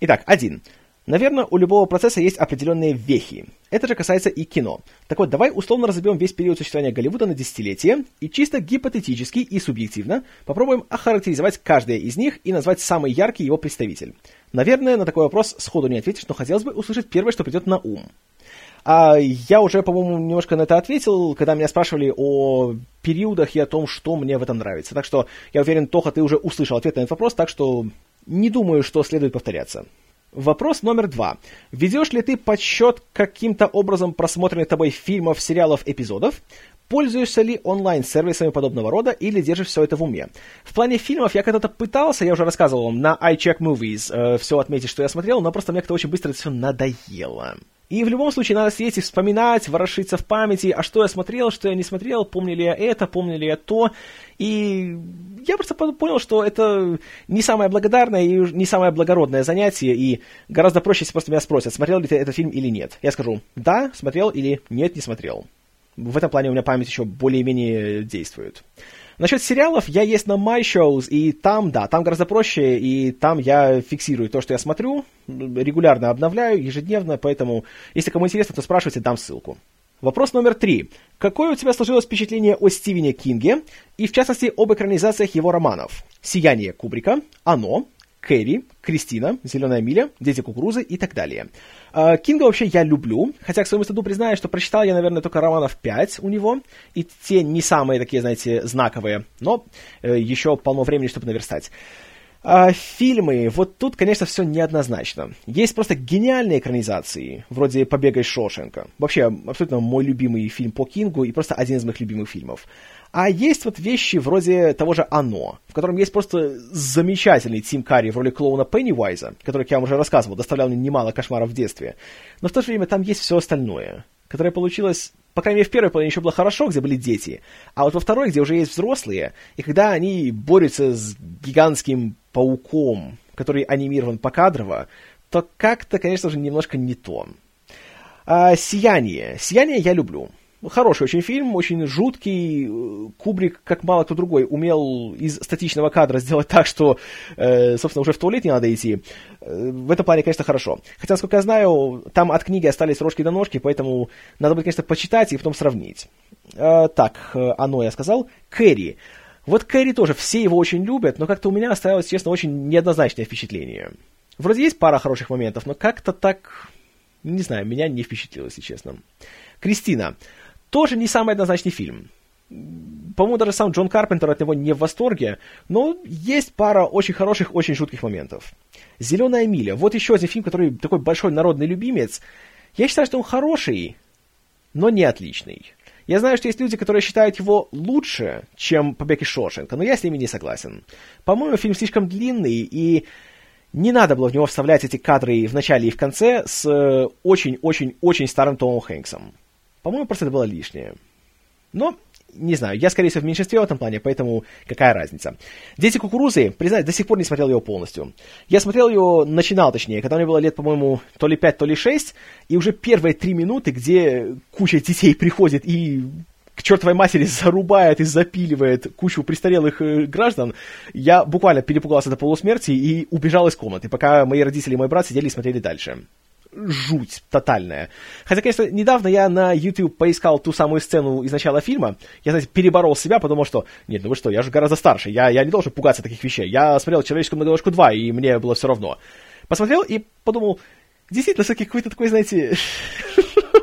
Итак, 0.00 0.22
один. 0.26 0.62
Наверное, 1.06 1.46
у 1.50 1.58
любого 1.58 1.84
процесса 1.84 2.22
есть 2.22 2.38
определенные 2.38 2.94
вехи. 2.94 3.44
Это 3.70 3.86
же 3.86 3.94
касается 3.94 4.30
и 4.30 4.44
кино. 4.44 4.80
Так 5.06 5.18
вот, 5.18 5.28
давай 5.28 5.52
условно 5.54 5.86
разобьем 5.86 6.16
весь 6.16 6.32
период 6.32 6.56
существования 6.56 6.92
Голливуда 6.92 7.26
на 7.26 7.34
десятилетия 7.34 8.04
и 8.20 8.30
чисто 8.30 8.60
гипотетически 8.60 9.40
и 9.40 9.60
субъективно 9.60 10.24
попробуем 10.46 10.84
охарактеризовать 10.88 11.58
каждое 11.58 11.98
из 11.98 12.16
них 12.16 12.38
и 12.44 12.54
назвать 12.54 12.80
самый 12.80 13.12
яркий 13.12 13.44
его 13.44 13.58
представитель. 13.58 14.14
Наверное, 14.54 14.96
на 14.96 15.04
такой 15.04 15.24
вопрос 15.24 15.54
сходу 15.58 15.88
не 15.88 15.98
ответишь, 15.98 16.26
но 16.26 16.34
хотелось 16.34 16.64
бы 16.64 16.72
услышать 16.72 17.10
первое, 17.10 17.32
что 17.32 17.44
придет 17.44 17.66
на 17.66 17.78
ум. 17.78 18.06
А 18.86 19.16
я 19.18 19.60
уже, 19.60 19.82
по-моему, 19.82 20.18
немножко 20.18 20.56
на 20.56 20.62
это 20.62 20.78
ответил, 20.78 21.34
когда 21.34 21.54
меня 21.54 21.68
спрашивали 21.68 22.12
о 22.16 22.76
периодах 23.02 23.54
и 23.56 23.60
о 23.60 23.66
том, 23.66 23.86
что 23.86 24.16
мне 24.16 24.38
в 24.38 24.42
этом 24.42 24.58
нравится. 24.58 24.94
Так 24.94 25.04
что 25.04 25.26
я 25.52 25.60
уверен, 25.60 25.86
Тоха, 25.86 26.12
ты 26.12 26.22
уже 26.22 26.36
услышал 26.36 26.78
ответ 26.78 26.96
на 26.96 27.00
этот 27.00 27.10
вопрос, 27.10 27.34
так 27.34 27.48
что 27.48 27.86
не 28.26 28.48
думаю, 28.48 28.82
что 28.82 29.02
следует 29.02 29.32
повторяться. 29.32 29.84
Вопрос 30.34 30.82
номер 30.82 31.06
два. 31.06 31.38
Ведешь 31.70 32.12
ли 32.12 32.20
ты 32.20 32.36
подсчет 32.36 33.02
каким-то 33.12 33.66
образом 33.66 34.12
просмотренных 34.12 34.66
тобой 34.66 34.90
фильмов, 34.90 35.40
сериалов, 35.40 35.82
эпизодов? 35.86 36.42
Пользуешься 36.88 37.40
ли 37.42 37.60
онлайн-сервисами 37.62 38.50
подобного 38.50 38.90
рода 38.90 39.10
или 39.12 39.40
держишь 39.40 39.68
все 39.68 39.84
это 39.84 39.96
в 39.96 40.02
уме? 40.02 40.28
В 40.64 40.74
плане 40.74 40.98
фильмов 40.98 41.34
я 41.34 41.42
когда-то 41.42 41.68
пытался, 41.68 42.24
я 42.24 42.32
уже 42.32 42.44
рассказывал 42.44 42.86
вам, 42.86 43.00
на 43.00 43.16
iCheck 43.20 43.58
Movies 43.58 44.12
э, 44.12 44.38
все 44.38 44.58
отметить, 44.58 44.90
что 44.90 45.02
я 45.02 45.08
смотрел, 45.08 45.40
но 45.40 45.50
просто 45.50 45.72
мне 45.72 45.80
как-то 45.80 45.94
очень 45.94 46.10
быстро 46.10 46.30
это 46.30 46.38
все 46.38 46.50
надоело. 46.50 47.56
И 47.90 48.02
в 48.02 48.08
любом 48.08 48.32
случае 48.32 48.56
надо 48.56 48.70
сидеть 48.70 48.98
и 48.98 49.00
вспоминать, 49.02 49.68
ворошиться 49.68 50.16
в 50.16 50.24
памяти, 50.24 50.74
а 50.76 50.82
что 50.82 51.02
я 51.02 51.08
смотрел, 51.08 51.50
что 51.50 51.68
я 51.68 51.74
не 51.74 51.82
смотрел, 51.82 52.24
помню 52.24 52.56
ли 52.56 52.64
я 52.64 52.74
это, 52.74 53.06
помню 53.06 53.38
ли 53.38 53.46
я 53.46 53.56
то. 53.56 53.90
И 54.38 54.96
я 55.46 55.56
просто 55.56 55.74
понял, 55.74 56.18
что 56.18 56.44
это 56.44 56.98
не 57.28 57.42
самое 57.42 57.70
благодарное 57.70 58.22
и 58.22 58.38
не 58.52 58.66
самое 58.66 58.92
благородное 58.92 59.44
занятие, 59.44 59.94
и 59.94 60.22
гораздо 60.48 60.80
проще, 60.80 61.02
если 61.02 61.12
просто 61.12 61.30
меня 61.30 61.40
спросят, 61.40 61.74
смотрел 61.74 62.00
ли 62.00 62.08
ты 62.08 62.16
этот 62.16 62.34
фильм 62.34 62.50
или 62.50 62.68
нет. 62.68 62.98
Я 63.02 63.12
скажу, 63.12 63.40
да, 63.56 63.90
смотрел 63.94 64.30
или 64.30 64.60
нет, 64.70 64.96
не 64.96 65.02
смотрел. 65.02 65.46
В 65.96 66.16
этом 66.16 66.30
плане 66.30 66.48
у 66.48 66.52
меня 66.52 66.62
память 66.62 66.88
еще 66.88 67.04
более-менее 67.04 68.02
действует. 68.02 68.64
Насчет 69.18 69.40
сериалов, 69.40 69.88
я 69.88 70.02
есть 70.02 70.26
на 70.26 70.32
My 70.32 70.60
Shows, 70.60 71.08
и 71.08 71.30
там, 71.30 71.70
да, 71.70 71.86
там 71.86 72.02
гораздо 72.02 72.26
проще, 72.26 72.78
и 72.78 73.12
там 73.12 73.38
я 73.38 73.80
фиксирую 73.80 74.28
то, 74.28 74.40
что 74.40 74.54
я 74.54 74.58
смотрю, 74.58 75.04
регулярно 75.28 76.10
обновляю, 76.10 76.60
ежедневно, 76.60 77.16
поэтому, 77.16 77.64
если 77.94 78.10
кому 78.10 78.26
интересно, 78.26 78.56
то 78.56 78.62
спрашивайте, 78.62 78.98
дам 78.98 79.16
ссылку. 79.16 79.56
Вопрос 80.04 80.34
номер 80.34 80.52
три. 80.52 80.90
Какое 81.16 81.52
у 81.52 81.54
тебя 81.54 81.72
сложилось 81.72 82.04
впечатление 82.04 82.56
о 82.56 82.68
Стивене 82.68 83.14
Кинге, 83.14 83.62
и 83.96 84.06
в 84.06 84.12
частности 84.12 84.52
об 84.54 84.70
экранизациях 84.70 85.34
его 85.34 85.50
романов? 85.50 86.04
«Сияние 86.20 86.74
Кубрика», 86.74 87.22
«Оно», 87.42 87.86
Кэрри, 88.20 88.64
Кристина, 88.82 89.38
Зеленая 89.44 89.80
миля, 89.80 90.10
Дети 90.20 90.42
кукурузы 90.42 90.82
и 90.82 90.98
так 90.98 91.14
далее. 91.14 91.48
А, 91.92 92.18
Кинга 92.18 92.44
вообще 92.44 92.66
я 92.66 92.82
люблю, 92.82 93.32
хотя 93.40 93.64
к 93.64 93.66
своему 93.66 93.84
стыду 93.84 94.02
признаю, 94.02 94.36
что 94.36 94.48
прочитал 94.48 94.82
я, 94.82 94.92
наверное, 94.92 95.22
только 95.22 95.40
романов 95.40 95.76
5 95.76 96.18
у 96.20 96.28
него, 96.28 96.60
и 96.94 97.06
те 97.22 97.42
не 97.42 97.62
самые 97.62 97.98
такие, 97.98 98.20
знаете, 98.20 98.66
знаковые, 98.66 99.24
но 99.40 99.64
э, 100.02 100.18
еще 100.18 100.56
полно 100.58 100.82
времени, 100.82 101.06
чтобы 101.06 101.26
наверстать. 101.26 101.70
А 102.46 102.74
фильмы, 102.74 103.48
вот 103.48 103.78
тут, 103.78 103.96
конечно, 103.96 104.26
все 104.26 104.42
неоднозначно. 104.42 105.32
Есть 105.46 105.74
просто 105.74 105.94
гениальные 105.94 106.58
экранизации, 106.58 107.46
вроде 107.48 107.86
«Побега 107.86 108.20
из 108.20 108.26
Шошенка». 108.26 108.86
Вообще, 108.98 109.32
абсолютно 109.46 109.80
мой 109.80 110.04
любимый 110.04 110.46
фильм 110.48 110.70
по 110.70 110.84
Кингу 110.84 111.24
и 111.24 111.32
просто 111.32 111.54
один 111.54 111.78
из 111.78 111.84
моих 111.84 112.00
любимых 112.00 112.28
фильмов. 112.28 112.66
А 113.12 113.30
есть 113.30 113.64
вот 113.64 113.78
вещи 113.78 114.18
вроде 114.18 114.74
того 114.74 114.92
же 114.92 115.06
«Оно», 115.10 115.58
в 115.68 115.72
котором 115.72 115.96
есть 115.96 116.12
просто 116.12 116.58
замечательный 116.70 117.62
Тим 117.62 117.82
Карри 117.82 118.10
в 118.10 118.18
роли 118.18 118.28
клоуна 118.28 118.66
Пеннивайза, 118.66 119.36
который, 119.42 119.62
как 119.62 119.70
я 119.70 119.76
вам 119.78 119.84
уже 119.84 119.96
рассказывал, 119.96 120.36
доставлял 120.36 120.68
мне 120.68 120.76
немало 120.76 121.12
кошмаров 121.12 121.48
в 121.48 121.54
детстве. 121.54 121.96
Но 122.42 122.48
в 122.48 122.52
то 122.52 122.60
же 122.60 122.66
время 122.66 122.84
там 122.84 123.00
есть 123.00 123.20
все 123.20 123.38
остальное, 123.38 124.04
которое 124.28 124.50
получилось 124.50 125.14
по 125.32 125.42
крайней 125.42 125.58
мере, 125.58 125.68
в 125.68 125.72
первой 125.72 125.90
половине 125.90 126.10
еще 126.10 126.20
было 126.20 126.30
хорошо, 126.30 126.68
где 126.68 126.80
были 126.80 126.94
дети, 126.94 127.40
а 127.74 127.82
вот 127.82 127.94
во 127.94 127.98
второй, 127.98 128.30
где 128.30 128.40
уже 128.40 128.54
есть 128.54 128.70
взрослые, 128.70 129.32
и 129.56 129.62
когда 129.62 129.90
они 129.90 130.30
борются 130.30 130.94
с 130.94 131.16
гигантским 131.18 132.14
пауком, 132.34 133.16
который 133.34 133.62
анимирован 133.62 134.18
покадрово, 134.18 134.88
то 135.30 135.48
как-то, 135.56 135.98
конечно 135.98 136.28
же, 136.28 136.38
немножко 136.38 136.76
не 136.76 136.94
то. 136.94 137.26
А, 138.26 138.56
«Сияние». 138.56 139.36
«Сияние» 139.38 139.78
я 139.78 139.94
люблю. 139.94 140.28
Хороший 140.70 141.04
очень 141.04 141.20
фильм, 141.20 141.54
очень 141.54 141.86
жуткий. 141.86 142.68
Кубрик, 143.18 143.60
как 143.64 143.84
мало 143.84 144.04
кто 144.04 144.14
другой, 144.14 144.46
умел 144.48 145.14
из 145.14 145.36
статичного 145.36 145.90
кадра 145.90 146.18
сделать 146.20 146.48
так, 146.48 146.66
что, 146.66 146.96
э, 147.36 147.76
собственно, 147.76 148.00
уже 148.00 148.12
в 148.12 148.18
туалет 148.18 148.44
не 148.44 148.50
надо 148.50 148.72
идти. 148.72 149.02
Э, 149.40 149.70
в 149.70 149.90
этом 149.90 150.06
плане, 150.06 150.22
конечно, 150.22 150.42
хорошо. 150.42 150.78
Хотя, 150.98 151.14
насколько 151.14 151.36
я 151.36 151.42
знаю, 151.42 152.04
там 152.14 152.32
от 152.32 152.44
книги 152.44 152.66
остались 152.66 153.02
рожки 153.02 153.22
до 153.22 153.30
ножки, 153.30 153.58
поэтому 153.58 154.08
надо 154.38 154.54
будет, 154.54 154.64
конечно, 154.64 154.84
почитать 154.84 155.32
и 155.32 155.36
потом 155.36 155.52
сравнить. 155.52 156.08
Э, 156.54 156.88
так, 156.88 157.32
э, 157.34 157.50
оно 157.58 157.82
я 157.82 157.90
сказал. 157.90 158.28
Кэрри. 158.48 158.96
Вот 159.46 159.64
Кэрри 159.64 159.92
тоже, 159.92 160.14
все 160.14 160.42
его 160.42 160.56
очень 160.56 160.84
любят, 160.84 161.18
но 161.18 161.26
как-то 161.26 161.48
у 161.48 161.52
меня 161.52 161.70
оставилось, 161.70 162.08
честно, 162.08 162.30
очень 162.30 162.68
неоднозначное 162.68 163.24
впечатление. 163.24 163.92
Вроде 164.38 164.62
есть 164.62 164.78
пара 164.78 164.98
хороших 164.98 165.30
моментов, 165.30 165.66
но 165.66 165.74
как-то 165.74 166.12
так, 166.12 166.68
не 167.22 167.42
знаю, 167.42 167.66
меня 167.66 167.88
не 167.88 168.02
впечатлило, 168.02 168.46
если 168.46 168.62
честно. 168.62 168.96
Кристина. 169.60 170.16
Тоже 170.70 170.96
не 170.96 171.06
самый 171.06 171.32
однозначный 171.32 171.70
фильм. 171.70 172.10
По-моему, 173.16 173.38
даже 173.38 173.52
сам 173.52 173.70
Джон 173.70 173.88
Карпентер 173.88 174.28
от 174.30 174.40
него 174.40 174.54
не 174.54 174.72
в 174.72 174.78
восторге, 174.78 175.38
но 175.68 175.96
есть 176.04 176.52
пара 176.54 176.84
очень 176.84 177.14
хороших, 177.14 177.54
очень 177.54 177.74
жутких 177.74 178.02
моментов. 178.02 178.52
«Зеленая 178.98 179.46
миля»— 179.46 179.74
вот 179.76 179.94
еще 179.94 180.14
один 180.14 180.28
фильм, 180.28 180.44
который 180.44 180.74
такой 180.74 180.98
большой 180.98 181.30
народный 181.30 181.66
любимец. 181.66 182.20
Я 182.76 182.88
считаю, 182.88 183.06
что 183.06 183.18
он 183.18 183.24
хороший, 183.24 183.96
но 184.72 184.90
не 184.90 185.04
отличный. 185.04 185.74
Я 186.06 186.20
знаю, 186.20 186.36
что 186.36 186.48
есть 186.48 186.60
люди, 186.60 186.76
которые 186.76 187.00
считают 187.00 187.38
его 187.38 187.68
лучше, 187.72 188.44
чем 188.56 188.94
«Побег 188.94 189.22
из 189.22 189.28
Шоушенка», 189.28 189.76
но 189.76 189.82
я 189.82 189.96
с 189.96 190.02
ними 190.02 190.18
не 190.18 190.26
согласен. 190.26 190.84
По-моему, 191.24 191.56
фильм 191.56 191.74
слишком 191.74 192.08
длинный, 192.08 192.68
и 192.70 193.06
не 193.72 193.90
надо 193.90 194.14
было 194.14 194.28
в 194.28 194.34
него 194.34 194.46
вставлять 194.46 194.84
эти 194.84 194.98
кадры 194.98 195.46
в 195.46 195.54
начале 195.54 195.88
и 195.88 195.90
в 195.90 195.96
конце 195.96 196.44
с 196.46 196.68
очень-очень-очень 197.22 198.28
старым 198.28 198.56
Томом 198.56 198.80
Хэнксом. 198.80 199.32
По-моему, 199.82 200.06
просто 200.06 200.26
это 200.26 200.32
было 200.32 200.44
лишнее. 200.44 200.94
Но 201.72 201.96
не 202.36 202.54
знаю, 202.54 202.78
я, 202.78 202.90
скорее 202.90 203.08
всего, 203.08 203.22
в 203.22 203.24
меньшинстве 203.24 203.60
в 203.60 203.62
этом 203.62 203.78
плане, 203.78 204.00
поэтому 204.00 204.44
какая 204.66 204.94
разница. 204.94 205.36
«Дети 205.78 205.98
кукурузы», 205.98 206.50
признаюсь, 206.50 206.84
до 206.84 206.92
сих 206.92 207.06
пор 207.06 207.18
не 207.18 207.24
смотрел 207.24 207.48
его 207.48 207.60
полностью. 207.60 208.12
Я 208.48 208.60
смотрел 208.60 208.88
его, 208.88 209.24
начинал 209.24 209.72
точнее, 209.72 210.02
когда 210.02 210.16
мне 210.16 210.26
было 210.26 210.38
лет, 210.38 210.54
по-моему, 210.54 211.00
то 211.18 211.26
ли 211.26 211.36
5, 211.36 211.58
то 211.58 211.64
ли 211.66 211.74
6, 211.74 212.14
и 212.48 212.56
уже 212.56 212.72
первые 212.72 213.14
три 213.14 213.34
минуты, 213.34 213.70
где 213.70 214.36
куча 214.50 214.80
детей 214.80 215.14
приходит 215.14 215.64
и 215.64 216.04
к 216.54 216.62
чертовой 216.62 216.94
матери 216.94 217.24
зарубает 217.24 218.00
и 218.00 218.04
запиливает 218.04 218.94
кучу 218.94 219.22
престарелых 219.22 219.82
э, 219.82 220.06
граждан, 220.06 220.54
я 220.92 221.24
буквально 221.24 221.62
перепугался 221.62 222.10
до 222.10 222.16
полусмерти 222.16 222.70
и 222.70 223.06
убежал 223.10 223.48
из 223.48 223.56
комнаты, 223.56 223.88
пока 223.88 224.24
мои 224.24 224.40
родители 224.40 224.74
и 224.74 224.76
мой 224.76 224.88
брат 224.88 225.06
сидели 225.06 225.26
и 225.26 225.30
смотрели 225.30 225.58
дальше 225.58 226.04
жуть 226.56 227.22
тотальная. 227.30 227.90
Хотя, 228.24 228.42
конечно, 228.42 228.68
недавно 228.70 229.08
я 229.08 229.28
на 229.28 229.52
YouTube 229.52 229.96
поискал 229.96 230.38
ту 230.38 230.52
самую 230.52 230.80
сцену 230.80 231.22
из 231.22 231.32
начала 231.32 231.60
фильма. 231.60 231.96
Я, 232.24 232.32
знаете, 232.32 232.48
переборол 232.52 232.96
себя, 232.96 233.18
потому 233.18 233.44
что, 233.44 233.64
нет, 233.88 234.02
ну 234.02 234.10
вы 234.10 234.16
что, 234.16 234.30
я 234.30 234.42
же 234.42 234.50
гораздо 234.50 234.76
старше, 234.76 235.10
я, 235.10 235.28
я 235.28 235.44
не 235.44 235.50
должен 235.50 235.72
пугаться 235.72 236.02
таких 236.02 236.22
вещей. 236.22 236.48
Я 236.48 236.78
смотрел 236.78 237.02
«Человеческую 237.02 237.38
многоножку 237.38 237.70
2», 237.70 237.96
и 237.96 238.12
мне 238.12 238.38
было 238.38 238.54
все 238.54 238.68
равно. 238.68 238.98
Посмотрел 239.48 239.82
и 239.82 240.04
подумал, 240.24 240.60
действительно, 241.10 241.44
все 241.44 241.54
какой-то 241.54 241.90
такой, 241.90 242.08
знаете, 242.08 242.56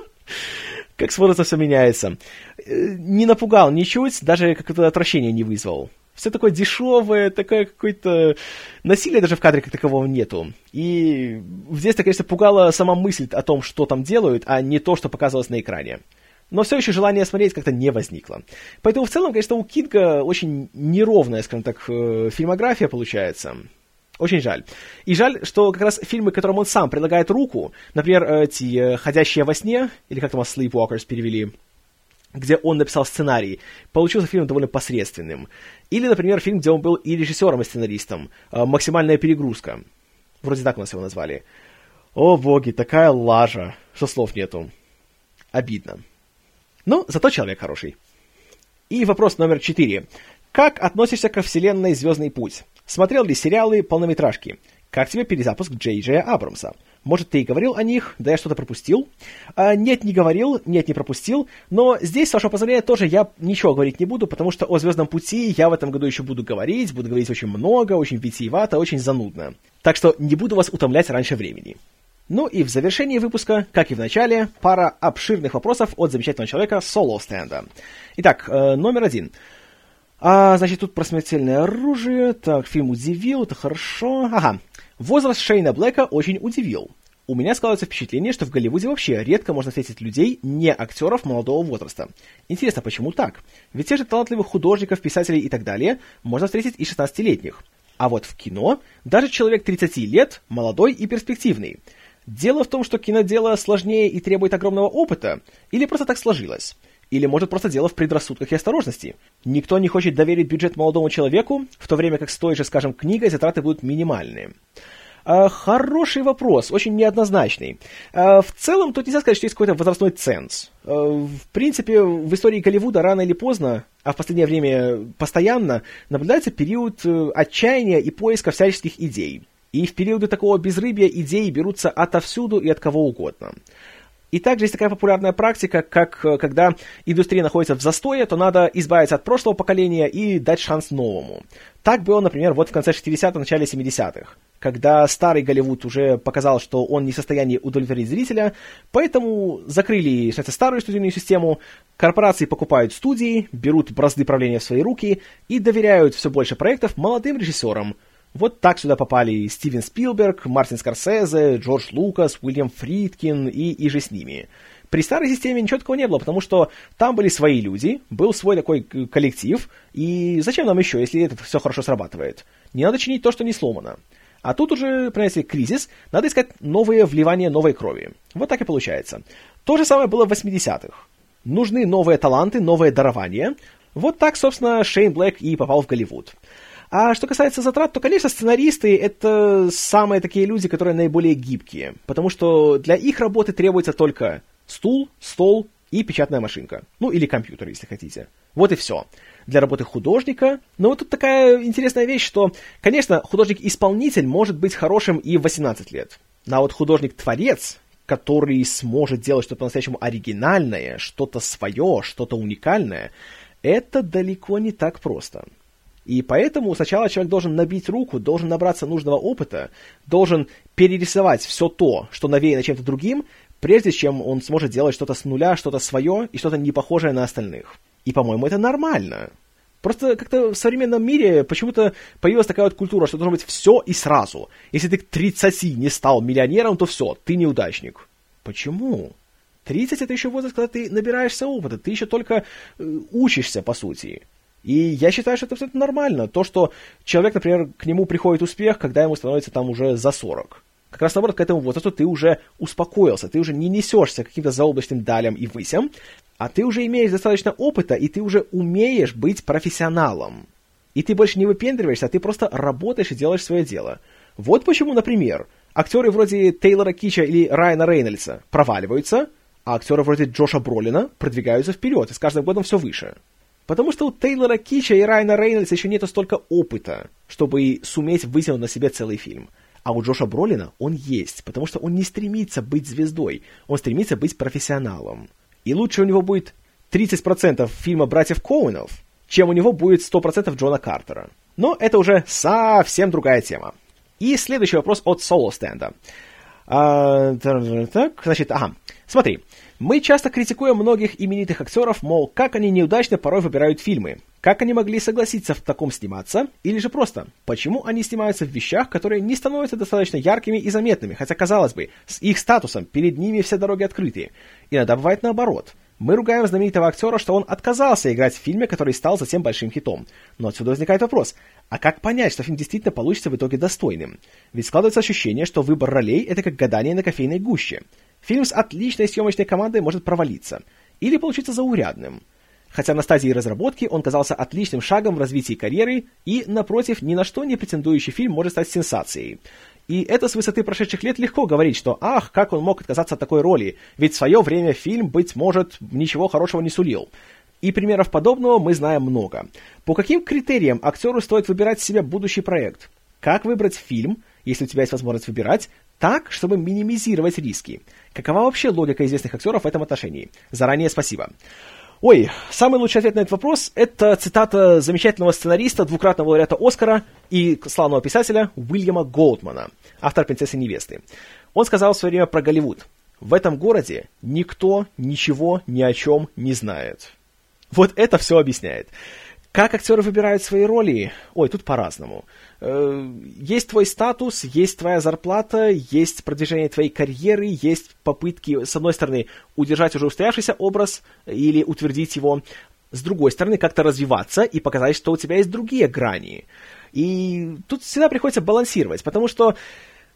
как 0.96 1.12
с 1.12 1.18
возрастом 1.18 1.46
все 1.46 1.58
меняется. 1.58 2.18
Э, 2.66 2.96
не 2.98 3.26
напугал 3.26 3.72
ничуть, 3.72 4.24
даже 4.24 4.56
какое-то 4.56 4.88
отвращение 4.88 5.32
не 5.32 5.44
вызвал 5.44 5.90
все 6.22 6.30
такое 6.30 6.52
дешевое, 6.52 7.32
такое 7.32 7.66
какое-то 7.66 8.36
насилие 8.84 9.22
даже 9.22 9.36
в 9.36 9.40
кадре 9.40 9.60
как 9.60 9.72
такового 9.72 10.06
нету. 10.06 10.54
И 10.72 11.42
здесь, 11.72 11.96
конечно, 11.96 12.24
пугала 12.24 12.70
сама 12.70 12.94
мысль 12.94 13.28
о 13.32 13.42
том, 13.42 13.64
что 13.64 13.88
там 13.88 14.04
делают, 14.04 14.44
а 14.46 14.62
не 14.62 14.78
то, 14.78 14.96
что 14.96 15.10
показывалось 15.10 15.50
на 15.50 15.60
экране. 15.60 16.02
Но 16.52 16.62
все 16.62 16.78
еще 16.78 16.92
желание 16.92 17.26
смотреть 17.26 17.54
как-то 17.54 17.72
не 17.72 17.90
возникло. 17.90 18.44
Поэтому 18.84 19.08
в 19.08 19.10
целом, 19.10 19.32
конечно, 19.32 19.56
у 19.56 19.64
Кинга 19.64 20.22
очень 20.22 20.70
неровная, 20.74 21.42
скажем 21.42 21.64
так, 21.64 21.90
э, 21.90 22.30
фильмография 22.32 22.88
получается. 22.88 23.58
Очень 24.20 24.42
жаль. 24.42 24.64
И 25.06 25.16
жаль, 25.16 25.44
что 25.44 25.72
как 25.72 25.82
раз 25.82 26.00
фильмы, 26.04 26.32
которым 26.32 26.60
он 26.60 26.68
сам 26.68 26.92
предлагает 26.92 27.32
руку, 27.32 27.72
например, 27.96 28.32
эти 28.32 28.78
э, 28.78 28.98
«Ходящие 28.98 29.44
во 29.44 29.56
сне», 29.56 29.90
или 30.10 30.20
как 30.20 30.30
там 30.30 30.42
«Sleepwalkers» 30.42 31.08
перевели, 31.08 31.52
где 32.34 32.58
он 32.58 32.78
написал 32.78 33.06
сценарий, 33.06 33.60
получился 33.92 34.28
фильм 34.28 34.48
довольно 34.48 34.68
посредственным. 34.68 35.48
Или, 35.90 36.08
например, 36.08 36.40
фильм, 36.40 36.60
где 36.60 36.72
он 36.72 36.82
был 36.82 36.96
и 36.96 37.16
режиссером, 37.16 37.62
и 37.62 37.64
сценаристом. 37.64 38.30
А, 38.52 38.66
«Максимальная 38.66 39.18
перегрузка». 39.18 39.82
Вроде 40.42 40.64
так 40.64 40.78
у 40.78 40.82
нас 40.82 40.92
его 40.92 41.02
назвали. 41.02 41.44
О, 42.14 42.38
боги, 42.38 42.72
такая 42.72 43.12
лажа, 43.12 43.76
что 43.94 44.08
слов 44.08 44.36
нету. 44.36 44.72
Обидно. 45.52 46.00
Но 46.86 47.06
зато 47.08 47.30
человек 47.30 47.60
хороший. 47.60 47.96
И 48.90 49.06
вопрос 49.06 49.38
номер 49.38 49.60
четыре. 49.60 50.08
Как 50.52 50.80
относишься 50.80 51.30
ко 51.30 51.42
вселенной 51.42 51.94
«Звездный 51.94 52.32
путь»? 52.32 52.64
Смотрел 52.86 53.24
ли 53.24 53.34
сериалы, 53.34 53.84
полнометражки? 53.84 54.60
Как 54.90 55.10
тебе 55.10 55.24
перезапуск 55.24 55.72
Джей 55.72 56.02
Джея 56.02 56.22
Абрамса? 56.22 56.74
Может, 57.04 57.30
ты 57.30 57.42
и 57.42 57.44
говорил 57.44 57.76
о 57.76 57.84
них, 57.84 58.16
да 58.20 58.32
я 58.32 58.38
что-то 58.38 58.56
пропустил? 58.56 59.10
А, 59.56 59.76
нет, 59.76 60.04
не 60.04 60.14
говорил, 60.14 60.62
нет, 60.66 60.88
не 60.88 60.94
пропустил. 60.94 61.48
Но 61.72 61.98
здесь, 62.00 62.30
с 62.30 62.34
вашего 62.34 62.52
позволения, 62.52 62.82
тоже 62.82 63.08
я 63.08 63.28
ничего 63.40 63.74
говорить 63.74 64.00
не 64.00 64.06
буду, 64.06 64.28
потому 64.28 64.52
что 64.52 64.66
о 64.66 64.78
«Звездном 64.78 65.08
пути» 65.08 65.54
я 65.58 65.70
в 65.70 65.74
этом 65.74 65.90
году 65.90 66.06
еще 66.06 66.22
буду 66.22 66.44
говорить, 66.44 66.94
буду 66.94 67.10
говорить 67.10 67.30
очень 67.30 67.48
много, 67.48 67.94
очень 67.94 68.18
витиевато, 68.18 68.78
очень 68.78 69.00
занудно. 69.00 69.56
Так 69.82 69.96
что 69.96 70.16
не 70.20 70.36
буду 70.36 70.56
вас 70.56 70.70
утомлять 70.70 71.10
раньше 71.10 71.36
времени. 71.36 71.76
Ну 72.30 72.46
и 72.46 72.64
в 72.64 72.70
завершении 72.70 73.18
выпуска, 73.18 73.66
как 73.72 73.92
и 73.92 73.96
в 73.96 74.00
начале, 74.00 74.50
пара 74.62 74.96
обширных 75.00 75.56
вопросов 75.56 75.94
от 75.98 76.12
замечательного 76.12 76.48
человека 76.48 76.80
Соло 76.82 77.20
Стенда. 77.20 77.66
Итак, 78.16 78.48
э, 78.48 78.76
номер 78.76 79.04
один. 79.04 79.32
А, 80.20 80.56
значит, 80.58 80.80
тут 80.80 80.94
про 80.94 81.04
смертельное 81.04 81.64
оружие. 81.64 82.34
Так, 82.34 82.68
фильм 82.68 82.92
удивил, 82.92 83.44
это 83.44 83.56
хорошо. 83.56 84.30
Ага, 84.32 84.60
Возраст 85.02 85.42
Шейна 85.42 85.74
Блэка 85.74 86.06
очень 86.06 86.38
удивил. 86.40 86.92
У 87.26 87.34
меня 87.34 87.56
складывается 87.56 87.88
впечатление, 87.88 88.34
что 88.34 88.46
в 88.46 88.52
Голливуде 88.52 88.88
вообще 88.88 89.24
редко 89.24 89.52
можно 89.52 89.72
встретить 89.72 90.00
людей, 90.00 90.38
не 90.44 90.72
актеров 90.72 91.26
молодого 91.26 91.66
возраста. 91.66 92.10
Интересно, 92.50 92.84
почему 92.84 93.12
так? 93.12 93.44
Ведь 93.74 93.90
те 93.90 93.98
же 93.98 94.06
талантливых 94.06 94.46
художников, 94.46 95.02
писателей 95.02 95.40
и 95.40 95.50
так 95.50 95.64
далее 95.64 95.98
можно 96.22 96.46
встретить 96.46 96.76
и 96.78 96.84
16-летних. 96.84 97.64
А 97.98 98.10
вот 98.10 98.26
в 98.26 98.36
кино 98.36 98.80
даже 99.04 99.30
человек 99.30 99.64
30 99.64 99.98
лет 99.98 100.44
молодой 100.50 100.94
и 100.94 101.08
перспективный. 101.08 101.80
Дело 102.28 102.64
в 102.64 102.68
том, 102.68 102.84
что 102.84 103.00
кинодело 103.00 103.56
сложнее 103.56 104.08
и 104.08 104.20
требует 104.20 104.54
огромного 104.54 104.88
опыта, 104.88 105.42
или 105.72 105.88
просто 105.88 106.06
так 106.06 106.20
сложилось. 106.20 106.78
Или, 107.12 107.26
может, 107.26 107.50
просто 107.50 107.70
дело 107.70 107.90
в 107.90 107.94
предрассудках 107.94 108.52
и 108.52 108.56
осторожности. 108.56 109.16
Никто 109.44 109.78
не 109.78 109.90
хочет 109.90 110.16
доверить 110.16 110.48
бюджет 110.48 110.78
молодому 110.78 111.10
человеку, 111.10 111.66
в 111.78 111.88
то 111.88 111.98
время 111.98 112.18
как 112.18 112.30
с 112.30 112.38
той 112.38 112.56
же, 112.56 112.64
скажем, 112.64 112.94
книгой 112.94 113.30
затраты 113.30 113.62
будут 113.62 113.84
минимальные. 113.84 114.52
А, 115.24 115.50
хороший 115.50 116.24
вопрос, 116.24 116.72
очень 116.72 116.96
неоднозначный. 116.96 117.80
А, 118.14 118.42
в 118.42 118.52
целом, 118.54 118.94
тут 118.94 119.06
нельзя 119.06 119.22
сказать, 119.22 119.38
что 119.38 119.46
есть 119.46 119.56
какой-то 119.56 119.74
возрастной 119.74 120.12
ценз. 120.12 120.72
А, 120.86 120.94
в 120.94 121.48
принципе, 121.52 122.02
в 122.02 122.34
истории 122.34 122.60
Голливуда 122.60 123.02
рано 123.02 123.22
или 123.22 123.34
поздно, 123.34 123.86
а 124.04 124.14
в 124.14 124.16
последнее 124.16 124.48
время 124.48 125.06
постоянно, 125.18 125.84
наблюдается 126.10 126.50
период 126.50 127.06
э, 127.06 127.30
отчаяния 127.36 128.00
и 128.00 128.10
поиска 128.10 128.52
всяческих 128.52 129.00
идей. 129.00 129.44
И 129.72 129.86
в 129.86 129.94
периоды 129.96 130.28
такого 130.28 130.58
безрыбья 130.58 131.08
идеи 131.08 131.50
берутся 131.50 131.90
отовсюду 131.90 132.60
и 132.60 132.70
от 132.70 132.80
кого 132.80 133.06
угодно. 133.06 133.54
И 134.32 134.40
также 134.40 134.66
есть 134.66 134.72
такая 134.74 134.90
популярная 134.90 135.34
практика, 135.34 135.82
как 135.82 136.26
э, 136.26 136.38
когда 136.38 136.74
индустрия 137.06 137.44
находится 137.44 137.76
в 137.76 137.82
застое, 137.82 138.26
то 138.26 138.38
надо 138.38 138.70
избавиться 138.74 139.16
от 139.16 139.26
прошлого 139.26 139.54
поколения 139.54 140.08
и 140.08 140.40
дать 140.40 140.60
шанс 140.60 140.90
новому. 140.90 141.44
Так 141.84 142.04
было, 142.04 142.22
например, 142.22 142.54
вот 142.54 142.70
в 142.70 142.72
конце 142.72 142.92
60-х, 142.92 143.38
начале 143.38 143.66
70-х, 143.66 144.36
когда 144.60 145.06
старый 145.08 145.42
Голливуд 145.42 145.84
уже 145.84 146.18
показал, 146.18 146.60
что 146.62 146.86
он 146.86 147.06
не 147.06 147.12
в 147.12 147.16
состоянии 147.16 147.60
удовлетворить 147.62 148.08
зрителя, 148.08 148.54
поэтому 148.92 149.62
закрыли 149.66 150.30
кстати, 150.30 150.50
старую 150.50 150.80
студийную 150.82 151.12
систему, 151.12 151.60
корпорации 151.98 152.46
покупают 152.46 152.94
студии, 152.94 153.50
берут 153.52 153.92
бразды 153.92 154.24
правления 154.24 154.60
в 154.60 154.64
свои 154.64 154.82
руки 154.82 155.22
и 155.50 155.60
доверяют 155.60 156.16
все 156.16 156.30
больше 156.30 156.56
проектов 156.56 156.96
молодым 156.96 157.38
режиссерам– 157.38 157.96
вот 158.34 158.62
так 158.62 158.80
сюда 158.80 158.96
попали 158.96 159.48
Стивен 159.48 159.82
Спилберг, 159.82 160.46
Мартин 160.46 160.78
Скорсезе, 160.78 161.58
Джордж 161.58 161.90
Лукас, 161.92 162.38
Уильям 162.42 162.70
Фридкин 162.70 163.48
и, 163.48 163.72
и 163.72 163.90
же 163.90 164.00
с 164.00 164.12
ними. 164.12 164.48
При 164.90 165.02
старой 165.02 165.30
системе 165.30 165.62
ничего 165.62 165.80
такого 165.80 165.96
не 165.96 166.08
было, 166.08 166.20
потому 166.20 166.42
что 166.42 166.70
там 166.98 167.16
были 167.16 167.30
свои 167.30 167.62
люди, 167.62 168.02
был 168.10 168.34
свой 168.34 168.58
такой 168.58 168.82
коллектив, 168.82 169.70
и 169.94 170.42
зачем 170.42 170.66
нам 170.66 170.78
еще, 170.80 171.00
если 171.00 171.24
это 171.24 171.42
все 171.44 171.60
хорошо 171.60 171.82
срабатывает? 171.82 172.46
Не 172.74 172.84
надо 172.84 172.98
чинить 172.98 173.22
то, 173.22 173.32
что 173.32 173.44
не 173.44 173.54
сломано. 173.54 173.98
А 174.42 174.54
тут 174.54 174.72
уже, 174.72 175.12
понимаете, 175.12 175.44
кризис, 175.44 175.88
надо 176.12 176.28
искать 176.28 176.50
новые 176.60 177.06
вливания 177.06 177.50
новой 177.50 177.74
крови. 177.74 178.12
Вот 178.34 178.50
так 178.50 178.62
и 178.62 178.66
получается. 178.66 179.22
То 179.64 179.78
же 179.78 179.86
самое 179.86 180.08
было 180.08 180.26
в 180.26 180.32
80-х. 180.32 180.94
Нужны 181.46 181.86
новые 181.86 182.18
таланты, 182.18 182.60
новые 182.60 182.92
дарования. 182.92 183.56
Вот 183.94 184.18
так, 184.18 184.36
собственно, 184.36 184.84
Шейн 184.84 185.14
Блэк 185.14 185.38
и 185.40 185.56
попал 185.56 185.82
в 185.82 185.88
Голливуд. 185.88 186.34
А 186.92 187.16
что 187.16 187.26
касается 187.26 187.62
затрат, 187.62 187.94
то, 187.94 188.02
конечно, 188.02 188.28
сценаристы— 188.28 188.98
это 188.98 189.70
самые 189.72 190.20
такие 190.20 190.46
люди, 190.46 190.68
которые 190.68 190.94
наиболее 190.94 191.36
гибкие, 191.36 191.96
потому 192.06 192.30
что 192.30 192.78
для 192.80 192.96
их 192.96 193.22
работы 193.22 193.54
требуется 193.54 193.94
только 193.94 194.44
стул, 194.68 195.10
стол 195.22 195.68
и 195.90 196.04
печатная 196.04 196.42
машинка. 196.42 196.84
Ну, 197.00 197.10
или 197.10 197.28
компьютер, 197.28 197.70
если 197.70 197.86
хотите. 197.86 198.28
Вот 198.56 198.74
и 198.74 198.76
все. 198.76 199.08
Для 199.48 199.62
работы 199.62 199.86
художника, 199.86 200.60
но 200.78 200.90
вот 200.90 201.00
тут 201.00 201.10
такая 201.10 201.64
интересная 201.64 202.04
вещь, 202.04 202.26
что, 202.26 202.52
конечно, 202.82 203.22
художник-исполнитель 203.24 204.28
может 204.28 204.58
быть 204.58 204.76
хорошим 204.76 205.18
и 205.18 205.38
в 205.38 205.44
18 205.44 205.94
лет. 205.94 206.20
А 206.50 206.60
вот 206.60 206.74
художник-творец, 206.74 207.78
который 208.06 208.66
сможет 208.66 209.22
делать 209.22 209.46
что-то 209.46 209.60
по-настоящему 209.60 209.98
оригинальное, 210.02 210.98
что-то 210.98 211.40
свое, 211.40 212.02
что-то 212.04 212.36
уникальное, 212.36 213.12
это 213.62 214.04
далеко 214.04 214.60
не 214.60 214.74
так 214.74 215.00
просто. 215.00 215.46
И 216.06 216.22
поэтому 216.22 216.74
сначала 216.76 217.10
человек 217.10 217.30
должен 217.30 217.56
набить 217.56 217.88
руку, 217.88 218.20
должен 218.20 218.50
набраться 218.50 218.88
нужного 218.88 219.16
опыта, 219.16 219.70
должен 220.08 220.48
перерисовать 220.76 221.44
все 221.44 221.70
то, 221.70 222.08
что 222.12 222.28
навеяно 222.28 222.64
чем-то 222.64 222.84
другим, 222.84 223.26
прежде 223.60 223.92
чем 223.92 224.22
он 224.22 224.42
сможет 224.42 224.72
делать 224.72 224.96
что-то 224.96 225.14
с 225.14 225.26
нуля, 225.26 225.56
что-то 225.56 225.80
свое 225.80 226.28
и 226.32 226.38
что-то 226.38 226.58
не 226.58 226.72
похожее 226.72 227.14
на 227.14 227.24
остальных. 227.24 227.76
И, 228.06 228.14
по-моему, 228.14 228.48
это 228.48 228.58
нормально. 228.58 229.30
Просто 229.82 230.16
как-то 230.16 230.54
в 230.54 230.56
современном 230.56 231.04
мире 231.04 231.44
почему-то 231.44 231.94
появилась 232.20 232.48
такая 232.48 232.66
вот 232.66 232.76
культура, 232.76 233.08
что 233.08 233.18
должно 233.18 233.32
быть 233.32 233.44
все 233.44 233.82
и 233.86 233.94
сразу. 233.94 234.50
Если 234.72 234.88
ты 234.88 234.98
к 234.98 235.08
30 235.08 235.78
не 235.78 235.90
стал 235.90 236.22
миллионером, 236.22 236.78
то 236.78 236.86
все, 236.86 237.18
ты 237.24 237.36
неудачник. 237.36 238.08
Почему? 238.44 239.12
30 239.66 240.02
это 240.02 240.14
еще 240.14 240.30
возраст, 240.30 240.56
когда 240.56 240.68
ты 240.68 240.90
набираешься 240.90 241.48
опыта, 241.48 241.78
ты 241.78 241.92
еще 241.92 242.06
только 242.06 242.44
э, 242.78 243.00
учишься, 243.12 243.62
по 243.62 243.74
сути. 243.74 244.24
И 244.64 244.74
я 244.74 245.12
считаю, 245.12 245.38
что 245.38 245.46
это 245.46 245.56
абсолютно 245.56 245.80
нормально. 245.80 246.28
То, 246.28 246.44
что 246.44 246.72
человек, 247.04 247.34
например, 247.34 247.70
к 247.78 247.86
нему 247.86 248.06
приходит 248.06 248.42
успех, 248.42 248.78
когда 248.78 249.04
ему 249.04 249.16
становится 249.16 249.52
там 249.52 249.70
уже 249.70 249.98
за 249.98 250.12
40. 250.12 250.64
Как 250.92 251.02
раз 251.02 251.16
наоборот, 251.16 251.38
к 251.38 251.42
этому 251.42 251.62
возрасту 251.62 251.90
ты 251.90 252.06
уже 252.06 252.40
успокоился, 252.60 253.30
ты 253.30 253.40
уже 253.40 253.54
не 253.54 253.70
несешься 253.70 254.24
каким-то 254.24 254.52
заоблачным 254.52 255.04
далям 255.04 255.36
и 255.36 255.48
высям, 255.48 255.90
а 256.38 256.50
ты 256.50 256.66
уже 256.66 256.86
имеешь 256.86 257.12
достаточно 257.12 257.52
опыта, 257.52 257.96
и 257.96 258.08
ты 258.08 258.22
уже 258.22 258.46
умеешь 258.52 259.16
быть 259.16 259.46
профессионалом. 259.46 260.48
И 260.94 261.02
ты 261.02 261.16
больше 261.16 261.40
не 261.40 261.46
выпендриваешься, 261.46 262.08
а 262.08 262.10
ты 262.10 262.20
просто 262.20 262.50
работаешь 262.52 263.12
и 263.12 263.16
делаешь 263.16 263.44
свое 263.44 263.64
дело. 263.64 264.00
Вот 264.36 264.66
почему, 264.66 264.94
например, 264.94 265.48
актеры 265.74 266.12
вроде 266.12 266.52
Тейлора 266.52 266.92
Кича 266.92 267.24
или 267.24 267.48
Райана 267.48 267.86
Рейнольдса 267.86 268.44
проваливаются, 268.52 269.30
а 269.64 269.76
актеры 269.76 270.04
вроде 270.04 270.26
Джоша 270.26 270.60
Бролина 270.60 271.10
продвигаются 271.18 271.72
вперед, 271.72 272.12
и 272.12 272.14
с 272.14 272.20
каждым 272.20 272.44
годом 272.44 272.64
все 272.64 272.78
выше. 272.78 273.16
Потому 273.72 273.94
что 273.94 274.08
у 274.08 274.12
Тейлора 274.12 274.58
Кича 274.58 274.96
и 274.96 275.02
Райана 275.02 275.38
Рейнольдса 275.38 275.76
еще 275.76 275.88
нету 275.88 276.06
столько 276.06 276.42
опыта, 276.50 277.10
чтобы 277.30 277.80
суметь 277.84 278.26
вытянуть 278.26 278.60
на 278.60 278.68
себе 278.68 278.90
целый 278.90 279.16
фильм. 279.16 279.48
А 279.84 279.94
у 279.94 280.02
Джоша 280.04 280.26
Бролина 280.26 280.74
он 280.78 280.92
есть, 280.92 281.46
потому 281.46 281.68
что 281.68 281.80
он 281.80 281.96
не 281.96 282.04
стремится 282.04 282.62
быть 282.62 282.86
звездой, 282.86 283.44
он 283.68 283.78
стремится 283.78 284.18
быть 284.18 284.38
профессионалом. 284.38 285.30
И 285.64 285.74
лучше 285.74 286.02
у 286.02 286.04
него 286.04 286.22
будет 286.22 286.54
30% 286.92 287.66
фильма 287.70 288.08
«Братьев 288.08 288.42
Коуэнов», 288.42 288.92
чем 289.30 289.48
у 289.48 289.54
него 289.54 289.72
будет 289.72 290.02
100% 290.02 290.54
Джона 290.54 290.78
Картера. 290.78 291.30
Но 291.56 291.78
это 291.80 291.98
уже 291.98 292.26
совсем 292.28 293.10
другая 293.10 293.40
тема. 293.40 293.74
И 294.20 294.36
следующий 294.36 294.76
вопрос 294.76 295.02
от 295.06 295.22
Соло 295.22 295.50
Стенда. 295.50 295.94
А, 296.68 297.36
так, 297.38 298.22
значит, 298.22 298.52
ага. 298.52 298.76
Смотри, 299.12 299.40
мы 299.78 300.00
часто 300.00 300.30
критикуем 300.30 300.78
многих 300.78 301.20
именитых 301.20 301.60
актеров, 301.60 302.02
мол, 302.02 302.32
как 302.34 302.56
они 302.56 302.72
неудачно 302.72 303.18
порой 303.18 303.42
выбирают 303.42 303.82
фильмы. 303.82 304.20
Как 304.40 304.62
они 304.62 304.72
могли 304.72 305.02
согласиться 305.02 305.54
в 305.54 305.60
таком 305.60 305.92
сниматься? 305.92 306.48
Или 306.64 306.78
же 306.78 306.88
просто, 306.88 307.28
почему 307.46 307.84
они 307.84 308.04
снимаются 308.04 308.46
в 308.46 308.48
вещах, 308.48 308.90
которые 308.90 309.20
не 309.20 309.36
становятся 309.36 309.76
достаточно 309.76 310.16
яркими 310.16 310.60
и 310.60 310.70
заметными, 310.70 311.14
хотя, 311.14 311.36
казалось 311.36 311.74
бы, 311.74 311.90
с 312.06 312.22
их 312.22 312.38
статусом 312.38 312.86
перед 312.86 313.18
ними 313.18 313.42
все 313.42 313.58
дороги 313.58 313.84
открыты. 313.84 314.32
Иногда 314.70 314.96
бывает 314.96 315.24
наоборот. 315.24 315.74
Мы 316.00 316.16
ругаем 316.16 316.48
знаменитого 316.48 316.88
актера, 316.88 317.18
что 317.18 317.36
он 317.36 317.44
отказался 317.50 318.14
играть 318.14 318.34
в 318.34 318.42
фильме, 318.42 318.66
который 318.66 318.94
стал 318.94 319.20
затем 319.20 319.44
большим 319.44 319.72
хитом. 319.72 320.08
Но 320.38 320.48
отсюда 320.48 320.70
возникает 320.70 321.02
вопрос, 321.02 321.36
а 321.68 321.78
как 321.80 322.00
понять, 322.00 322.32
что 322.32 322.44
фильм 322.44 322.56
действительно 322.56 322.94
получится 322.94 323.30
в 323.30 323.36
итоге 323.36 323.58
достойным? 323.58 324.20
Ведь 324.54 324.68
складывается 324.68 325.02
ощущение, 325.02 325.46
что 325.46 325.64
выбор 325.64 325.90
ролей– 325.90 326.24
это 326.30 326.42
как 326.44 326.56
гадание 326.56 326.96
на 326.96 327.04
кофейной 327.04 327.40
гуще. 327.40 327.82
Фильм 328.22 328.46
с 328.46 328.54
отличной 328.54 329.08
съемочной 329.08 329.46
командой 329.46 329.82
может 329.82 330.04
провалиться 330.04 330.64
или 331.00 331.18
получиться 331.18 331.54
заурядным. 331.54 332.22
Хотя 332.70 332.94
на 332.94 333.02
стадии 333.02 333.30
разработки 333.32 333.88
он 333.90 334.02
казался 334.02 334.34
отличным 334.34 334.80
шагом 334.80 335.16
в 335.16 335.20
развитии 335.20 335.56
карьеры 335.56 336.06
и, 336.26 336.46
напротив, 336.48 337.02
ни 337.02 337.16
на 337.16 337.24
что 337.24 337.44
не 337.44 337.58
претендующий 337.58 338.14
фильм 338.14 338.32
может 338.32 338.54
стать 338.54 338.70
сенсацией. 338.70 339.40
И 339.88 340.04
это 340.04 340.30
с 340.30 340.36
высоты 340.36 340.64
прошедших 340.64 341.04
лет 341.04 341.20
легко 341.20 341.46
говорить, 341.46 341.76
что 341.76 341.98
«ах, 342.00 342.32
как 342.32 342.54
он 342.54 342.64
мог 342.64 342.80
отказаться 342.80 343.16
от 343.16 343.20
такой 343.20 343.42
роли, 343.42 343.78
ведь 343.98 344.14
в 344.14 344.18
свое 344.18 344.42
время 344.42 344.72
фильм, 344.72 345.08
быть 345.08 345.36
может, 345.36 345.78
ничего 345.82 346.30
хорошего 346.30 346.62
не 346.62 346.70
сулил». 346.70 347.10
И 347.60 347.72
примеров 347.72 348.10
подобного 348.10 348.58
мы 348.58 348.74
знаем 348.74 349.04
много. 349.04 349.48
По 349.86 349.94
каким 349.94 350.24
критериям 350.24 350.80
актеру 350.82 351.22
стоит 351.22 351.48
выбирать 351.48 351.80
себе 351.80 352.02
будущий 352.02 352.42
проект? 352.42 352.90
Как 353.20 353.46
выбрать 353.46 353.76
фильм, 353.76 354.24
если 354.46 354.64
у 354.64 354.68
тебя 354.68 354.82
есть 354.82 354.94
возможность 354.94 355.28
выбирать, 355.28 355.70
так, 356.02 356.32
чтобы 356.32 356.58
минимизировать 356.58 357.38
риски? 357.38 357.82
Какова 358.12 358.40
вообще 358.40 358.70
логика 358.70 359.06
известных 359.06 359.36
актеров 359.36 359.64
в 359.64 359.68
этом 359.68 359.84
отношении? 359.84 360.32
Заранее 360.50 360.90
спасибо. 360.90 361.30
Ой, 362.02 362.32
самый 362.50 362.80
лучший 362.80 362.98
ответ 362.98 363.14
на 363.14 363.20
этот 363.20 363.32
вопрос– 363.32 363.72
это 363.76 364.16
цитата 364.16 364.82
замечательного 364.82 365.32
сценариста, 365.32 365.86
двукратного 365.86 366.30
лауреата 366.30 366.58
Оскара 366.60 367.04
и 367.30 367.62
славного 367.68 368.02
писателя 368.02 368.50
Уильяма 368.56 369.04
Голдмана, 369.04 369.70
автор 370.02 370.26
«Принцессы 370.26 370.58
невесты». 370.58 371.02
Он 371.54 371.66
сказал 371.66 371.94
в 371.94 371.98
свое 371.98 372.10
время 372.10 372.26
про 372.26 372.42
Голливуд. 372.42 372.88
«В 373.20 373.36
этом 373.36 373.58
городе 373.58 374.10
никто 374.24 374.88
ничего 374.98 375.62
ни 375.68 375.84
о 375.84 375.94
чем 375.94 376.30
не 376.36 376.54
знает». 376.54 377.12
Вот 377.70 377.94
это 377.96 378.18
все 378.18 378.40
объясняет. 378.40 378.90
Как 379.52 379.74
актеры 379.74 380.02
выбирают 380.02 380.42
свои 380.42 380.64
роли? 380.64 381.12
Ой, 381.34 381.50
тут 381.50 381.66
по-разному. 381.66 382.24
Э, 382.62 383.06
есть 383.36 383.68
твой 383.68 383.86
статус, 383.86 384.46
есть 384.46 384.80
твоя 384.80 385.02
зарплата, 385.02 385.70
есть 385.70 386.24
продвижение 386.24 386.70
твоей 386.70 386.90
карьеры, 386.90 387.48
есть 387.62 387.98
попытки, 388.04 388.64
с 388.64 388.74
одной 388.78 388.94
стороны, 388.94 389.26
удержать 389.58 389.94
уже 389.94 390.06
устоявшийся 390.06 390.54
образ 390.54 391.02
или 391.26 391.64
утвердить 391.64 392.16
его, 392.16 392.42
с 392.92 393.02
другой 393.04 393.34
стороны, 393.34 393.58
как-то 393.58 393.84
развиваться 393.84 394.44
и 394.44 394.62
показать, 394.62 394.96
что 394.96 395.12
у 395.12 395.18
тебя 395.18 395.36
есть 395.36 395.52
другие 395.52 395.90
грани. 395.90 396.46
И 396.94 397.58
тут 397.68 397.84
всегда 397.84 398.08
приходится 398.08 398.40
балансировать, 398.40 399.04
потому 399.04 399.28
что 399.28 399.56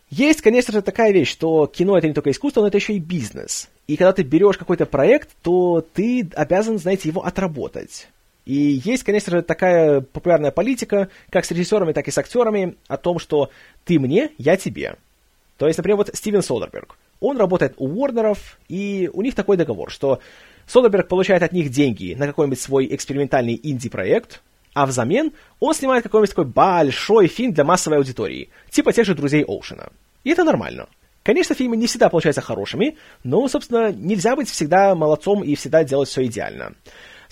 есть, 0.09 0.41
конечно 0.41 0.71
же, 0.71 0.81
такая 0.81 1.11
вещь, 1.11 1.31
что 1.31 1.67
кино 1.67 1.97
это 1.97 2.07
не 2.07 2.13
только 2.13 2.31
искусство, 2.31 2.61
но 2.61 2.67
это 2.67 2.77
еще 2.77 2.93
и 2.93 2.99
бизнес. 2.99 3.67
И 3.87 3.97
когда 3.97 4.13
ты 4.13 4.23
берешь 4.23 4.57
какой-то 4.57 4.85
проект, 4.85 5.31
то 5.41 5.85
ты 5.93 6.29
обязан, 6.35 6.77
знаете, 6.77 7.09
его 7.09 7.25
отработать. 7.25 8.07
И 8.45 8.81
есть, 8.83 9.03
конечно 9.03 9.31
же, 9.31 9.41
такая 9.41 10.01
популярная 10.01 10.51
политика, 10.51 11.09
как 11.31 11.45
с 11.45 11.51
режиссерами, 11.51 11.93
так 11.93 12.07
и 12.07 12.11
с 12.11 12.17
актерами, 12.17 12.75
о 12.87 12.97
том, 12.97 13.17
что 13.19 13.49
ты 13.85 13.99
мне, 13.99 14.29
я 14.37 14.55
тебе. 14.55 14.97
То 15.57 15.67
есть, 15.67 15.77
например, 15.77 15.97
вот 15.97 16.11
Стивен 16.13 16.43
Содерберг. 16.43 16.97
Он 17.19 17.37
работает 17.37 17.73
у 17.77 17.87
Уорнеров, 17.87 18.59
и 18.67 19.09
у 19.13 19.21
них 19.21 19.35
такой 19.35 19.57
договор, 19.57 19.89
что 19.89 20.19
Содерберг 20.67 21.07
получает 21.07 21.43
от 21.43 21.53
них 21.53 21.69
деньги 21.69 22.13
на 22.13 22.27
какой-нибудь 22.27 22.59
свой 22.59 22.93
экспериментальный 22.93 23.59
инди-проект, 23.61 24.41
а 24.73 24.85
взамен 24.85 25.31
он 25.59 25.73
снимает 25.73 26.03
какой-нибудь 26.03 26.29
такой 26.29 26.45
большой 26.45 27.27
фильм 27.27 27.53
для 27.53 27.63
массовой 27.63 27.97
аудитории, 27.97 28.49
типа 28.69 28.93
тех 28.93 29.05
же 29.05 29.15
«Друзей 29.15 29.43
Оушена». 29.43 29.89
И 30.23 30.31
это 30.31 30.43
нормально. 30.43 30.87
Конечно, 31.23 31.55
фильмы 31.55 31.77
не 31.77 31.87
всегда 31.87 32.09
получаются 32.09 32.41
хорошими, 32.41 32.97
но, 33.23 33.47
собственно, 33.47 33.91
нельзя 33.91 34.35
быть 34.35 34.49
всегда 34.49 34.93
молодцом 34.93 35.43
и 35.43 35.55
всегда 35.55 35.83
делать 35.83 36.09
все 36.09 36.25
идеально. 36.25 36.73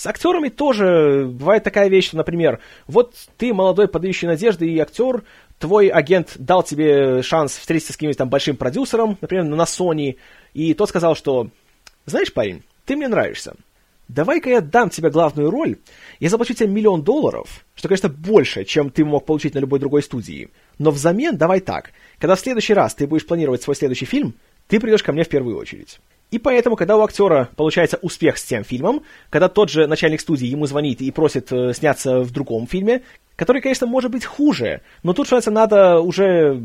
С 0.04 0.06
актерами 0.06 0.50
тоже 0.50 1.30
бывает 1.32 1.64
такая 1.64 1.88
вещь, 1.88 2.08
что, 2.08 2.18
например, 2.18 2.60
вот 2.88 3.16
ты 3.38 3.54
молодой, 3.54 3.88
подающий 3.88 4.28
надежды 4.28 4.70
и 4.70 4.78
актер, 4.78 5.24
твой 5.60 5.88
агент 5.88 6.34
дал 6.36 6.62
тебе 6.62 7.22
шанс 7.22 7.56
встретиться 7.56 7.94
с 7.94 7.96
каким-нибудь 7.96 8.18
там 8.18 8.28
большим 8.28 8.58
продюсером, 8.58 9.18
например, 9.22 9.46
на 9.46 9.64
Sony, 9.64 10.18
и 10.54 10.74
тот 10.74 10.90
сказал, 10.90 11.16
что, 11.16 11.48
знаешь, 12.06 12.34
парень, 12.34 12.64
ты 12.84 12.98
мне 12.98 13.08
нравишься. 13.08 13.56
Давай-ка 14.10 14.50
я 14.50 14.60
дам 14.60 14.90
тебе 14.90 15.10
главную 15.10 15.50
роль, 15.50 15.78
я 16.20 16.28
заплачу 16.28 16.54
тебе 16.54 16.68
миллион 16.68 17.04
долларов, 17.04 17.64
что, 17.74 17.88
конечно, 17.88 18.10
больше, 18.10 18.66
чем 18.66 18.90
ты 18.90 19.06
мог 19.06 19.26
получить 19.26 19.54
на 19.54 19.60
любой 19.60 19.80
другой 19.80 20.04
студии. 20.04 20.50
Но 20.80 20.92
взамен 20.92 21.38
давай 21.38 21.62
так, 21.62 21.92
когда 22.20 22.36
в 22.36 22.42
следующий 22.42 22.74
раз 22.74 22.94
ты 22.94 23.08
будешь 23.08 23.26
планировать 23.26 23.64
свой 23.64 23.78
следующий 23.78 24.04
фильм, 24.04 24.34
ты 24.68 24.82
придешь 24.82 25.02
ко 25.02 25.14
мне 25.14 25.24
в 25.24 25.30
первую 25.30 25.58
очередь. 25.58 26.02
И 26.34 26.40
поэтому, 26.40 26.76
когда 26.76 26.98
у 26.98 27.04
актера 27.04 27.50
получается 27.56 28.00
успех 28.02 28.40
с 28.40 28.44
тем 28.44 28.64
фильмом, 28.64 29.04
когда 29.30 29.50
тот 29.50 29.70
же 29.70 29.86
начальник 29.86 30.20
студии 30.20 30.48
ему 30.48 30.66
звонит 30.66 31.00
и 31.00 31.12
просит 31.12 31.52
э, 31.52 31.74
сняться 31.74 32.22
в 32.22 32.32
другом 32.32 32.66
фильме, 32.66 33.04
который, 33.36 33.62
конечно, 33.62 33.86
может 33.86 34.10
быть 34.10 34.26
хуже, 34.26 34.82
но 35.04 35.14
тут, 35.14 35.28
что 35.28 35.52
надо 35.52 36.00
уже 36.00 36.60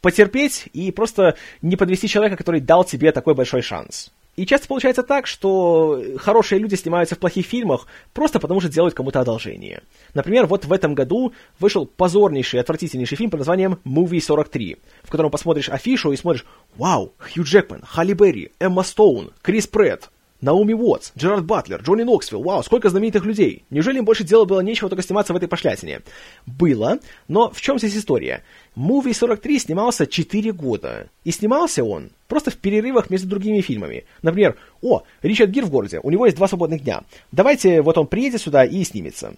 потерпеть 0.00 0.68
и 0.72 0.90
просто 0.90 1.36
не 1.62 1.76
подвести 1.76 2.08
человека, 2.08 2.36
который 2.36 2.60
дал 2.60 2.82
тебе 2.82 3.12
такой 3.12 3.36
большой 3.36 3.62
шанс. 3.62 4.10
И 4.36 4.46
часто 4.46 4.66
получается 4.66 5.02
так, 5.02 5.26
что 5.26 6.02
хорошие 6.18 6.58
люди 6.58 6.74
снимаются 6.74 7.14
в 7.14 7.18
плохих 7.18 7.44
фильмах 7.44 7.86
просто 8.14 8.40
потому, 8.40 8.60
что 8.60 8.70
делают 8.70 8.94
кому-то 8.94 9.20
одолжение. 9.20 9.82
Например, 10.14 10.46
вот 10.46 10.64
в 10.64 10.72
этом 10.72 10.94
году 10.94 11.32
вышел 11.58 11.84
позорнейший, 11.84 12.60
отвратительнейший 12.60 13.18
фильм 13.18 13.30
под 13.30 13.40
названием 13.40 13.78
«Movie 13.84 14.20
43», 14.20 14.78
в 15.02 15.10
котором 15.10 15.30
посмотришь 15.30 15.68
афишу 15.68 16.12
и 16.12 16.16
смотришь 16.16 16.46
«Вау! 16.76 17.12
Хью 17.18 17.44
Джекман, 17.44 17.82
Халли 17.86 18.14
Берри, 18.14 18.52
Эмма 18.58 18.84
Стоун, 18.84 19.32
Крис 19.42 19.66
Претт, 19.66 20.10
Наоми 20.42 20.72
Уотс, 20.72 21.12
Джерард 21.16 21.44
Батлер, 21.44 21.80
Джонни 21.82 22.02
Ноксвилл, 22.02 22.42
вау, 22.42 22.64
сколько 22.64 22.90
знаменитых 22.90 23.24
людей. 23.24 23.64
Неужели 23.70 23.98
им 23.98 24.04
больше 24.04 24.24
дела 24.24 24.44
было 24.44 24.60
нечего 24.60 24.90
только 24.90 25.04
сниматься 25.04 25.32
в 25.32 25.36
этой 25.36 25.48
пошлятине? 25.48 26.00
Было, 26.46 26.98
но 27.28 27.50
в 27.50 27.60
чем 27.60 27.78
здесь 27.78 27.96
история? 27.96 28.42
Movie 28.76 29.14
43 29.14 29.60
снимался 29.60 30.04
4 30.04 30.52
года. 30.52 31.08
И 31.22 31.30
снимался 31.30 31.84
он 31.84 32.10
просто 32.32 32.50
в 32.50 32.56
перерывах 32.56 33.10
между 33.10 33.28
другими 33.28 33.60
фильмами. 33.60 34.04
Например, 34.22 34.56
о, 34.80 35.02
Ричард 35.20 35.50
Гир 35.50 35.66
в 35.66 35.70
городе, 35.70 36.00
у 36.02 36.10
него 36.10 36.24
есть 36.24 36.38
два 36.38 36.48
свободных 36.48 36.82
дня. 36.82 37.02
Давайте 37.30 37.82
вот 37.82 37.98
он 37.98 38.06
приедет 38.06 38.40
сюда 38.40 38.64
и 38.64 38.82
снимется. 38.84 39.34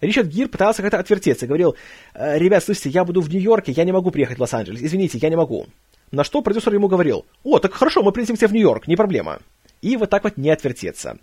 Ричард 0.00 0.28
Гир 0.28 0.48
пытался 0.48 0.80
как-то 0.80 0.98
отвертеться, 0.98 1.46
говорил, 1.46 1.76
«Э, 2.14 2.38
ребят, 2.38 2.64
слушайте, 2.64 2.88
я 2.88 3.04
буду 3.04 3.20
в 3.20 3.28
Нью-Йорке, 3.28 3.72
я 3.72 3.84
не 3.84 3.92
могу 3.92 4.10
приехать 4.10 4.38
в 4.38 4.40
Лос-Анджелес, 4.40 4.80
извините, 4.80 5.18
я 5.18 5.28
не 5.28 5.36
могу. 5.36 5.66
На 6.10 6.24
что 6.24 6.40
продюсер 6.40 6.72
ему 6.72 6.88
говорил, 6.88 7.26
о, 7.44 7.58
так 7.58 7.74
хорошо, 7.74 8.02
мы 8.02 8.12
прилетим 8.12 8.36
к 8.36 8.38
тебе 8.38 8.48
в 8.48 8.52
Нью-Йорк, 8.52 8.88
не 8.88 8.96
проблема. 8.96 9.40
И 9.82 9.96
вот 9.96 10.10
так 10.10 10.24
вот 10.24 10.36
не 10.36 10.50
отвертеться. 10.50 11.18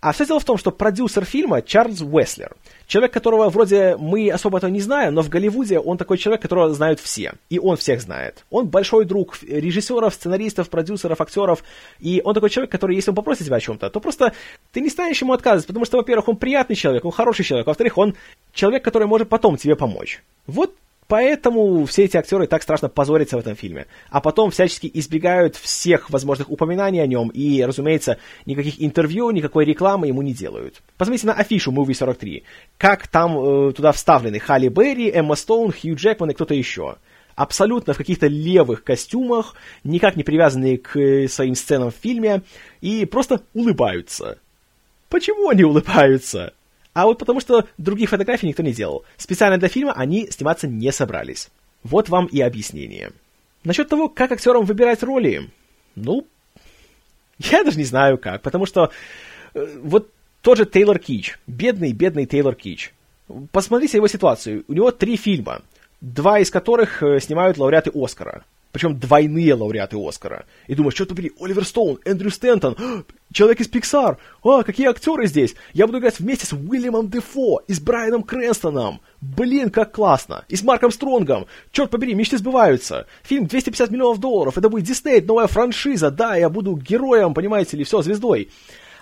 А 0.00 0.12
все 0.12 0.26
дело 0.26 0.40
в 0.40 0.44
том, 0.44 0.58
что 0.58 0.70
продюсер 0.70 1.24
фильма 1.24 1.62
Чарльз 1.62 2.00
Уэслер, 2.00 2.56
человек, 2.86 3.12
которого 3.12 3.48
вроде 3.50 3.96
мы 3.96 4.30
особо 4.30 4.58
этого 4.58 4.70
не 4.70 4.80
знаем, 4.80 5.14
но 5.14 5.22
в 5.22 5.28
Голливуде 5.28 5.78
он 5.78 5.98
такой 5.98 6.18
человек, 6.18 6.42
которого 6.42 6.72
знают 6.72 7.00
все, 7.00 7.34
и 7.48 7.58
он 7.58 7.76
всех 7.76 8.00
знает. 8.00 8.44
Он 8.50 8.66
большой 8.66 9.04
друг 9.04 9.38
режиссеров, 9.42 10.14
сценаристов, 10.14 10.70
продюсеров, 10.70 11.20
актеров, 11.20 11.62
и 11.98 12.20
он 12.24 12.34
такой 12.34 12.50
человек, 12.50 12.70
который, 12.70 12.96
если 12.96 13.10
он 13.10 13.16
попросит 13.16 13.46
тебя 13.46 13.56
о 13.56 13.60
чем-то, 13.60 13.90
то 13.90 14.00
просто 14.00 14.32
ты 14.72 14.80
не 14.80 14.88
станешь 14.88 15.20
ему 15.20 15.32
отказывать, 15.32 15.66
потому 15.66 15.84
что, 15.84 15.98
во-первых, 15.98 16.28
он 16.28 16.36
приятный 16.36 16.76
человек, 16.76 17.04
он 17.04 17.12
хороший 17.12 17.44
человек, 17.44 17.66
во-вторых, 17.66 17.98
он 17.98 18.14
человек, 18.52 18.84
который 18.84 19.06
может 19.06 19.28
потом 19.28 19.56
тебе 19.56 19.76
помочь. 19.76 20.22
Вот 20.46 20.74
Поэтому 21.10 21.86
все 21.86 22.04
эти 22.04 22.16
актеры 22.16 22.46
так 22.46 22.62
страшно 22.62 22.88
позорятся 22.88 23.36
в 23.36 23.40
этом 23.40 23.56
фильме. 23.56 23.88
А 24.10 24.20
потом 24.20 24.52
всячески 24.52 24.88
избегают 24.94 25.56
всех 25.56 26.08
возможных 26.08 26.48
упоминаний 26.48 27.02
о 27.02 27.06
нем. 27.08 27.30
И, 27.30 27.64
разумеется, 27.64 28.18
никаких 28.46 28.80
интервью, 28.80 29.32
никакой 29.32 29.64
рекламы 29.64 30.06
ему 30.06 30.22
не 30.22 30.32
делают. 30.32 30.80
Посмотрите 30.96 31.26
на 31.26 31.32
афишу 31.32 31.72
Movie 31.72 31.94
43. 31.94 32.44
Как 32.78 33.08
там 33.08 33.36
э, 33.36 33.72
туда 33.72 33.90
вставлены 33.90 34.38
Халли 34.38 34.68
Берри, 34.68 35.10
Эмма 35.10 35.34
Стоун, 35.34 35.72
Хью 35.72 35.96
Джекман 35.96 36.30
и 36.30 36.34
кто-то 36.34 36.54
еще. 36.54 36.94
Абсолютно 37.34 37.92
в 37.92 37.98
каких-то 37.98 38.28
левых 38.28 38.84
костюмах, 38.84 39.56
никак 39.82 40.14
не 40.14 40.22
привязанные 40.22 40.78
к 40.78 40.96
э, 40.96 41.26
своим 41.26 41.56
сценам 41.56 41.90
в 41.90 41.96
фильме, 42.00 42.42
и 42.82 43.04
просто 43.04 43.42
улыбаются. 43.52 44.38
Почему 45.08 45.48
они 45.48 45.64
улыбаются? 45.64 46.52
А 46.92 47.06
вот 47.06 47.18
потому 47.18 47.40
что 47.40 47.66
других 47.78 48.10
фотографий 48.10 48.48
никто 48.48 48.62
не 48.62 48.72
делал. 48.72 49.04
Специально 49.16 49.58
для 49.58 49.68
фильма 49.68 49.92
они 49.92 50.28
сниматься 50.30 50.66
не 50.66 50.90
собрались. 50.92 51.48
Вот 51.82 52.08
вам 52.08 52.26
и 52.26 52.40
объяснение. 52.40 53.12
Насчет 53.64 53.88
того, 53.88 54.08
как 54.08 54.32
актерам 54.32 54.64
выбирать 54.64 55.02
роли. 55.02 55.50
Ну, 55.94 56.26
я 57.38 57.64
даже 57.64 57.78
не 57.78 57.84
знаю 57.84 58.18
как, 58.18 58.42
потому 58.42 58.66
что 58.66 58.90
э, 59.54 59.78
вот 59.82 60.10
тот 60.40 60.58
же 60.58 60.66
Тейлор 60.66 60.98
Кич, 60.98 61.38
бедный, 61.46 61.92
бедный 61.92 62.26
Тейлор 62.26 62.54
Кич. 62.54 62.92
Посмотрите 63.52 63.98
его 63.98 64.08
ситуацию. 64.08 64.64
У 64.66 64.72
него 64.72 64.90
три 64.90 65.16
фильма, 65.16 65.62
два 66.00 66.40
из 66.40 66.50
которых 66.50 67.02
э, 67.02 67.20
снимают 67.20 67.58
лауреаты 67.58 67.90
Оскара 67.94 68.44
причем 68.72 68.98
двойные 68.98 69.54
лауреаты 69.54 69.96
Оскара. 69.96 70.46
И 70.66 70.74
думаешь, 70.74 70.94
что 70.94 71.06
побери, 71.06 71.32
Оливер 71.40 71.64
Стоун, 71.64 71.98
Эндрю 72.04 72.30
Стентон, 72.30 72.76
человек 73.32 73.60
из 73.60 73.68
Pixar, 73.68 74.18
а, 74.44 74.62
какие 74.62 74.88
актеры 74.88 75.26
здесь, 75.26 75.54
я 75.72 75.86
буду 75.86 75.98
играть 75.98 76.20
вместе 76.20 76.46
с 76.46 76.52
Уильямом 76.52 77.10
Дефо 77.10 77.62
и 77.66 77.72
с 77.72 77.80
Брайаном 77.80 78.22
Крэнстоном, 78.22 79.00
блин, 79.20 79.70
как 79.70 79.92
классно, 79.92 80.44
и 80.48 80.56
с 80.56 80.62
Марком 80.62 80.90
Стронгом, 80.90 81.46
черт 81.72 81.90
побери, 81.90 82.14
мечты 82.14 82.38
сбываются, 82.38 83.06
фильм 83.22 83.46
250 83.46 83.90
миллионов 83.90 84.18
долларов, 84.18 84.56
это 84.56 84.68
будет 84.68 84.84
Дисней, 84.84 85.20
новая 85.20 85.46
франшиза, 85.46 86.10
да, 86.10 86.36
я 86.36 86.48
буду 86.48 86.76
героем, 86.76 87.34
понимаете 87.34 87.76
ли, 87.76 87.84
все, 87.84 88.02
звездой. 88.02 88.50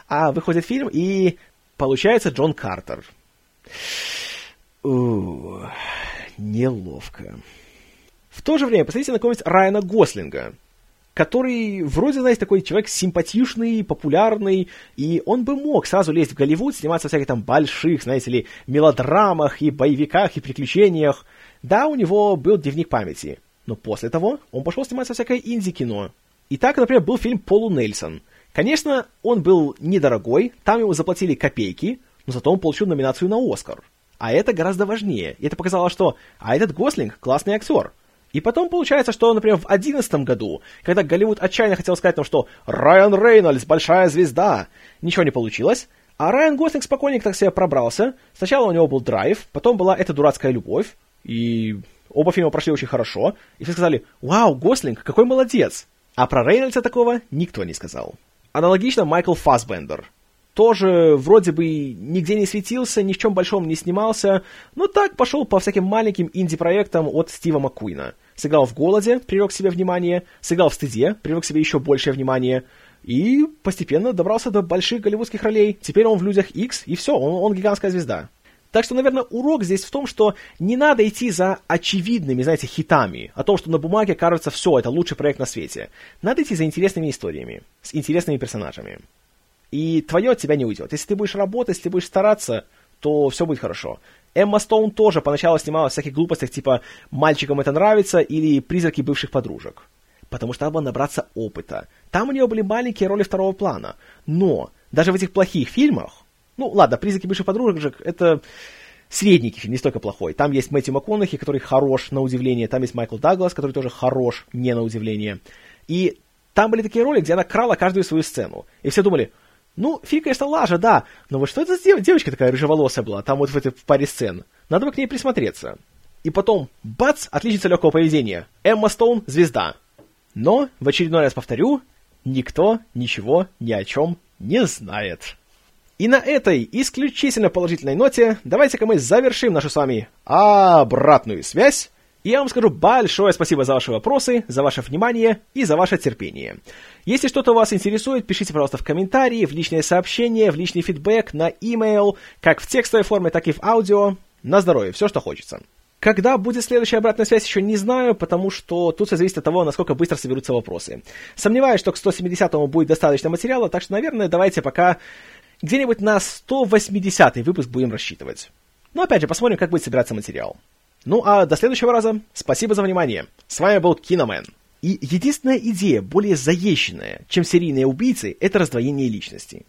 А 0.09 0.33
выходит 0.33 0.65
фильм, 0.65 0.89
и 0.91 1.37
получается 1.77 2.31
Джон 2.31 2.55
Картер. 2.55 3.05
У, 4.83 5.59
неловко. 6.39 7.35
В 8.31 8.43
то 8.43 8.59
же 8.59 8.67
время 8.67 8.85
посмотрите 8.85 9.13
на 9.13 9.19
какого-нибудь 9.19 9.47
Райана 9.47 9.81
Гослинга, 9.81 10.55
который 11.15 11.83
вроде, 11.83 12.21
знаете, 12.21 12.41
такой 12.41 12.63
человек 12.63 12.89
симпатичный, 12.89 13.83
популярный, 13.83 14.69
и 14.97 15.23
он 15.27 15.45
бы 15.45 15.57
мог 15.57 15.87
сразу 15.87 16.13
лезть 16.13 16.33
в 16.33 16.35
Голливуд, 16.35 16.77
сниматься 16.77 17.09
в 17.09 17.11
всяких 17.11 17.27
там 17.27 17.43
больших, 17.43 18.03
знаете 18.03 18.31
ли, 18.31 18.47
мелодрамах 18.67 19.61
и 19.63 19.71
боевиках 19.71 20.37
и 20.37 20.41
приключениях. 20.41 21.27
Да, 21.63 21.89
у 21.89 21.95
него 21.95 22.37
был 22.37 22.57
дневник 22.57 22.89
памяти, 22.89 23.41
но 23.67 23.75
после 23.75 24.11
того 24.11 24.39
он 24.53 24.63
пошел 24.63 24.85
сниматься 24.85 25.15
в 25.15 25.17
всякое 25.17 25.39
инди-кино. 25.39 26.13
И 26.51 26.57
так, 26.57 26.77
например, 26.77 27.03
был 27.03 27.19
фильм 27.19 27.39
«Полу 27.39 27.69
Нельсон». 27.71 28.23
Конечно, 28.53 29.07
он 29.23 29.43
был 29.43 29.77
недорогой, 29.79 30.53
там 30.65 30.81
ему 30.81 30.93
заплатили 30.95 31.35
копейки, 31.35 31.99
но 32.27 32.33
зато 32.33 32.51
он 32.51 32.59
получил 32.59 32.87
номинацию 32.87 33.29
на 33.29 33.37
Оскар. 33.39 33.83
А 34.19 34.33
это 34.33 34.53
гораздо 34.53 34.87
важнее. 34.87 35.37
И 35.39 35.47
это 35.47 35.57
показало, 35.57 35.91
что 35.91 36.17
а 36.39 36.57
этот 36.57 36.75
Гослинг 36.75 37.19
классный 37.21 37.55
актер. 37.55 37.93
И 38.33 38.41
потом 38.41 38.69
получается, 38.69 39.13
что, 39.13 39.33
например, 39.33 39.57
в 39.57 39.67
2011 39.67 40.15
году, 40.25 40.63
когда 40.83 41.03
Голливуд 41.03 41.39
отчаянно 41.41 41.77
хотел 41.77 41.97
сказать 41.97 42.17
нам, 42.17 42.25
что 42.25 42.47
Райан 42.67 43.15
Рейнольдс 43.15 43.65
большая 43.65 44.09
звезда, 44.09 44.69
ничего 45.01 45.23
не 45.23 45.31
получилось, 45.31 45.89
а 46.19 46.31
Райан 46.31 46.57
Гослинг 46.57 46.85
спокойненько 46.85 47.25
так 47.25 47.37
себе 47.37 47.51
пробрался. 47.51 48.15
Сначала 48.35 48.67
у 48.67 48.73
него 48.73 48.87
был 48.87 49.01
драйв, 49.01 49.47
потом 49.53 49.77
была 49.77 49.97
эта 49.97 50.13
дурацкая 50.13 50.53
любовь, 50.53 50.97
и 51.25 51.81
оба 52.11 52.33
фильма 52.33 52.51
прошли 52.51 52.73
очень 52.73 52.89
хорошо, 52.89 53.35
и 53.59 53.65
все 53.65 53.73
сказали, 53.73 54.05
вау, 54.21 54.55
Гослинг, 54.55 55.03
какой 55.03 55.25
молодец. 55.25 55.87
А 56.17 56.27
про 56.27 56.45
Рейнольдса 56.45 56.83
такого 56.83 57.21
никто 57.31 57.65
не 57.65 57.73
сказал. 57.73 58.15
Аналогично 58.53 59.05
Майкл 59.05 59.35
Фассбендер– 59.35 60.11
тоже 60.59 61.15
вроде 61.15 61.53
бы 61.53 61.65
нигде 61.67 62.35
не 62.35 62.45
светился, 62.45 63.05
ни 63.05 63.13
в 63.13 63.19
чем 63.19 63.33
большом 63.33 63.69
не 63.69 63.77
снимался, 63.77 64.43
но 64.75 64.89
так 64.89 65.15
пошел 65.15 65.45
по 65.45 65.61
всяким 65.61 65.85
маленьким 65.85 66.29
инди-проектам 66.33 67.07
от 67.07 67.31
Стива 67.31 67.61
Маккуина. 67.61 68.15
Сыграл 68.35 68.67
в 68.67 68.75
«Голоде», 68.75 69.21
привлек 69.21 69.51
к 69.51 69.53
себе 69.53 69.71
внимание, 69.71 70.25
сыграл 70.41 70.69
в 70.69 70.75
«Стыде», 70.75 71.15
привлек 71.23 71.45
к 71.45 71.47
себе 71.47 71.61
еще 71.61 71.79
большее 71.79 72.13
внимание, 72.13 72.65
и 73.05 73.45
постепенно 73.63 74.13
добрался 74.13 74.51
до 74.51 74.63
больших 74.63 75.01
голливудских 75.01 75.45
ролей. 75.45 75.79
Теперь 75.81 76.07
он 76.07 76.19
в 76.19 76.25
«Людях 76.25 76.51
X 76.51 76.83
и 76.87 76.97
все, 76.97 77.15
он, 77.15 77.45
он 77.45 77.55
гигантская 77.55 77.93
звезда. 77.93 78.29
Так 78.73 78.85
что, 78.85 78.97
наверное, 78.97 79.23
урок 79.23 79.63
здесь 79.63 79.85
в 79.85 79.91
том, 79.93 80.09
что 80.09 80.35
не 80.59 80.77
надо 80.77 81.07
идти 81.07 81.31
за 81.31 81.61
очевидными, 81.69 82.43
знаете, 82.43 82.67
хитами, 82.67 83.31
о 83.37 83.45
том, 83.45 83.59
что 83.59 83.71
на 83.71 83.79
бумаге 83.79 84.17
кажется 84.17 84.51
все, 84.51 84.77
это 84.81 84.91
лучший 84.91 85.17
проект 85.17 85.39
на 85.39 85.47
свете. 85.47 85.91
Надо 86.21 86.43
идти 86.43 86.57
за 86.57 86.65
интересными 86.65 87.11
историями, 87.11 87.63
с 87.81 87.95
интересными 87.95 88.39
персонажами 88.39 88.99
и 89.71 90.03
твое 90.03 90.31
от 90.31 90.39
тебя 90.39 90.57
не 90.57 90.65
уйдет. 90.65 90.93
Если 90.93 91.09
ты 91.09 91.17
будешь 91.17 91.35
работать, 91.35 91.77
если 91.77 91.85
ты 91.85 91.91
будешь 91.91 92.07
стараться, 92.07 92.65
то 93.01 93.29
все 93.29 93.47
будет 93.47 93.61
хорошо. 93.61 94.01
Эмма 94.35 94.59
Стоун 94.59 94.91
тоже 94.91 95.21
поначалу 95.21 95.59
снимала 95.59 95.89
всяких 95.89 96.13
глупостях, 96.13 96.51
типа 96.51 96.83
«Мальчикам 97.11 97.61
это 97.61 97.73
нравится» 97.73 98.21
или 98.21 98.61
«Призраки 98.61 99.03
бывших 99.03 99.31
подружек». 99.31 99.83
Потому 100.31 100.53
что 100.53 100.67
надо 100.67 100.81
набраться 100.81 101.29
опыта. 101.35 101.89
Там 102.11 102.29
у 102.29 102.33
нее 102.33 102.47
были 102.47 102.61
маленькие 102.61 103.09
роли 103.09 103.23
второго 103.23 103.53
плана. 103.53 103.97
Но 104.27 104.71
даже 104.93 105.13
в 105.13 105.15
этих 105.15 105.33
плохих 105.33 105.69
фильмах, 105.69 106.23
ну 106.57 106.69
ладно, 106.69 106.97
«Призраки 106.97 107.27
бывших 107.27 107.47
подружек»— 107.47 108.01
это 108.05 108.41
средненький 109.09 109.61
фильм, 109.61 109.73
не 109.73 109.79
столько 109.79 110.01
плохой. 110.01 110.35
Там 110.35 110.53
есть 110.53 110.71
Мэтью 110.71 110.93
МакКонахи, 110.95 111.37
который 111.37 111.61
хорош 111.61 112.11
на 112.11 112.21
удивление, 112.21 112.69
там 112.69 112.83
есть 112.83 112.95
Майкл 112.95 113.17
Даглас, 113.17 113.55
который 113.55 113.73
тоже 113.73 113.89
хорош, 113.89 114.47
не 114.53 114.75
на 114.75 114.83
удивление. 114.83 115.41
И 115.87 116.19
там 116.53 116.71
были 116.71 116.83
такие 116.83 117.05
роли, 117.05 117.21
где 117.21 117.33
она 117.33 117.45
крала 117.45 117.75
каждую 117.75 118.05
свою 118.05 118.23
сцену. 118.23 118.67
И 118.83 118.91
все 118.91 119.03
думали, 119.03 119.33
ну, 119.79 120.01
Фи, 120.03 120.21
конечно, 120.21 120.47
лажа, 120.47 120.77
да, 120.77 121.05
но 121.31 121.39
вот 121.39 121.49
что 121.49 121.63
это 121.63 121.77
за 121.77 121.83
дев- 121.83 122.01
девочка 122.01 122.33
такая 122.33 122.51
рыжеволосая 122.51 123.05
была, 123.05 123.23
там 123.23 123.39
вот 123.39 123.51
в 123.51 123.57
этой 123.57 123.71
паре 123.71 124.07
сцен? 124.07 124.45
Надо 124.69 124.87
бы 124.87 124.93
к 124.93 124.97
ней 124.99 125.07
присмотреться. 125.07 125.79
И 126.25 126.31
потом, 126.31 126.69
бац, 126.83 127.29
отличница 127.31 127.69
легкого 127.69 127.93
поведения. 127.93 128.49
Эмма 128.65 128.89
Стоун– 128.89 129.23
звезда. 129.27 129.77
Но, 130.35 130.69
в 130.81 130.89
очередной 130.89 131.23
раз 131.23 131.33
повторю, 131.33 131.81
никто 132.25 132.81
ничего 132.95 133.47
ни 133.61 133.73
о 133.73 133.85
чем 133.85 134.19
не 134.41 134.67
знает. 134.67 135.37
И 135.97 136.09
на 136.09 136.17
этой 136.17 136.69
исключительно 136.71 137.49
положительной 137.49 137.95
ноте 137.95 138.39
давайте-ка 138.43 138.85
мы 138.85 138.99
завершим 138.99 139.53
нашу 139.53 139.71
с 139.71 139.77
вами 139.77 140.09
обратную 140.25 141.45
связь 141.45 141.91
я 142.31 142.41
вам 142.41 142.49
скажу 142.49 142.71
большое 142.71 143.33
спасибо 143.33 143.65
за 143.65 143.75
ваши 143.75 143.91
вопросы, 143.91 144.45
за 144.49 144.63
ваше 144.63 144.81
внимание 144.83 145.41
и 145.55 145.65
за 145.65 145.77
ваше 145.77 145.99
терпение. 145.99 146.59
Если 147.05 147.29
что-то 147.29 147.55
вас 147.55 147.73
интересует, 147.73 148.27
пишите, 148.27 148.53
пожалуйста, 148.53 148.77
в 148.77 148.85
комментарии, 148.85 149.47
в 149.47 149.53
личные 149.53 149.83
сообщения, 149.83 150.51
в 150.51 150.57
личный 150.57 150.83
фидбэк, 150.83 151.33
на 151.33 151.53
e-mail, 151.61 152.17
как 152.41 152.61
в 152.61 152.67
текстовой 152.67 153.05
форме, 153.05 153.31
так 153.31 153.47
и 153.49 153.53
в 153.53 153.63
аудио. 153.63 154.17
На 154.43 154.61
здоровье, 154.61 154.93
все, 154.93 155.09
что 155.09 155.21
хочется. 155.21 155.61
Когда 156.01 156.39
будет 156.39 156.65
следующая 156.65 156.99
обратная 156.99 157.27
связь, 157.27 157.45
еще 157.45 157.61
не 157.61 157.77
знаю, 157.77 158.15
потому 158.15 158.51
что 158.51 158.93
тут 158.93 159.09
все 159.09 159.17
зависит 159.17 159.39
от 159.39 159.45
того, 159.45 159.65
насколько 159.65 159.95
быстро 159.95 160.17
соберутся 160.17 160.53
вопросы. 160.53 161.03
Сомневаюсь, 161.35 161.81
что 161.81 161.91
к 161.91 161.97
170-му 161.97 162.69
будет 162.69 162.89
достаточно 162.89 163.31
материала, 163.31 163.69
так 163.69 163.83
что, 163.83 163.95
наверное, 163.95 164.29
давайте 164.29 164.63
пока 164.63 164.99
где-нибудь 165.61 166.01
на 166.01 166.19
180-й 166.19 167.43
выпуск 167.43 167.69
будем 167.69 167.91
рассчитывать. 167.91 168.51
Но 168.95 169.03
опять 169.03 169.21
же, 169.21 169.27
посмотрим, 169.27 169.59
как 169.59 169.71
будет 169.71 169.83
собираться 169.83 170.15
материал. 170.15 170.57
Ну 171.09 171.23
а 171.25 171.47
до 171.47 171.57
следующего 171.57 171.91
раза. 171.91 172.21
Спасибо 172.35 172.75
за 172.75 172.83
внимание. 172.83 173.29
С 173.47 173.61
вами 173.61 173.79
был 173.79 173.95
Киномен. 173.95 174.45
И 174.83 174.99
единственная 175.01 175.57
идея, 175.57 176.03
более 176.03 176.37
заезженная, 176.37 177.23
чем 177.31 177.45
серийные 177.45 177.87
убийцы, 177.87 178.37
это 178.39 178.59
раздвоение 178.59 179.09
личности. 179.09 179.65